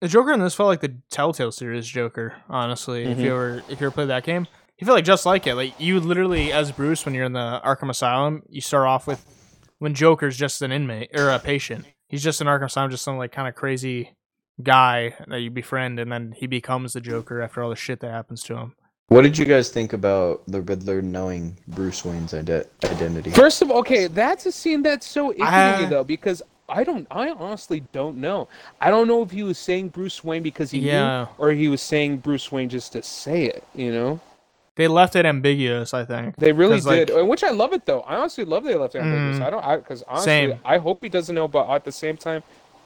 [0.00, 2.34] The Joker in this felt like the Telltale series Joker.
[2.48, 3.22] Honestly, if Mhm.
[3.22, 5.54] you ever if you ever played that game, he felt like just like it.
[5.54, 9.24] Like you literally, as Bruce, when you're in the Arkham Asylum, you start off with
[9.78, 11.86] when Joker's just an inmate or a patient.
[12.08, 14.10] He's just in Arkham Asylum, just some like kind of crazy
[14.62, 18.10] guy that you befriend, and then he becomes the Joker after all the shit that
[18.10, 18.74] happens to him.
[19.08, 23.30] What did you guys think about the Riddler knowing Bruce Wayne's ide- identity?
[23.30, 27.06] First of all, okay, that's a scene that's so icky Uh, though, because I don't,
[27.10, 28.48] I honestly don't know.
[28.80, 31.20] I don't know if he was saying Bruce Wayne because he Yeah.
[31.24, 33.62] knew, or he was saying Bruce Wayne just to say it.
[33.74, 34.20] You know.
[34.74, 36.36] They left it ambiguous, I think.
[36.36, 38.00] They really did, and which I love it though.
[38.00, 39.38] I honestly love they left it ambiguous.
[39.38, 39.46] Mm.
[39.46, 40.60] I don't, I because honestly, Same.
[40.64, 42.42] I hope he doesn't know, but at the same time,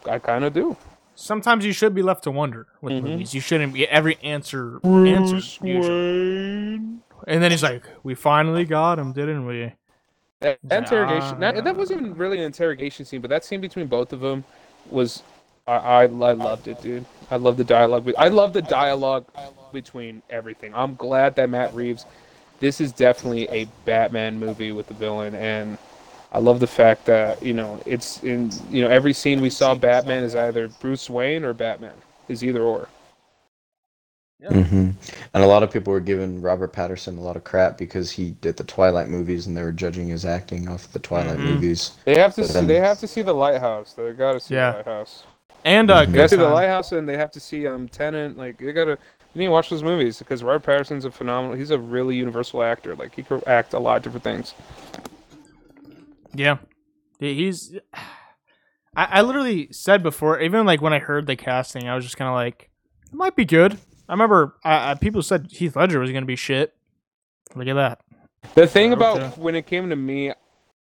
[0.09, 0.76] I kind of do.
[1.17, 3.02] Sometimes you should be left to wonder with Mhm.
[3.02, 3.34] movies.
[3.34, 5.42] You shouldn't be every answer answered.
[5.67, 6.75] usually.
[7.26, 9.73] And then he's like, "We finally got him, didn't we?"
[10.40, 11.38] That interrogation.
[11.40, 14.44] That, that wasn't even really an interrogation scene, but that scene between both of them
[14.90, 15.22] was.
[15.66, 17.04] I, I, I loved it, dude.
[17.30, 18.10] I love the dialogue.
[18.18, 19.26] I love the dialogue
[19.72, 20.74] between everything.
[20.74, 22.06] I'm glad that Matt Reeves.
[22.58, 25.78] This is definitely a Batman movie with the villain, and
[26.32, 29.74] I love the fact that you know it's in you know every scene we saw
[29.74, 31.94] Batman is either Bruce Wayne or Batman.
[32.28, 32.88] Is either or.
[34.48, 34.90] Hmm
[35.34, 38.30] And a lot of people were giving Robert Pattinson a lot of crap because he
[38.40, 41.54] did the Twilight movies and they were judging his acting off the Twilight Mhm.
[41.54, 41.92] movies.
[42.04, 42.40] They have to.
[42.42, 43.92] But See, then- they have to see the lighthouse.
[43.92, 44.70] They gotta see Yeah.
[44.70, 45.24] the lighthouse.
[45.64, 46.06] And uh, Mhm.
[46.12, 48.36] They gotta see the lighthouse, and they have to see um Tenet.
[48.38, 48.98] Like they gotta.
[49.34, 51.56] You need to watch those movies because Robert Pattinson's a phenomenal.
[51.56, 52.96] He's a really universal actor.
[52.96, 54.54] Like he could act a lot of different things.
[56.34, 56.58] Yeah,
[57.18, 57.76] he's.
[58.96, 62.16] I, I literally said before, even like when I heard the casting, I was just
[62.16, 62.70] kind of like,
[63.06, 63.78] it might be good.
[64.10, 66.74] I remember uh, people said Heath Ledger was gonna be shit.
[67.55, 68.00] Look at that.
[68.56, 69.40] The thing about Okay.
[69.40, 70.32] when it came to me,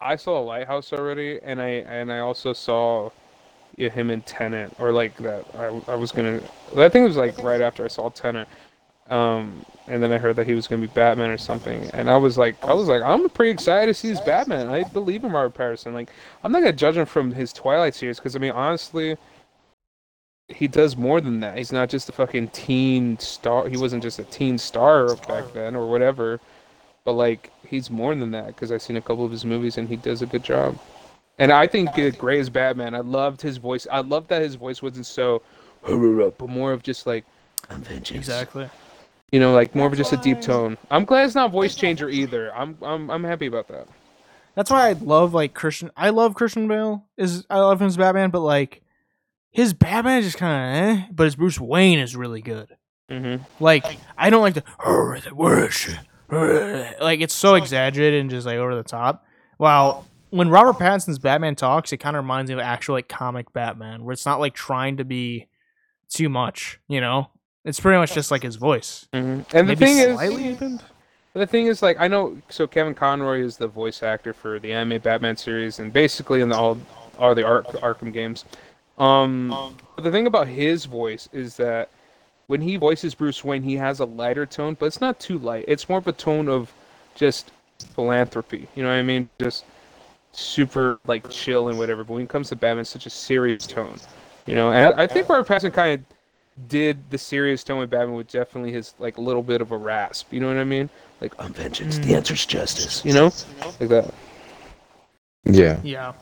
[0.01, 3.11] I saw a lighthouse already, and I and I also saw
[3.77, 5.45] him in Tenet, or like that.
[5.55, 6.41] I I was gonna.
[6.79, 8.49] I think it was like right after I saw Tenet.
[9.11, 12.17] Um, and then I heard that he was gonna be Batman or something, and I
[12.17, 14.69] was like, I was like, I'm pretty excited to see his Batman.
[14.69, 15.93] I believe in Robert Pattinson.
[15.93, 16.09] Like,
[16.43, 19.19] I'm not gonna judge him from his Twilight series because I mean, honestly,
[20.51, 21.57] he does more than that.
[21.57, 23.69] He's not just a fucking teen star.
[23.69, 26.41] He wasn't just a teen star back then or whatever.
[27.05, 29.89] But like, he's more than that because I've seen a couple of his movies and
[29.89, 30.79] he does a good job.
[31.39, 32.95] And I think uh, Gray is Batman.
[32.95, 33.87] I loved his voice.
[33.91, 35.43] I loved that his voice wasn't so,
[35.83, 37.25] but more of just like,
[37.71, 38.11] vengeance.
[38.19, 38.69] Exactly.
[39.33, 40.77] You know, like more of just a deep tone.
[40.91, 42.53] I'm glad it's not voice changer either.
[42.55, 43.87] I'm I'm I'm happy about that.
[44.57, 45.91] That's why I love like Christian.
[45.97, 47.05] I love Christian Bale.
[47.17, 48.83] Is I love him as Batman, but like
[49.51, 51.07] his Batman is just kind of eh.
[51.13, 52.77] But his Bruce Wayne is really good.
[53.11, 53.43] Mm-hmm.
[53.63, 53.85] Like
[54.17, 55.89] I don't like the "Oh, the worst.
[56.31, 59.25] like it's so exaggerated and just like over the top.
[59.57, 63.53] While when Robert Pattinson's Batman talks, it kind of reminds me of actual like comic
[63.53, 65.49] Batman, where it's not like trying to be
[66.09, 66.79] too much.
[66.89, 67.31] You know,
[67.65, 69.09] it's pretty much just like his voice.
[69.13, 69.57] Mm-hmm.
[69.57, 70.79] And the Maybe thing is, slightly?
[71.33, 72.39] The thing is, like, I know.
[72.49, 76.49] So Kevin Conroy is the voice actor for the anime Batman series, and basically in
[76.49, 76.79] the, all
[77.19, 78.45] all the Ar- Arkham games.
[79.01, 81.89] Um, but the thing about his voice is that
[82.47, 85.65] when he voices Bruce Wayne, he has a lighter tone, but it's not too light.
[85.67, 86.73] It's more of a tone of
[87.15, 87.51] just
[87.95, 88.69] philanthropy.
[88.75, 89.29] You know what I mean?
[89.41, 89.65] Just
[90.33, 92.05] super like chill and whatever.
[92.05, 93.99] But when it comes to Batman, it's such a serious tone.
[94.47, 97.91] You know, and I, I think Robert Pattinson kind of did the serious tone with
[97.91, 100.33] Batman with definitely his like a little bit of a rasp.
[100.33, 100.91] You know what I mean?
[101.21, 101.99] Like, I'm vengeance.
[101.99, 103.05] The answer's justice.
[103.05, 103.33] You know,
[103.79, 104.13] like that.
[105.45, 105.81] Yeah.
[105.83, 106.13] Yeah.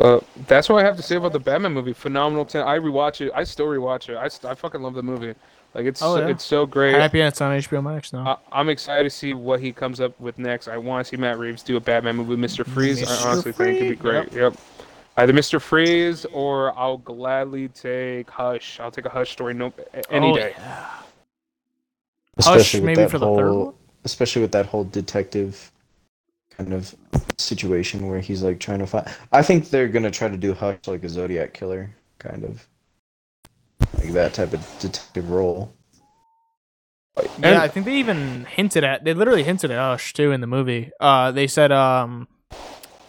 [0.00, 1.92] But that's what I have to say about the Batman movie.
[1.92, 2.46] Phenomenal.
[2.46, 2.66] Ten.
[2.66, 3.30] I rewatch it.
[3.34, 4.16] I still rewatch it.
[4.16, 5.34] I, st- I fucking love the movie.
[5.74, 6.28] Like it's Oh, so, yeah.
[6.28, 6.94] it's so great.
[6.94, 8.40] Happy it's on HBO Max now.
[8.50, 10.68] I, I'm excited to see what he comes up with next.
[10.68, 12.66] I want to see Matt Reeves do a Batman movie with Mr.
[12.66, 13.02] Freeze.
[13.02, 13.26] Mr.
[13.26, 14.32] I honestly think it'd be great.
[14.32, 14.54] Yep.
[15.18, 15.60] Either Mr.
[15.60, 18.80] Freeze or I'll gladly take Hush.
[18.80, 19.70] I'll take a Hush story no
[20.08, 20.54] any Oh, day.
[20.56, 20.88] yeah.
[22.38, 23.74] Especially with maybe that for the third one?
[24.04, 25.70] especially with that whole detective
[26.60, 26.94] kind of
[27.38, 29.06] situation where he's like trying to find.
[29.32, 32.66] I think they're gonna try to do Hush like a Zodiac killer, kind of
[33.96, 35.72] like that type of detective role.
[37.38, 39.04] Yeah, I think they even hinted at.
[39.04, 40.90] They literally hinted at Hush too in the movie.
[41.00, 42.28] Uh, they said, um,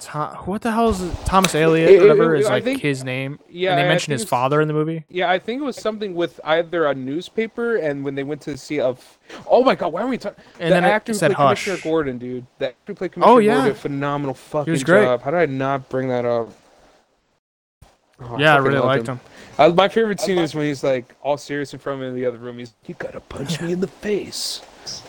[0.01, 1.13] Tom, what the hell is it?
[1.25, 1.89] Thomas Elliot?
[1.89, 3.39] It- it- whatever it- is I like think- his name.
[3.49, 5.05] Yeah, and they I mentioned think his it's- father in the movie.
[5.09, 8.57] Yeah, I think it was something with either a newspaper and when they went to
[8.57, 8.89] see a.
[8.89, 10.43] F- oh my god, why are we talking?
[10.59, 11.65] And the then it actor who said played Hush.
[11.65, 12.45] Commissioner Gordon, dude.
[12.57, 13.53] The actor who played Commissioner Oh, yeah.
[13.55, 15.03] Gordon, a phenomenal fucking was great.
[15.05, 15.21] job.
[15.21, 16.49] How did I not bring that up?
[18.23, 19.19] Oh, yeah, I fucking really liked him.
[19.57, 22.15] Uh, my favorite scene is when he's like all serious in front of me in
[22.15, 22.57] the other room.
[22.57, 24.61] He's, you gotta punch me in the face.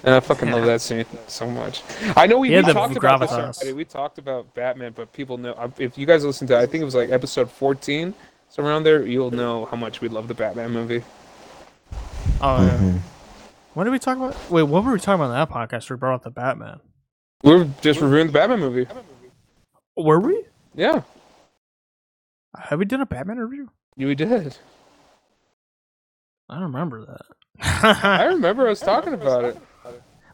[0.05, 1.83] And I fucking love that scene so much.
[2.17, 3.73] I know we, we talked about this already.
[3.73, 6.85] We talked about Batman, but people know if you guys listen to, I think it
[6.85, 8.15] was like episode 14,
[8.49, 11.03] so around there, you'll know how much we love the Batman movie.
[12.41, 12.71] Oh yeah.
[12.79, 12.99] Mhm.
[13.75, 14.37] What did we talk about?
[14.51, 15.89] Wait, what were we talking about in that podcast?
[15.89, 16.81] We brought up the Batman.
[17.43, 18.87] We were just reviewing the Batman movie.
[19.97, 20.45] Were we?
[20.75, 21.03] Yeah,
[22.59, 23.71] Have we done a Batman review?
[23.97, 24.57] we did.
[26.49, 27.27] I don't remember that.
[27.61, 29.59] I remember us talking about it.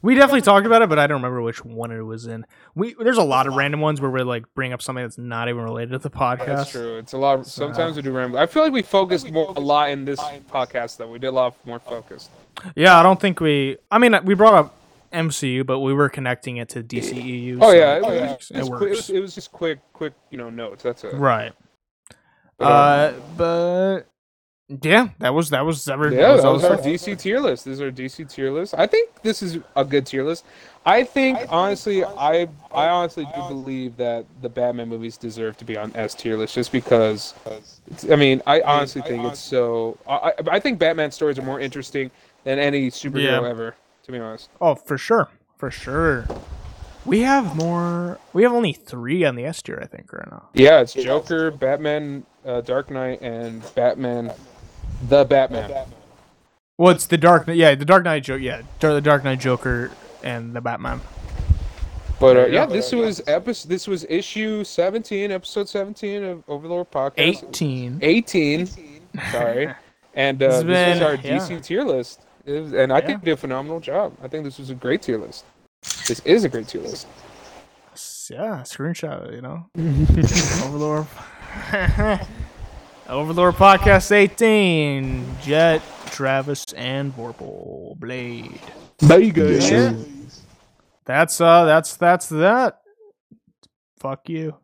[0.02, 2.46] we definitely talked about it, but I don't remember which one it was in.
[2.74, 5.48] We there's a lot of random ones where we like bring up something that's not
[5.48, 6.46] even related to the podcast.
[6.46, 6.98] That's true.
[6.98, 7.46] It's a lot.
[7.46, 8.38] Sometimes we do random.
[8.38, 11.10] I feel like we focused more a lot in this podcast though.
[11.10, 12.30] We did a lot more focused.
[12.74, 13.76] Yeah, I don't think we.
[13.90, 14.74] I mean, we brought up
[15.12, 17.58] MCU, but we were connecting it to DCEU.
[17.60, 18.50] Oh so yeah, it, works.
[18.50, 18.96] it, It was quick, it, works.
[18.96, 20.82] was, it was just quick, quick, you know, notes.
[20.82, 21.14] That's it.
[21.14, 21.52] Right.
[22.58, 22.72] But, um,
[23.14, 24.00] Uh, but
[24.68, 26.10] yeah, that was that was ever.
[26.12, 27.64] Yeah, that that was was our DC tier list.
[27.64, 28.74] This is our DC tier list.
[28.76, 30.44] I think this is a good tier list.
[30.84, 35.76] I think honestly, I I honestly do believe that the Batman movies deserve to be
[35.76, 37.34] on S tier list just because.
[38.10, 39.96] I mean, I honestly think it's so.
[40.06, 42.10] I I I think Batman stories are more interesting
[42.44, 43.48] than any superhero Yeah.
[43.48, 43.74] ever.
[44.04, 44.48] To be honest.
[44.60, 46.26] Oh, for sure, for sure.
[47.04, 48.18] We have more.
[48.34, 50.48] We have only three on the S tier, I think, right now.
[50.52, 54.30] Yeah, it's Joker, Batman, uh, Dark Knight, and Batman,
[55.02, 55.86] the Batman.
[56.76, 57.46] Well, it's the Dark.
[57.46, 57.56] Knight.
[57.56, 58.38] Yeah, the Dark Knight Joker.
[58.40, 59.90] Yeah, the Dark Knight Joker
[60.22, 61.00] and the Batman.
[62.20, 63.68] But uh, yeah, this was episode.
[63.68, 67.12] This was issue seventeen, episode seventeen of Over the Lore podcast.
[67.18, 67.98] Eighteen.
[68.02, 68.66] 18.
[69.32, 69.74] Sorry.
[70.14, 71.38] And uh, This this, been- is our yeah.
[71.38, 72.22] DC tier list.
[72.44, 73.16] It was- and I think Yeah.
[73.18, 74.14] we did a phenomenal job.
[74.22, 75.44] I think this was a great tier list.
[76.08, 77.06] This is a great tier list.
[78.30, 79.32] Yeah, screenshot.
[79.34, 79.66] You know,
[80.66, 81.06] Over the Lore.
[83.08, 85.24] Over the Lore podcast eighteen.
[85.42, 88.60] Jet, Travis, and Vorpal Blade.
[89.06, 90.44] Bye, Yes.
[91.06, 92.80] That's uh, that's that's that.
[93.98, 94.56] Fuck you.